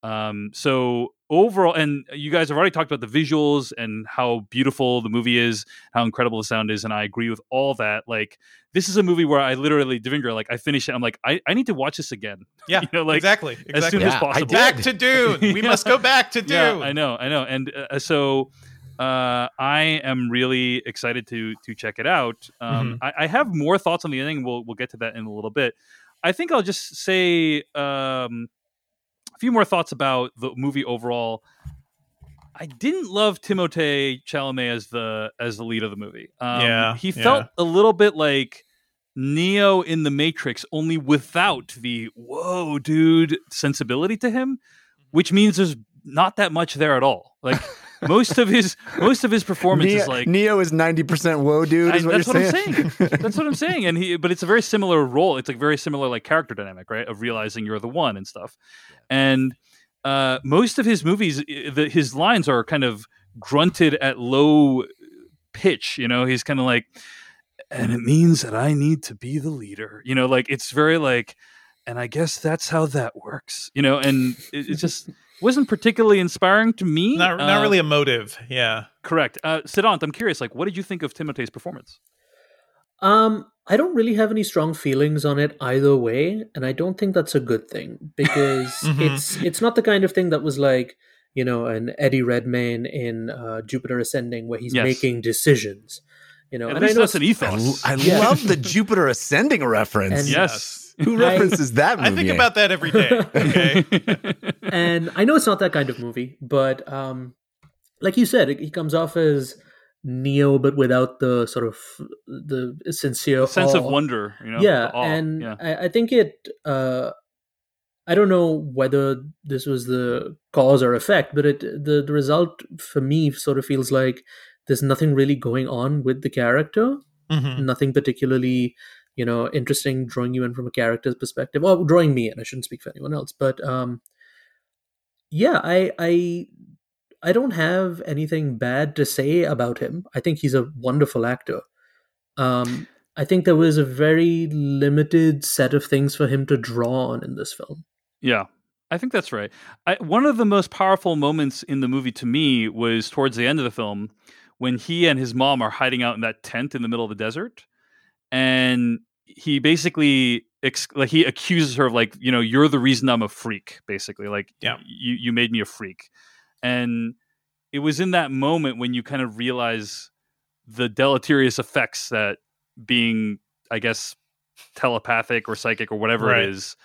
Um, 0.02 0.50
so 0.52 1.14
overall, 1.30 1.72
and 1.72 2.04
you 2.12 2.30
guys 2.30 2.48
have 2.50 2.58
already 2.58 2.70
talked 2.70 2.90
about 2.92 3.00
the 3.10 3.20
visuals 3.20 3.72
and 3.78 4.06
how 4.06 4.46
beautiful 4.50 5.00
the 5.00 5.08
movie 5.08 5.38
is, 5.38 5.64
how 5.94 6.04
incredible 6.04 6.36
the 6.38 6.44
sound 6.44 6.70
is, 6.70 6.84
and 6.84 6.92
I 6.92 7.04
agree 7.04 7.30
with 7.30 7.40
all 7.50 7.72
that. 7.76 8.04
Like 8.06 8.38
this 8.74 8.88
is 8.90 8.98
a 8.98 9.02
movie 9.02 9.24
where 9.24 9.40
I 9.40 9.54
literally, 9.54 9.98
Devindra, 9.98 10.34
like 10.34 10.48
I 10.50 10.58
finished 10.58 10.90
it, 10.90 10.92
I'm 10.94 11.00
like, 11.00 11.18
I, 11.24 11.40
I 11.46 11.54
need 11.54 11.66
to 11.66 11.74
watch 11.74 11.96
this 11.96 12.12
again. 12.12 12.44
Yeah, 12.68 12.80
You 12.80 12.88
know, 12.94 13.02
like, 13.02 13.16
exactly. 13.18 13.54
as 13.54 13.60
exactly. 13.66 13.90
soon 13.90 14.00
Yeah, 14.00 14.14
as 14.14 14.20
possible. 14.20 14.46
back 14.52 14.76
to 14.76 14.92
Dune. 14.94 15.40
We 15.40 15.60
Yeah. 15.62 15.68
must 15.68 15.86
go 15.86 15.98
back 15.98 16.30
to 16.32 16.40
Dune. 16.50 16.56
Yeah, 16.56 16.78
I 16.78 16.92
know, 16.94 17.16
I 17.16 17.28
know, 17.28 17.42
and 17.44 17.70
uh, 17.90 17.98
so 17.98 18.50
uh, 18.98 19.48
I 19.58 20.00
am 20.04 20.30
really 20.30 20.82
excited 20.86 21.26
to 21.28 21.54
to 21.64 21.74
check 21.74 21.98
it 21.98 22.06
out. 22.06 22.48
Um, 22.60 22.98
I, 23.02 23.12
I 23.20 23.26
have 23.26 23.54
more 23.54 23.78
thoughts 23.78 24.04
on 24.04 24.10
the 24.10 24.20
ending. 24.20 24.44
We'll 24.44 24.64
we'll 24.64 24.74
get 24.76 24.90
to 24.90 24.96
that 24.98 25.16
in 25.16 25.24
a 25.26 25.32
little 25.32 25.50
bit. 25.50 25.74
I 26.22 26.32
think 26.32 26.52
I'll 26.52 26.62
just 26.62 26.96
say 26.96 27.64
um, 27.74 28.48
a 29.34 29.38
few 29.38 29.52
more 29.52 29.64
thoughts 29.64 29.92
about 29.92 30.30
the 30.38 30.52
movie 30.56 30.84
overall. 30.84 31.42
I 32.56 32.66
didn't 32.66 33.10
love 33.10 33.40
Timothée 33.40 34.22
Chalamet 34.24 34.70
as 34.70 34.86
the 34.88 35.32
as 35.40 35.56
the 35.56 35.64
lead 35.64 35.82
of 35.82 35.90
the 35.90 35.96
movie. 35.96 36.28
Um, 36.40 36.60
Yeah, 36.60 36.96
he 36.96 37.08
yeah. 37.10 37.22
felt 37.22 37.46
a 37.58 37.64
little 37.64 37.92
bit 37.92 38.14
like 38.14 38.64
Neo 39.16 39.80
in 39.82 40.02
the 40.04 40.10
Matrix, 40.10 40.64
only 40.72 40.96
without 40.96 41.74
the 41.80 42.08
"whoa, 42.14 42.78
dude" 42.78 43.38
sensibility 43.50 44.16
to 44.18 44.30
him, 44.30 44.58
which 45.10 45.32
means 45.32 45.56
there's 45.56 45.76
not 46.04 46.36
that 46.36 46.52
much 46.52 46.74
there 46.74 46.96
at 46.96 47.02
all. 47.02 47.36
Like 47.42 47.60
most 48.08 48.38
of 48.38 48.48
his 48.48 48.76
most 48.98 49.24
of 49.24 49.30
his 49.30 49.44
performance 49.44 49.90
Neo, 49.90 50.02
is 50.02 50.08
like 50.08 50.28
Neo 50.28 50.60
is 50.60 50.72
ninety 50.72 51.02
percent 51.02 51.40
whoa, 51.40 51.64
dude. 51.64 51.92
I- 51.92 51.96
Is 51.96 52.04
what 52.06 52.12
that's 52.12 52.26
you're 52.26 52.34
what 52.34 52.56
I'm 52.56 52.74
saying. 52.74 52.92
that's 53.20 53.36
what 53.36 53.46
I'm 53.46 53.54
saying. 53.54 53.86
And 53.86 53.96
he, 53.98 54.16
but 54.16 54.30
it's 54.30 54.42
a 54.42 54.46
very 54.46 54.62
similar 54.62 55.04
role. 55.04 55.36
It's 55.36 55.48
like 55.48 55.58
very 55.58 55.76
similar 55.76 56.08
like 56.08 56.24
character 56.24 56.54
dynamic, 56.54 56.90
right? 56.90 57.06
Of 57.08 57.20
realizing 57.20 57.64
you're 57.66 57.78
the 57.78 57.88
one 57.88 58.16
and 58.16 58.26
stuff. 58.26 58.56
And 59.10 59.54
uh, 60.04 60.38
most 60.44 60.78
of 60.78 60.86
his 60.86 61.04
movies, 61.04 61.38
the, 61.46 61.88
his 61.90 62.14
lines 62.14 62.48
are 62.48 62.62
kind 62.64 62.84
of 62.84 63.06
grunted 63.38 63.94
at 63.96 64.18
low 64.18 64.84
pitch. 65.52 65.98
You 65.98 66.08
know, 66.08 66.24
he's 66.24 66.42
kind 66.42 66.60
of 66.60 66.66
like, 66.66 66.86
and 67.70 67.92
it 67.92 68.00
means 68.00 68.42
that 68.42 68.54
I 68.54 68.74
need 68.74 69.02
to 69.04 69.14
be 69.14 69.38
the 69.38 69.50
leader. 69.50 70.02
You 70.04 70.14
know, 70.14 70.26
like 70.26 70.46
it's 70.48 70.70
very 70.70 70.98
like, 70.98 71.36
and 71.86 71.98
I 71.98 72.06
guess 72.06 72.38
that's 72.38 72.68
how 72.68 72.86
that 72.86 73.16
works. 73.16 73.70
You 73.74 73.82
know, 73.82 73.98
and 73.98 74.36
it, 74.52 74.68
it 74.70 74.74
just 74.76 75.10
wasn't 75.40 75.68
particularly 75.68 76.20
inspiring 76.20 76.72
to 76.74 76.84
me. 76.84 77.16
Not, 77.16 77.38
not 77.38 77.58
Uh, 77.58 77.62
really 77.62 77.78
emotive. 77.78 78.38
Yeah. 78.48 78.84
correct. 79.02 79.38
Uh, 79.44 79.60
Siddhant, 79.66 80.02
I'm 80.02 80.12
curious. 80.12 80.40
Like, 80.40 80.54
what 80.54 80.64
did 80.66 80.76
you 80.76 80.82
think 80.82 81.02
of 81.02 81.12
Timothée's 81.14 81.50
performance? 81.50 82.00
Um, 83.00 83.46
I 83.66 83.76
don't 83.76 83.94
really 83.94 84.14
have 84.14 84.30
any 84.30 84.42
strong 84.44 84.72
feelings 84.74 85.24
on 85.24 85.38
it 85.38 85.56
either 85.60 85.96
way, 85.96 86.44
and 86.54 86.64
I 86.64 86.72
don't 86.72 86.96
think 86.98 87.14
that's 87.14 87.34
a 87.34 87.40
good 87.40 87.68
thing 87.68 88.12
because 88.16 88.68
Mhm. 88.82 89.00
it's 89.14 89.36
it's 89.42 89.60
not 89.60 89.74
the 89.74 89.82
kind 89.82 90.04
of 90.04 90.12
thing 90.12 90.30
that 90.30 90.42
was 90.42 90.58
like 90.58 90.96
you 91.34 91.44
know 91.44 91.66
an 91.66 91.92
Eddie 91.98 92.22
Redmayne 92.22 92.86
in 92.86 93.30
uh, 93.30 93.62
Jupiter 93.62 93.98
Ascending 93.98 94.46
where 94.48 94.58
he's 94.60 94.74
Yes. 94.74 94.84
making 94.84 95.20
decisions. 95.22 96.00
You 96.50 96.58
know, 96.60 96.68
At 96.70 96.76
and 96.76 96.84
I 96.84 96.88
know 96.88 97.00
that's 97.00 97.14
an 97.16 97.22
it's- 97.22 97.42
I, 97.42 97.56
ethos. 97.56 97.84
I 97.84 97.94
Yeah. 97.96 98.18
love 98.20 98.46
the 98.46 98.56
Jupiter 98.56 99.08
ascending 99.08 99.64
reference. 99.64 100.20
And- 100.20 100.28
yes. 100.28 100.83
Who 101.02 101.16
I- 101.16 101.30
references 101.32 101.72
that 101.72 101.98
movie? 101.98 102.10
I 102.10 102.14
think 102.14 102.28
about 102.30 102.54
that 102.54 102.70
every 102.70 102.90
day. 102.90 103.10
Okay. 103.34 103.84
and 104.62 105.10
I 105.16 105.24
know 105.24 105.34
it's 105.36 105.46
not 105.46 105.58
that 105.58 105.72
kind 105.72 105.90
of 105.90 105.98
movie, 105.98 106.38
but 106.40 106.86
um, 106.92 107.34
like 108.00 108.16
you 108.16 108.26
said, 108.26 108.48
he 108.48 108.70
comes 108.70 108.94
off 108.94 109.16
as 109.16 109.56
Neo, 110.04 110.58
but 110.58 110.76
without 110.76 111.18
the 111.20 111.46
sort 111.46 111.66
of 111.66 111.76
the 112.26 112.76
sincere 112.90 113.46
sense 113.46 113.74
of 113.74 113.84
wonder, 113.84 114.34
you 114.44 114.50
know. 114.52 114.60
yeah, 114.60 114.90
and 114.94 115.40
yeah. 115.42 115.56
I, 115.60 115.76
I 115.86 115.88
think 115.88 116.12
it. 116.12 116.34
Uh, 116.64 117.10
I 118.06 118.14
don't 118.14 118.28
know 118.28 118.52
whether 118.74 119.22
this 119.44 119.64
was 119.64 119.86
the 119.86 120.36
cause 120.52 120.82
or 120.82 120.92
effect, 120.94 121.34
but 121.34 121.46
it 121.46 121.60
the 121.60 122.02
the 122.06 122.12
result 122.12 122.60
for 122.78 123.00
me 123.00 123.30
sort 123.30 123.58
of 123.58 123.64
feels 123.64 123.90
like 123.90 124.22
there's 124.66 124.82
nothing 124.82 125.14
really 125.14 125.36
going 125.36 125.66
on 125.68 126.02
with 126.02 126.20
the 126.22 126.28
character, 126.30 126.98
Mhm. 127.32 127.60
nothing 127.64 127.94
particularly 127.94 128.74
you 129.16 129.24
know 129.24 129.48
interesting 129.50 130.06
drawing 130.06 130.34
you 130.34 130.44
in 130.44 130.54
from 130.54 130.66
a 130.66 130.70
character's 130.70 131.14
perspective. 131.14 131.64
Or 131.64 131.84
drawing 131.84 132.14
me 132.14 132.30
in 132.30 132.40
i 132.40 132.42
shouldn't 132.42 132.64
speak 132.64 132.82
for 132.82 132.90
anyone 132.90 133.14
else 133.14 133.32
but 133.32 133.62
um 133.64 134.00
yeah 135.30 135.60
i 135.62 135.92
i 135.98 136.46
i 137.22 137.32
don't 137.32 137.52
have 137.52 138.02
anything 138.06 138.58
bad 138.58 138.96
to 138.96 139.04
say 139.04 139.44
about 139.44 139.78
him. 139.78 140.04
I 140.14 140.20
think 140.20 140.38
he's 140.38 140.54
a 140.54 140.70
wonderful 140.76 141.26
actor. 141.26 141.62
Um 142.36 142.86
i 143.16 143.24
think 143.24 143.44
there 143.44 143.56
was 143.56 143.78
a 143.78 143.84
very 143.84 144.48
limited 144.48 145.44
set 145.44 145.74
of 145.74 145.84
things 145.84 146.16
for 146.16 146.26
him 146.26 146.46
to 146.46 146.56
draw 146.56 147.08
on 147.10 147.24
in 147.24 147.36
this 147.36 147.52
film. 147.52 147.84
Yeah, 148.20 148.46
I 148.90 148.98
think 148.98 149.12
that's 149.12 149.32
right. 149.32 149.50
I, 149.86 149.96
one 150.00 150.24
of 150.24 150.36
the 150.36 150.44
most 150.44 150.70
powerful 150.70 151.16
moments 151.16 151.62
in 151.62 151.80
the 151.80 151.88
movie 151.88 152.12
to 152.12 152.26
me 152.26 152.68
was 152.68 153.10
towards 153.10 153.36
the 153.36 153.46
end 153.46 153.58
of 153.58 153.64
the 153.64 153.70
film 153.70 154.10
when 154.58 154.78
he 154.78 155.06
and 155.08 155.18
his 155.18 155.34
mom 155.34 155.60
are 155.62 155.70
hiding 155.70 156.02
out 156.02 156.14
in 156.14 156.20
that 156.20 156.42
tent 156.42 156.74
in 156.74 156.82
the 156.82 156.88
middle 156.88 157.04
of 157.04 157.08
the 157.08 157.14
desert, 157.14 157.66
and 158.34 158.98
he 159.24 159.58
basically 159.60 160.44
ex- 160.62 160.88
like 160.94 161.08
he 161.10 161.24
accuses 161.24 161.76
her 161.76 161.86
of 161.86 161.92
like 161.92 162.14
you 162.20 162.32
know 162.32 162.40
you're 162.40 162.68
the 162.68 162.78
reason 162.78 163.08
I'm 163.08 163.22
a 163.22 163.28
freak 163.28 163.80
basically 163.86 164.28
like 164.28 164.52
Yeah. 164.60 164.78
you 164.84 165.14
you 165.14 165.32
made 165.32 165.50
me 165.52 165.60
a 165.60 165.64
freak, 165.64 166.10
and 166.62 167.14
it 167.72 167.78
was 167.80 168.00
in 168.00 168.10
that 168.12 168.30
moment 168.30 168.78
when 168.78 168.92
you 168.94 169.02
kind 169.02 169.22
of 169.22 169.38
realize 169.38 170.10
the 170.66 170.88
deleterious 170.88 171.58
effects 171.58 172.08
that 172.10 172.38
being 172.84 173.38
I 173.70 173.78
guess 173.78 174.14
telepathic 174.76 175.48
or 175.48 175.56
psychic 175.56 175.90
or 175.92 175.98
whatever 175.98 176.26
Right. 176.26 176.42
it 176.44 176.50
is 176.50 176.76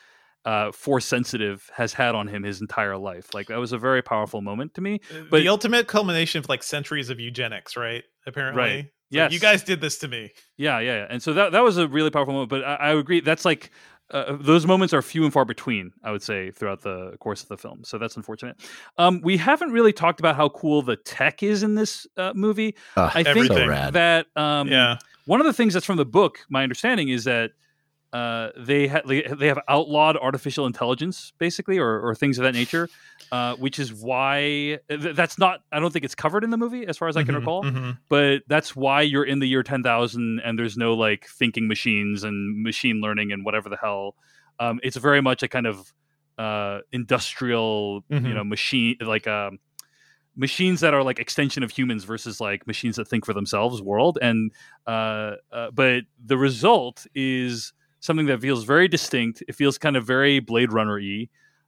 uh 0.46 0.72
force 0.72 1.06
sensitive 1.06 1.70
has 1.76 1.94
had 1.94 2.16
on 2.16 2.28
him 2.28 2.44
his 2.44 2.62
entire 2.62 2.98
life 2.98 3.34
like 3.34 3.48
that 3.48 3.60
was 3.60 3.74
a 3.74 3.78
very 3.78 4.02
powerful 4.02 4.42
moment 4.42 4.74
to 4.76 4.82
me 4.82 5.02
Uh, 5.12 5.24
But- 5.30 5.40
the 5.42 5.48
ultimate 5.50 5.88
culmination 5.88 6.40
of 6.40 6.48
like 6.50 6.64
centuries 6.64 7.10
of 7.10 7.20
eugenics, 7.20 7.76
right? 7.76 8.04
Apparently, 8.26 8.62
Right. 8.64 8.92
It's 9.12 9.18
like, 9.18 9.32
you 9.32 9.40
guys 9.40 9.64
did 9.64 9.82
this 9.82 9.98
to 10.00 10.08
me. 10.08 10.32
Yeah, 10.58 10.80
yeah, 10.80 10.98
yeah. 10.98 11.08
And 11.10 11.22
so 11.22 11.34
that 11.34 11.52
that 11.52 11.64
was 11.64 11.78
a 11.78 11.88
really 11.88 12.10
powerful 12.10 12.34
moment. 12.34 12.50
But 12.50 12.64
I, 12.64 12.76
I 12.76 12.94
agree. 12.94 13.22
That's 13.22 13.46
like 13.46 13.72
uh, 14.12 14.38
those 14.40 14.66
moments 14.66 14.94
are 14.94 15.02
few 15.02 15.24
and 15.24 15.34
far 15.34 15.46
between. 15.46 15.92
I 16.04 16.12
would 16.12 16.24
say 16.24 16.52
throughout 16.52 16.82
the 16.82 17.16
course 17.20 17.42
of 17.42 17.50
the 17.50 17.58
film. 17.58 17.84
So 17.84 17.98
that's 17.98 18.16
unfortunate. 18.18 18.58
Um, 18.98 19.22
we 19.22 19.38
haven't 19.38 19.72
really 19.72 19.94
talked 19.94 20.20
about 20.20 20.36
how 20.36 20.50
cool 20.50 20.82
the 20.82 20.96
tech 20.96 21.44
is 21.44 21.64
in 21.64 21.76
this 21.76 22.08
uh, 22.18 22.34
movie. 22.36 22.76
Ugh, 22.96 23.12
I 23.14 23.24
think 23.24 23.48
so 23.48 23.68
that 23.92 24.28
um, 24.36 24.68
yeah, 24.68 24.98
one 25.26 25.40
of 25.40 25.46
the 25.46 25.54
things 25.54 25.74
that's 25.74 25.86
from 25.86 25.98
the 25.98 26.06
book, 26.06 26.40
my 26.50 26.64
understanding 26.64 27.10
is 27.10 27.24
that 27.24 27.52
uh, 28.14 28.50
they 28.58 28.88
ha- 28.88 29.02
they 29.06 29.48
have 29.48 29.60
outlawed 29.68 30.18
artificial 30.18 30.66
intelligence, 30.66 31.32
basically, 31.38 31.78
or, 31.78 32.00
or 32.02 32.16
things 32.16 32.38
of 32.38 32.44
that 32.44 32.54
nature, 32.54 32.88
uh, 33.32 33.56
which 33.56 33.80
is 33.80 33.94
why 33.94 34.80
th- 34.90 35.16
that's 35.16 35.38
not. 35.38 35.62
I 35.72 35.80
don't 35.80 35.92
think 35.92 36.06
it's 36.06 36.16
covered 36.16 36.44
in 36.44 36.50
the 36.50 36.58
movie, 36.58 36.86
as 36.88 36.98
far 36.98 37.08
as 37.08 37.16
I 37.18 37.24
can 37.24 37.36
Mhm, 37.36 37.40
recall 37.40 37.64
mhm. 37.64 37.98
but 38.10 38.42
that's 38.48 38.76
why 38.76 39.02
you're 39.02 39.24
in 39.24 39.38
the 39.40 39.48
year 39.48 39.62
10,000 39.62 40.40
and 40.44 40.58
there's 40.58 40.76
no 40.78 40.96
like 40.96 41.28
thinking 41.28 41.68
machines 41.68 42.24
and 42.24 42.64
machine 42.64 43.02
learning 43.02 43.32
and 43.32 43.46
whatever 43.46 43.70
the 43.70 43.78
hell. 43.78 44.16
Um, 44.60 44.80
it's 44.82 44.98
very 44.98 45.22
much 45.22 45.44
a 45.44 45.48
kind 45.48 45.68
of 45.68 45.94
uh, 46.40 46.80
industrial, 46.92 48.04
you 48.10 48.18
Mhm. 48.18 48.34
know, 48.34 48.44
machine 48.44 48.96
like 49.02 49.28
um, 49.28 49.60
machines 50.36 50.80
that 50.80 50.94
are 50.94 51.04
like 51.04 51.20
extension 51.20 51.64
of 51.64 51.72
humans 51.72 52.04
versus 52.04 52.40
like 52.40 52.66
machines 52.66 52.96
that 52.96 53.08
think 53.08 53.26
for 53.26 53.34
themselves 53.34 53.82
world. 53.82 54.18
And 54.22 54.52
uh, 54.88 55.36
uh, 55.52 55.72
but 55.72 56.04
the 56.24 56.38
result 56.38 57.06
is 57.14 57.74
something 58.00 58.26
that 58.28 58.42
feels 58.42 58.64
very 58.64 58.88
distinct. 58.88 59.44
It 59.48 59.56
feels 59.56 59.78
kind 59.78 59.96
of 59.98 60.06
very 60.06 60.40
Blade 60.40 60.72
Runner 60.74 61.00
y. 61.00 61.28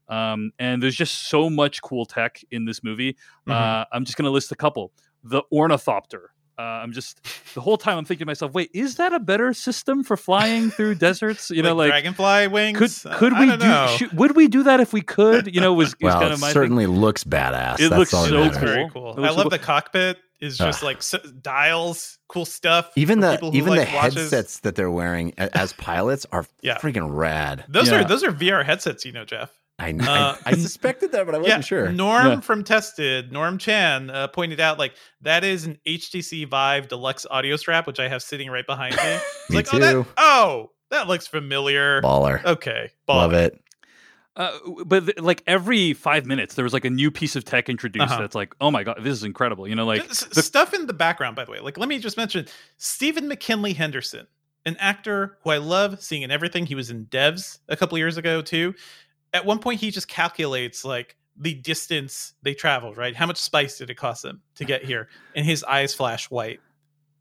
Um, 0.10 0.52
and 0.60 0.84
there's 0.84 0.96
just 0.96 1.30
so 1.30 1.50
much 1.50 1.82
cool 1.82 2.06
tech 2.06 2.42
in 2.52 2.66
this 2.66 2.84
movie. 2.84 3.16
Mhm. 3.48 3.54
Uh, 3.54 3.86
I'm 3.94 4.04
just 4.06 4.18
going 4.18 4.26
to 4.26 4.32
list 4.32 4.52
a 4.52 4.56
couple. 4.56 4.92
The 5.24 5.42
ornithopter. 5.52 6.32
Uh, 6.60 6.64
I'm 6.64 6.92
just 6.92 7.22
the 7.56 7.62
whole 7.62 7.78
time 7.78 7.98
I'm 7.98 8.06
thinking 8.06 8.26
to 8.26 8.30
myself, 8.30 8.54
wait, 8.54 8.70
is 8.74 8.96
that 8.98 9.14
a 9.14 9.20
better 9.20 9.54
system 9.54 10.04
for 10.04 10.18
flying 10.18 10.70
through 10.70 10.96
deserts? 11.08 11.50
You 11.50 11.64
know, 11.64 11.74
like 11.74 11.90
dragonfly 11.90 12.48
wings. 12.50 12.78
could 12.78 13.12
Uh, 13.12 13.18
could 13.18 13.34
I 13.34 13.40
we 13.40 13.46
don't. 13.58 13.98
Should, 13.98 14.14
would 14.14 14.36
we 14.36 14.48
do 14.48 14.64
that 14.64 14.80
if 14.80 14.92
we 14.94 15.02
could? 15.02 15.56
You 15.56 15.62
know, 15.62 15.74
was, 15.74 15.96
was 16.02 16.12
well, 16.14 16.20
kind 16.20 16.26
it 16.28 16.34
of 16.34 16.42
my 16.42 16.48
thing. 16.48 16.54
certainly 16.54 16.86
looks 16.88 17.24
badass. 17.24 17.76
It 17.80 17.90
That's 17.90 17.98
looks 17.98 18.12
so 18.12 18.44
It's 18.44 18.58
very 18.58 18.90
cool. 18.92 19.14
cool. 19.14 19.14
It 19.14 19.22
looks 19.22 19.34
I 19.34 19.36
love 19.36 19.44
cool. 19.46 19.50
the 19.50 19.60
cockpit. 19.60 20.18
Is 20.42 20.58
just 20.58 20.80
Ugh. 20.80 20.84
like 20.86 20.98
s 20.98 21.16
dials, 21.42 22.18
cool 22.28 22.46
stuff. 22.46 22.92
Even 22.96 23.20
the 23.20 23.38
who 23.38 23.52
even 23.54 23.76
like 23.76 23.88
the 23.90 23.96
watches. 23.96 24.16
headsets 24.32 24.60
that 24.62 24.76
they're 24.76 24.90
wearing 24.92 25.34
as 25.38 25.72
pilots 25.78 26.26
are 26.32 26.46
Yeah. 26.62 26.78
freaking 26.80 27.16
rad. 27.16 27.64
Those 27.70 27.90
Yeah. 27.92 28.02
are 28.02 28.04
those 28.04 28.24
are 28.24 28.32
VR 28.32 28.64
headsets, 28.66 29.06
you 29.06 29.12
know, 29.12 29.24
Jeff. 29.26 29.52
I, 29.80 29.92
Uh, 29.92 30.36
I 30.46 30.52
I 30.52 30.54
suspected 30.54 31.12
that, 31.14 31.26
but 31.26 31.34
I 31.36 31.38
wasn't 31.40 31.58
yeah, 31.58 31.62
sure. 31.62 31.92
Norm 31.92 32.26
Yeah. 32.28 32.40
from 32.42 32.64
Tested, 32.64 33.32
Norm 33.32 33.58
Chan, 33.58 34.10
uh, 34.10 34.28
pointed 34.28 34.60
out 34.60 34.78
like 34.80 34.94
that 35.22 35.44
is 35.44 35.66
an 35.66 35.78
HTC 35.88 36.46
Vive 36.46 36.88
Deluxe 36.88 37.26
audio 37.30 37.56
strap, 37.56 37.88
which 37.88 38.00
I 38.00 38.08
have 38.08 38.22
sitting 38.24 38.50
right 38.50 38.66
behind 38.66 38.96
me. 38.96 39.18
Me 39.50 39.56
like, 39.58 39.74
oh, 39.74 39.80
that, 39.80 39.92
too. 39.94 40.06
oh, 40.18 40.72
that 40.92 41.08
looks 41.08 41.26
familiar. 41.28 42.02
Baller. 42.02 42.44
Okay, 42.46 42.90
Love 43.08 43.34
it. 43.34 43.60
Uh, 44.38 44.58
but 44.86 45.06
th- 45.06 45.20
like 45.20 45.44
every 45.46 45.94
five 45.94 46.26
minutes, 46.26 46.56
there 46.56 46.64
was 46.64 46.72
like 46.74 46.86
a 46.86 46.90
new 46.90 47.12
piece 47.12 47.36
of 47.36 47.44
tech 47.44 47.68
introduced. 47.68 48.12
Uh-huh. 48.12 48.22
That's 48.22 48.36
like, 48.36 48.56
oh 48.62 48.72
my 48.72 48.84
god, 48.84 48.98
this 49.02 49.14
is 49.14 49.24
incredible. 49.24 49.68
You 49.68 49.76
know, 49.76 49.86
like 49.86 50.10
S- 50.10 50.24
the- 50.26 50.42
stuff 50.42 50.74
in 50.74 50.88
the 50.88 50.94
background, 50.94 51.36
by 51.36 51.44
the 51.46 51.52
way. 51.52 51.60
Like, 51.60 51.78
let 51.78 51.90
me 51.90 52.00
just 52.00 52.16
mention 52.18 52.46
Stephen 52.78 53.28
McKinley 53.28 53.74
Henderson, 53.74 54.28
an 54.66 54.78
actor 54.80 55.38
who 55.44 55.50
I 55.50 55.58
love 55.58 56.02
seeing 56.02 56.22
in 56.22 56.32
everything. 56.32 56.66
He 56.66 56.76
was 56.76 56.90
in 56.90 57.08
Devs 57.08 57.60
a 57.68 57.76
couple 57.76 57.98
years 57.98 58.18
ago 58.18 58.42
too. 58.42 58.74
At 59.34 59.46
one 59.46 59.60
point, 59.60 59.82
he 59.82 59.92
just 59.92 60.08
calculates 60.08 60.86
like 60.86 61.18
the 61.38 61.54
distance 61.54 62.34
they 62.42 62.54
traveled. 62.54 62.96
Right, 62.96 63.16
how 63.16 63.26
much 63.26 63.38
spice 63.38 63.78
did 63.80 63.90
it 63.90 63.96
cost 63.96 64.24
them 64.24 64.42
to 64.56 64.64
get 64.64 64.86
here? 64.86 65.10
And 65.36 65.46
his 65.46 65.64
eyes 65.66 65.94
flash 65.94 66.30
white. 66.30 66.62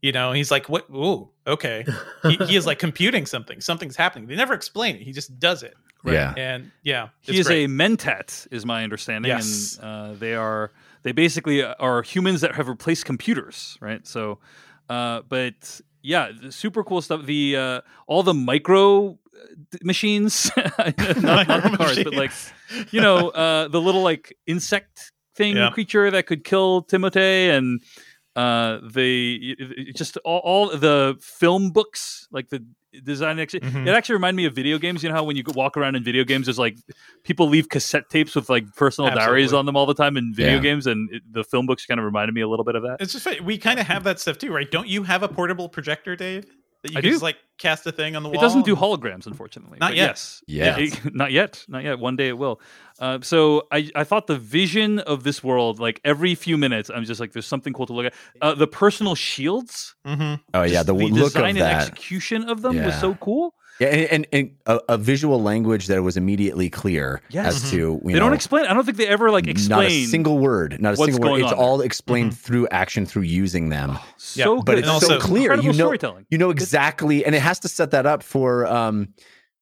You 0.01 0.11
know, 0.11 0.31
he's 0.31 0.49
like, 0.49 0.67
"What? 0.67 0.89
Ooh, 0.89 1.29
okay." 1.45 1.85
he, 2.23 2.35
he 2.47 2.55
is 2.55 2.65
like 2.65 2.79
computing 2.79 3.25
something. 3.25 3.61
Something's 3.61 3.95
happening. 3.95 4.27
They 4.27 4.35
never 4.35 4.53
explain 4.53 4.95
it. 4.95 5.03
He 5.03 5.11
just 5.11 5.37
does 5.39 5.61
it. 5.61 5.75
Yeah. 6.05 6.33
And 6.37 6.71
yeah, 6.83 7.09
he 7.21 7.37
is 7.39 7.47
great. 7.47 7.65
a 7.65 7.67
mentat, 7.67 8.47
is 8.51 8.65
my 8.65 8.83
understanding, 8.83 9.29
Yes. 9.29 9.77
and 9.81 9.85
uh, 9.85 10.13
they 10.19 10.33
are 10.35 10.71
they 11.03 11.11
basically 11.11 11.63
are 11.63 12.01
humans 12.03 12.41
that 12.41 12.55
have 12.55 12.67
replaced 12.67 13.05
computers, 13.05 13.77
right? 13.81 14.05
So, 14.07 14.39
uh, 14.89 15.21
but 15.29 15.81
yeah, 16.01 16.31
the 16.41 16.51
super 16.51 16.83
cool 16.83 17.01
stuff. 17.01 17.25
The 17.25 17.55
uh, 17.57 17.81
all 18.07 18.23
the 18.23 18.33
micro 18.33 19.11
uh, 19.11 19.15
machines, 19.83 20.51
not, 20.57 21.47
not 21.47 21.63
the 21.71 21.77
cars, 21.77 22.03
but 22.03 22.13
like 22.13 22.31
you 22.91 23.01
know 23.01 23.29
uh, 23.29 23.67
the 23.67 23.81
little 23.81 24.01
like 24.03 24.35
insect 24.47 25.11
thing 25.35 25.55
Yeah. 25.55 25.69
creature 25.71 26.11
that 26.11 26.25
could 26.25 26.43
kill 26.43 26.83
Timothée 26.83 27.55
and 27.57 27.81
uh 28.35 28.79
the 28.93 29.55
it- 29.59 29.89
it 29.89 29.95
just 29.95 30.15
all, 30.23 30.39
all 30.39 30.77
the 30.77 31.17
film 31.21 31.69
books 31.71 32.27
like 32.31 32.47
the 32.49 32.63
design 33.03 33.39
actually 33.39 33.61
Mhm. 33.61 33.87
it 33.87 33.91
actually 33.91 34.13
reminded 34.13 34.35
me 34.37 34.45
of 34.45 34.53
video 34.53 34.77
games 34.77 35.01
you 35.01 35.09
know 35.09 35.15
how 35.15 35.23
when 35.23 35.37
you 35.37 35.43
walk 35.55 35.77
around 35.77 35.95
in 35.95 36.03
video 36.03 36.23
games 36.23 36.45
there's 36.47 36.59
like 36.59 36.75
people 37.23 37.47
leave 37.47 37.69
cassette 37.69 38.09
tapes 38.09 38.35
with 38.35 38.49
like 38.49 38.65
personal 38.75 39.09
diaries 39.11 39.53
on 39.53 39.65
them 39.65 39.77
all 39.77 39.85
the 39.85 39.93
time 39.93 40.17
in 40.17 40.33
video 40.33 40.55
Yeah. 40.55 40.61
games 40.61 40.87
and 40.87 41.09
it, 41.11 41.21
the 41.31 41.43
film 41.43 41.65
books 41.65 41.85
kind 41.85 41.99
of 41.99 42.05
reminded 42.05 42.33
me 42.35 42.41
a 42.41 42.47
little 42.47 42.65
bit 42.65 42.75
of 42.75 42.83
that 42.83 42.97
It's 42.99 43.13
just 43.13 43.41
we 43.41 43.57
kind 43.57 43.79
of 43.79 43.87
have 43.87 44.03
that 44.03 44.19
stuff 44.19 44.37
too, 44.37 44.51
right? 44.53 44.69
Don't 44.69 44.87
you 44.87 45.03
have 45.03 45.23
a 45.23 45.27
portable 45.29 45.69
projector, 45.69 46.15
Dave? 46.15 46.45
That 46.83 46.91
you 46.91 46.97
I 46.97 47.01
can 47.01 47.09
do. 47.09 47.13
just 47.13 47.23
like 47.23 47.37
cast 47.59 47.85
a 47.85 47.91
thing 47.91 48.15
on 48.15 48.23
the 48.23 48.29
wall. 48.29 48.37
it 48.39 48.41
doesn't 48.41 48.65
do 48.65 48.75
holograms 48.75 49.27
unfortunately 49.27 49.77
Not 49.79 49.91
but 49.91 49.95
yet. 49.95 50.07
yes 50.07 50.43
Yes. 50.47 50.79
It- 51.05 51.13
not 51.15 51.31
yet 51.31 51.63
not 51.67 51.83
yet 51.83 51.99
one 51.99 52.15
day 52.15 52.29
it 52.29 52.37
will 52.37 52.59
uh, 52.99 53.19
so 53.21 53.67
I, 53.71 53.89
I 53.95 54.03
thought 54.03 54.25
the 54.27 54.37
vision 54.37 54.97
of 54.99 55.23
this 55.23 55.43
world 55.43 55.79
like 55.79 56.01
every 56.03 56.33
few 56.33 56.57
minutes 56.57 56.89
i'm 56.89 57.03
just 57.05 57.19
like 57.19 57.33
there's 57.33 57.45
something 57.45 57.71
cool 57.73 57.85
to 57.85 57.93
look 57.93 58.07
at 58.07 58.13
uh, 58.41 58.55
the 58.55 58.65
personal 58.67 59.13
shields 59.15 59.93
Mhm. 60.07 60.39
Oh 60.55 60.63
yeah, 60.63 60.67
just 60.73 60.87
the, 60.87 60.93
w- 60.93 61.13
look 61.13 61.33
design 61.33 61.57
of 61.57 61.63
and 61.63 61.77
execution 61.81 62.49
of 62.49 62.61
them 62.63 62.75
was 62.83 62.99
so 62.99 63.13
cool 63.15 63.53
Yeah, 63.81 63.87
and 63.87 64.11
and, 64.11 64.27
and 64.31 64.51
a, 64.67 64.79
a 64.93 64.97
visual 64.97 65.41
language 65.41 65.87
that 65.87 66.01
was 66.03 66.15
immediately 66.15 66.69
clear 66.69 67.21
Yes. 67.31 67.63
as 67.63 67.71
to 67.71 67.77
you 67.77 67.99
they 68.05 68.13
know, 68.13 68.19
don't 68.19 68.33
explain 68.33 68.65
i 68.67 68.73
don't 68.75 68.85
think 68.85 68.97
they 68.97 69.07
ever 69.07 69.31
like 69.31 69.47
explain 69.47 69.77
not 69.79 69.85
explain 69.85 70.03
a 70.05 70.07
single 70.07 70.37
word, 70.37 70.79
not 70.81 70.93
a 70.93 70.97
what's 70.97 71.13
single 71.13 71.31
word. 71.31 71.41
It's 71.41 71.49
there. 71.49 71.59
all 71.59 71.81
explained 71.81 72.31
Mhm. 72.33 72.37
through 72.37 72.67
action, 72.69 73.05
through 73.07 73.23
using 73.23 73.69
them. 73.69 73.97
so 74.17 74.39
Yeah, 74.39 74.45
good 74.57 74.65
but 74.65 74.77
it's 74.77 74.87
And 74.87 75.01
so 75.01 75.19
clear. 75.19 75.55
You 75.55 75.63
know, 75.67 75.71
storytelling 75.73 76.25
you 76.29 76.37
know 76.37 76.51
exactly, 76.51 77.25
and 77.25 77.33
it 77.35 77.41
has 77.41 77.59
to 77.61 77.67
set 77.67 77.91
that 77.91 78.05
up 78.05 78.21
for 78.23 78.67
um 78.67 79.13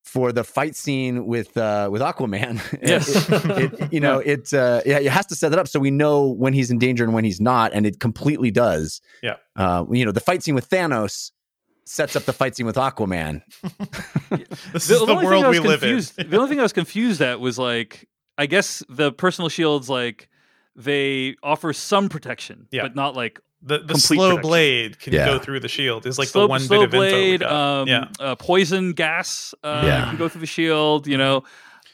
for 0.04 0.32
the 0.32 0.44
fight 0.44 0.76
scene 0.76 1.26
with 1.28 1.56
uh 1.56 1.88
with 1.91 2.02
Aquaman. 2.02 2.60
Yes. 2.82 3.08
it, 3.30 3.74
it- 3.80 3.94
you 3.94 4.00
know 4.00 4.20
it 4.34 4.54
uh 4.54 4.82
yeah, 4.86 5.00
it 5.00 5.12
has 5.12 5.28
to 5.28 5.36
set 5.36 5.50
that 5.52 5.60
up 5.60 5.68
so 5.68 5.80
we 5.80 5.91
know 5.91 6.28
when 6.28 6.54
he's 6.54 6.72
in 6.72 6.78
danger 6.80 7.04
and 7.06 7.14
when 7.14 7.24
he's 7.24 7.40
not, 7.40 7.72
and 7.74 7.86
it 7.86 8.00
completely 8.00 8.52
does. 8.52 9.02
Yeah. 9.24 9.36
Uh, 9.56 9.86
you 9.91 10.04
know, 10.06 10.12
the 10.12 10.20
fight 10.22 10.41
scene 10.44 10.56
with 10.56 10.70
Thanos 10.70 11.32
sets 11.91 12.16
up 12.16 12.24
the 12.24 12.34
fight 12.34 12.56
scene 12.56 12.66
with 12.68 12.76
Aquaman. 12.76 13.41
This 14.74 14.90
is 14.90 14.99
the 14.99 14.99
only 15.02 15.16
thing 15.16 15.26
world 15.26 15.45
I 15.45 15.48
was 15.49 15.60
we 15.60 15.68
live 15.68 15.84
in. 15.84 15.90
confused, 15.90 16.16
the 16.30 16.38
only 16.38 16.49
thing 16.49 16.60
I 16.60 16.64
was 16.64 16.74
confused 16.74 17.22
at 17.22 17.40
was 17.40 17.57
like, 17.57 18.07
I 18.38 18.45
guess 18.45 18.84
the 18.90 19.11
personal 19.11 19.49
shields 19.49 19.90
like 19.90 20.30
they 20.76 21.36
offer 21.41 21.74
some 21.74 22.10
protection, 22.10 22.68
Yeah. 22.72 22.84
but 22.84 22.95
not 22.95 23.16
like 23.16 23.40
The 23.64 23.80
the 23.80 23.95
slow 23.98 24.30
protection. 24.36 24.41
blade 24.49 24.99
can 24.99 25.14
Yeah. 25.14 25.26
go 25.26 25.40
through 25.40 25.60
the 25.61 25.68
shield. 25.68 26.06
Is 26.06 26.20
like 26.20 26.28
slow, 26.28 26.44
the 26.44 26.48
one 26.48 26.60
slow 26.61 26.80
bit 26.86 26.88
of 26.90 26.94
info 26.94 26.99
we 27.06 27.10
blade, 27.10 27.40
got. 27.41 27.52
um, 27.52 27.88
yeah. 27.88 28.06
uh, 28.20 28.36
poison 28.36 28.94
gas 28.94 29.53
uh, 29.64 29.82
Yeah. 29.84 30.06
can 30.10 30.18
go 30.18 30.30
through 30.30 30.41
the 30.41 30.48
shield. 30.48 31.07
You 31.07 31.18
know, 31.18 31.44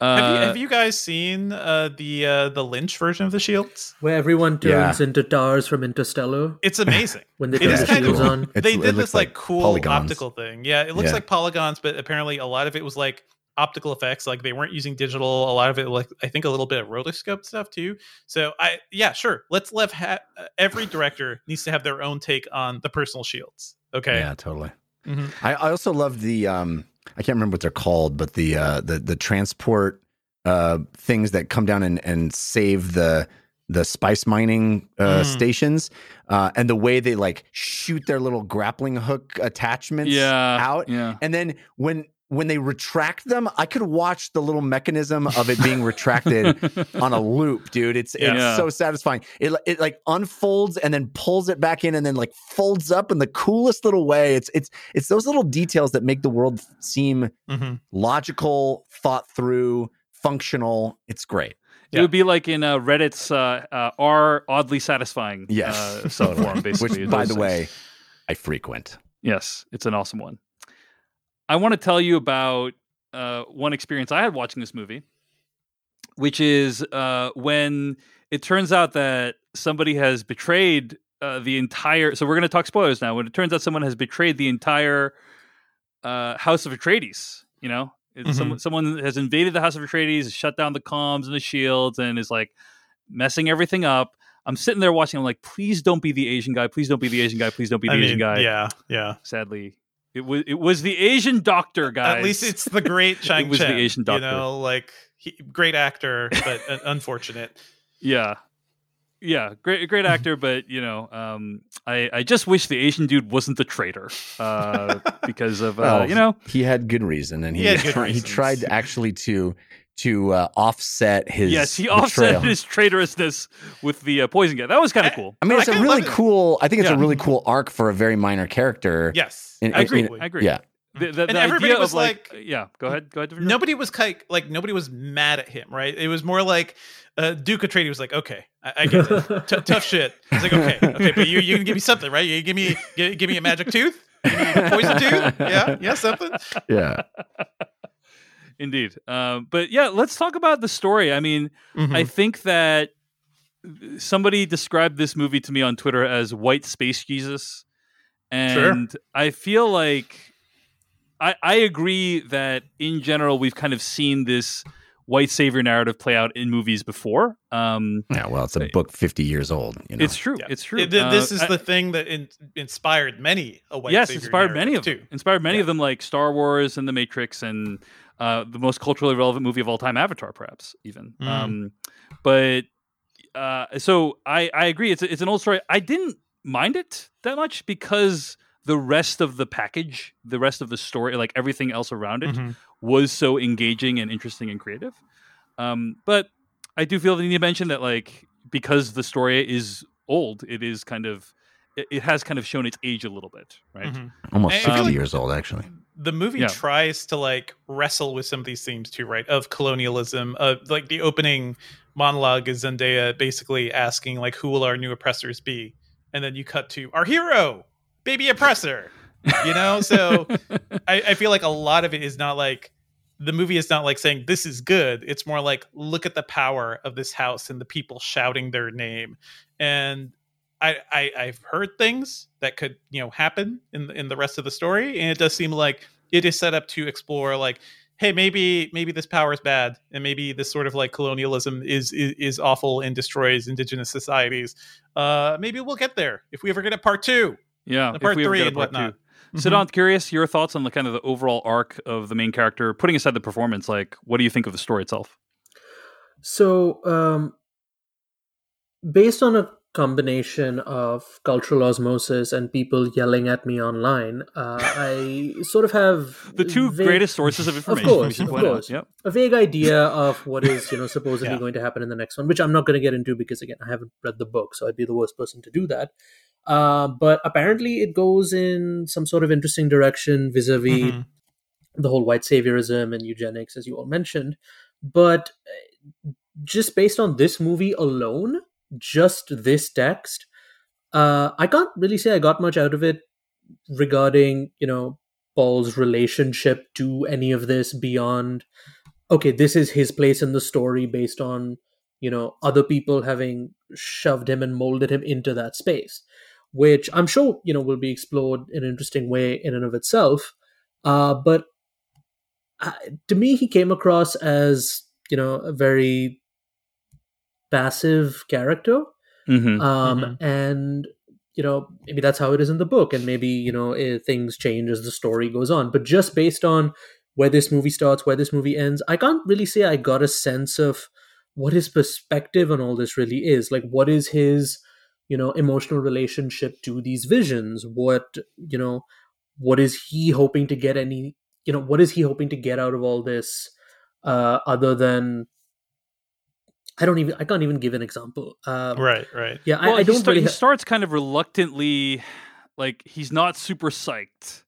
uh, 0.02 0.18
have, 0.18 0.32
you, 0.32 0.48
have 0.48 0.58
you 0.58 0.70
guys 0.70 1.00
seen 1.00 1.52
uh, 1.52 1.90
the 1.98 2.26
uh, 2.26 2.50
the 2.50 2.64
Lynch 2.64 2.98
version 2.98 3.26
of 3.26 3.32
the 3.32 3.40
shields? 3.40 3.96
Where 4.02 4.16
everyone 4.16 4.60
turns 4.60 5.00
Yeah. 5.00 5.04
into 5.06 5.24
TARS 5.24 5.68
from 5.68 5.84
Interstellar 5.84 6.58
It's 6.62 6.80
amazing. 6.88 7.24
when 7.38 7.52
they 7.52 7.58
It 7.58 7.62
turn 7.62 7.80
the 7.80 7.86
shields 7.88 8.20
cool. 8.20 8.30
on. 8.30 8.44
It's- 8.44 8.64
they 8.64 8.78
did 8.78 8.96
this 8.96 9.14
like, 9.14 9.30
like 9.30 9.34
cool 9.36 9.62
polygons. 9.62 10.04
optical 10.12 10.30
thing. 10.32 10.66
Yeah, 10.66 10.84
it 10.84 10.96
looks 10.96 11.08
Yeah. 11.10 11.14
like 11.16 11.28
polygons, 11.28 11.80
but 11.80 11.98
apparently 11.98 12.38
a 12.40 12.46
lot 12.46 12.68
of 12.68 12.76
it 12.76 12.84
was 12.84 12.98
like 12.98 13.24
optical 13.58 13.94
effects. 13.94 14.28
Like 14.28 14.44
they 14.44 14.52
weren't 14.52 14.74
using 14.74 14.96
digital. 14.96 15.50
A 15.50 15.54
lot 15.54 15.70
of 15.70 15.80
it, 15.80 15.88
like 15.88 16.10
I 16.22 16.28
think, 16.28 16.44
a 16.44 16.50
little 16.50 16.66
bit 16.66 16.80
of 16.82 16.88
rotoscope 16.90 17.46
stuff 17.46 17.70
too. 17.70 17.96
So 18.26 18.52
I, 18.60 18.80
yeah, 18.92 19.14
sure. 19.14 19.44
Let's 19.50 19.72
let 19.72 19.94
ha- 19.94 20.20
uh, 20.38 20.46
every 20.58 20.86
director 20.86 21.42
needs 21.48 21.64
to 21.64 21.72
have 21.72 21.84
their 21.84 22.04
own 22.04 22.20
take 22.20 22.48
on 22.52 22.80
the 22.84 22.90
personal 22.90 23.24
shields. 23.24 23.76
Okay. 23.94 24.20
Yeah, 24.20 24.34
totally. 24.36 24.72
Mhm. 25.08 25.32
I, 25.42 25.54
I 25.54 25.70
also 25.72 25.94
love 25.94 26.20
the 26.20 26.48
um 26.48 26.84
I 27.18 27.24
can't 27.24 27.36
remember 27.36 27.56
what 27.56 27.62
they're 27.62 27.72
called, 27.72 28.18
but 28.18 28.34
the 28.34 28.56
uh 28.58 28.82
the 28.82 29.00
the 29.00 29.16
transport 29.16 30.02
uh 30.46 30.80
things 30.96 31.32
that 31.32 31.50
come 31.50 31.66
down 31.66 31.84
and, 31.84 32.04
and 32.06 32.34
save 32.34 32.94
the 32.94 33.28
the 33.68 33.84
spice 33.84 34.28
mining 34.28 34.88
uh, 35.00 35.22
Mm. 35.22 35.26
stations, 35.26 35.90
uh, 36.30 36.52
and 36.56 36.70
the 36.70 36.76
way 36.76 37.00
they 37.00 37.16
like 37.16 37.46
shoot 37.52 38.06
their 38.06 38.20
little 38.20 38.44
grappling 38.44 38.96
hook 38.96 39.40
attachments 39.42 40.14
yeah, 40.14 40.58
out, 40.62 40.88
Yeah, 40.88 41.18
and 41.24 41.34
then 41.34 41.56
when 41.76 42.06
when 42.30 42.48
they 42.48 42.58
retract 42.58 43.26
them, 43.26 43.48
I 43.56 43.66
could 43.68 43.84
watch 43.84 44.34
the 44.34 44.42
little 44.42 44.62
mechanism 44.62 45.28
of 45.28 45.50
it 45.50 45.62
being 45.64 45.84
retracted 45.84 46.58
on 46.96 47.14
a 47.14 47.20
loop, 47.22 47.70
dude. 47.72 47.96
It's 47.96 48.16
it's 48.16 48.24
Yeah. 48.24 48.58
so 48.58 48.70
satisfying. 48.70 49.22
It 49.40 49.54
it 49.68 49.80
like 49.80 50.00
unfolds 50.08 50.78
and 50.78 50.94
then 50.94 51.08
pulls 51.14 51.50
it 51.50 51.60
back 51.60 51.84
in 51.84 51.94
and 51.94 52.06
then 52.06 52.16
like 52.16 52.34
folds 52.50 52.92
up 52.92 53.12
in 53.12 53.20
the 53.20 53.28
coolest 53.28 53.86
little 53.86 54.08
way. 54.08 54.36
It's 54.36 54.50
it's 54.56 54.70
it's 54.96 55.08
those 55.08 55.28
little 55.28 55.44
details 55.44 55.92
that 55.92 56.04
make 56.04 56.24
the 56.24 56.30
world 56.30 56.62
seem 56.80 57.30
Mhm. 57.50 57.80
logical, 57.92 58.86
thought 58.92 59.30
through, 59.30 59.90
functional. 60.12 60.98
It's 61.08 61.26
great. 61.26 61.56
It 61.92 62.02
would 62.02 62.12
be 62.12 62.24
like 62.24 62.48
in 62.50 62.62
uh, 62.64 62.78
Reddit's 62.80 63.32
uh, 63.32 63.66
uh, 63.72 63.92
"are 63.98 64.44
oddly 64.50 64.80
satisfying" 64.80 65.46
Yes, 65.48 65.76
uh, 65.78 66.10
totally. 66.10 66.46
subforum, 66.46 66.64
basically. 66.70 66.90
Which, 66.90 67.00
is 67.06 67.10
by 67.10 67.22
the 67.24 67.28
things. 67.36 67.38
way, 67.40 67.68
I 68.28 68.34
frequent. 68.34 68.98
yes, 69.22 69.66
it's 69.72 69.86
an 69.86 69.94
awesome 69.94 70.20
one. 70.20 70.38
I 71.48 71.58
want 71.58 71.74
to 71.74 71.78
tell 71.78 72.00
you 72.02 72.16
about 72.18 72.74
uh, 73.14 73.44
one 73.44 73.74
experience 73.74 74.12
I 74.12 74.22
had 74.24 74.34
watching 74.34 74.60
this 74.62 74.74
movie, 74.74 75.04
which 76.16 76.40
is 76.40 76.82
uh, 76.92 77.30
when 77.36 77.98
it 78.32 78.42
turns 78.42 78.72
out 78.72 78.94
that 78.94 79.36
somebody 79.54 79.96
has 79.96 80.24
betrayed 80.24 80.98
uh, 81.22 81.40
the 81.40 81.58
entire. 81.58 82.16
So 82.16 82.26
we're 82.26 82.36
going 82.36 82.42
to 82.44 82.50
talk 82.50 82.66
spoilers 82.66 83.02
now. 83.02 83.16
When 83.16 83.28
it 83.28 83.34
turns 83.34 83.54
out 83.54 83.62
someone 83.62 83.84
has 83.84 83.96
betrayed 83.96 84.38
the 84.38 84.48
entire 84.50 85.14
uh, 86.04 86.38
House 86.38 86.66
of 86.66 86.74
Atreides, 86.74 87.44
you 87.62 87.70
know, 87.70 87.92
Mhm. 88.18 88.34
someone 88.34 88.60
someone 88.60 88.98
has 89.00 89.18
invaded 89.18 89.54
the 89.54 89.60
House 89.62 89.76
of 89.76 89.82
Atreides, 89.84 90.34
shut 90.34 90.56
down 90.56 90.74
the 90.74 90.80
comms 90.80 91.26
and 91.26 91.34
the 91.34 91.40
shields, 91.40 92.00
and 92.00 92.18
is 92.18 92.32
like 92.32 92.52
messing 93.10 93.50
everything 93.50 93.84
up. 93.86 94.14
I'm 94.46 94.56
sitting 94.56 94.80
there 94.80 94.94
watching. 94.94 95.18
I'm 95.18 95.24
like, 95.24 95.42
please 95.42 95.82
don't 95.82 96.02
be 96.02 96.12
the 96.12 96.28
Asian 96.28 96.54
guy. 96.54 96.68
Please 96.68 96.88
don't 96.88 97.02
be 97.02 97.08
the 97.08 97.20
Asian 97.22 97.40
guy. 97.40 97.50
Please 97.50 97.70
don't 97.70 97.82
be 97.82 97.88
the 97.90 97.94
I 97.96 97.98
Asian 97.98 98.12
mean, 98.12 98.20
guy. 98.20 98.40
yeah, 98.40 98.70
yeah. 98.88 99.16
Sadly, 99.24 99.76
it 100.16 100.26
was 100.26 100.44
it 100.48 100.56
was 100.56 100.82
the 100.82 100.98
Asian 100.98 101.42
doctor, 101.42 101.92
guys. 101.92 102.18
At 102.18 102.24
least 102.24 102.42
it's 102.42 102.64
the 102.66 102.82
great 102.82 103.22
Chang 103.22 103.46
it 103.48 103.50
was 103.50 103.60
the 103.60 103.66
Chen, 103.66 103.78
Asian 103.78 104.06
You 104.08 104.20
know, 104.22 104.58
like 104.60 104.92
he, 105.18 105.38
great 105.52 105.76
actor, 105.76 106.30
but 106.32 106.62
uh, 106.70 106.78
unfortunate. 106.86 107.62
yeah, 108.00 108.36
yeah, 109.20 109.56
great 109.62 109.90
great 109.90 110.06
actor, 110.06 110.36
but 110.48 110.70
you 110.70 110.80
know, 110.80 111.10
um, 111.12 111.62
I 111.86 112.10
I 112.14 112.24
just 112.24 112.48
wish 112.48 112.68
the 112.68 112.78
Asian 112.78 113.08
dude 113.08 113.30
wasn't 113.30 113.58
the 113.58 113.66
traitor, 113.66 114.10
uh, 114.40 115.00
because 115.26 115.60
of 115.60 115.80
uh, 115.80 115.82
Well, 115.82 116.10
you 116.10 116.16
know, 116.16 116.38
he 116.48 116.64
had 116.64 116.88
good 116.88 117.04
reason, 117.04 117.44
and 117.44 117.56
he 117.56 117.64
He 117.64 117.68
had 117.68 117.84
good 117.84 117.94
tri- 117.94 118.10
he 118.12 118.22
tried 118.22 118.64
actually 118.70 119.12
to 119.14 119.54
to 119.98 120.34
uh, 120.34 120.48
offset 120.58 121.30
his 121.32 121.52
yes, 121.52 121.76
he 121.76 121.84
betrayal. 121.84 122.02
offset 122.04 122.44
his 122.44 122.64
traitorousness 122.64 123.48
with 123.82 124.02
the 124.02 124.22
uh, 124.22 124.28
poison 124.28 124.58
gas. 124.58 124.68
That 124.70 124.82
was 124.82 124.92
kind 124.94 125.08
of 125.08 125.14
cool. 125.14 125.38
I 125.42 125.46
mean, 125.46 125.60
it's 125.60 125.68
a 125.68 125.74
really 125.74 125.88
love 125.88 126.00
it. 126.00 126.08
cool. 126.08 126.58
I 126.62 126.68
think 126.68 126.82
it's 126.82 126.90
Yeah. 126.90 126.96
a 126.96 127.00
really 127.00 127.16
cool 127.16 127.44
arc 127.46 127.70
for 127.70 127.90
a 127.90 127.94
very 127.94 128.16
minor 128.16 128.48
character. 128.48 129.12
Yes, 129.16 129.58
In- 129.62 129.74
I 129.74 129.82
agree. 129.82 130.02
in- 130.02 130.22
I 130.22 130.26
agree. 130.26 130.44
Yeah, 130.46 130.60
The, 131.00 131.12
the, 131.12 131.22
And 131.24 131.36
the 131.38 131.42
everybody 131.42 131.66
idea 131.72 131.80
was 131.80 131.92
of 131.92 131.96
like, 131.96 132.30
like- 132.34 132.44
yeah, 132.46 132.68
go 132.80 132.88
ahead, 132.88 133.10
go 133.10 133.22
ahead. 133.22 133.40
Nobody 133.42 133.74
was 133.74 133.98
like 133.98 134.26
like 134.30 134.50
nobody 134.50 134.74
was 134.74 134.90
mad 134.90 135.40
at 135.40 135.50
him, 135.50 135.68
right? 135.70 135.96
It 135.96 136.08
was 136.10 136.24
more 136.24 136.42
like 136.44 136.76
uh, 137.18 137.32
Duke 137.32 137.62
Atreides 137.62 137.88
was 137.90 138.00
like, 138.00 138.12
okay, 138.14 138.46
I, 138.64 138.74
I 138.80 138.86
get 138.88 139.10
it, 139.10 139.48
T- 139.48 139.62
tough 139.62 139.86
shit. 139.86 140.14
He's 140.30 140.44
like, 140.44 140.52
okay, 140.54 140.78
okay, 140.84 141.12
but 141.16 141.28
you 141.28 141.40
you 141.40 141.56
can 141.56 141.64
give 141.66 141.76
me 141.76 141.80
something, 141.80 142.12
right? 142.12 142.26
You 142.26 142.42
give 142.42 142.56
me 142.56 142.76
give, 142.98 143.18
give 143.18 143.30
me 143.30 143.38
a 143.38 143.42
magic 143.42 143.72
tooth, 143.72 144.02
Give 144.26 144.34
me 144.40 144.52
a 144.54 144.70
poison 144.70 144.98
tooth, 145.00 145.34
yeah, 145.40 145.78
yeah, 145.80 145.94
something. 145.94 146.32
yeah. 146.68 147.04
Indeed. 148.60 148.96
Um, 149.08 149.48
but 149.50 149.70
yeah, 149.72 149.88
let's 149.88 150.16
talk 150.16 150.36
about 150.36 150.62
the 150.62 150.68
story. 150.68 151.12
I 151.14 151.20
mean, 151.20 151.50
Mm-hmm. 151.76 151.96
I 151.96 152.04
think 152.06 152.42
that 152.44 152.92
somebody 153.98 154.46
described 154.46 154.98
this 154.98 155.16
movie 155.16 155.40
to 155.42 155.52
me 155.52 155.62
on 155.62 155.76
Twitter 155.76 156.06
as 156.06 156.34
white 156.34 156.66
space 156.66 157.04
Jesus. 157.04 157.66
And 158.32 158.94
I 159.14 159.30
feel 159.32 159.70
like 159.70 160.16
I, 161.20 161.36
I 161.42 161.56
agree 161.56 162.20
that 162.28 162.64
in 162.80 163.02
general, 163.02 163.40
we've 163.40 163.56
kind 163.56 163.74
of 163.74 163.82
seen 163.82 164.26
this 164.26 164.64
white 165.06 165.30
savior 165.30 165.62
narrative 165.62 166.00
play 166.00 166.16
out 166.16 166.36
in 166.36 166.50
movies 166.50 166.82
before. 166.82 167.38
Um, 167.52 168.04
Yeah, 168.12 168.28
well, 168.28 168.44
it's 168.44 168.56
a 168.56 168.68
book 168.74 168.92
50 168.92 169.24
years 169.24 169.52
old. 169.52 169.78
You 169.90 169.98
know? 169.98 170.04
It's 170.04 170.16
true. 170.16 170.36
Yeah. 170.40 170.48
It's 170.50 170.64
true. 170.64 170.80
It- 170.80 170.90
th- 170.92 171.12
this 171.12 171.32
Uh, 171.32 171.36
is 171.36 171.42
I- 171.44 171.48
the 171.48 171.58
thing 171.60 171.92
that 171.92 172.08
in, 172.08 172.28
inspired 172.56 173.20
many 173.20 173.62
a 173.70 173.78
white 173.78 173.94
yes, 173.94 174.08
savior 174.08 174.22
inspired 174.22 174.54
many 174.54 174.74
of 174.76 174.84
narrative, 174.86 175.00
them. 175.02 175.08
too. 175.08 175.14
Inspired 175.14 175.44
many 175.44 175.58
Yeah. 175.58 175.62
of 175.62 175.68
them, 175.68 175.78
like 175.78 176.02
Star 176.02 176.34
Wars 176.34 176.78
and 176.78 176.88
The 176.88 176.94
Matrix, 176.94 177.44
and 177.44 177.80
uh, 178.20 178.46
the 178.48 178.60
most 178.60 178.80
culturally 178.80 179.16
relevant 179.16 179.44
movie 179.44 179.62
of 179.62 179.68
all 179.68 179.78
time, 179.78 179.98
Avatar, 179.98 180.32
perhaps 180.34 180.76
even. 180.84 181.14
Mm. 181.22 181.28
Um, 181.28 181.72
but 182.24 182.66
uh, 183.34 183.66
so 183.78 184.18
I, 184.26 184.50
I 184.54 184.66
agree. 184.68 184.92
It's 184.92 185.02
a- 185.02 185.12
it's 185.12 185.22
an 185.22 185.28
old 185.30 185.42
story. 185.42 185.60
I 185.70 185.80
didn't 185.80 186.18
mind 186.44 186.76
it 186.76 187.10
that 187.24 187.36
much 187.36 187.66
because 187.66 188.38
the 188.66 188.78
rest 188.78 189.22
of 189.22 189.38
the 189.38 189.46
package, 189.46 190.16
the 190.24 190.40
rest 190.40 190.62
of 190.62 190.70
the 190.70 190.78
story, 190.78 191.16
like 191.18 191.34
everything 191.36 191.72
else 191.72 191.92
around 191.92 192.24
it, 192.24 192.36
Mhm. 192.36 192.56
was 192.82 193.12
so 193.12 193.38
engaging 193.38 194.00
and 194.00 194.10
interesting 194.12 194.50
and 194.50 194.60
creative. 194.60 194.94
Um, 195.58 195.98
but 196.06 196.30
I 196.78 196.86
do 196.86 197.00
feel 197.00 197.16
the 197.16 197.24
need 197.24 197.34
to 197.34 197.40
mention 197.40 197.68
that, 197.70 197.82
like, 197.82 198.28
because 198.50 198.94
the 198.94 199.04
story 199.04 199.48
is 199.50 199.86
old, 200.08 200.44
it 200.48 200.64
is 200.64 200.84
kind 200.84 201.06
of 201.06 201.34
it, 201.78 201.88
it 201.92 202.04
has 202.04 202.24
kind 202.24 202.40
of 202.40 202.46
shown 202.46 202.66
its 202.66 202.78
age 202.84 203.04
a 203.04 203.10
little 203.10 203.30
bit, 203.30 203.60
right? 203.74 203.94
Mhm. 203.94 204.12
almost 204.32 204.56
I 204.56 204.60
60 204.60 204.82
like- 204.82 204.94
years 204.94 205.14
old, 205.14 205.32
actually. 205.34 205.66
The 205.98 206.12
movie 206.12 206.40
Yeah. 206.40 206.48
tries 206.48 207.06
to 207.08 207.16
like 207.16 207.54
wrestle 207.68 208.14
with 208.14 208.26
some 208.26 208.40
of 208.40 208.46
these 208.46 208.64
themes 208.64 208.90
too, 208.90 209.06
right? 209.06 209.28
Of 209.30 209.50
colonialism, 209.50 210.36
uh, 210.40 210.56
like 210.68 210.88
the 210.90 211.02
opening 211.02 211.56
monologue 211.96 212.50
is 212.50 212.64
Zendaya 212.64 213.18
basically 213.18 213.72
asking 213.72 214.20
like, 214.20 214.36
"Who 214.36 214.50
will 214.50 214.64
our 214.64 214.78
new 214.78 214.92
oppressors 214.92 215.40
be?" 215.40 215.74
And 216.14 216.24
then 216.24 216.36
you 216.36 216.44
cut 216.44 216.70
to 216.72 216.90
our 216.94 217.06
hero, 217.06 217.66
baby 218.04 218.30
oppressor. 218.30 218.92
You 219.46 219.54
know, 219.54 219.82
so 219.82 220.28
I, 220.88 221.02
I 221.08 221.14
feel 221.16 221.30
like 221.32 221.44
a 221.44 221.48
lot 221.48 221.84
of 221.86 221.94
it 221.94 222.04
is 222.04 222.18
not 222.18 222.38
like 222.38 222.72
the 223.20 223.32
movie 223.32 223.56
is 223.58 223.70
not 223.70 223.86
like 223.86 223.98
saying 223.98 224.26
this 224.28 224.46
is 224.46 224.60
good. 224.62 225.04
It's 225.08 225.26
more 225.26 225.40
like 225.40 225.66
look 225.74 226.06
at 226.06 226.16
the 226.16 226.24
power 226.24 226.80
of 226.84 226.96
this 226.96 227.14
house 227.14 227.50
and 227.50 227.60
the 227.62 227.66
people 227.66 228.00
shouting 228.00 228.52
their 228.52 228.70
name. 228.72 229.18
And 229.60 230.12
I, 230.66 230.78
I 230.92 231.12
I've 231.18 231.40
heard 231.44 231.70
things 231.78 232.28
that 232.40 232.58
could 232.58 232.76
you 232.90 233.00
know 233.02 233.10
happen 233.10 233.60
in 233.74 233.88
the, 233.88 233.94
in 233.94 234.08
the 234.08 234.16
rest 234.18 234.38
of 234.38 234.44
the 234.44 234.52
story, 234.52 235.00
and 235.00 235.10
it 235.12 235.18
does 235.18 235.34
seem 235.34 235.52
like 235.52 235.82
it 236.12 236.26
is 236.26 236.38
set 236.38 236.54
up 236.54 236.68
to 236.70 236.88
explore 236.88 237.36
like, 237.38 237.60
hey, 237.98 238.12
maybe 238.12 238.70
maybe 238.74 238.92
this 238.92 239.06
power 239.06 239.34
is 239.34 239.40
bad, 239.40 239.78
and 239.92 240.04
maybe 240.04 240.34
this 240.34 240.52
sort 240.52 240.68
of 240.68 240.74
like 240.76 240.92
colonialism 240.92 241.62
is 241.64 241.92
is, 241.94 242.14
is 242.18 242.40
awful 242.40 242.82
and 242.82 242.96
destroys 242.96 243.48
indigenous 243.48 243.90
societies. 243.90 244.56
Uh, 244.96 245.38
maybe 245.40 245.60
we'll 245.62 245.76
get 245.76 245.96
there 245.96 246.24
if 246.32 246.44
we 246.44 246.50
ever 246.50 246.62
get 246.62 246.74
a 246.74 246.78
part 246.78 247.04
two, 247.04 247.38
Yeah, 247.66 247.92
a 247.92 247.96
if 247.96 248.02
part 248.02 248.16
we 248.16 248.24
ever 248.24 248.32
three, 248.32 248.38
get 248.40 248.44
a 248.46 248.48
and 248.48 248.56
part 248.56 248.72
whatnot. 248.72 248.94
two. 248.94 249.00
Siddhant, 249.38 249.72
curious 249.74 250.14
your 250.14 250.28
thoughts 250.28 250.56
on 250.56 250.64
the 250.64 250.72
kind 250.72 250.88
of 250.88 250.94
the 250.94 251.02
overall 251.02 251.42
arc 251.44 251.80
of 251.86 252.08
the 252.08 252.16
main 252.16 252.32
character, 252.32 252.74
putting 252.74 252.96
aside 252.96 253.14
the 253.14 253.20
performance. 253.20 253.68
Like, 253.68 253.98
what 254.06 254.18
do 254.18 254.24
you 254.24 254.30
think 254.30 254.46
of 254.48 254.54
the 254.54 254.58
story 254.58 254.84
itself? 254.84 255.18
So, 256.22 256.80
um, 256.86 257.34
based 258.90 259.22
on 259.22 259.36
a 259.36 259.50
combination 259.80 260.60
of 260.62 261.06
cultural 261.30 261.64
osmosis 261.68 262.32
and 262.38 262.52
people 262.52 262.88
yelling 263.00 263.28
at 263.34 263.46
me 263.46 263.62
online, 263.62 264.24
uh, 264.36 264.58
I 264.62 265.36
sort 265.44 265.66
of 265.66 265.72
have 265.74 266.16
The 266.42 266.46
two 266.56 266.72
vague- 266.72 266.88
greatest 266.88 267.16
sources 267.16 267.48
of 267.48 267.56
information. 267.62 267.90
Of 267.90 267.96
course, 267.98 268.20
of 268.20 268.30
course. 268.30 268.70
Yep. 268.70 268.88
a 269.06 269.12
vague 269.12 269.34
idea 269.34 269.80
of 270.06 270.26
what 270.26 270.44
is 270.44 270.72
you 270.72 270.78
know 270.80 270.88
supposedly 270.98 271.34
Yeah. 271.34 271.40
going 271.40 271.54
to 271.60 271.62
happen 271.68 271.84
in 271.84 271.90
the 271.90 272.00
next 272.04 272.18
one, 272.18 272.28
which 272.28 272.40
I'm 272.46 272.52
not 272.58 272.66
going 272.66 272.80
to 272.80 272.86
get 272.88 272.94
into 273.00 273.16
because 273.24 273.42
again 273.42 273.58
I 273.66 273.70
haven't 273.70 273.92
read 274.04 274.18
the 274.18 274.26
book, 274.38 274.56
so 274.56 274.68
I'd 274.68 274.76
be 274.84 274.86
the 274.86 274.94
worst 275.02 275.18
person 275.18 275.42
to 275.44 275.52
do 275.60 275.68
that. 275.68 275.92
Uh, 276.48 276.88
but 276.88 277.20
apparently, 277.26 277.74
it 277.86 277.94
goes 277.94 278.32
in 278.32 278.86
some 278.88 279.06
sort 279.06 279.24
of 279.24 279.32
interesting 279.32 279.68
direction 279.76 280.32
vis-a-vis 280.34 280.82
Mhm. 280.92 281.06
the 281.84 281.90
whole 281.90 282.06
white 282.10 282.22
saviorism 282.32 282.94
and 282.94 283.02
eugenics, 283.14 283.58
as 283.58 283.66
you 283.68 283.76
all 283.78 283.88
mentioned. 283.98 284.38
But 285.02 285.32
uh, 285.54 286.12
just 286.44 286.76
based 286.76 287.00
on 287.00 287.16
this 287.18 287.40
movie 287.40 287.74
alone, 287.88 288.42
just 288.78 289.26
this 289.30 289.72
text, 289.72 290.26
uh, 290.94 291.32
I 291.38 291.48
can't 291.48 291.70
really 291.76 291.98
say 291.98 292.14
I 292.14 292.20
got 292.20 292.42
much 292.42 292.58
out 292.58 292.74
of 292.74 292.84
it 292.84 293.00
regarding, 293.70 294.52
you 294.60 294.68
know, 294.68 294.98
Paul's 295.36 295.78
relationship 295.78 296.74
to 296.76 297.06
any 297.06 297.32
of 297.32 297.48
this 297.48 297.74
beyond, 297.78 298.46
okay, 299.12 299.32
this 299.32 299.56
is 299.56 299.72
his 299.72 299.92
place 299.92 300.22
in 300.22 300.34
the 300.34 300.42
story 300.42 300.86
based 300.86 301.20
on, 301.20 301.58
you 302.00 302.10
know, 302.10 302.36
other 302.42 302.64
people 302.64 303.02
having 303.02 303.54
shoved 303.76 304.30
him 304.30 304.42
and 304.42 304.56
molded 304.56 304.92
him 304.92 305.04
into 305.04 305.34
that 305.34 305.56
space, 305.56 306.02
which 306.54 306.90
I'm 306.94 307.08
sure, 307.08 307.42
you 307.44 307.54
know, 307.54 307.62
will 307.62 307.78
be 307.78 307.92
explored 307.92 308.42
in 308.52 308.64
an 308.64 308.70
interesting 308.70 309.10
way 309.10 309.34
in 309.34 309.54
and 309.54 309.66
of 309.66 309.74
itself. 309.74 310.34
Uh, 310.84 311.14
but 311.14 311.46
uh, 312.62 312.72
to 313.10 313.16
me, 313.16 313.36
he 313.36 313.48
came 313.48 313.72
across 313.72 314.16
as, 314.16 314.84
you 315.12 315.18
know, 315.18 315.36
a 315.36 315.52
very 315.52 316.22
passive 317.52 318.24
character 318.30 318.84
Mhm. 319.28 319.62
um, 319.62 320.00
Mhm. 320.02 320.18
and 320.22 320.88
you 321.36 321.44
know 321.44 321.68
maybe 321.88 322.02
that's 322.02 322.20
how 322.20 322.32
it 322.34 322.42
is 322.42 322.50
in 322.50 322.58
the 322.58 322.66
book 322.66 322.94
and 322.94 323.06
maybe 323.06 323.28
you 323.28 323.52
know 323.52 323.74
eh, 323.74 323.98
things 324.06 324.38
change 324.38 324.70
as 324.70 324.84
the 324.84 324.92
story 324.92 325.30
goes 325.30 325.52
on 325.52 325.72
but 325.72 325.84
just 325.84 326.16
based 326.16 326.46
on 326.46 326.72
where 327.16 327.30
this 327.30 327.52
movie 327.52 327.70
starts 327.70 328.06
where 328.06 328.16
this 328.16 328.32
movie 328.34 328.56
ends 328.58 328.82
i 328.88 328.96
can't 328.98 329.22
really 329.26 329.46
say 329.46 329.64
i 329.64 329.76
got 329.76 330.02
a 330.04 330.08
sense 330.08 330.60
of 330.60 330.88
what 331.36 331.54
his 331.54 331.68
perspective 331.68 332.50
on 332.52 332.62
all 332.62 332.78
this 332.78 332.96
really 332.96 333.26
is. 333.26 333.52
Like, 333.52 333.64
what 333.70 333.90
is 333.90 334.08
his, 334.08 334.58
you 335.10 335.18
know, 335.18 335.32
emotional 335.34 335.82
relationship 335.82 336.62
to 336.62 336.82
these 336.82 337.04
visions? 337.04 337.66
What, 337.68 338.16
you 338.38 338.58
know, 338.58 338.86
what 339.38 339.60
is 339.60 339.78
he 339.90 340.12
hoping 340.12 340.48
to 340.48 340.56
get 340.56 340.78
any, 340.78 341.16
you 341.46 341.52
know, 341.52 341.60
what 341.60 341.82
is 341.82 341.92
he 341.92 342.04
hoping 342.04 342.30
to 342.30 342.38
get 342.38 342.58
out 342.58 342.74
of 342.74 342.84
all 342.84 343.04
this 343.04 343.50
uh, 344.06 344.40
other 344.48 344.76
than, 344.76 345.28
I 346.78 346.86
don't 346.86 346.98
even, 346.98 347.16
I 347.20 347.24
can't 347.24 347.42
even 347.44 347.58
give 347.60 347.74
an 347.74 347.82
example. 347.82 348.38
Um, 348.46 348.78
Right, 348.78 349.08
right. 349.14 349.40
Yeah, 349.46 349.60
Well, 349.62 349.76
I, 349.76 349.80
I 349.80 349.84
don't 349.84 349.96
he, 349.96 350.00
start- 350.02 350.16
really. 350.16 350.22
he 350.24 350.28
starts 350.28 350.64
kind 350.66 350.84
of 350.84 350.92
reluctantly, 350.92 352.04
like 352.58 352.84
he's 352.86 353.12
not 353.12 353.38
super 353.38 353.70
psyched 353.70 354.44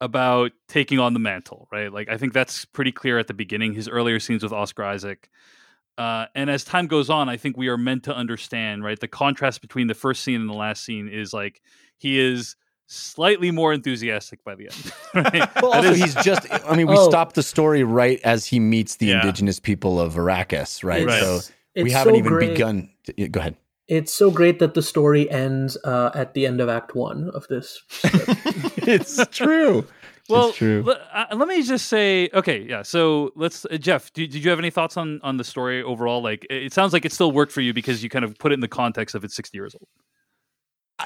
about 0.00 0.52
taking 0.68 0.98
on 0.98 1.12
the 1.14 1.18
mantle, 1.20 1.68
right? 1.72 1.92
Like 1.92 2.08
I 2.10 2.16
think 2.16 2.32
that's 2.32 2.64
pretty 2.64 2.92
clear 2.92 3.18
at 3.18 3.26
the 3.28 3.34
beginning. 3.34 3.72
His 3.74 3.88
earlier 3.88 4.20
scenes 4.20 4.42
with 4.42 4.52
Oscar 4.52 4.84
Isaac, 4.84 5.28
uh, 5.98 6.26
and 6.34 6.50
as 6.50 6.64
time 6.64 6.86
goes 6.86 7.08
on, 7.08 7.28
I 7.28 7.36
think 7.38 7.56
we 7.56 7.68
are 7.68 7.78
meant 7.78 8.04
to 8.04 8.14
understand, 8.14 8.84
right? 8.84 8.98
The 9.00 9.08
contrast 9.08 9.62
between 9.62 9.86
the 9.86 9.94
first 9.94 10.22
scene 10.22 10.40
and 10.40 10.48
the 10.50 10.54
last 10.54 10.84
scene 10.84 11.08
is 11.08 11.32
like 11.32 11.62
he 11.96 12.18
is 12.18 12.56
slightly 12.88 13.50
more 13.50 13.72
enthusiastic 13.72 14.44
by 14.44 14.54
the 14.54 14.64
end. 14.70 14.92
Right? 15.34 15.48
Well, 15.62 15.72
also, 15.72 15.90
is- 15.92 15.98
he's 15.98 16.14
just, 16.16 16.46
I 16.50 16.76
mean, 16.76 16.86
we 16.88 16.96
Oh. 16.98 17.08
stopped 17.08 17.34
the 17.34 17.42
story 17.42 17.82
right 17.82 18.20
as 18.22 18.44
he 18.46 18.60
meets 18.60 18.96
the 18.96 19.06
Yeah. 19.06 19.20
indigenous 19.20 19.58
people 19.58 19.98
of 19.98 20.14
Arrakis, 20.14 20.84
right? 20.84 21.06
Right. 21.06 21.20
So 21.22 21.40
we 21.84 21.90
haven't 21.90 22.14
so 22.14 22.18
even 22.18 22.32
great. 22.32 22.50
begun. 22.52 22.90
To, 23.04 23.28
go 23.28 23.40
ahead. 23.40 23.56
It's 23.88 24.12
so 24.12 24.30
great 24.30 24.58
that 24.58 24.74
the 24.74 24.82
story 24.82 25.30
ends 25.30 25.76
uh, 25.84 26.10
at 26.14 26.34
the 26.34 26.46
end 26.46 26.60
of 26.60 26.68
Act 26.68 26.94
One 26.94 27.30
of 27.30 27.46
this. 27.48 27.82
it's 28.02 29.24
true. 29.28 29.86
well, 30.28 30.48
it's 30.48 30.58
true. 30.58 30.82
le- 30.84 31.00
uh, 31.12 31.26
let 31.36 31.46
me 31.46 31.62
just 31.62 31.86
say, 31.86 32.28
okay, 32.34 32.66
yeah. 32.68 32.82
So 32.82 33.32
let's, 33.36 33.64
uh, 33.66 33.76
Jeff. 33.76 34.12
Do, 34.12 34.26
did 34.26 34.42
you 34.42 34.50
have 34.50 34.58
any 34.58 34.70
thoughts 34.70 34.96
on 34.96 35.20
on 35.22 35.36
the 35.36 35.44
story 35.44 35.82
overall? 35.82 36.20
Like, 36.20 36.44
it 36.50 36.64
it 36.64 36.72
sounds 36.72 36.92
like 36.92 37.04
it 37.04 37.12
still 37.12 37.30
worked 37.30 37.52
for 37.52 37.60
you 37.60 37.72
because 37.72 38.02
you 38.02 38.10
kind 38.10 38.24
of 38.24 38.36
put 38.38 38.50
it 38.50 38.54
in 38.54 38.60
the 38.60 38.68
context 38.68 39.14
of 39.14 39.22
it's 39.22 39.36
sixty 39.36 39.56
years 39.58 39.74
old. 39.74 39.88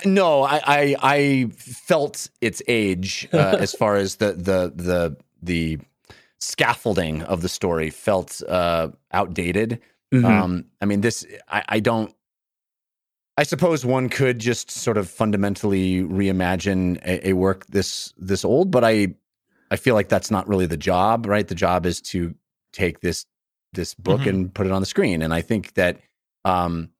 No, 0.05 0.43
I, 0.43 0.61
I 0.65 0.97
I 1.03 1.51
felt 1.57 2.31
its 2.41 2.63
age 2.69 3.29
uh, 3.33 3.37
as 3.61 3.75
far 3.75 3.97
as 3.97 4.17
the 4.17 4.33
the 4.33 4.73
the 4.75 5.17
the 5.43 5.79
scaffolding 6.39 7.23
of 7.23 7.43
the 7.43 7.49
story 7.49 7.91
felt 7.91 8.43
uh, 8.49 8.89
outdated. 9.13 9.81
Mm-hmm. 10.13 10.25
Um, 10.25 10.65
I 10.81 10.87
mean, 10.87 11.01
this 11.01 11.27
I, 11.49 11.63
I 11.69 11.81
don't. 11.81 12.15
I 13.37 13.43
suppose 13.45 13.87
one 13.87 14.09
could 14.09 14.39
just 14.39 14.71
sort 14.71 14.99
of 14.99 15.09
fundamentally 15.09 16.03
reimagine 16.03 16.99
a, 17.05 17.29
a 17.29 17.33
work 17.33 17.67
this 17.67 18.13
this 18.19 18.45
old, 18.45 18.71
but 18.71 18.85
I 18.85 19.15
I 19.71 19.77
feel 19.77 19.95
like 19.95 20.09
that's 20.09 20.31
not 20.31 20.49
really 20.49 20.67
the 20.67 20.77
job, 20.77 21.27
right? 21.27 21.47
The 21.47 21.55
job 21.55 21.87
is 21.87 22.01
to 22.03 22.35
take 22.73 23.01
this 23.01 23.25
this 23.73 23.95
book 23.95 24.23
Mhm. 24.23 24.29
and 24.29 24.55
put 24.55 24.67
it 24.67 24.73
on 24.73 24.83
the 24.83 24.87
screen, 24.87 25.23
and 25.23 25.33
I 25.33 25.43
think 25.43 25.75
that 25.75 26.01
um, 26.45 26.91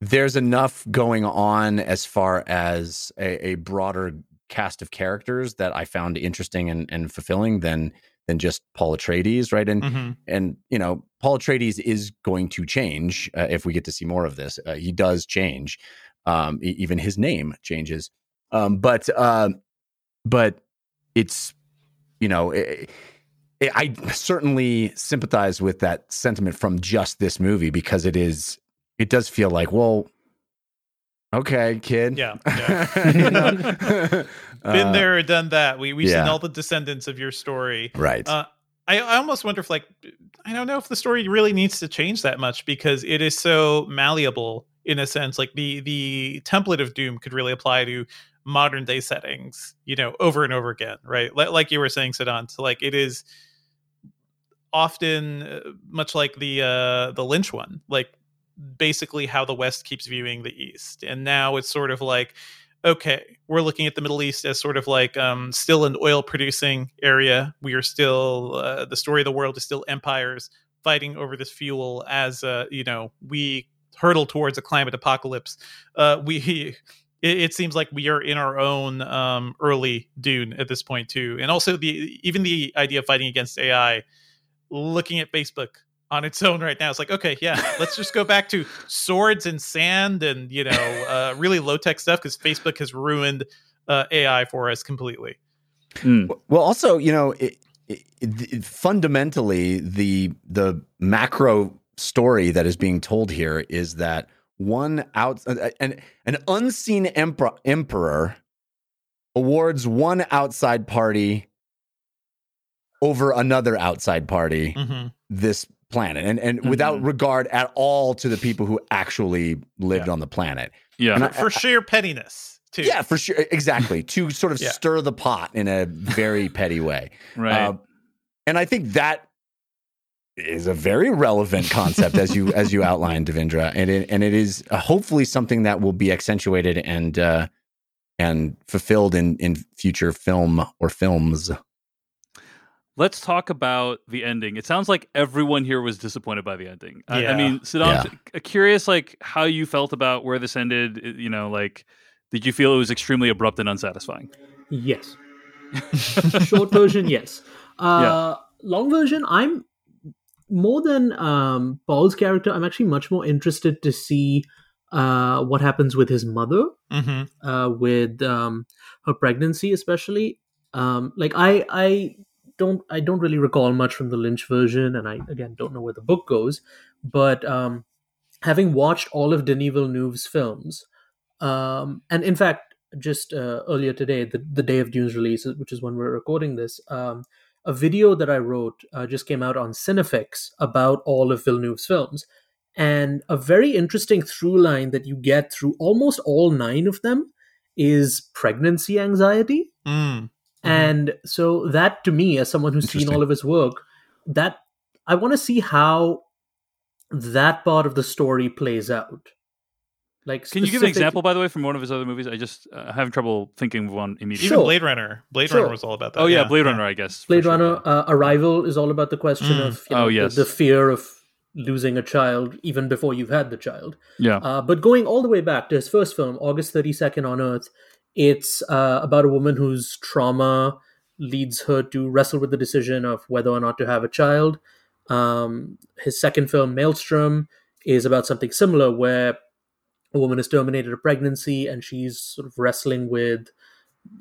there's 0.00 0.36
enough 0.36 0.84
going 0.90 1.24
on 1.24 1.78
as 1.78 2.04
far 2.04 2.42
as 2.46 3.12
a, 3.16 3.48
a 3.50 3.54
broader 3.54 4.12
cast 4.48 4.82
of 4.82 4.90
characters 4.90 5.54
that 5.54 5.74
I 5.74 5.84
found 5.84 6.18
interesting 6.18 6.68
and, 6.68 6.88
and 6.92 7.10
fulfilling 7.12 7.60
than 7.60 7.92
than 8.26 8.38
just 8.38 8.62
Paul 8.74 8.96
Atreides, 8.96 9.52
right? 9.52 9.68
And 9.68 9.84
hmm 9.84 10.10
and 10.26 10.56
you 10.70 10.78
know 10.78 11.04
paul 11.20 11.38
atreides 11.38 11.78
is 11.78 12.10
going 12.24 12.48
to 12.48 12.64
change 12.64 13.30
uh, 13.36 13.46
if 13.50 13.66
we 13.66 13.72
get 13.72 13.84
to 13.84 13.92
see 13.92 14.04
more 14.04 14.24
of 14.24 14.36
this 14.36 14.58
uh, 14.66 14.74
he 14.74 14.92
does 14.92 15.26
change 15.26 15.78
um 16.26 16.58
e- 16.62 16.74
even 16.78 16.98
his 16.98 17.18
name 17.18 17.54
changes 17.62 18.10
um 18.52 18.78
but 18.78 19.08
uh 19.16 19.48
but 20.24 20.58
it's 21.14 21.54
you 22.20 22.28
know 22.28 22.54
i 22.54 22.86
i 23.62 23.94
I 23.98 24.12
certainly 24.12 24.92
sympathize 24.94 25.60
with 25.60 25.80
that 25.80 26.12
sentiment 26.12 26.56
from 26.56 26.78
just 26.80 27.18
this 27.18 27.38
movie 27.40 27.70
because 27.70 28.04
it 28.06 28.16
is 28.16 28.58
it 28.98 29.08
does 29.08 29.28
feel 29.28 29.50
like 29.50 29.72
well 29.72 30.06
okay 31.34 31.78
kid 31.82 32.18
Yeah, 32.18 32.36
yeah. 32.46 34.22
Been 34.64 34.88
Uh, 34.88 34.92
there, 34.92 35.22
done 35.22 35.50
that. 35.50 35.78
We 35.78 35.92
we've 35.92 36.08
seen 36.08 36.18
all 36.28 36.38
the 36.38 36.48
descendants 36.48 37.06
of 37.06 37.18
your 37.18 37.30
story. 37.30 37.92
right 37.94 38.26
Uh, 38.28 38.44
I, 38.88 38.98
I 39.00 39.16
almost 39.16 39.44
wonder 39.44 39.60
if 39.60 39.70
like 39.70 39.84
I 40.46 40.52
don't 40.52 40.66
know 40.66 40.78
if 40.78 40.88
the 40.88 40.96
story 40.96 41.28
really 41.28 41.52
needs 41.52 41.78
to 41.80 41.88
change 41.88 42.22
that 42.22 42.38
much 42.40 42.64
because 42.66 43.04
it 43.04 43.20
is 43.22 43.38
so 43.38 43.86
malleable 43.88 44.66
in 44.84 44.98
a 44.98 45.06
sense. 45.06 45.38
Like 45.38 45.52
the 45.54 45.80
the 45.80 46.42
template 46.44 46.80
of 46.80 46.94
Dune 46.94 47.18
could 47.18 47.32
really 47.32 47.52
apply 47.52 47.84
to 47.84 48.04
modern 48.44 48.84
day 48.84 49.00
settings, 49.00 49.74
you 49.86 49.96
know, 49.96 50.14
over 50.20 50.44
and 50.44 50.52
over 50.52 50.68
again, 50.70 50.98
right? 51.04 51.34
Li- 51.34 51.48
Like 51.48 51.70
you 51.70 51.78
were 51.80 51.88
saying, 51.88 52.12
Siddhant. 52.12 52.50
So 52.50 52.62
like 52.62 52.82
it 52.82 52.94
is 52.94 53.24
often 54.72 55.42
uh, 55.42 55.60
much 55.88 56.14
like 56.14 56.36
the 56.36 56.62
uh 56.62 57.12
the 57.12 57.24
Lynch 57.24 57.52
one, 57.52 57.80
like 57.88 58.08
basically 58.78 59.26
how 59.26 59.44
the 59.44 59.54
West 59.54 59.84
keeps 59.84 60.06
viewing 60.06 60.42
the 60.42 60.54
East, 60.62 61.02
and 61.02 61.24
now 61.24 61.56
it's 61.56 61.68
sort 61.68 61.90
of 61.90 62.00
like 62.00 62.34
okay, 62.84 63.38
we're 63.48 63.62
looking 63.62 63.86
at 63.86 63.94
the 63.94 64.00
Middle 64.00 64.22
East 64.22 64.44
as 64.44 64.60
sort 64.60 64.76
of 64.76 64.86
like 64.86 65.16
um, 65.16 65.52
still 65.52 65.84
an 65.84 65.96
oil 66.02 66.22
producing 66.22 66.90
area. 67.02 67.54
We 67.62 67.74
are 67.74 67.82
still, 67.82 68.56
uh, 68.56 68.84
the 68.84 68.96
story 68.96 69.22
of 69.22 69.24
the 69.24 69.32
world 69.32 69.56
is 69.56 69.64
still 69.64 69.84
empires 69.88 70.50
fighting 70.82 71.16
over 71.16 71.36
this 71.36 71.50
fuel 71.50 72.04
as, 72.08 72.44
uh, 72.44 72.66
you 72.70 72.84
know, 72.84 73.10
we 73.26 73.68
hurtle 73.96 74.26
towards 74.26 74.58
a 74.58 74.62
climate 74.62 74.94
apocalypse. 74.94 75.56
Uh, 75.96 76.20
we, 76.24 76.76
it, 77.22 77.38
it 77.38 77.54
seems 77.54 77.74
like 77.74 77.88
we 77.90 78.08
are 78.08 78.20
in 78.20 78.36
our 78.36 78.58
own 78.58 79.00
um, 79.00 79.54
early 79.60 80.10
dune 80.20 80.52
at 80.54 80.68
this 80.68 80.82
point 80.82 81.08
too. 81.08 81.38
And 81.40 81.50
also 81.50 81.76
the, 81.78 82.20
even 82.22 82.42
the 82.42 82.72
idea 82.76 82.98
of 82.98 83.06
fighting 83.06 83.28
against 83.28 83.58
AI, 83.58 84.02
looking 84.70 85.20
at 85.20 85.32
Facebook 85.32 85.68
on 86.14 86.24
its 86.24 86.42
own 86.42 86.62
right 86.62 86.78
now. 86.80 86.88
It's 86.90 86.98
like, 86.98 87.10
okay, 87.10 87.36
yeah, 87.42 87.60
let's 87.78 87.96
just 87.96 88.14
go 88.14 88.24
back 88.24 88.48
to 88.50 88.64
swords 88.86 89.44
and 89.44 89.60
sand 89.60 90.22
and, 90.22 90.50
you 90.50 90.64
know, 90.64 90.70
uh, 91.08 91.34
really 91.36 91.60
low 91.60 91.76
tech 91.76 92.00
stuff 92.00 92.20
because 92.20 92.36
Facebook 92.36 92.78
has 92.78 92.94
ruined 92.94 93.44
uh, 93.88 94.04
AI 94.10 94.46
for 94.46 94.70
us 94.70 94.82
completely. 94.82 95.36
Mm. 95.96 96.30
Well, 96.48 96.62
also, 96.62 96.98
you 96.98 97.12
know, 97.12 97.32
it, 97.32 97.58
it, 97.88 98.02
it, 98.20 98.64
fundamentally, 98.64 99.80
the 99.80 100.32
the 100.48 100.82
macro 100.98 101.78
story 101.96 102.50
that 102.50 102.66
is 102.66 102.76
being 102.76 103.00
told 103.00 103.30
here 103.30 103.64
is 103.68 103.96
that 103.96 104.28
one 104.56 105.04
out 105.14 105.40
uh, 105.46 105.70
an 105.80 106.00
an 106.26 106.38
unseen 106.48 107.06
emperor, 107.06 107.52
emperor 107.64 108.36
awards 109.36 109.86
one 109.86 110.24
outside 110.30 110.86
party 110.86 111.46
over 113.02 113.32
another 113.32 113.78
outside 113.78 114.26
party 114.26 114.72
Mm-hmm. 114.76 115.08
this 115.28 115.66
planet 115.90 116.24
and 116.24 116.38
and 116.40 116.62
Mhm. 116.62 116.68
without 116.70 117.02
regard 117.02 117.46
at 117.48 117.70
all 117.74 118.14
to 118.14 118.28
the 118.28 118.36
people 118.36 118.66
who 118.66 118.80
actually 118.90 119.56
lived 119.78 120.08
on 120.08 120.20
the 120.20 120.26
planet 120.26 120.72
Yeah. 120.98 121.14
And 121.14 121.24
I- 121.24 121.28
For 121.28 121.50
sheer 121.50 121.82
pettiness, 121.82 122.60
too. 122.72 122.82
yeah 122.82 123.02
for 123.02 123.16
sure 123.18 123.36
exactly 123.52 124.02
to 124.14 124.30
sort 124.30 124.52
of 124.52 124.60
Yeah. 124.60 124.70
stir 124.72 125.00
the 125.00 125.12
pot 125.12 125.50
in 125.54 125.68
a 125.68 125.86
very 125.86 126.48
petty 126.60 126.80
way 126.80 127.10
right. 127.36 127.52
uh, 127.52 127.74
and 128.46 128.58
I 128.58 128.64
think 128.64 128.92
that 128.92 129.28
is 130.36 130.66
a 130.66 130.74
very 130.74 131.10
relevant 131.10 131.70
concept 131.70 132.16
as 132.16 132.34
you 132.34 132.52
as 132.54 132.72
you 132.72 132.82
outlined, 132.82 133.26
Devindra, 133.26 133.70
and 133.74 133.88
it 133.88 134.10
and 134.10 134.24
it 134.24 134.34
is 134.34 134.64
uh, 134.70 134.78
hopefully 134.78 135.24
something 135.24 135.62
that 135.62 135.80
will 135.80 135.92
be 135.92 136.10
accentuated 136.10 136.78
and 136.78 137.18
uh, 137.18 137.46
and 138.18 138.56
fulfilled 138.66 139.14
in 139.14 139.36
in 139.36 139.54
future 139.76 140.12
film 140.12 140.66
or 140.80 140.88
films. 140.88 141.50
Let's 142.96 143.20
talk 143.20 143.50
about 143.50 143.98
the 144.08 144.24
ending. 144.24 144.56
It 144.56 144.66
sounds 144.66 144.88
like 144.88 145.08
everyone 145.14 145.64
here 145.64 145.80
was 145.80 145.98
disappointed 145.98 146.44
by 146.44 146.56
the 146.56 146.68
ending. 146.68 147.02
I, 147.08 147.26
I 147.26 147.36
mean, 147.36 147.58
Siddhant, 147.60 148.12
Yeah. 148.32 148.40
curious, 148.40 148.86
like 148.86 149.16
how 149.20 149.44
you 149.44 149.66
felt 149.66 149.92
about 149.92 150.24
where 150.24 150.38
this 150.38 150.54
ended. 150.56 151.00
You 151.18 151.28
know, 151.28 151.50
like 151.50 151.86
did 152.30 152.46
you 152.46 152.52
feel 152.52 152.72
it 152.74 152.78
was 152.78 152.90
extremely 152.90 153.28
abrupt 153.28 153.58
and 153.58 153.68
unsatisfying? 153.68 154.30
Yes. 154.70 155.16
Short 156.46 156.70
version, 156.72 157.08
yes. 157.08 157.42
Uh, 157.78 158.36
Long 158.62 158.88
version, 158.90 159.24
I'm 159.28 159.64
more 160.48 160.80
than 160.80 161.12
um, 161.14 161.80
Paul's 161.86 162.14
character. 162.14 162.50
I'm 162.50 162.64
actually 162.64 162.86
much 162.86 163.10
more 163.10 163.26
interested 163.26 163.82
to 163.82 163.92
see 163.92 164.44
uh, 164.92 165.44
what 165.44 165.60
happens 165.60 165.96
with 165.96 166.08
his 166.08 166.24
mother, 166.24 166.64
Mm-hmm. 166.92 167.48
uh, 167.48 167.68
with 167.70 168.22
um, 168.22 168.66
her 169.06 169.14
pregnancy, 169.14 169.72
especially. 169.72 170.38
Um, 170.72 171.12
like 171.16 171.32
I, 171.34 171.64
I 171.68 172.16
don't, 172.58 172.82
I 172.90 173.00
don't 173.00 173.20
really 173.20 173.38
recall 173.38 173.72
much 173.72 173.94
from 173.94 174.10
the 174.10 174.16
Lynch 174.16 174.46
version, 174.46 174.96
and 174.96 175.08
I 175.08 175.18
again 175.28 175.54
don't 175.56 175.72
know 175.72 175.80
where 175.80 175.92
the 175.92 176.00
book 176.00 176.26
goes. 176.26 176.60
But 177.02 177.44
um, 177.44 177.84
having 178.42 178.72
watched 178.72 179.08
all 179.12 179.32
of 179.32 179.44
Denis 179.44 179.72
Villeneuve's 179.72 180.26
films, 180.26 180.84
um, 181.40 182.02
and 182.10 182.24
in 182.24 182.36
fact, 182.36 182.74
just 182.98 183.32
uh, 183.32 183.62
earlier 183.68 183.92
today, 183.92 184.24
the, 184.24 184.44
the 184.52 184.62
day 184.62 184.78
of 184.78 184.90
Dune's 184.90 185.16
release, 185.16 185.44
which 185.44 185.72
is 185.72 185.82
when 185.82 185.96
we're 185.96 186.10
recording 186.12 186.56
this, 186.56 186.80
um, 186.88 187.24
a 187.64 187.72
video 187.72 188.14
that 188.14 188.30
I 188.30 188.38
wrote 188.38 188.82
uh, 188.92 189.06
just 189.06 189.26
came 189.26 189.42
out 189.42 189.56
on 189.56 189.72
Cinefix 189.72 190.50
about 190.58 191.02
all 191.04 191.32
of 191.32 191.44
Villeneuve's 191.44 191.86
films. 191.86 192.26
And 192.76 193.22
a 193.28 193.36
very 193.36 193.70
interesting 193.70 194.22
through 194.22 194.60
line 194.60 194.90
that 194.90 195.06
you 195.06 195.16
get 195.16 195.52
through 195.52 195.74
almost 195.78 196.20
all 196.24 196.50
nine 196.50 196.86
of 196.86 197.00
them 197.02 197.32
is 197.76 198.30
pregnancy 198.34 198.98
anxiety. 198.98 199.70
Mm. 199.86 200.30
And 200.64 201.14
so 201.24 201.68
that 201.68 202.02
to 202.04 202.12
me, 202.12 202.38
as 202.38 202.50
someone 202.50 202.72
who's 202.72 202.90
seen 202.90 203.08
all 203.08 203.22
of 203.22 203.28
his 203.28 203.44
work, 203.44 203.82
that 204.26 204.58
I 205.06 205.14
want 205.14 205.32
to 205.32 205.38
see 205.38 205.60
how 205.60 206.22
that 207.10 207.64
part 207.64 207.86
of 207.86 207.94
the 207.94 208.02
story 208.02 208.48
plays 208.48 208.90
out. 208.90 209.28
Like, 210.26 210.48
Can 210.50 210.64
you 210.64 210.70
give 210.72 210.80
an 210.82 210.88
example, 210.88 211.20
by 211.20 211.34
the 211.34 211.40
way, 211.40 211.48
from 211.48 211.62
one 211.62 211.74
of 211.76 211.82
his 211.82 211.92
other 211.92 212.06
movies? 212.06 212.26
I 212.26 212.36
just 212.36 212.66
uh, 212.72 212.90
having 212.94 213.12
trouble 213.12 213.52
thinking 213.58 213.88
of 213.88 213.92
one 213.92 214.16
immediately. 214.22 214.46
Even 214.46 214.56
Sure. 214.56 214.64
Blade 214.64 214.82
Runner. 214.82 215.22
Blade 215.30 215.50
Sure. 215.50 215.58
Runner 215.60 215.70
was 215.70 215.84
all 215.84 215.92
about 215.92 216.14
that. 216.14 216.20
Oh 216.20 216.26
yeah, 216.26 216.44
Blade 216.44 216.64
Runner, 216.64 216.82
I 216.82 216.94
guess. 216.94 217.26
Blade 217.26 217.44
Runner 217.44 217.72
yeah. 217.84 217.92
uh, 217.92 218.04
Arrival 218.08 218.64
is 218.64 218.78
all 218.78 218.90
about 218.90 219.10
the 219.10 219.18
question 219.18 219.48
Mm. 219.58 219.66
of 219.66 219.86
you 219.90 219.96
Oh, 219.96 220.00
know, 220.04 220.08
yes. 220.08 220.34
the, 220.34 220.44
the 220.44 220.50
fear 220.50 220.88
of 220.88 221.06
losing 221.54 221.98
a 221.98 222.02
child 222.02 222.56
even 222.62 222.88
before 222.88 223.12
you've 223.12 223.28
had 223.28 223.50
the 223.50 223.58
child. 223.58 223.96
Yeah. 224.18 224.38
Uh, 224.38 224.62
but 224.62 224.80
going 224.80 225.06
all 225.06 225.20
the 225.20 225.28
way 225.28 225.42
back 225.42 225.68
to 225.68 225.74
his 225.74 225.88
first 225.90 226.16
film, 226.16 226.38
August 226.40 226.72
32nd 226.72 227.28
on 227.28 227.40
Earth, 227.42 227.68
it's 228.14 228.62
uh, 228.68 229.00
about 229.02 229.24
a 229.24 229.28
woman 229.28 229.56
whose 229.56 229.98
trauma 229.98 230.78
leads 231.18 231.62
her 231.62 231.82
to 231.82 232.08
wrestle 232.08 232.40
with 232.40 232.50
the 232.50 232.56
decision 232.56 233.04
of 233.04 233.24
whether 233.28 233.50
or 233.50 233.60
not 233.60 233.78
to 233.78 233.86
have 233.86 234.04
a 234.04 234.08
child. 234.08 234.58
Um, 235.08 235.78
his 235.98 236.20
second 236.20 236.50
film, 236.50 236.74
Maelstrom, 236.74 237.48
is 237.84 238.04
about 238.04 238.26
something 238.26 238.50
similar 238.50 238.90
where 238.90 239.38
a 240.12 240.18
woman 240.18 240.38
has 240.38 240.48
terminated 240.48 240.92
a 240.92 240.96
pregnancy 240.96 241.66
and 241.66 241.84
she's 241.84 242.20
sort 242.20 242.46
of 242.46 242.54
wrestling 242.56 243.08
with 243.08 243.48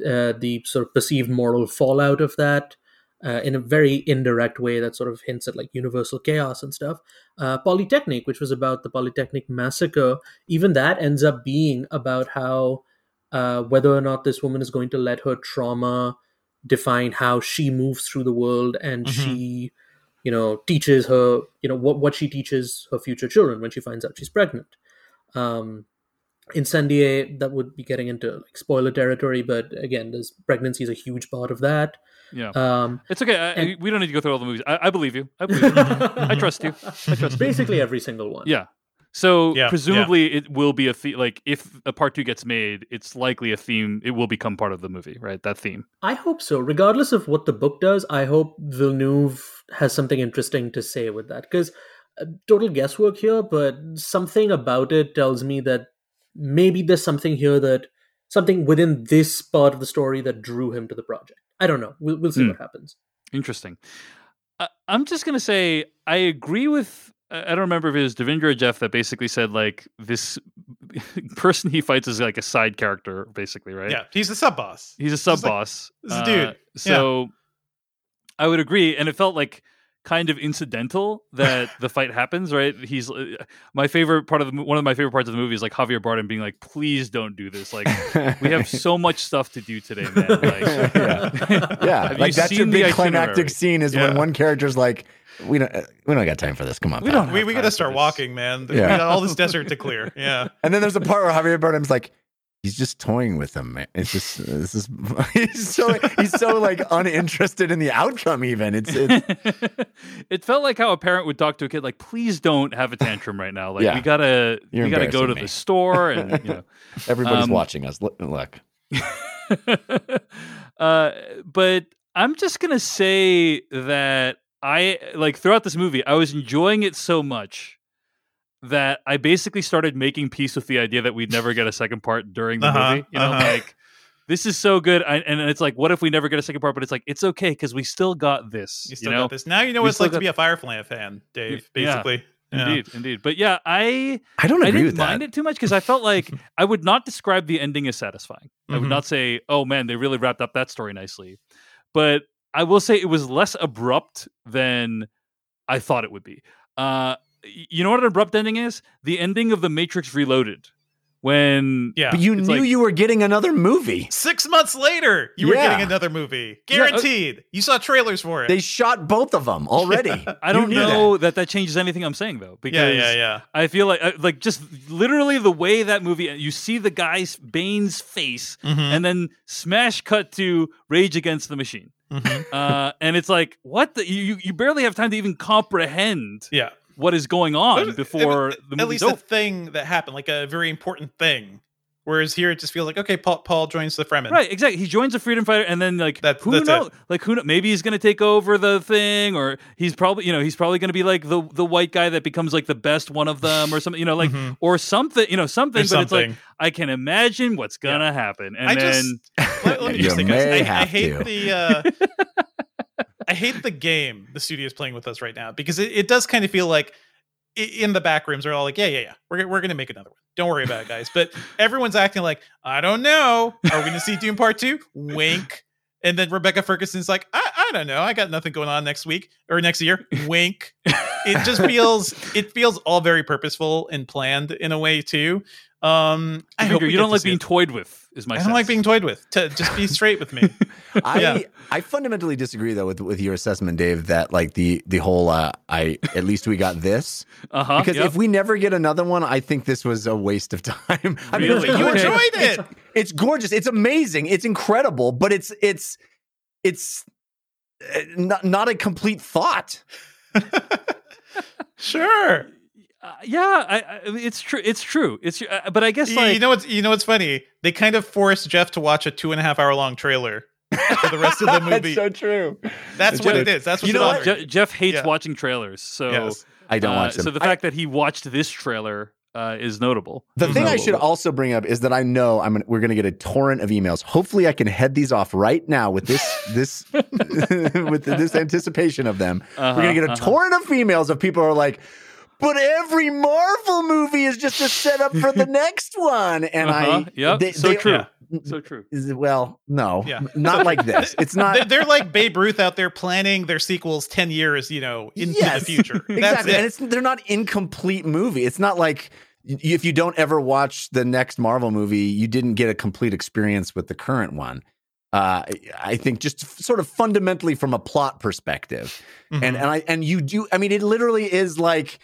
uh, 0.05 0.33
the 0.37 0.61
sort 0.65 0.85
of 0.85 0.93
perceived 0.93 1.29
moral 1.29 1.67
fallout 1.67 2.19
of 2.19 2.35
that 2.37 2.75
uh, 3.23 3.41
in 3.43 3.55
a 3.55 3.59
very 3.59 4.03
indirect 4.05 4.59
way 4.59 4.79
that 4.79 4.95
sort 4.95 5.09
of 5.09 5.21
hints 5.25 5.47
at 5.47 5.55
like 5.55 5.69
universal 5.71 6.19
chaos 6.19 6.61
and 6.61 6.73
stuff. 6.73 6.99
Uh, 7.37 7.57
Polytechnique, 7.59 8.27
which 8.27 8.39
was 8.39 8.51
about 8.51 8.83
the 8.83 8.89
Polytechnic 8.89 9.49
massacre, 9.49 10.17
even 10.47 10.73
that 10.73 11.01
ends 11.01 11.23
up 11.23 11.43
being 11.43 11.85
about 11.91 12.27
how 12.29 12.83
uh, 13.33 13.63
whether 13.63 13.93
or 13.93 13.99
not 14.01 14.23
this 14.23 14.41
woman 14.41 14.61
is 14.61 14.69
going 14.69 14.89
to 14.89 14.97
let 14.97 15.19
her 15.21 15.35
trauma 15.35 16.15
define 16.65 17.11
how 17.11 17.39
she 17.41 17.69
moves 17.69 18.07
through 18.07 18.23
the 18.23 18.31
world 18.31 18.77
and 18.79 19.05
Mhm. 19.05 19.09
she 19.11 19.71
you 20.23 20.31
know 20.31 20.57
teaches 20.67 21.07
her 21.07 21.41
you 21.61 21.67
know 21.67 21.75
what 21.75 21.99
what 21.99 22.15
she 22.15 22.29
teaches 22.29 22.87
her 22.91 22.97
future 22.99 23.27
children 23.27 23.59
when 23.59 23.69
she 23.71 23.81
finds 23.81 24.05
out 24.05 24.17
she's 24.17 24.29
pregnant 24.29 24.67
um 25.35 25.83
Incendies 26.55 27.39
that 27.39 27.51
would 27.51 27.75
be 27.75 27.83
getting 27.83 28.07
into 28.09 28.29
like 28.37 28.57
spoiler 28.57 28.91
territory 28.91 29.41
but 29.41 29.71
again 29.81 30.11
this 30.11 30.31
pregnancy 30.45 30.83
is 30.83 30.89
a 30.89 30.93
huge 30.93 31.31
part 31.31 31.51
of 31.51 31.59
that 31.61 31.97
yeah. 32.33 32.51
um 32.55 32.99
It's 33.09 33.21
okay. 33.21 33.35
I, 33.37 33.49
and- 33.51 33.81
we 33.81 33.89
don't 33.89 33.99
need 34.01 34.07
to 34.07 34.13
go 34.13 34.19
through 34.21 34.33
all 34.33 34.39
the 34.39 34.45
movies. 34.45 34.61
I, 34.67 34.87
I 34.87 34.89
believe 34.89 35.15
you. 35.15 35.29
I 35.39 35.45
believe 35.45 35.63
you. 35.63 35.71
I 35.75 36.35
trust 36.35 36.63
you. 36.63 36.73
I 36.83 37.15
trust 37.15 37.33
you. 37.33 37.37
basically 37.37 37.79
every 37.79 37.99
single 37.99 38.29
one 38.33 38.43
Yeah. 38.47 38.65
So 39.15 39.55
Yeah, 39.55 39.69
presumably 39.69 40.33
it 40.33 40.49
will 40.49 40.73
be 40.73 40.87
a 40.87 40.93
theme. 40.93 41.17
Like 41.19 41.41
if 41.45 41.79
a 41.85 41.93
part 41.93 42.15
two 42.15 42.23
gets 42.23 42.45
made, 42.45 42.87
it's 42.89 43.15
likely 43.15 43.51
a 43.51 43.57
theme. 43.57 44.01
It 44.03 44.11
will 44.11 44.25
become 44.27 44.57
part 44.57 44.73
of 44.73 44.81
the 44.81 44.89
movie, 44.89 45.17
right? 45.21 45.41
That 45.43 45.57
theme. 45.57 45.85
I 46.01 46.15
hope 46.15 46.41
so. 46.41 46.59
Regardless 46.59 47.11
of 47.11 47.27
what 47.27 47.45
the 47.45 47.53
book 47.53 47.79
does, 47.79 48.05
I 48.09 48.25
hope 48.25 48.55
Villeneuve 48.59 49.63
has 49.77 49.93
something 49.93 50.19
interesting 50.19 50.71
to 50.71 50.81
say 50.81 51.11
with 51.11 51.29
that. 51.29 51.43
Because 51.43 51.71
uh, 52.19 52.25
total 52.47 52.69
guesswork 52.69 53.17
here, 53.17 53.43
but 53.43 53.75
something 53.95 54.49
about 54.51 54.91
it 54.91 55.13
tells 55.13 55.43
me 55.43 55.61
that 55.61 55.87
maybe 56.35 56.81
there's 56.81 57.03
something 57.03 57.35
here 57.37 57.59
that 57.59 57.87
something 58.29 58.65
within 58.65 59.03
this 59.09 59.43
part 59.43 59.75
of 59.75 59.79
the 59.79 59.85
story 59.85 60.21
that 60.21 60.41
drew 60.41 60.71
him 60.71 60.87
to 60.87 60.95
the 60.95 61.03
project. 61.03 61.39
I 61.59 61.67
don't 61.67 61.79
know. 61.79 61.93
We'll, 61.99 62.17
we'll 62.17 62.31
see 62.31 62.41
Hmm. 62.43 62.49
what 62.49 62.57
happens. 62.59 62.95
Interesting. 63.31 63.77
I, 64.59 64.69
I'm 64.87 65.05
just 65.05 65.23
gonna 65.23 65.39
say 65.39 65.85
I 66.07 66.15
agree 66.15 66.67
with. 66.67 67.11
I 67.33 67.41
I 67.41 67.49
don't 67.49 67.59
remember 67.59 67.89
if 67.89 67.95
it 67.95 68.03
was 68.03 68.15
Devindra 68.15 68.43
or 68.43 68.53
Jeff 68.53 68.79
that 68.79 68.91
basically 68.91 69.27
said 69.27 69.51
like 69.51 69.87
this 69.99 70.37
person 71.35 71.69
he 71.71 71.81
fights 71.81 72.07
is 72.07 72.21
like 72.21 72.37
a 72.37 72.41
side 72.41 72.77
character, 72.77 73.25
basically, 73.33 73.73
right? 73.73 73.91
Yeah, 73.91 74.03
he's 74.11 74.29
a 74.29 74.35
sub 74.35 74.55
boss. 74.55 74.95
He's 74.97 75.13
a 75.13 75.17
sub 75.17 75.33
Just 75.33 75.43
like, 75.43 75.51
boss. 75.51 75.91
this 76.03 76.13
is 76.13 76.19
a 76.19 76.25
dude. 76.25 76.55
So 76.77 77.29
I 78.39 78.47
would 78.47 78.59
agree, 78.59 78.95
and 78.95 79.09
it 79.09 79.15
felt 79.15 79.35
like 79.35 79.63
kind 80.03 80.29
of 80.29 80.37
incidental 80.37 81.23
that 81.31 81.69
the 81.79 81.89
fight 81.89 82.13
happens. 82.13 82.53
Right? 82.53 82.75
He's 82.75 83.09
uh, 83.09 83.35
my 83.73 83.87
favorite 83.87 84.23
part 84.27 84.41
of 84.41 84.47
the 84.47 84.53
mo- 84.53 84.63
one 84.63 84.77
of 84.77 84.83
my 84.83 84.93
favorite 84.93 85.11
parts 85.11 85.27
of 85.29 85.33
the 85.33 85.41
movie 85.41 85.55
is 85.55 85.61
like 85.61 85.73
Javier 85.73 85.99
Bardem 85.99 86.27
being 86.27 86.41
like, 86.41 86.59
"Please 86.59 87.09
don't 87.09 87.35
do 87.35 87.49
this. 87.49 87.73
Like 87.73 87.87
we 88.41 88.49
have 88.51 88.67
so 88.67 88.97
much 89.07 89.19
stuff 89.23 89.51
to 89.53 89.61
do 89.61 89.79
today, 89.81 90.07
man. 90.15 90.27
Like, 90.27 90.93
yeah, 90.95 91.75
yeah. 91.83 92.15
Like 92.17 92.19
you 92.19 92.33
that's 92.33 92.51
your 92.51 92.65
seen 92.65 92.71
big 92.71 92.93
climactic 92.93 93.49
scene 93.49 93.81
is 93.81 93.95
when 93.95 94.15
one 94.15 94.33
character's 94.33 94.77
like, 94.77 95.05
"We 95.45 95.57
don't, 95.57 95.73
uh, 95.75 95.81
we 96.05 96.15
don't 96.15 96.25
got 96.25 96.37
time 96.37 96.55
for 96.55 96.65
this. 96.65 96.79
Come 96.79 96.93
on, 96.93 97.03
We 97.03 97.09
pal." 97.11 97.25
don't 97.25 97.33
We, 97.33 97.43
we 97.43 97.53
gotta 97.53 97.71
start 97.71 97.91
this. 97.91 97.95
walking, 97.95 98.33
man. 98.35 98.67
We 98.67 98.75
got 98.77 98.99
all 99.01 99.21
this 99.21 99.35
desert 99.35 99.67
to 99.69 99.75
clear. 99.75 100.11
Yeah. 100.17 100.49
And 100.63 100.73
then 100.73 100.81
there's 100.81 100.95
a 100.95 101.01
part 101.01 101.23
where 101.23 101.31
Javier 101.33 101.59
Bardem's 101.59 101.89
like, 101.89 102.11
he's 102.61 102.75
just 102.77 102.97
toying 102.99 103.37
with 103.37 103.53
them. 103.53 103.73
Man. 103.73 103.87
It's 103.95 104.11
just 104.11 104.37
this 104.37 104.73
is 104.75 104.87
he's 105.33 105.67
so 105.67 105.93
he's 106.17 106.31
so 106.31 106.59
like 106.59 106.81
uninterested 106.91 107.71
in 107.71 107.79
the 107.79 107.91
outcome. 107.91 108.43
Even 108.45 108.73
it's, 108.75 108.91
it's 108.95 109.25
it 110.29 110.45
felt 110.45 110.63
like 110.63 110.77
how 110.77 110.91
a 110.91 110.97
parent 110.97 111.25
would 111.25 111.37
talk 111.37 111.57
to 111.57 111.65
a 111.65 111.69
kid, 111.69 111.83
like, 111.83 111.97
"Please 111.97 112.39
don't 112.39 112.73
have 112.73 112.93
a 112.93 112.97
tantrum 112.97 113.39
right 113.39 113.53
now. 113.53 113.73
Like 113.73 113.83
Yeah. 113.83 113.95
we 113.95 114.01
gotta 114.01 114.59
You're 114.71 114.85
we 114.85 114.91
gotta 114.91 115.07
go 115.07 115.25
to 115.25 115.31
embarrassing 115.33 115.43
the 115.43 115.47
store 115.49 116.11
and 116.11 116.31
you 116.43 116.53
know." 116.53 116.63
everybody's 117.07 117.43
Um, 117.45 117.49
watching 117.49 117.85
us. 117.85 118.01
Look, 118.01 118.15
look. 118.21 118.59
uh, 120.79 121.11
but 121.45 121.85
I'm 122.15 122.35
just 122.35 122.59
gonna 122.59 122.79
say 122.79 123.61
that 123.71 124.37
I 124.63 124.97
like 125.15 125.37
throughout 125.37 125.63
this 125.63 125.75
movie, 125.75 126.05
I 126.05 126.13
was 126.13 126.33
enjoying 126.33 126.83
it 126.83 126.95
so 126.95 127.21
much 127.21 127.77
that 128.61 129.01
I 129.05 129.17
basically 129.17 129.61
started 129.61 129.95
making 129.95 130.29
peace 130.29 130.55
with 130.55 130.67
the 130.67 130.79
idea 130.79 131.01
that 131.01 131.13
we'd 131.13 131.31
never 131.31 131.53
get 131.53 131.67
a 131.67 131.71
second 131.73 132.01
part 132.01 132.31
during 132.31 132.61
the 132.61 132.67
Uh-huh, 132.67 132.95
movie. 132.95 133.07
You 133.11 133.19
know, 133.19 133.25
uh-huh. 133.33 133.43
like 133.51 133.75
this 134.29 134.45
is 134.45 134.57
so 134.57 134.79
good, 134.79 135.03
I, 135.03 135.17
and 135.17 135.41
it's 135.41 135.59
like, 135.59 135.75
what 135.75 135.91
if 135.91 136.01
we 136.01 136.09
never 136.09 136.29
get 136.29 136.39
a 136.39 136.41
second 136.41 136.61
part? 136.61 136.73
But 136.75 136.83
it's 136.83 136.91
like 136.93 137.03
it's 137.05 137.23
okay 137.25 137.49
because 137.49 137.73
we 137.73 137.83
still 137.83 138.15
got 138.15 138.51
this. 138.51 138.87
You 138.89 138.95
still 138.95 139.11
know? 139.11 139.23
got 139.23 139.31
this. 139.31 139.45
Now 139.45 139.61
you 139.61 139.73
know 139.73 139.81
We 139.81 139.87
what 139.87 139.89
it's 139.89 139.97
still 139.97 140.05
like 140.05 140.13
to 140.13 140.19
be 140.19 140.27
a 140.27 140.33
Firefly 140.33 140.81
fan, 140.83 141.21
Dave, 141.33 141.69
basically. 141.73 142.23
Yeah. 142.53 142.67
Indeed, 142.69 142.87
indeed. 142.93 143.21
But 143.23 143.35
yeah, 143.35 143.57
I 143.65 144.21
I 144.37 144.47
don't 144.47 144.61
I 144.63 144.67
didn't 144.67 144.85
with 144.85 144.95
that. 144.97 145.07
mind 145.09 145.23
it 145.23 145.33
too 145.33 145.41
much 145.43 145.55
because 145.55 145.71
I 145.73 145.79
felt 145.81 146.03
like 146.03 146.29
I 146.57 146.63
would 146.63 146.83
not 146.85 147.03
describe 147.03 147.47
the 147.47 147.59
ending 147.59 147.87
as 147.87 147.95
satisfying. 147.97 148.49
I 148.69 148.77
would 148.77 148.83
Mhm. 148.85 148.89
not 148.89 149.05
say, 149.05 149.41
"Oh 149.49 149.65
man, 149.65 149.87
they 149.87 149.95
really 149.97 150.17
wrapped 150.19 150.39
up 150.39 150.53
that 150.53 150.69
story 150.69 150.93
nicely," 150.93 151.39
but 151.95 152.21
I 152.53 152.63
will 152.63 152.79
say 152.79 152.95
it 152.99 153.09
was 153.09 153.29
less 153.29 153.55
abrupt 153.59 154.27
than 154.45 155.07
I 155.67 155.79
thought 155.79 156.03
it 156.03 156.11
would 156.11 156.23
be. 156.23 156.41
Uh, 156.77 157.15
you 157.45 157.83
know 157.83 157.89
what 157.91 157.99
an 157.99 158.05
abrupt 158.05 158.35
ending 158.35 158.57
is? 158.57 158.81
The 159.03 159.19
ending 159.19 159.51
of 159.51 159.61
The 159.61 159.69
Matrix 159.69 160.13
Reloaded, 160.13 160.67
when 161.21 161.93
Yeah. 161.95 162.11
But 162.11 162.19
you 162.19 162.35
knew 162.35 162.43
like- 162.43 162.63
you 162.69 162.79
were 162.79 162.91
getting 162.91 163.23
another 163.23 163.53
movie. 163.53 164.07
Six 164.11 164.45
months 164.47 164.75
later, 164.75 165.31
you 165.37 165.47
were 165.47 165.53
getting 165.53 165.85
another 165.85 166.09
movie. 166.09 166.57
Yeah, 166.69 166.83
uh, 166.83 166.87
Guaranteed. 166.87 167.43
you 167.53 167.61
saw 167.61 167.77
trailers 167.77 168.19
for 168.19 168.43
it. 168.43 168.49
They 168.49 168.59
shot 168.59 169.07
both 169.07 169.33
of 169.33 169.45
them 169.45 169.67
already. 169.69 170.11
I 170.43 170.51
don't 170.51 170.67
knew 170.69 170.75
that. 170.79 170.89
know 170.89 171.15
that. 171.17 171.35
that 171.35 171.47
changes 171.47 171.77
anything 171.77 172.03
I'm 172.03 172.13
saying 172.13 172.39
though, 172.39 172.57
because 172.61 172.77
yeah, 172.77 172.89
yeah, 173.11 173.13
yeah. 173.15 173.41
I 173.53 173.67
feel 173.67 173.87
like 173.87 174.01
like 174.19 174.39
just 174.39 174.61
literally 174.89 175.37
the 175.37 175.51
way 175.51 175.83
that 175.83 176.03
movie 176.03 176.25
you 176.25 176.51
see 176.51 176.77
the 176.77 176.91
guy's 176.91 177.37
Bane's 177.37 178.01
face 178.01 178.57
Mhm, 178.61 178.77
and 178.77 179.05
then 179.05 179.29
smash 179.45 180.01
cut 180.01 180.33
to 180.33 180.69
Rage 180.89 181.15
Against 181.15 181.47
the 181.47 181.55
Machine. 181.55 181.91
Mhm. 182.11 182.45
Uh, 182.51 182.93
and 183.01 183.15
it's 183.15 183.29
like, 183.29 183.57
what? 183.63 183.95
The, 183.95 184.07
you 184.09 184.37
you 184.41 184.53
barely 184.53 184.83
have 184.83 184.95
time 184.95 185.11
to 185.11 185.17
even 185.17 185.35
comprehend 185.35 186.47
Yeah. 186.51 186.69
what 186.95 187.13
is 187.13 187.27
going 187.27 187.55
on 187.55 187.87
But 187.87 187.95
before 187.95 188.49
at, 188.49 188.57
the 188.69 188.75
at 188.75 188.87
movie's 188.87 189.01
least 189.01 189.15
a 189.15 189.17
thing 189.17 189.71
that 189.71 189.85
happened, 189.85 190.15
like 190.15 190.29
a 190.29 190.45
very 190.47 190.69
important 190.69 191.11
thing. 191.17 191.59
Whereas 192.05 192.33
here, 192.33 192.51
it 192.51 192.59
just 192.59 192.73
feels 192.73 192.85
like 192.85 192.97
okay, 192.97 193.15
Paul, 193.15 193.37
Paul 193.43 193.67
joins 193.67 193.95
the 193.95 194.03
Fremen. 194.03 194.29
Right, 194.31 194.51
exactly. 194.51 194.77
He 194.77 194.87
joins 194.87 195.13
the 195.13 195.19
freedom 195.19 195.45
fighter, 195.45 195.63
and 195.63 195.81
then 195.81 195.97
like 195.97 196.19
That- 196.19 196.41
who 196.41 196.51
that's 196.51 196.67
knows? 196.67 196.87
it. 196.87 196.93
Like 197.07 197.23
who? 197.23 197.35
kno- 197.35 197.43
Maybe 197.45 197.69
he's 197.69 197.81
going 197.81 197.93
to 197.93 197.97
take 197.97 198.21
over 198.21 198.57
the 198.57 198.81
thing, 198.81 199.37
or 199.37 199.57
he's 199.77 199.95
probably 199.95 200.25
you 200.25 200.33
know 200.33 200.41
he's 200.41 200.55
probably 200.57 200.79
going 200.79 200.89
to 200.89 200.93
be 200.93 201.03
like 201.03 201.29
the 201.29 201.41
the 201.53 201.63
white 201.63 201.93
guy 201.93 202.09
that 202.09 202.23
becomes 202.23 202.51
like 202.53 202.65
the 202.65 202.75
best 202.75 203.09
one 203.09 203.29
of 203.29 203.39
them, 203.39 203.73
or 203.73 203.79
something. 203.79 203.99
You 203.99 204.05
know, 204.05 204.15
like 204.17 204.31
Mhm. 204.33 204.57
or 204.59 204.77
something. 204.77 205.25
You 205.29 205.37
know, 205.37 205.45
something. 205.45 205.79
There's 205.79 205.91
but 205.91 206.01
it's 206.01 206.11
like. 206.11 206.31
I 206.59 206.69
can 206.69 206.89
imagine 206.89 207.55
what's 207.55 207.77
gonna 207.77 208.11
happen, 208.13 208.55
and 208.57 208.69
I 208.69 208.75
then 208.75 209.19
just 209.37 209.65
let, 209.65 209.81
let 209.81 209.91
me 209.93 209.97
You 209.97 210.03
just 210.03 210.15
say, 210.17 210.23
guys, 210.23 210.45
may 210.45 210.67
I, 210.67 210.81
I 210.81 210.85
hate 210.85 211.17
to. 211.17 211.23
the 211.23 211.51
uh, 211.51 211.83
I 213.27 213.33
hate 213.33 213.63
the 213.63 213.71
game 213.71 214.27
the 214.33 214.39
studio 214.39 214.65
is 214.65 214.73
playing 214.73 214.93
with 214.93 215.07
us 215.07 215.21
right 215.21 215.35
now 215.35 215.51
because 215.51 215.79
it, 215.79 215.91
it 215.93 216.07
does 216.07 216.27
kind 216.27 216.43
of 216.43 216.51
feel 216.51 216.67
like 216.67 216.89
i- 216.89 216.93
in 217.55 217.93
the 217.93 218.01
back 218.01 218.27
rooms 218.27 218.43
they're 218.43 218.53
all 218.53 218.63
like, 218.63 218.77
yeah, 218.77 218.87
yeah, 218.87 218.99
yeah, 218.99 219.13
we're 219.29 219.47
we're 219.47 219.61
gonna 219.61 219.75
make 219.75 219.89
another 219.89 220.09
one. 220.09 220.19
Don't 220.35 220.49
worry 220.49 220.63
about 220.63 220.81
it, 220.81 220.87
guys. 220.87 221.09
But 221.13 221.31
everyone's 221.59 221.95
acting 221.95 222.23
like, 222.23 222.41
I 222.63 222.81
don't 222.81 223.01
know. 223.01 223.53
Are 223.71 223.79
we 223.79 223.85
gonna 223.85 223.99
see 223.99 224.15
Dune 224.15 224.35
Part 224.35 224.57
Two? 224.57 224.79
Wink. 224.93 225.63
And 226.05 226.19
then 226.19 226.29
Rebecca 226.29 226.61
Ferguson's 226.61 227.07
like, 227.07 227.27
I, 227.31 227.49
I 227.55 227.69
don't 227.71 227.87
know. 227.87 228.01
I 228.01 228.11
got 228.11 228.29
nothing 228.29 228.51
going 228.51 228.67
on 228.67 228.83
next 228.83 229.05
week 229.05 229.29
or 229.49 229.61
next 229.61 229.79
year. 229.79 230.05
Wink. 230.27 230.73
it 230.85 231.45
just 231.45 231.61
feels 231.65 232.13
it 232.35 232.51
feels 232.51 232.77
all 232.79 232.99
very 232.99 233.23
purposeful 233.23 233.87
and 233.89 234.07
planned 234.07 234.51
in 234.51 234.71
a 234.71 234.79
way 234.79 235.01
too. 235.01 235.43
Um, 235.83 236.45
I 236.57 236.65
hope 236.65 236.81
you 236.81 236.95
don't 236.95 237.11
like 237.11 237.23
being 237.23 237.35
it. 237.35 237.41
toyed 237.41 237.69
with. 237.71 238.07
Is 238.15 238.25
my 238.25 238.35
I 238.37 238.43
don't 238.43 238.53
like 238.53 238.67
being 238.67 238.83
toyed 238.83 239.03
with. 239.03 239.29
To 239.31 239.49
just 239.49 239.75
be 239.75 239.85
straight 239.87 240.19
with 240.19 240.31
me. 240.31 240.49
I 241.03 241.19
Yeah. 241.19 241.39
I 241.71 241.81
fundamentally 241.81 242.35
disagree 242.37 242.73
though 242.73 242.85
with 242.85 243.01
with 243.01 243.19
your 243.19 243.33
assessment, 243.33 243.77
Dave. 243.77 244.07
That 244.07 244.31
like 244.31 244.53
the 244.53 244.81
the 244.87 244.99
whole 244.99 245.27
uh, 245.29 245.51
I 245.67 245.97
at 246.15 246.23
least 246.23 246.47
we 246.47 246.55
got 246.55 246.79
this 246.79 247.25
Uh 247.51 247.63
huh. 247.65 247.79
because 247.83 247.97
if 247.97 248.15
we 248.15 248.27
never 248.29 248.55
get 248.55 248.73
another 248.73 249.03
one, 249.03 249.23
I 249.25 249.41
think 249.41 249.65
this 249.65 249.83
was 249.83 250.07
a 250.07 250.15
waste 250.15 250.53
of 250.53 250.61
time. 250.61 251.17
I 251.33 251.37
mean, 251.39 251.49
Really? 251.49 251.67
it's 251.69 251.77
You 251.79 251.87
enjoyed 251.89 252.19
it. 252.35 252.59
It's, 252.59 252.69
it's 252.95 253.11
gorgeous. 253.11 253.51
It's 253.51 253.67
amazing. 253.67 254.27
It's 254.27 254.45
incredible. 254.45 255.11
But 255.11 255.33
it's 255.33 255.51
it's 255.61 255.97
it's 256.63 257.03
uh, 257.93 257.99
not 258.15 258.45
not 258.45 258.69
a 258.69 258.75
complete 258.75 259.19
thought. 259.21 259.83
Sure. 261.77 262.47
Uh, 263.03 263.15
yeah, 263.25 263.65
I, 263.67 263.77
I, 263.79 263.99
it's 264.05 264.39
true. 264.39 264.61
It's 264.63 264.81
true. 264.81 265.19
It's 265.21 265.41
uh, 265.41 265.69
but 265.73 265.83
I 265.83 265.91
guess 265.91 266.09
You- 266.09 266.15
like 266.15 266.33
you 266.33 266.39
know 266.39 266.49
what's 266.49 266.65
you 266.65 266.81
know 266.81 266.89
what's 266.89 267.03
funny? 267.03 267.43
They 267.61 267.73
kind 267.73 267.95
of 267.95 268.07
forced 268.07 268.47
Jeff 268.49 268.71
to 268.71 268.79
watch 268.79 269.05
a 269.05 269.11
two 269.11 269.33
and 269.33 269.41
a 269.41 269.43
half 269.43 269.59
hour 269.59 269.75
long 269.75 269.97
trailer 269.97 270.45
for 271.01 271.09
the 271.09 271.17
rest 271.17 271.41
of 271.41 271.47
the 271.47 271.59
movie. 271.69 271.93
That's 271.93 271.95
so 271.95 272.09
true. 272.09 272.57
That's 272.97 273.17
It's 273.17 273.25
what 273.25 273.33
true. 273.33 273.41
it 273.41 273.47
is. 273.49 273.65
That's 273.65 273.81
what's 273.81 273.93
You 273.93 273.99
know 273.99 274.07
what? 274.07 274.23
Je- 274.23 274.45
Jeff 274.45 274.71
hates 274.71 274.95
Yeah. 274.95 275.05
watching 275.05 275.35
trailers. 275.35 275.81
So 275.81 276.11
Yes. 276.11 276.45
I 276.69 276.79
don't 276.79 276.93
uh, 276.93 277.01
watch 277.01 277.15
them. 277.15 277.25
So 277.25 277.31
the 277.31 277.43
I- 277.43 277.45
fact 277.45 277.61
that 277.63 277.73
he 277.73 277.85
watched 277.85 278.31
this 278.31 278.49
trailer 278.49 279.11
uh, 279.35 279.57
is 279.59 279.81
notable. 279.81 280.25
The 280.37 280.47
Is 280.47 280.53
thing 280.53 280.65
I 280.65 280.75
should 280.77 280.93
also 280.93 281.31
bring 281.31 281.53
up 281.53 281.65
is 281.65 281.79
that 281.81 281.91
I 281.91 282.03
know 282.03 282.39
I'm 282.39 282.53
gonna, 282.53 282.65
we're 282.67 282.79
going 282.79 282.89
to 282.89 282.95
get 282.95 283.05
a 283.05 283.11
torrent 283.11 283.61
of 283.61 283.69
emails. 283.71 284.03
Hopefully, 284.03 284.47
I 284.47 284.53
can 284.53 284.67
head 284.67 284.93
these 284.93 285.11
off 285.11 285.33
right 285.33 285.67
now 285.67 285.89
with 285.89 286.05
this 286.05 286.21
this 286.51 286.85
with 286.93 288.03
this 288.05 288.35
anticipation 288.35 289.07
of 289.07 289.17
them. 289.17 289.43
Uh-huh, 289.57 289.73
we're 289.75 289.83
going 289.83 289.95
to 289.95 290.01
get 290.01 290.09
a 290.09 290.13
uh-huh. 290.13 290.25
torrent 290.25 290.53
of 290.53 290.67
emails 290.69 291.09
of 291.09 291.19
people 291.19 291.41
who 291.43 291.49
are 291.49 291.53
like, 291.53 291.79
"But 292.39 292.57
every 292.57 293.09
Marvel 293.09 293.83
movie 293.83 294.25
is 294.25 294.37
just 294.37 294.59
a 294.61 294.69
setup 294.69 295.15
for 295.15 295.31
the 295.31 295.45
next 295.49 295.93
one." 295.97 296.43
And 296.45 296.69
Uh-huh, 296.69 296.91
I, 296.91 297.11
yep, 297.15 297.39
they- 297.39 297.51
so 297.51 297.69
they- 297.69 297.75
true. 297.75 297.91
Yeah. 297.93 298.05
So 298.45 298.61
true. 298.61 298.83
is- 298.91 299.13
Well, 299.13 299.59
no, 299.67 300.03
Yeah. 300.07 300.21
not 300.35 300.65
like 300.65 300.85
this. 300.85 301.13
It's 301.19 301.35
not. 301.35 301.55
They're- 301.55 301.65
They're 301.65 301.85
like 301.85 302.11
Babe 302.11 302.35
Ruth 302.35 302.59
out 302.59 302.75
there 302.75 302.89
planning 302.89 303.45
their 303.45 303.59
sequels 303.59 304.07
ten 304.07 304.31
years, 304.31 304.71
you 304.71 304.81
know, 304.81 305.11
into 305.15 305.33
Yes, 305.39 305.59
the 305.65 305.65
future. 305.75 305.93
That's 306.09 306.17
exactly, 306.17 306.51
it. 306.53 306.55
and 306.57 306.65
it's 306.65 306.77
they're 306.77 307.01
not 307.01 307.21
incomplete 307.27 308.05
movie. 308.05 308.45
It's 308.45 308.57
not 308.59 308.77
like 308.79 309.11
if 309.45 309.85
you 309.85 309.91
don't 309.93 310.17
ever 310.17 310.39
watch 310.41 310.89
the 310.91 311.05
next 311.05 311.37
Marvel 311.37 311.69
movie, 311.69 311.97
you 312.05 312.27
didn't 312.27 312.55
get 312.55 312.69
a 312.69 312.73
complete 312.73 313.13
experience 313.13 313.75
with 313.75 313.87
the 313.87 313.93
current 313.95 314.33
one. 314.33 314.63
Uh, 315.11 315.43
I 315.79 315.95
think 315.97 316.17
just 316.19 316.43
f- 316.43 316.57
sort 316.57 316.79
of 316.79 316.87
fundamentally 316.87 317.53
from 317.53 317.71
a 317.73 317.77
plot 317.77 318.19
perspective, 318.19 318.99
and 319.31 319.41
Mhm. 319.43 319.47
and 319.61 319.69
I 319.69 319.83
and 319.87 320.03
you 320.03 320.21
do. 320.21 320.47
I 320.51 320.57
mean, 320.57 320.71
it 320.71 320.81
literally 320.81 321.31
is 321.31 321.59
like, 321.59 321.99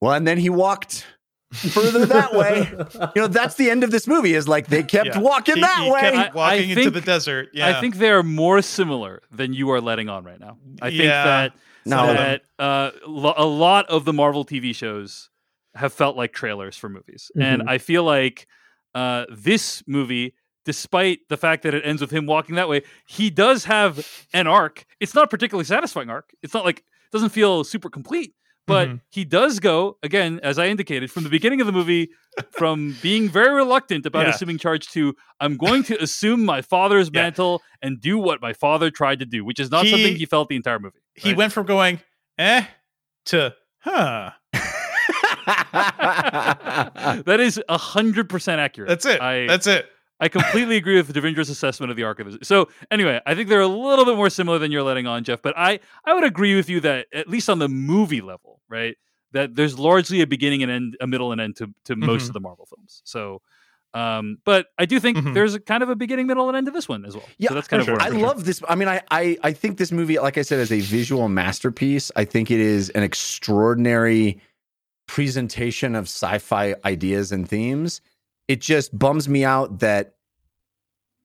well, 0.00 0.12
and 0.12 0.26
then 0.26 0.38
he 0.38 0.50
walked 0.50 1.06
further 1.52 2.04
that 2.06 2.34
way. 2.34 2.68
You 3.16 3.22
know, 3.22 3.26
that's 3.28 3.54
the 3.54 3.70
end 3.70 3.82
of 3.84 3.90
this 3.90 4.06
movie. 4.06 4.34
Is 4.34 4.46
like 4.48 4.66
they 4.66 4.82
kept 4.82 5.08
Yeah. 5.08 5.18
walking 5.20 5.56
He- 5.56 5.60
that 5.62 5.82
he 5.84 5.90
way. 5.90 6.00
kept 6.12 6.34
walking 6.34 6.58
I 6.58 6.62
into 6.62 6.74
think- 6.82 6.94
the 6.94 7.00
desert. 7.00 7.48
Yeah. 7.54 7.68
I 7.76 7.80
think 7.80 7.96
they 7.96 8.10
are 8.10 8.22
more 8.22 8.60
similar 8.62 9.22
than 9.30 9.52
you 9.54 9.70
are 9.70 9.80
letting 9.80 10.08
on 10.08 10.24
right 10.24 10.38
now. 10.40 10.58
I 10.82 10.90
think 10.90 11.02
Yeah. 11.04 11.24
that 11.24 11.52
No. 11.86 12.06
that 12.12 12.42
uh, 12.58 12.90
lo- 13.06 13.34
a 13.36 13.46
lot 13.46 13.86
of 13.88 14.04
the 14.04 14.12
Marvel 14.12 14.44
TV 14.44 14.74
shows 14.74 15.30
have 15.74 15.92
felt 15.92 16.16
like 16.16 16.32
trailers 16.32 16.76
for 16.76 16.88
movies, 16.88 17.30
and 17.40 17.62
Mhm. 17.62 17.68
I 17.68 17.78
feel 17.78 18.04
like 18.04 18.46
uh, 18.94 19.26
this 19.30 19.82
movie, 19.86 20.34
despite 20.64 21.20
the 21.28 21.36
fact 21.36 21.62
that 21.62 21.72
it 21.74 21.82
ends 21.84 22.00
with 22.00 22.10
him 22.10 22.26
walking 22.26 22.56
that 22.56 22.68
way, 22.68 22.82
he 23.06 23.30
does 23.30 23.64
have 23.66 24.26
an 24.32 24.46
arc. 24.46 24.84
It's 24.98 25.14
not 25.14 25.24
a 25.24 25.28
particularly 25.28 25.64
satisfying 25.66 26.10
arc. 26.10 26.30
It's 26.42 26.52
not 26.54 26.64
like 26.64 26.78
it 26.78 26.84
doesn't 27.12 27.28
feel 27.30 27.64
super 27.64 27.88
complete. 27.90 28.34
But 28.68 28.88
Mhm. 28.88 29.00
he 29.10 29.24
does 29.24 29.58
go 29.58 29.96
again, 30.04 30.38
as 30.42 30.58
I 30.58 30.66
indicated 30.66 31.10
from 31.10 31.24
the 31.24 31.30
beginning 31.30 31.60
of 31.60 31.66
the 31.66 31.72
movie, 31.72 32.10
from 32.52 32.94
being 33.02 33.28
very 33.28 33.52
reluctant 33.54 34.06
about 34.06 34.26
Yeah. 34.26 34.30
assuming 34.34 34.58
charge 34.58 34.86
to 34.88 35.14
I'm 35.40 35.56
going 35.56 35.82
to 35.84 36.00
assume 36.00 36.44
my 36.44 36.60
father's 36.62 37.10
Yeah. 37.12 37.22
mantle 37.22 37.62
and 37.82 38.00
do 38.00 38.18
what 38.18 38.40
my 38.42 38.52
father 38.52 38.90
tried 38.90 39.18
to 39.20 39.26
do, 39.26 39.44
which 39.44 39.58
is 39.58 39.70
not 39.70 39.84
He- 39.86 39.90
something 39.90 40.14
he 40.16 40.26
felt 40.26 40.48
the 40.48 40.56
entire 40.56 40.78
movie. 40.78 41.00
he 41.16 41.32
went 41.34 41.52
from 41.52 41.66
going 41.66 42.00
eh 42.38 42.64
to 43.26 43.54
huh. 43.80 44.30
that 47.24 47.38
is 47.40 47.60
hundred 47.70 48.28
percent 48.28 48.60
accurate. 48.60 48.88
That's 48.88 49.06
it. 49.06 49.20
I 49.20 49.46
That's 49.46 49.66
it. 49.66 49.88
I 50.20 50.28
completely 50.28 50.76
agree 50.76 50.96
with 50.96 51.12
Devindra's 51.14 51.48
assessment 51.48 51.90
of 51.90 51.96
the 51.96 52.02
arc 52.04 52.18
of 52.20 52.26
this. 52.32 52.48
So 52.48 52.68
anyway, 52.90 53.20
I 53.26 53.34
think 53.34 53.48
they're 53.48 53.60
a 53.60 53.66
little 53.68 54.04
bit 54.04 54.16
more 54.16 54.30
similar 54.30 54.58
than 54.58 54.72
you're 54.72 54.82
letting 54.82 55.06
on, 55.06 55.22
Jeff. 55.24 55.40
But 55.42 55.54
I 55.56 55.80
I 56.04 56.14
would 56.14 56.24
agree 56.24 56.56
with 56.56 56.68
you 56.68 56.80
that 56.80 57.06
at 57.12 57.28
least 57.28 57.48
on 57.48 57.58
the 57.60 57.68
movie 57.68 58.20
level, 58.20 58.60
right, 58.68 58.96
that 59.32 59.54
there's 59.54 59.78
largely 59.78 60.20
a 60.20 60.26
beginning 60.26 60.62
and 60.62 60.72
end, 60.72 60.96
a 61.00 61.06
middle 61.06 61.30
and 61.32 61.40
end 61.40 61.56
to 61.56 61.72
to 61.84 61.94
most 61.96 62.24
Mhm. 62.24 62.28
of 62.28 62.32
the 62.34 62.40
Marvel 62.40 62.66
films. 62.66 63.00
So. 63.04 63.40
Um, 63.94 64.36
but 64.44 64.66
I 64.78 64.84
do 64.84 65.00
think 65.00 65.16
Mhm. 65.16 65.32
there's 65.32 65.54
a 65.54 65.60
kind 65.60 65.82
of 65.82 65.88
a 65.88 65.96
beginning, 65.96 66.26
middle, 66.26 66.46
and 66.48 66.54
end 66.58 66.66
to 66.66 66.70
this 66.70 66.88
one 66.90 67.06
as 67.06 67.14
well. 67.16 67.24
Yeah, 67.38 67.48
so 67.48 67.54
that's 67.54 67.68
kind 67.68 67.80
of 67.80 67.86
sure. 67.86 67.94
where 67.96 68.02
I 68.02 68.10
love 68.10 68.44
this. 68.44 68.62
I 68.68 68.74
mean, 68.74 68.86
I, 68.86 69.00
I 69.10 69.38
I 69.42 69.52
think 69.54 69.78
this 69.78 69.90
movie, 69.90 70.18
like 70.18 70.36
I 70.36 70.42
said, 70.42 70.58
is 70.60 70.70
a 70.70 70.80
visual 70.80 71.30
masterpiece. 71.30 72.12
I 72.14 72.26
think 72.26 72.50
it 72.50 72.60
is 72.60 72.90
an 72.90 73.02
extraordinary 73.02 74.42
presentation 75.06 75.94
of 75.94 76.04
sci-fi 76.04 76.74
ideas 76.84 77.32
and 77.32 77.48
themes. 77.48 78.02
It 78.48 78.60
just 78.60 78.96
bums 78.98 79.28
me 79.28 79.44
out 79.44 79.80
that 79.80 80.14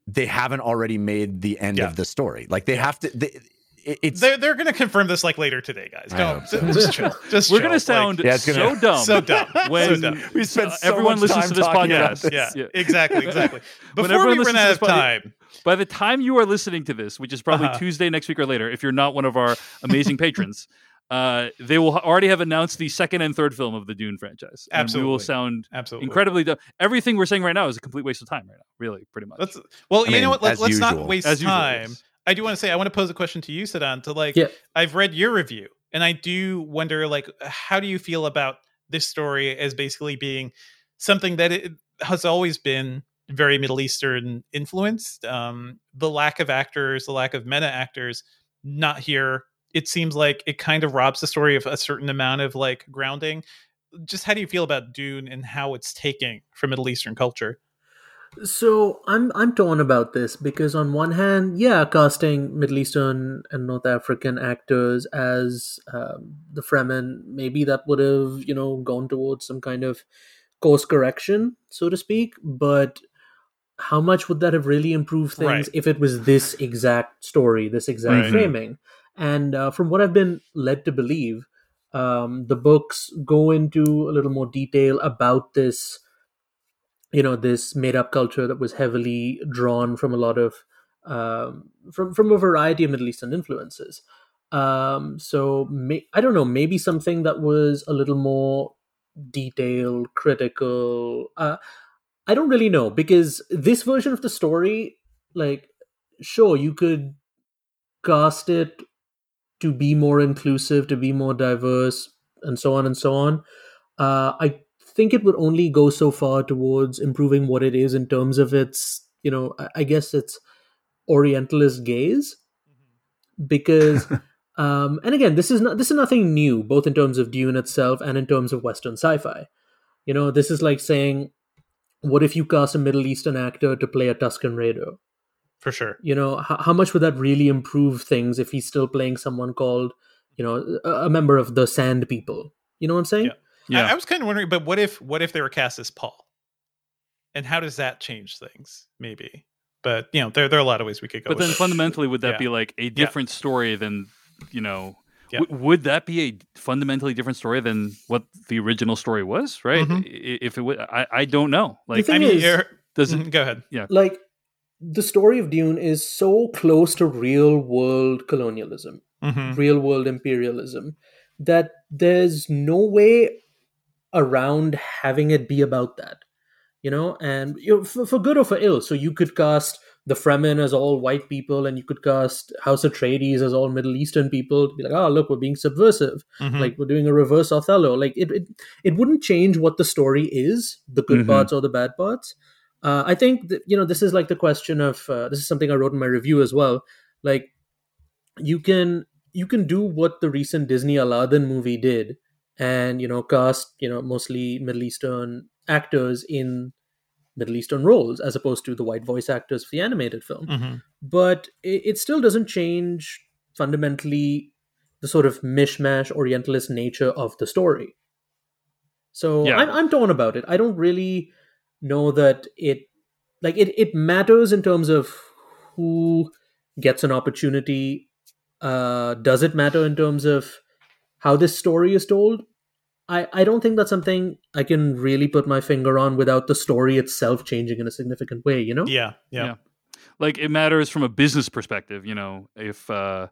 they 0.07 0.25
haven't 0.25 0.59
already 0.61 0.97
made 0.97 1.41
the 1.41 1.59
end 1.59 1.77
Yeah. 1.77 1.85
of 1.87 1.95
the 1.95 2.05
story. 2.05 2.45
Like 2.49 2.65
they 2.65 2.75
have 2.75 2.99
to. 2.99 3.09
They, 3.17 3.39
it's 3.85 4.21
They're 4.21 4.37
they're 4.37 4.55
gonna 4.55 4.71
confirm 4.71 5.07
this 5.07 5.25
like 5.25 5.37
later 5.37 5.59
today, 5.59 5.89
guys. 5.91 6.09
Don't 6.09 6.47
so. 6.47 6.59
just 6.71 6.93
chill. 6.93 7.11
Just 7.29 7.51
We're 7.51 7.59
gonna 7.59 7.73
Like, 7.73 7.81
sound 7.81 8.19
Yeah, 8.19 8.37
gonna- 8.37 8.39
so 8.53 8.75
dumb. 8.79 9.03
so 9.03 9.19
dumb. 9.21 9.47
when 9.69 9.95
so 9.95 10.01
dumb. 10.01 10.21
we 10.33 10.45
spent 10.45 10.71
so 10.73 10.87
everyone 10.87 11.13
much 11.19 11.21
listens 11.21 11.45
time 11.45 11.49
to 11.49 11.55
this 11.55 11.67
podcast. 11.67 11.85
about 11.97 12.17
this. 12.21 12.31
Yeah, 12.33 12.49
Yeah. 12.55 12.65
exactly, 12.73 13.25
exactly. 13.25 13.59
Before 13.95 14.11
everyone 14.13 14.37
we 14.39 14.45
run 14.45 14.55
out 14.55 14.71
of 14.71 14.79
this 14.79 14.87
pod- 14.87 14.89
time, 14.89 15.33
By 15.65 15.75
the 15.75 15.85
time 15.85 16.21
you 16.21 16.37
are 16.39 16.45
listening 16.45 16.85
to 16.85 16.93
this, 16.93 17.19
which 17.19 17.33
is 17.33 17.41
probably 17.41 17.67
Uh-huh. 17.67 17.79
Tuesday 17.79 18.09
next 18.09 18.29
week 18.29 18.39
or 18.39 18.45
later, 18.45 18.69
if 18.71 18.83
you're 18.83 18.93
not 18.93 19.13
one 19.13 19.25
of 19.25 19.35
our 19.35 19.57
amazing 19.83 20.15
patrons, 20.23 20.69
uh, 21.13 21.49
they 21.59 21.77
will 21.77 21.95
already 21.95 22.27
have 22.27 22.41
announced 22.41 22.79
the 22.79 22.89
second 22.89 23.21
and 23.21 23.35
third 23.35 23.53
film 23.53 23.75
of 23.75 23.85
the 23.85 23.93
Dune 23.93 24.17
franchise. 24.17 24.67
And 24.71 24.89
we 24.91 25.03
will 25.03 25.15
Absolutely. 25.15 25.23
sound 25.25 25.67
absolutely 25.71 26.05
incredibly 26.05 26.43
dumb. 26.43 26.57
Everything 26.79 27.17
we're 27.17 27.27
saying 27.27 27.43
right 27.43 27.53
now 27.53 27.67
is 27.67 27.77
a 27.77 27.81
complete 27.81 28.03
waste 28.03 28.23
of 28.23 28.29
time 28.29 28.47
right 28.49 28.57
now, 28.57 28.65
really, 28.79 29.05
pretty 29.11 29.27
much. 29.27 29.39
Let's 29.39 29.59
well, 29.91 30.01
I 30.01 30.05
you 30.05 30.11
mean, 30.13 30.21
know 30.23 30.31
what? 30.31 30.41
Let, 30.41 30.53
as 30.53 30.59
let's 30.59 30.79
not 30.79 31.05
waste 31.05 31.27
As 31.27 31.39
usual, 31.39 31.55
time. 31.55 31.89
yes. 31.91 32.03
I 32.25 32.33
do 32.33 32.43
want 32.43 32.53
to 32.53 32.57
say 32.57 32.71
I 32.71 32.75
want 32.77 32.87
to 32.87 32.91
pose 32.91 33.11
a 33.11 33.13
question 33.13 33.41
to 33.41 33.51
you, 33.51 33.65
Siddhant. 33.65 34.03
To 34.03 34.13
like, 34.13 34.35
Yeah. 34.35 34.47
I've 34.75 34.95
read 34.95 35.13
your 35.13 35.31
review, 35.31 35.67
and 35.91 36.03
I 36.03 36.13
do 36.13 36.61
wonder, 36.61 37.07
like, 37.07 37.29
how 37.41 37.79
do 37.79 37.85
you 37.85 37.99
feel 37.99 38.25
about 38.25 38.55
this 38.89 39.07
story 39.07 39.55
as 39.55 39.75
basically 39.75 40.15
being 40.15 40.51
something 40.97 41.35
that 41.35 41.51
it 41.51 41.73
has 42.01 42.25
always 42.25 42.57
been 42.57 43.03
very 43.29 43.59
Middle 43.59 43.79
Eastern 43.79 44.43
influenced? 44.51 45.25
Um, 45.25 45.79
the 45.93 46.09
lack 46.09 46.39
of 46.39 46.49
actors, 46.49 47.05
the 47.05 47.11
lack 47.11 47.35
of 47.35 47.45
MENA 47.45 47.67
actors, 47.67 48.23
not 48.63 48.97
here. 48.97 49.43
It 49.73 49.87
seems 49.87 50.15
like 50.15 50.43
it 50.45 50.57
kind 50.57 50.83
of 50.83 50.93
robs 50.93 51.19
the 51.19 51.27
story 51.27 51.55
of 51.55 51.65
a 51.65 51.77
certain 51.77 52.09
amount 52.09 52.41
of 52.41 52.55
like 52.55 52.85
grounding. 52.91 53.43
Just 54.05 54.23
how 54.23 54.33
do 54.33 54.41
you 54.41 54.47
feel 54.47 54.63
about 54.63 54.93
Dune 54.93 55.27
and 55.27 55.45
how 55.45 55.73
it's 55.73 55.93
taking 55.93 56.41
from 56.51 56.71
Middle 56.71 56.89
Eastern 56.89 57.15
culture? 57.15 57.59
So 58.43 59.01
I'm 59.05 59.31
I'm 59.35 59.53
torn 59.53 59.79
about 59.79 60.13
this 60.13 60.35
because 60.35 60.73
on 60.73 60.91
one 60.91 61.11
hand, 61.11 61.59
yeah, 61.59 61.85
casting 61.85 62.57
Middle 62.57 62.79
Eastern 62.79 63.43
and 63.51 63.67
North 63.67 63.85
African 63.85 64.39
actors 64.39 65.05
as 65.07 65.79
um, 65.93 66.33
the 66.51 66.63
Fremen, 66.63 67.21
maybe 67.27 67.63
that 67.65 67.81
would 67.85 67.99
have 67.99 68.43
you 68.47 68.55
know 68.55 68.77
gone 68.77 69.07
towards 69.07 69.45
some 69.45 69.61
kind 69.61 69.83
of 69.83 70.03
course 70.61 70.83
correction, 70.83 71.57
so 71.69 71.89
to 71.89 71.97
speak. 71.97 72.33
But 72.43 72.99
how 73.79 74.01
much 74.01 74.29
would 74.29 74.39
that 74.39 74.53
have 74.53 74.67
really 74.67 74.93
improved 74.93 75.35
things 75.37 75.49
Right. 75.49 75.69
if 75.73 75.87
it 75.87 75.99
was 75.99 76.23
this 76.23 76.55
exact 76.55 77.23
story, 77.25 77.69
this 77.69 77.87
exact 77.87 78.23
Right. 78.23 78.31
framing? 78.31 78.77
And 79.17 79.55
uh, 79.55 79.71
from 79.71 79.89
what 79.89 80.01
I've 80.01 80.13
been 80.13 80.41
led 80.55 80.85
to 80.85 80.91
believe, 80.91 81.45
um, 81.93 82.47
the 82.47 82.55
books 82.55 83.11
go 83.25 83.51
into 83.51 84.09
a 84.09 84.11
little 84.11 84.31
more 84.31 84.47
detail 84.47 84.99
about 85.01 85.53
this 85.53 85.99
you 87.11 87.21
know 87.23 87.35
this 87.35 87.75
made 87.75 87.95
up 87.95 88.11
culture 88.11 88.47
that 88.47 88.59
was 88.59 88.73
heavily 88.73 89.39
drawn 89.51 89.95
from 89.97 90.13
a 90.13 90.17
lot 90.17 90.37
of 90.37 90.55
um, 91.05 91.69
from 91.91 92.13
from 92.13 92.31
a 92.31 92.37
variety 92.37 92.83
of 92.83 92.91
Middle 92.91 93.07
Eastern 93.07 93.33
influences. 93.33 94.01
Um, 94.51 95.17
so 95.19 95.65
may, 95.71 96.05
I 96.13 96.21
don't 96.21 96.35
know, 96.35 96.45
maybe 96.45 96.77
something 96.77 97.23
that 97.23 97.41
was 97.41 97.83
a 97.87 97.93
little 97.93 98.15
more 98.15 98.73
detailed, 99.31 100.13
critical. 100.13 101.27
Uh, 101.37 101.57
I 102.27 102.35
don't 102.35 102.49
really 102.49 102.69
know 102.69 102.89
because 102.89 103.41
this 103.49 103.83
version 103.83 104.13
of 104.13 104.21
the 104.21 104.29
story, 104.29 104.97
like, 105.35 105.69
sure, 106.21 106.57
you 106.57 106.73
could 106.73 107.15
cast 108.05 108.49
it 108.49 108.81
to 109.63 109.73
be 109.73 109.95
more 109.95 110.21
inclusive, 110.21 110.87
to 110.89 110.97
be 110.97 111.13
more 111.13 111.35
diverse, 111.35 112.11
and 112.43 112.59
so 112.59 112.75
on 112.75 112.85
and 112.87 112.97
so 112.97 113.13
on. 113.13 113.43
Uh, 113.99 114.33
I 114.39 114.61
think 114.85 115.13
it 115.13 115.23
would 115.25 115.35
only 115.37 115.69
go 115.69 115.89
so 115.91 116.11
far 116.11 116.43
towards 116.43 116.99
improving 116.99 117.47
what 117.47 117.63
it 117.63 117.75
is 117.75 117.93
in 117.95 118.07
terms 118.07 118.39
of 118.39 118.53
its, 118.53 119.07
you 119.23 119.31
know, 119.31 119.55
I- 119.59 119.69
I 119.77 119.83
guess 119.85 120.13
its 120.15 120.39
Orientalist 121.09 121.83
gaze, 121.85 122.37
because, 123.47 124.07
um, 124.57 124.99
and 125.03 125.13
again, 125.15 125.35
this 125.35 125.51
is 125.51 125.61
not 125.61 125.77
this 125.77 125.91
is 125.91 125.97
nothing 125.97 126.33
new, 126.33 126.63
both 126.63 126.87
in 126.87 126.93
terms 126.93 127.17
of 127.17 127.31
Dune 127.31 127.55
itself 127.55 128.01
and 128.01 128.17
in 128.17 128.25
terms 128.27 128.53
of 128.53 128.63
Western 128.63 128.93
sci-fi. 128.93 129.47
You 130.05 130.13
know, 130.13 130.31
this 130.31 130.51
is 130.51 130.61
like 130.61 130.79
saying, 130.79 131.31
what 132.01 132.23
if 132.23 132.35
you 132.35 132.45
cast 132.45 132.75
a 132.75 132.79
Middle 132.79 133.07
Eastern 133.07 133.37
actor 133.37 133.75
to 133.75 133.87
play 133.87 134.09
a 134.09 134.15
Tusken 134.15 134.55
Raider? 134.57 134.93
For 135.63 135.71
sure. 135.71 135.97
you 136.01 136.13
know 136.19 136.37
how, 136.37 136.57
how 136.57 136.73
much 136.73 136.93
would 136.93 137.03
that 137.03 137.15
really 137.17 137.47
improve 137.47 138.01
things 138.03 138.37
if 138.39 138.51
he's 138.51 138.67
still 138.67 138.87
playing 138.87 139.15
someone 139.17 139.53
called 139.53 139.93
you 140.37 140.43
know 140.45 140.55
a, 140.83 141.05
a 141.07 141.09
member 141.09 141.37
of 141.37 141.55
the 141.55 141.65
sand 141.67 142.07
people 142.09 142.53
you 142.79 142.87
know 142.87 142.95
what 142.95 142.99
i'm 143.05 143.05
saying 143.15 143.31
Yeah. 143.69 143.85
I, 143.87 143.91
I 143.91 143.93
was 143.95 144.03
kind 144.05 144.21
of 144.21 144.27
wondering, 144.27 144.49
but 144.49 144.65
what 144.65 144.77
if 144.77 144.99
what 145.01 145.21
if 145.21 145.31
they 145.31 145.39
were 145.41 145.47
cast 145.61 145.79
as 145.79 145.89
Paul? 145.89 146.17
And 147.35 147.45
how 147.45 147.59
does 147.61 147.77
that 147.77 147.99
change 148.01 148.37
things? 148.37 148.87
Maybe, 148.99 149.45
but 149.83 150.09
you 150.13 150.19
know, 150.21 150.29
there 150.29 150.49
there 150.49 150.59
are 150.59 150.61
a 150.61 150.65
lot 150.65 150.81
of 150.81 150.87
ways 150.87 151.01
we 151.01 151.07
could 151.07 151.23
go. 151.23 151.29
but 151.29 151.37
with 151.37 151.45
then 151.47 151.51
it. 151.53 151.57
fundamentally, 151.57 152.07
would 152.07 152.21
that 152.21 152.33
Yeah. 152.33 152.37
be 152.45 152.47
like 152.49 152.73
a 152.77 152.89
different 152.89 153.29
story 153.29 153.75
than 153.77 154.07
you 154.51 154.61
know? 154.61 154.95
Yeah. 155.31 155.39
W- 155.39 155.63
would 155.65 155.83
that 155.85 156.05
be 156.05 156.21
a 156.27 156.37
fundamentally 156.59 157.13
different 157.15 157.37
story 157.37 157.59
than 157.61 157.93
what 158.07 158.23
the 158.49 158.59
original 158.59 158.95
story 158.95 159.23
was? 159.23 159.63
Right? 159.65 159.87
Mhm. 159.87 160.03
If 160.41 160.57
it 160.57 160.61
would, 160.61 160.77
I, 160.79 161.07
I 161.11 161.25
don't 161.25 161.49
know. 161.49 161.79
Like, 161.87 162.05
thing 162.05 162.15
I 162.15 162.19
mean, 162.19 162.31
is- 162.37 162.43
you're- 162.43 162.65
does 162.95 163.13
it? 163.13 163.19
Mhm, 163.19 163.31
go 163.31 163.41
ahead. 163.41 163.63
Yeah. 163.71 163.87
Like 163.89 164.19
the 164.91 165.01
story 165.01 165.39
of 165.39 165.49
Dune 165.49 165.77
is 165.77 166.05
so 166.07 166.49
close 166.49 166.95
to 166.95 167.05
real 167.05 167.57
world 167.57 168.27
colonialism, 168.27 169.01
Mhm. 169.23 169.55
real 169.57 169.79
world 169.79 170.07
imperialism, 170.07 170.95
that 171.39 171.71
there's 171.89 172.49
no 172.49 172.77
way 172.85 173.41
around 174.13 174.75
having 174.75 175.31
it 175.31 175.47
be 175.47 175.61
about 175.61 175.97
that. 175.97 176.17
You 176.81 176.91
know, 176.91 177.15
and 177.21 177.55
you 177.59 177.77
know, 177.77 177.83
for, 177.85 178.05
for 178.05 178.19
good 178.19 178.37
or 178.37 178.43
for 178.43 178.57
ill. 178.57 178.81
So 178.81 178.93
you 178.93 179.13
could 179.13 179.35
cast 179.37 179.79
the 180.05 180.15
Fremen 180.15 180.59
as 180.59 180.73
all 180.73 180.99
white 180.99 181.29
people, 181.29 181.65
and 181.65 181.77
you 181.77 181.83
could 181.85 182.03
cast 182.03 182.51
House 182.61 182.83
Atreides 182.83 183.39
as 183.41 183.53
all 183.53 183.69
Middle 183.69 183.95
Eastern 183.95 184.29
people. 184.29 184.67
To 184.67 184.75
be 184.75 184.83
like, 184.83 184.91
oh, 184.91 185.07
look, 185.07 185.29
we're 185.29 185.37
being 185.37 185.55
subversive. 185.55 186.25
Mhm. 186.41 186.59
Like 186.59 186.77
we're 186.77 186.85
doing 186.85 187.07
a 187.07 187.13
reverse 187.13 187.53
Othello. 187.53 187.93
Like 187.95 188.11
it, 188.17 188.31
it, 188.31 188.47
it 188.83 188.95
wouldn't 188.97 189.23
change 189.23 189.57
what 189.57 189.77
the 189.77 189.85
story 189.85 190.25
is, 190.33 190.79
the 190.91 191.03
good 191.03 191.21
Mhm. 191.21 191.27
parts 191.27 191.53
or 191.53 191.61
the 191.61 191.69
bad 191.69 191.91
parts. 191.95 192.35
Uh, 192.83 193.03
I 193.07 193.15
think 193.15 193.47
that, 193.49 193.61
you 193.65 193.77
know 193.77 193.85
this 193.85 194.01
is 194.01 194.13
like 194.13 194.27
the 194.27 194.35
question 194.35 194.81
of 194.81 195.09
uh, 195.09 195.29
this 195.29 195.39
is 195.39 195.47
something 195.47 195.71
I 195.71 195.75
wrote 195.75 195.93
in 195.93 195.99
my 195.99 196.05
review 196.05 196.41
as 196.41 196.53
well. 196.53 196.83
Like 197.23 197.49
you 198.39 198.59
can 198.59 199.05
you 199.33 199.47
can 199.47 199.65
do 199.67 199.81
what 199.81 200.21
the 200.21 200.29
recent 200.29 200.67
Disney 200.67 200.95
Aladdin 200.97 201.45
movie 201.47 201.77
did, 201.77 202.17
and 202.59 203.01
you 203.01 203.07
know 203.07 203.23
cast 203.23 203.73
you 203.79 203.89
know 203.89 204.01
mostly 204.01 204.59
Middle 204.59 204.83
Eastern 204.83 205.49
actors 205.67 206.25
in 206.27 206.73
Middle 207.37 207.55
Eastern 207.55 207.83
roles 207.83 208.19
as 208.19 208.35
opposed 208.35 208.65
to 208.65 208.75
the 208.75 208.83
white 208.83 209.05
voice 209.05 209.29
actors 209.29 209.63
for 209.63 209.69
the 209.71 209.81
animated 209.81 210.23
film 210.23 210.45
Mhm. 210.47 210.81
but 211.01 211.47
it, 211.63 211.81
it 211.85 211.97
still 211.97 212.21
doesn't 212.21 212.47
change 212.47 213.19
fundamentally 213.57 214.51
the 215.01 215.07
sort 215.07 215.25
of 215.25 215.41
mishmash 215.41 216.11
orientalist 216.11 216.69
nature 216.69 217.09
of 217.11 217.37
the 217.39 217.47
story 217.47 217.95
so 219.11 219.45
Yeah. 219.47 219.57
I'm, 219.57 219.69
I'm 219.69 219.89
torn 219.89 220.09
about 220.09 220.35
it 220.37 220.45
i 220.47 220.57
don't 220.57 220.75
really 220.75 221.31
know 221.83 222.11
that 222.11 222.47
it 222.57 222.89
like 223.41 223.57
it, 223.57 223.77
it 223.77 223.93
matters 223.93 224.51
in 224.51 224.63
terms 224.63 224.89
of 224.89 225.13
who 225.75 226.31
gets 226.79 227.03
an 227.03 227.11
opportunity 227.11 228.09
uh 228.61 229.13
does 229.15 229.43
it 229.43 229.53
matter 229.53 229.85
in 229.85 229.95
terms 229.95 230.25
of 230.25 230.51
how 231.19 231.35
this 231.35 231.57
story 231.57 231.93
is 231.93 232.05
told 232.05 232.43
I, 233.09 233.27
I 233.33 233.43
don't 233.43 233.61
think 233.61 233.75
that's 233.75 233.89
something 233.89 234.37
I 234.55 234.63
can 234.63 234.95
really 234.97 235.27
put 235.27 235.45
my 235.45 235.59
finger 235.59 235.99
on 235.99 236.15
without 236.15 236.47
the 236.47 236.55
story 236.55 236.97
itself 236.97 237.43
changing 237.43 237.79
in 237.79 237.85
a 237.85 237.91
significant 237.91 238.45
way, 238.45 238.61
you 238.61 238.73
know? 238.73 238.85
Yeah, 238.87 239.13
yeah. 239.29 239.45
Yeah. 239.45 239.55
like 240.19 240.37
it 240.37 240.49
matters 240.49 240.87
from 240.87 241.03
a 241.03 241.09
business 241.09 241.49
perspective 241.49 242.05
you 242.05 242.15
know 242.15 242.47
if 242.55 242.89
uh, 242.89 243.27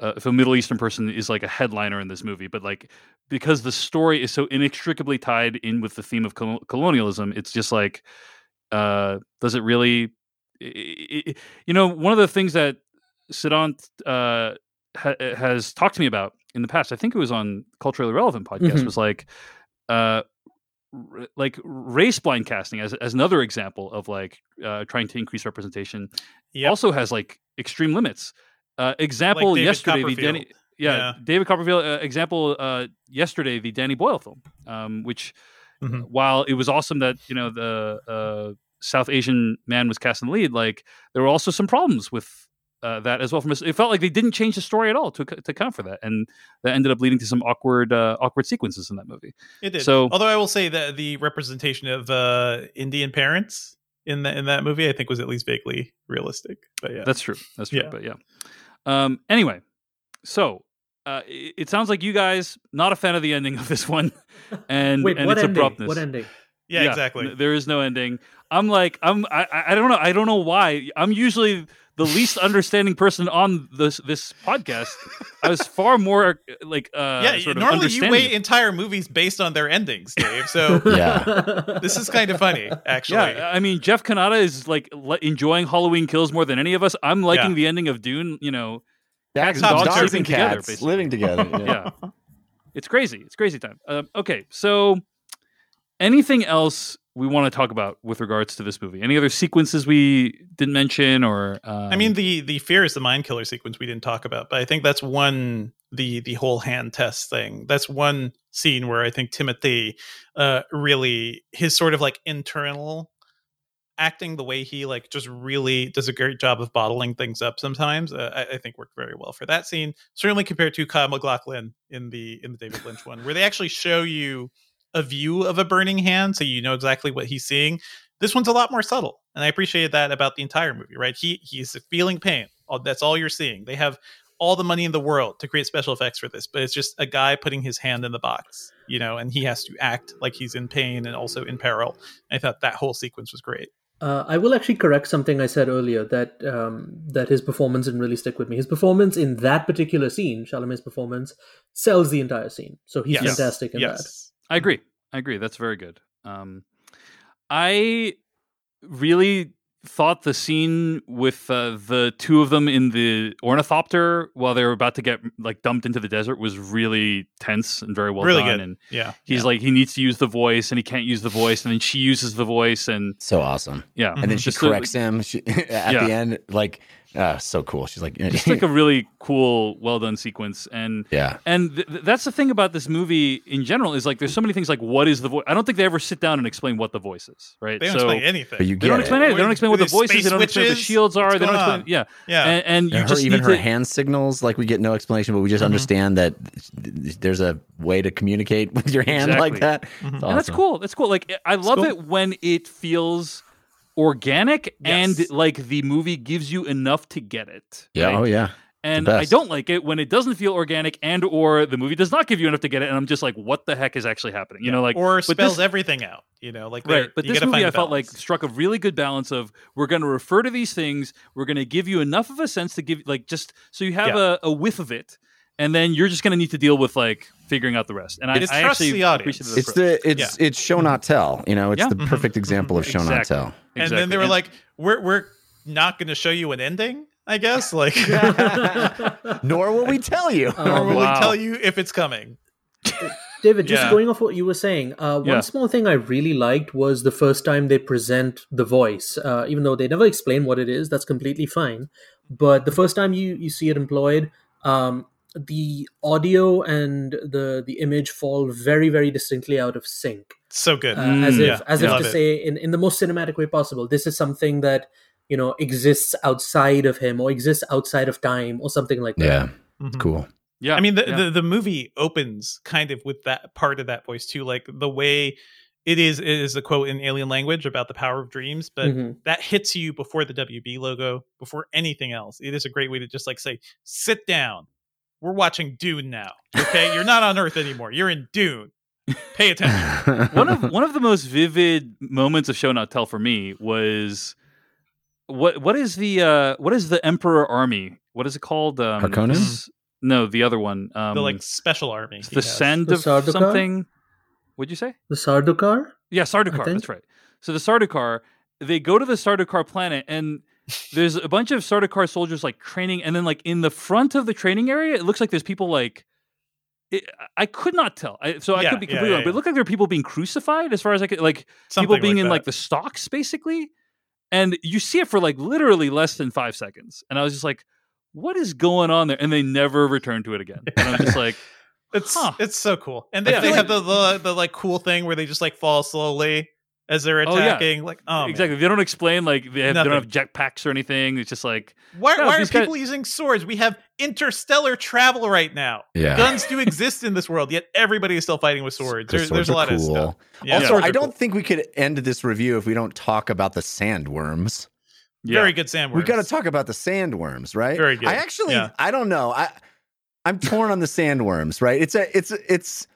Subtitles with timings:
[0.00, 2.90] uh if a middle eastern person is like a headliner in this movie but like
[3.28, 7.52] because the story is so inextricably tied in with the theme of col- colonialism it's
[7.52, 8.02] just like
[8.72, 10.10] uh does it really
[10.62, 11.34] i- i-
[11.66, 12.76] you know one of the things that
[13.32, 14.54] Siddhant uh
[14.96, 18.12] ha- has talked to me about in the past i think it was on culturally
[18.12, 18.84] relevant podcast Mhm.
[18.84, 19.26] was like
[19.88, 20.22] uh
[20.94, 25.44] r- like race blind casting as, as another example of like uh, trying to increase
[25.44, 26.08] representation
[26.54, 26.70] Yep.
[26.70, 28.32] also has like extreme limits.
[28.78, 30.46] Uh, example David yesterday, the Danny,
[30.78, 31.12] yeah, Yeah.
[31.24, 31.84] David Copperfield.
[31.84, 35.34] Uh, example uh, yesterday, the Danny Boyle film, um, which
[35.82, 36.06] Mhm.
[36.10, 40.28] while it was awesome that you know the uh, South Asian man was cast in
[40.28, 42.46] the lead, like there were also some problems with.
[42.80, 44.94] Uh, that as well from a, it felt like they didn't change the story at
[44.94, 46.28] all to to account for that, and
[46.62, 49.34] that ended up leading to some awkward uh, awkward sequences in that movie.
[49.62, 49.82] It did.
[49.82, 53.76] So- although I will say that the representation of uh, Indian parents
[54.06, 56.58] in that in that movie, I think, was at least vaguely realistic.
[56.80, 57.34] But yeah, That's true.
[57.56, 57.80] That's true.
[57.82, 57.88] Yeah.
[57.90, 58.14] But yeah.
[58.88, 59.20] Um.
[59.28, 59.60] Anyway,
[60.24, 60.64] so
[61.06, 63.88] uh, it, it sounds like you guys not a fan of the ending of this
[63.88, 64.12] one,
[64.68, 65.60] and Wait, and what its ending?
[65.62, 65.88] abruptness.
[65.88, 66.24] What ending?
[66.68, 67.28] yeah, exactly.
[67.30, 68.18] n- There is no ending.
[68.50, 71.66] I'm like I'm I I I don't know I don't know why I'm usually
[71.98, 74.88] the least understanding person on this this podcast.
[75.42, 78.10] I was far more like uh yeah, sort of normally you understanding.
[78.12, 80.48] weigh entire movies based on their endings, Dave.
[80.48, 81.78] So Yeah.
[81.82, 83.34] this is kind of funny, actually.
[83.36, 86.82] Yeah, I mean Jeff Cannata is like le- enjoying Halloween Kills more than any of
[86.82, 86.96] us.
[87.02, 87.56] I'm liking Yeah.
[87.56, 88.38] the ending of Dune.
[88.40, 88.82] You know,
[89.36, 90.86] Cats, and dogs dogs, sleeping and together, cats basically.
[90.88, 91.44] living together.
[91.64, 91.90] Yeah.
[92.02, 92.10] yeah
[92.74, 94.96] it's crazy it's crazy time um, okay so
[95.98, 99.86] anything else we want to talk about with regards to this movie any other sequences
[99.86, 103.78] we didn't mention or um, I mean, the the fear is the mind killer sequence
[103.78, 107.66] we didn't talk about, but I think that's one the the whole hand test thing.
[107.66, 109.96] That's one scene where I think Timothy
[110.36, 113.10] uh really his sort of like internal
[113.98, 117.58] acting, the way he like just really does a great job of bottling things up.
[117.58, 119.92] Sometimes uh, I, I think worked very well for that scene.
[120.14, 123.68] Certainly compared to Kyle MacLachlan in the in the David Lynch one, where they actually
[123.68, 124.50] show you
[124.94, 127.80] a view of a burning hand, so you know exactly what he's seeing
[128.20, 131.16] this one's a lot more subtle and i appreciated that about the entire movie right
[131.16, 133.96] he he's feeling pain All- that's all you're seeing they have
[134.40, 136.94] all the money in the world to create special effects for this but it's just
[136.98, 140.14] a guy putting his hand in the box you know and he has to act
[140.20, 141.96] like he's in pain and also in peril
[142.32, 143.68] i thought that whole sequence was great
[144.00, 146.74] Uh, I will actually correct something I said earlier that um,
[147.14, 148.54] that his performance didn't really stick with me.
[148.56, 151.34] His performance in that particular scene, Chalamet's performance,
[151.72, 152.78] sells the entire scene.
[152.86, 153.26] So he's Yes.
[153.36, 154.06] fantastic in that.
[154.50, 154.80] Yes i agree
[155.12, 156.62] i agree that's very good um
[157.50, 158.12] i
[158.82, 159.52] really
[159.86, 164.72] thought the scene with uh, the two of them in the ornithopter while they were
[164.72, 168.42] about to get like dumped into the desert was really tense and very well really
[168.42, 171.04] done good and yeah he's like he needs to use the voice and he can't
[171.04, 173.84] use the voice and then she uses the voice and So awesome.
[173.94, 176.04] yeah And then she Just a- corrects him she, at Yeah.
[176.06, 176.38] the end.
[176.48, 176.80] Like,
[177.14, 177.86] uh, so cool.
[177.86, 181.38] She's like, just like a really cool well done sequence and yeah.
[181.46, 184.40] and th- th- that's the thing about this movie in general is like there's so
[184.40, 186.46] many things like what is the voice i don't think they ever sit down and
[186.46, 189.00] explain what the voice is right they don't so explain anything But you they don't
[189.00, 190.80] explain it they don't explain what the With voice is they don't explain what the
[190.80, 191.84] shields are What's they don't explain on?
[191.88, 194.80] yeah yeah and, and you her, just even her to, hand signals, like we get
[194.80, 195.66] no explanation, but we just Mhm.
[195.66, 196.34] understand that
[196.74, 199.60] there's a way to communicate with your hand like Exactly.
[200.00, 200.12] that.
[200.12, 200.14] Mhm.
[200.14, 201.84] It's and that's cool that's cool like i love cool.
[201.86, 203.42] it when it feels
[203.98, 205.18] organic Yes.
[205.18, 208.06] and like the movie gives you enough to get it Yeah.
[208.06, 208.16] Oh, right?
[208.20, 208.48] Oh, yeah.
[208.84, 212.12] And I don't like it when it doesn't feel organic and or the movie does
[212.12, 214.06] not give you enough to get it and I'm just like what the heck is
[214.06, 214.62] actually happening?
[214.64, 216.22] You know like or but spells this- everything out.
[216.40, 218.94] You know, like Right, but you this movie I felt like struck a really good
[218.94, 222.30] balance of we're going to refer to these things, we're going to give you enough
[222.30, 224.36] of a sense to give like just so you have Yeah.
[224.44, 225.18] a, a whiff of it,
[225.58, 228.18] and then you're just going to need to deal with like figuring out the rest.
[228.20, 229.40] And I, It I trusts actually the audience.
[229.40, 230.00] appreciated the It's approach.
[230.02, 231.42] the it's it's show not tell.
[231.46, 231.88] You know, it's Yeah.
[231.88, 232.06] the Mhm.
[232.08, 233.36] perfect example of show not Exactly.
[233.36, 233.54] tell.
[233.76, 235.24] and then they were like, "We're we're
[235.66, 237.94] not going to show you an ending." I guess like,
[239.42, 240.52] Nor will we tell you.
[240.58, 241.14] Nor will Wow.
[241.14, 242.38] we tell you if it's coming?
[243.42, 243.90] David, just Yeah.
[243.90, 245.40] going off what you were saying, uh, one Yeah.
[245.40, 249.16] small thing I really liked was the first time they present the voice.
[249.16, 251.88] Uh, even though they never explain what it is, that's completely fine.
[252.30, 254.30] But the first time you, you see it employed,
[254.64, 260.34] um, the audio and the the image fall very very distinctly out of sync.
[260.50, 260.98] So good.
[260.98, 261.94] Uh, Mm, as if yeah, as yeah.
[261.96, 262.12] if to it.
[262.12, 264.86] say in, in the most cinematic way possible this is something that
[265.28, 269.24] you know exists outside of him or exists outside of time or something like that
[269.26, 269.48] Yeah,
[269.80, 270.00] Mhm.
[270.00, 270.26] cool.
[270.60, 270.74] yeah.
[270.74, 271.16] I mean, the, yeah.
[271.24, 274.88] the the movie opens kind of with that part of that voice too, like the
[274.88, 275.36] way
[275.84, 278.86] it is it is a quote in alien language about the power of dreams, but
[278.88, 279.16] Mhm.
[279.24, 282.40] that hits you before the WB logo, before anything else.
[282.40, 284.66] It is a great way to just like say, "Sit down.
[285.20, 286.32] We're watching Dune now.
[286.56, 287.90] Okay, you're not on Earth anymore.
[287.92, 288.70] You're in Dune.
[289.34, 293.18] Pay attention." one of one of the most vivid moments of show not tell for
[293.18, 294.36] me was
[295.26, 297.98] what what is the uh what is the Emperor Army?
[298.12, 298.80] What is it called?
[298.80, 299.68] Um, Harkonnen?
[300.00, 300.90] No, the other one.
[300.94, 302.22] Um, the like special army.
[302.32, 303.32] the send of Sardaukar?
[303.32, 303.86] something.
[304.56, 304.94] What'd you say?
[305.08, 306.64] the sardaukar Yeah, I Sardaukar.
[306.64, 307.04] That's right.
[307.40, 308.20] So the Sardaukar,
[308.60, 310.40] they go to the Sardaukar planet, and
[310.92, 314.26] there's a bunch of Sardaukar soldiers like training, and then like in the front of
[314.26, 316.04] the training area, it looks like there's people like.
[316.90, 317.04] It,
[317.36, 318.16] I could not tell.
[318.22, 319.68] I, so I Yeah, could be completely yeah, wrong, but it looked like there were
[319.68, 322.30] people being crucified, as far as I could like Something people being in that.
[322.30, 323.70] like the stocks, basically.
[324.32, 327.44] And you see it for like literally less than five seconds, and I was just
[327.44, 327.64] like,
[328.14, 330.60] "What is going on there?" And they never return to it again.
[330.78, 331.36] And I'm just like,
[331.94, 332.32] It's Huh.
[332.38, 335.16] it's so cool, and they, feel they have the, the the like cool thing where
[335.16, 336.48] they just like fall slowly
[336.88, 337.44] as they're Oh, yeah.
[337.46, 337.84] attacking.
[337.84, 338.30] Like, oh man.
[338.30, 338.56] exactly.
[338.56, 340.28] They don't explain like they, have, they don't have Nothing.
[340.32, 341.18] jetpacks or anything.
[341.18, 343.44] It's just like Why, No, why are these guys- people using swords?
[343.44, 345.84] We have interstellar travel right now.
[345.94, 346.16] Yeah.
[346.16, 349.10] Guns do exist in this world, yet everybody is still fighting with swords.
[349.10, 350.14] 'Cause There's, there's a are lot of stuff.
[350.42, 350.54] Yeah.
[350.54, 351.12] Also, Swords I don't cool.
[351.12, 354.68] think we could end this review if we don't talk about the sandworms.
[355.24, 355.40] yeah.
[355.40, 355.94] very good sandworms.
[355.94, 357.76] We got to talk about the sandworms, right?
[357.76, 358.08] Very good.
[358.08, 358.70] I actually, Yeah.
[358.78, 359.32] I don't know.
[359.32, 359.48] I,
[360.24, 361.80] I'm torn on the sandworms, right?
[361.82, 362.86] It's a, it's, it's,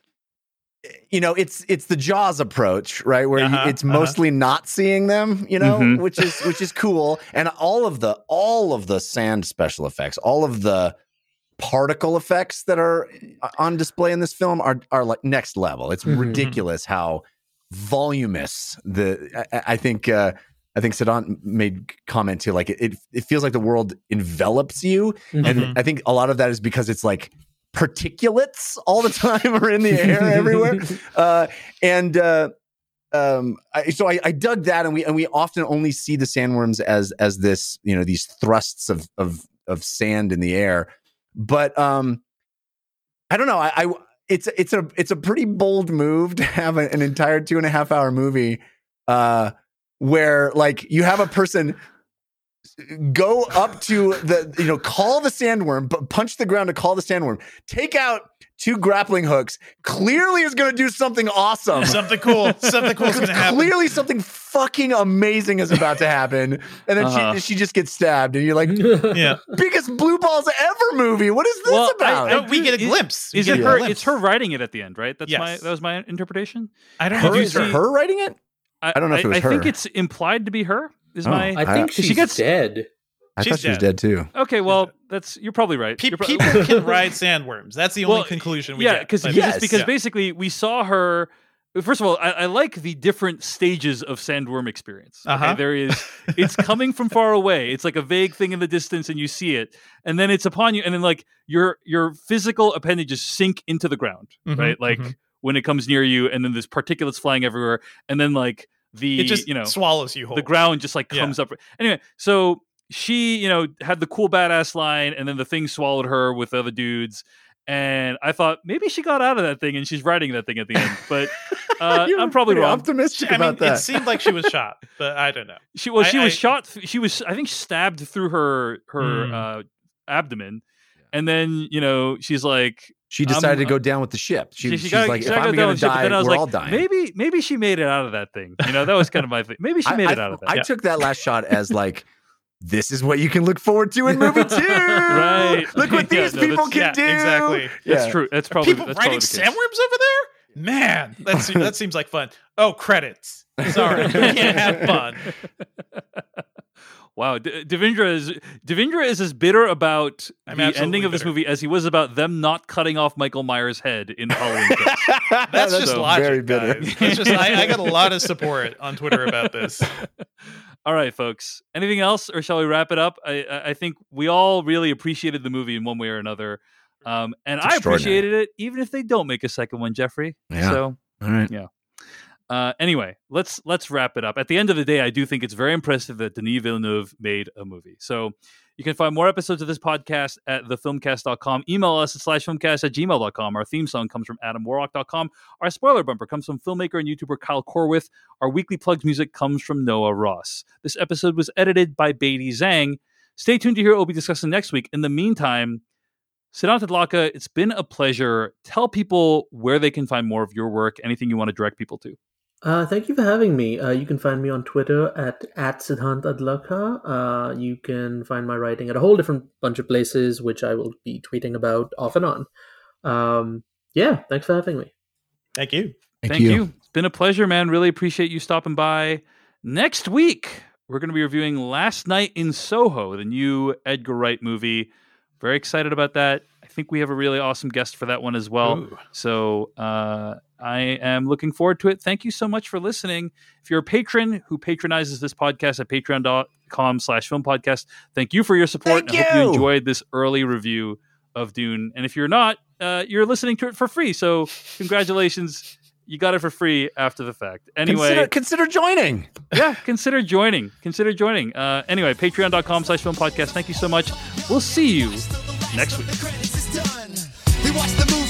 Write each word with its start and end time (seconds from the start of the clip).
you 1.10 1.20
know, 1.20 1.34
it's 1.34 1.64
it's 1.68 1.86
the 1.86 1.96
Jaws 1.96 2.40
approach, 2.40 3.04
right? 3.04 3.26
Where 3.28 3.44
Uh-huh, 3.44 3.68
it's 3.68 3.84
uh-huh. 3.84 3.92
mostly 3.92 4.30
not 4.30 4.66
seeing 4.68 5.06
them, 5.06 5.46
you 5.48 5.58
know, 5.58 5.78
Mhm. 5.80 5.98
which 5.98 6.18
is 6.20 6.40
which 6.40 6.60
is 6.60 6.72
cool. 6.72 7.20
And 7.32 7.48
all 7.48 7.86
of 7.86 8.00
the 8.00 8.18
all 8.28 8.74
of 8.74 8.86
the 8.86 8.98
sand 8.98 9.46
special 9.46 9.86
effects, 9.86 10.18
all 10.18 10.44
of 10.44 10.62
the 10.62 10.96
particle 11.58 12.16
effects 12.16 12.64
that 12.64 12.78
are 12.78 13.08
uh, 13.42 13.48
on 13.58 13.76
display 13.76 14.10
in 14.10 14.18
this 14.20 14.32
film 14.32 14.60
are 14.60 14.80
are 14.90 15.04
like 15.04 15.22
next 15.22 15.56
level. 15.56 15.92
It's 15.92 16.04
Mhm. 16.04 16.18
ridiculous 16.18 16.84
how 16.84 17.22
voluminous 17.70 18.76
the 18.84 19.46
I, 19.52 19.74
I 19.74 19.76
think 19.76 20.08
uh 20.08 20.32
I 20.74 20.80
think 20.80 20.94
Siddhant 20.94 21.38
made 21.44 21.92
comment 22.06 22.40
too 22.40 22.52
like 22.52 22.70
it, 22.70 22.96
it 23.12 23.24
feels 23.24 23.42
like 23.42 23.52
the 23.52 23.60
world 23.60 23.94
envelops 24.10 24.82
you 24.82 25.14
Mhm. 25.32 25.46
and 25.46 25.78
I 25.78 25.82
think 25.82 26.02
a 26.06 26.12
lot 26.12 26.30
of 26.30 26.36
that 26.38 26.50
is 26.50 26.60
because 26.60 26.88
it's 26.88 27.04
like 27.04 27.30
particulates 27.74 28.78
all 28.86 29.02
the 29.02 29.10
time 29.42 29.54
are 29.54 29.70
in 29.70 29.82
the 29.82 29.92
air 29.92 30.22
everywhere. 30.22 30.78
Uh 31.16 31.46
and 31.82 32.16
uh 32.16 32.50
um 33.12 33.56
I, 33.74 33.90
so 33.90 34.08
I, 34.08 34.18
I 34.24 34.32
dug 34.32 34.64
that 34.64 34.86
and 34.86 34.94
we 34.94 35.04
and 35.04 35.14
we 35.14 35.26
often 35.28 35.64
only 35.64 35.92
see 35.92 36.16
the 36.16 36.24
sandworms 36.24 36.80
as 36.80 37.12
as 37.12 37.38
this 37.38 37.78
you 37.82 37.94
know 37.94 38.04
these 38.04 38.26
thrusts 38.26 38.88
of 38.88 39.08
of 39.18 39.46
of 39.66 39.84
sand 39.84 40.32
in 40.32 40.40
the 40.40 40.54
air. 40.54 40.88
But 41.34 41.76
um 41.78 42.22
i 43.30 43.36
don't 43.36 43.46
know. 43.46 43.58
I, 43.58 43.72
I 43.76 43.92
it's 44.28 44.48
it's 44.56 44.72
a 44.72 44.86
it's 44.96 45.10
a 45.10 45.16
pretty 45.16 45.44
bold 45.44 45.90
move 45.90 46.36
to 46.36 46.44
have 46.44 46.76
an 46.76 47.02
entire 47.02 47.40
two 47.40 47.56
and 47.56 47.66
a 47.66 47.70
half 47.70 47.92
hour 47.92 48.10
movie 48.10 48.60
uh 49.08 49.50
where 49.98 50.50
like 50.54 50.90
you 50.90 51.02
have 51.02 51.20
a 51.20 51.26
person 51.26 51.76
go 53.12 53.42
up 53.44 53.80
to 53.82 54.14
the 54.14 54.54
you 54.58 54.64
know 54.64 54.78
call 54.78 55.20
the 55.20 55.28
sandworm 55.28 55.88
but 55.88 56.08
punch 56.08 56.36
the 56.36 56.46
ground 56.46 56.68
to 56.68 56.72
call 56.72 56.94
the 56.94 57.02
sandworm 57.02 57.40
take 57.66 57.94
out 57.94 58.22
two 58.56 58.78
grappling 58.78 59.24
hooks 59.24 59.58
clearly 59.82 60.42
is 60.42 60.54
going 60.54 60.70
to 60.70 60.76
do 60.76 60.88
something 60.88 61.28
awesome 61.30 61.84
something 61.84 62.18
cool. 62.20 62.52
Something 62.60 62.94
cool 62.94 63.08
is 63.08 63.16
going 63.16 63.26
to 63.26 63.34
happen. 63.34 63.58
clearly 63.58 63.88
something 63.88 64.20
fucking 64.20 64.92
amazing 64.92 65.58
is 65.58 65.72
about 65.72 65.98
to 65.98 66.06
happen 66.06 66.54
and 66.86 66.98
then 66.98 67.04
Uh-huh. 67.06 67.34
she, 67.34 67.40
she 67.40 67.54
just 67.56 67.74
gets 67.74 67.90
stabbed 67.92 68.36
and 68.36 68.44
you're 68.46 68.54
like 68.54 68.70
Yeah. 69.16 69.36
biggest 69.56 69.94
blue 69.96 70.18
balls 70.18 70.48
ever 70.60 70.84
movie 70.96 71.30
what 71.30 71.46
is 71.46 71.56
this 71.64 71.72
Well, 71.72 71.90
I- 72.00 72.30
about 72.30 72.48
we 72.50 72.62
get 72.62 72.74
a 72.74 72.78
glimpse. 72.78 73.32
We 73.34 73.40
Is 73.40 73.48
it 73.48 73.58
her? 73.58 73.78
glimpse. 73.78 73.90
It's 73.90 74.02
her 74.04 74.16
writing 74.16 74.52
it 74.52 74.60
at 74.60 74.70
the 74.72 74.82
end, 74.82 74.96
right? 74.98 75.18
That's 75.18 75.32
my 75.36 75.56
that 75.56 75.70
was 75.70 75.80
my 75.80 76.04
interpretation. 76.06 76.70
I 77.00 77.08
don't 77.08 77.18
her, 77.18 77.28
know. 77.28 77.34
if 77.34 77.36
you 77.38 77.42
is 77.42 77.56
it 77.56 77.64
see- 77.66 77.72
her 77.72 77.90
writing 77.90 78.20
it 78.20 78.36
I 78.80 78.98
don't 78.98 79.10
know 79.10 79.16
if 79.16 79.24
it 79.24 79.28
was 79.28 79.36
I 79.38 79.40
think 79.40 79.62
her. 79.64 79.68
it's 79.68 79.86
implied 79.86 80.44
to 80.46 80.50
be 80.52 80.62
her. 80.64 80.90
Is 81.14 81.26
Oh. 81.26 81.30
my 81.30 81.50
I 81.56 81.64
think 81.64 81.90
I- 81.90 81.92
she's 81.92 82.04
she 82.06 82.14
gets- 82.14 82.36
dead. 82.36 82.86
i 83.36 83.42
She's 83.42 83.52
thought 83.52 83.60
she 83.60 83.68
was 83.70 83.78
dead. 83.78 83.96
dead 83.96 83.98
too 83.98 84.28
okay? 84.42 84.60
Well, 84.60 84.90
that's 85.08 85.36
you're 85.38 85.52
probably 85.52 85.78
right. 85.78 85.96
Pe- 85.96 86.08
You're 86.10 86.18
pro- 86.18 86.26
people 86.26 86.64
can 86.66 86.84
ride 86.84 87.12
sandworms. 87.12 87.72
That's 87.74 87.94
the 87.94 88.04
only 88.04 88.24
conclusion 88.24 88.76
we 88.76 88.84
yeah, 88.84 88.92
get. 88.94 89.00
because 89.02 89.22
But- 89.22 89.34
Yes. 89.34 89.58
because 89.60 89.80
Yeah. 89.80 89.86
basically 89.86 90.32
we 90.32 90.48
saw 90.48 90.84
her. 90.84 91.30
First 91.80 92.02
of 92.02 92.06
all, 92.06 92.18
I, 92.20 92.32
I 92.32 92.46
like 92.46 92.74
the 92.82 92.94
different 92.94 93.42
stages 93.42 94.02
of 94.02 94.18
sandworm 94.20 94.68
experience. 94.68 95.22
Okay? 95.26 95.32
Uh-huh. 95.34 95.54
There 95.54 95.74
is, 95.74 96.04
it's 96.36 96.54
coming 96.54 96.92
from 96.92 97.08
far 97.08 97.32
away. 97.32 97.70
It's 97.72 97.82
like 97.82 97.96
a 97.96 98.02
vague 98.02 98.34
thing 98.34 98.52
in 98.52 98.58
the 98.58 98.68
distance, 98.68 99.08
and 99.08 99.18
you 99.18 99.26
see 99.26 99.56
it, 99.56 99.74
and 100.04 100.18
then 100.18 100.30
it's 100.30 100.44
upon 100.44 100.74
you, 100.74 100.82
and 100.84 100.92
then 100.92 101.00
like 101.00 101.24
your 101.46 101.78
your 101.86 102.12
physical 102.12 102.74
appendages 102.74 103.22
sink 103.22 103.62
into 103.66 103.88
the 103.88 103.96
ground, 103.96 104.28
Mhm, 104.46 104.58
right? 104.58 104.78
Like 104.78 104.98
mhm. 104.98 105.14
when 105.40 105.56
it 105.56 105.62
comes 105.62 105.88
near 105.88 106.02
you, 106.04 106.28
and 106.28 106.44
then 106.44 106.52
there's 106.52 106.66
particulates 106.66 107.18
flying 107.18 107.42
everywhere, 107.42 107.80
and 108.06 108.20
then 108.20 108.34
like 108.34 108.68
the 108.94 109.20
it 109.20 109.24
just 109.24 109.48
you 109.48 109.54
know 109.54 109.64
swallows 109.64 110.14
you 110.16 110.26
whole. 110.26 110.36
the 110.36 110.42
ground 110.42 110.80
just 110.80 110.94
like 110.94 111.12
Yeah. 111.12 111.20
comes 111.22 111.38
up. 111.38 111.52
Anyway, 111.78 112.00
so 112.16 112.62
she, 112.90 113.36
you 113.36 113.48
know, 113.48 113.66
had 113.80 114.00
the 114.00 114.06
cool 114.06 114.28
badass 114.28 114.74
line, 114.74 115.14
and 115.14 115.26
then 115.26 115.36
the 115.38 115.44
thing 115.46 115.66
swallowed 115.68 116.04
her 116.06 116.32
with 116.34 116.52
other 116.52 116.70
dudes. 116.70 117.24
And 117.66 118.18
I 118.22 118.32
thought 118.32 118.58
maybe 118.64 118.88
she 118.88 119.02
got 119.02 119.22
out 119.22 119.38
of 119.38 119.44
that 119.44 119.60
thing 119.60 119.76
and 119.76 119.86
she's 119.86 120.04
riding 120.04 120.32
that 120.32 120.46
thing 120.46 120.58
at 120.58 120.66
the 120.66 120.74
end, 120.76 120.98
but 121.08 121.28
uh, 121.80 122.08
I'm 122.18 122.30
probably 122.30 122.56
wrong. 122.56 122.72
optimistic 122.72 123.28
I 123.30 123.38
mean, 123.38 123.40
about 123.50 123.58
that 123.60 123.74
it 123.74 123.78
seemed 123.78 124.04
like 124.04 124.20
she 124.20 124.32
was 124.32 124.44
shot, 124.46 124.78
but 124.98 125.16
I 125.16 125.30
don't 125.30 125.46
know. 125.46 125.56
She 125.76 125.88
well, 125.88 126.04
I- 126.04 126.08
she 126.08 126.18
was 126.18 126.32
I- 126.34 126.36
shot. 126.36 126.64
th- 126.64 126.88
She 126.88 126.98
was, 126.98 127.22
I 127.22 127.34
think, 127.34 127.48
stabbed 127.48 128.00
through 128.00 128.30
her 128.30 128.78
her 128.88 129.26
Hmm. 129.28 129.32
uh, 129.34 129.62
abdomen, 130.08 130.62
and 131.12 131.26
then 131.28 131.68
you 131.70 131.80
know 131.80 132.16
she's 132.20 132.42
like, 132.44 132.92
she 133.12 133.26
decided 133.26 133.56
to 133.56 133.64
Um, 133.64 133.68
go 133.68 133.78
down 133.78 134.00
with 134.00 134.08
the 134.10 134.16
ship 134.18 134.52
she, 134.54 134.70
she, 134.70 134.76
she's 134.78 134.90
got, 134.90 135.06
like 135.08 135.22
she 135.22 135.28
if 135.28 135.34
i'm 135.34 135.54
gonna 135.54 135.68
with 135.68 135.80
shit, 135.80 135.88
but 135.88 135.94
die 136.08 136.14
I 136.14 136.16
was 136.18 136.24
we're 136.24 136.30
like, 136.30 136.38
all 136.40 136.46
dying 136.46 136.70
maybe 136.70 137.12
maybe 137.14 137.40
she 137.42 137.56
made 137.58 137.78
it 137.78 137.86
out 137.86 138.06
of 138.06 138.12
that 138.12 138.32
thing. 138.32 138.54
You 138.66 138.72
know, 138.72 138.84
that 138.86 138.94
was 138.94 139.10
kind 139.10 139.22
of 139.24 139.30
my 139.30 139.42
thing. 139.42 139.56
Maybe 139.60 139.82
she 139.82 139.94
made 140.02 140.08
I, 140.08 140.12
it 140.12 140.18
out 140.18 140.32
of 140.32 140.40
that. 140.40 140.48
I 140.50 140.54
Yeah. 140.56 140.62
took 140.62 140.82
that 140.82 140.98
last 140.98 141.20
shot 141.26 141.44
as 141.44 141.70
like 141.72 142.04
this 142.60 142.90
is 142.92 143.02
what 143.04 143.18
you 143.18 143.28
can 143.28 143.44
look 143.44 143.58
forward 143.58 143.90
to 143.92 144.06
in 144.06 144.18
movie 144.18 144.44
two. 144.48 144.56
Right. 144.56 145.66
Look 145.74 145.90
what 145.90 146.10
Yeah, 146.12 146.22
these 146.22 146.34
no, 146.34 146.40
people 146.40 146.66
can 146.68 146.80
yeah, 146.80 146.92
do. 146.92 147.04
exactly. 147.04 147.70
That's 147.84 148.06
true. 148.10 148.28
That's 148.30 148.48
probably 148.48 148.72
People 148.72 148.86
that's 148.86 148.98
writing 148.98 149.18
probably 149.20 149.26
the 149.26 149.42
case. 149.42 149.48
sandworms 149.48 149.86
over 149.86 149.96
there? 149.98 150.64
Man, 150.64 151.16
that 151.20 151.38
seems, 151.42 151.58
that 151.60 151.74
seems 151.76 151.94
like 151.94 152.08
fun. 152.08 152.30
Oh, 152.56 152.72
credits. 152.72 153.44
Sorry, 153.72 154.06
we 154.06 154.12
can't 154.12 154.56
have 154.58 154.80
fun. 154.86 155.16
Wow, 157.14 157.36
D- 157.36 157.64
Devindra 157.64 158.10
is 158.10 158.32
Devindra 158.66 159.04
is 159.04 159.20
as 159.20 159.34
bitter 159.34 159.66
about 159.66 160.30
I'm 160.46 160.56
the 160.56 160.74
ending 160.76 161.04
of 161.04 161.12
this 161.12 161.24
movie 161.24 161.46
as 161.46 161.60
he 161.60 161.66
was 161.66 161.84
about 161.84 162.14
them 162.14 162.40
not 162.40 162.66
cutting 162.66 162.96
off 162.96 163.18
Michael 163.18 163.42
Myers' 163.42 163.80
head 163.80 164.10
in 164.10 164.30
Halloween. 164.30 164.68
Kills. 164.76 165.46
That's, 165.52 165.72
just 165.72 165.92
so 165.92 166.00
logic, 166.00 166.24
very 166.24 166.42
bitter. 166.42 166.80
guys. 166.80 166.96
It's 167.00 167.16
just 167.18 167.30
I, 167.30 167.62
I 167.62 167.66
got 167.66 167.80
a 167.80 167.82
lot 167.82 168.14
of 168.14 168.22
support 168.22 168.76
on 168.80 168.96
Twitter 168.96 169.26
about 169.26 169.52
this. 169.52 169.82
all 170.86 170.94
right, 170.94 171.12
folks. 171.12 171.60
Anything 171.74 172.00
else, 172.00 172.30
or 172.30 172.40
shall 172.40 172.58
we 172.58 172.64
wrap 172.64 172.90
it 172.92 172.98
up? 172.98 173.18
I, 173.26 173.42
I 173.42 173.68
I 173.70 173.74
think 173.74 173.96
we 174.10 174.28
all 174.28 174.62
really 174.62 174.90
appreciated 174.90 175.42
the 175.42 175.50
movie 175.50 175.76
in 175.76 175.84
one 175.84 175.98
way 175.98 176.08
or 176.08 176.16
another, 176.16 176.60
um, 177.04 177.34
and 177.44 177.60
I 177.60 177.76
appreciated 177.76 178.32
it, 178.32 178.48
even 178.56 178.80
if 178.80 178.90
they 178.90 179.02
don't 179.02 179.26
make 179.26 179.44
a 179.44 179.50
second 179.50 179.80
one, 179.80 179.92
Jeffrey. 179.92 180.34
Yeah. 180.48 180.70
So 180.70 180.96
All 181.22 181.30
right. 181.30 181.50
Uh, 182.52 182.74
anyway, 182.78 183.16
let's 183.30 183.62
let's 183.64 183.90
wrap 183.90 184.18
it 184.18 184.26
up. 184.26 184.36
At 184.36 184.46
the 184.46 184.58
end 184.58 184.68
of 184.68 184.76
the 184.76 184.84
day, 184.84 185.00
I 185.00 185.08
do 185.08 185.24
think 185.24 185.42
it's 185.42 185.54
very 185.54 185.72
impressive 185.72 186.18
that 186.18 186.34
Denis 186.34 186.60
Villeneuve 186.60 187.14
made 187.18 187.48
a 187.56 187.64
movie. 187.64 187.96
So 187.98 188.32
you 188.76 188.84
can 188.84 188.92
find 188.94 189.14
more 189.14 189.26
episodes 189.26 189.62
of 189.62 189.68
this 189.68 189.78
podcast 189.78 190.36
at 190.46 190.64
thefilmcast.com. 190.64 191.64
Email 191.66 191.94
us 191.94 192.14
at 192.14 192.20
slashfilmcast 192.20 192.84
at 192.84 192.92
gmail.com. 192.92 193.56
Our 193.56 193.64
theme 193.64 193.86
song 193.86 194.06
comes 194.06 194.26
from 194.26 194.36
adamwarrock.com. 194.44 195.30
Our 195.62 195.70
spoiler 195.70 196.02
bumper 196.02 196.26
comes 196.26 196.44
from 196.44 196.58
filmmaker 196.58 197.00
and 197.00 197.08
YouTuber 197.08 197.40
Kyle 197.40 197.62
Corwith. 197.62 198.10
Our 198.42 198.50
weekly 198.50 198.76
plugs 198.76 199.02
music 199.02 199.32
comes 199.32 199.62
from 199.62 199.86
Noah 199.86 200.12
Ross. 200.12 200.62
This 200.82 200.98
episode 201.00 201.38
was 201.38 201.48
edited 201.56 201.96
by 201.96 202.12
Beatty 202.12 202.50
Zhang. 202.50 202.96
Stay 203.34 203.56
tuned 203.56 203.76
to 203.76 203.82
hear 203.82 203.92
what 203.92 204.00
we'll 204.00 204.04
be 204.04 204.12
discussing 204.12 204.50
next 204.50 204.72
week. 204.72 204.90
In 204.92 205.00
the 205.00 205.08
meantime, 205.08 205.80
Siddhant 206.52 206.80
Adlakha, 206.80 207.30
it's 207.34 207.48
been 207.48 207.72
a 207.72 207.82
pleasure. 207.82 208.52
Tell 208.62 208.88
people 208.88 209.48
where 209.52 209.78
they 209.78 209.90
can 209.90 210.06
find 210.06 210.26
more 210.26 210.42
of 210.42 210.52
your 210.52 210.68
work, 210.68 210.98
anything 211.02 211.30
you 211.30 211.38
want 211.38 211.48
to 211.48 211.54
direct 211.54 211.78
people 211.78 211.96
to. 211.96 212.14
Uh, 212.62 212.86
thank 212.86 213.08
you 213.08 213.14
for 213.14 213.22
having 213.22 213.56
me. 213.56 213.80
Uh, 213.80 213.90
you 213.90 214.06
can 214.06 214.18
find 214.18 214.40
me 214.40 214.48
on 214.48 214.62
Twitter 214.62 215.16
at, 215.18 215.44
at 215.56 215.80
Siddhant 215.80 216.22
Adlakha. 216.22 217.00
Uh, 217.04 217.58
you 217.58 217.76
can 217.76 218.22
find 218.24 218.46
my 218.46 218.56
writing 218.56 218.88
at 218.88 218.94
a 218.94 219.00
whole 219.00 219.16
different 219.16 219.44
bunch 219.60 219.80
of 219.80 219.88
places, 219.88 220.40
which 220.40 220.62
I 220.62 220.74
will 220.74 220.92
be 221.04 221.20
tweeting 221.20 221.56
about 221.56 221.92
off 221.98 222.14
and 222.14 222.24
on. 222.24 222.46
Um, 223.02 223.64
yeah, 223.94 224.22
thanks 224.28 224.46
for 224.46 224.54
having 224.54 224.78
me. 224.78 224.94
Thank 225.56 225.72
you. 225.72 225.92
Thank, 226.22 226.34
Thank 226.34 226.42
you. 226.44 226.50
you. 226.52 226.72
It's 226.78 226.88
been 226.92 227.04
a 227.04 227.10
pleasure, 227.10 227.48
man. 227.48 227.68
Really 227.68 227.88
appreciate 227.88 228.30
you 228.30 228.38
stopping 228.38 228.76
by. 228.76 229.22
Next 229.64 230.06
week, 230.06 230.62
we're 230.86 231.00
going 231.00 231.10
to 231.10 231.14
be 231.14 231.22
reviewing 231.22 231.56
Last 231.56 232.06
Night 232.06 232.30
in 232.36 232.52
Soho, 232.52 233.16
the 233.16 233.24
new 233.24 233.74
Edgar 233.84 234.14
Wright 234.14 234.40
movie. 234.40 234.92
Very 235.40 235.56
excited 235.56 235.92
about 235.92 236.14
that. 236.14 236.42
I 236.72 236.74
think 236.74 236.90
we 236.90 237.00
have 237.00 237.10
a 237.10 237.14
really 237.14 237.38
awesome 237.38 237.68
guest 237.68 237.96
for 237.96 238.06
that 238.06 238.22
one 238.22 238.34
as 238.34 238.48
well. 238.48 238.78
Ooh. 238.78 238.98
So 239.12 239.70
uh, 239.76 240.36
I 240.58 240.78
am 240.80 241.26
looking 241.26 241.52
forward 241.52 241.78
to 241.80 241.88
it. 241.88 242.00
Thank 242.00 242.24
you 242.24 242.30
so 242.30 242.48
much 242.48 242.70
for 242.70 242.80
listening. 242.80 243.30
If 243.62 243.68
you're 243.70 243.80
a 243.80 243.82
patron 243.82 244.42
who 244.48 244.56
patronizes 244.56 245.20
this 245.20 245.34
podcast 245.34 245.80
at 245.80 245.88
patreon.com 245.88 246.98
slash 247.00 247.28
film 247.28 247.42
podcast, 247.42 247.84
thank 248.14 248.32
you 248.32 248.42
for 248.42 248.56
your 248.56 248.66
support. 248.66 249.10
Thank 249.10 249.20
I 249.20 249.22
hope 249.24 249.34
you 249.34 249.40
you. 249.42 249.48
enjoyed 249.52 249.84
this 249.84 250.02
early 250.14 250.44
review 250.44 250.98
of 251.34 251.52
Dune. 251.52 251.92
And 251.94 252.06
if 252.06 252.16
you're 252.16 252.26
not, 252.28 252.56
uh, 252.80 253.04
you're 253.06 253.26
listening 253.26 253.58
to 253.58 253.68
it 253.68 253.76
for 253.76 253.86
free. 253.86 254.14
So 254.14 254.48
congratulations. 254.78 255.76
You 256.06 256.16
got 256.16 256.32
it 256.34 256.38
for 256.40 256.50
free 256.50 256.88
after 256.96 257.22
the 257.22 257.34
fact. 257.34 257.68
Anyway, 257.76 258.08
Consider, 258.08 258.26
consider 258.28 258.66
joining. 258.66 259.28
yeah, 259.54 259.74
consider 259.74 260.22
joining. 260.22 260.72
Consider 260.80 261.12
joining. 261.12 261.54
Uh, 261.54 261.82
anyway, 261.86 262.14
patreon.com 262.14 262.84
slash 262.84 263.02
film 263.02 263.14
podcast. 263.14 263.50
Thank 263.50 263.68
you 263.68 263.74
so 263.74 263.88
much. 263.88 264.10
We'll 264.48 264.60
see 264.60 264.98
you 264.98 265.10
next 265.76 265.98
week. 265.98 266.51
Watch 267.74 267.92
the 267.92 268.04
movies, 268.12 268.21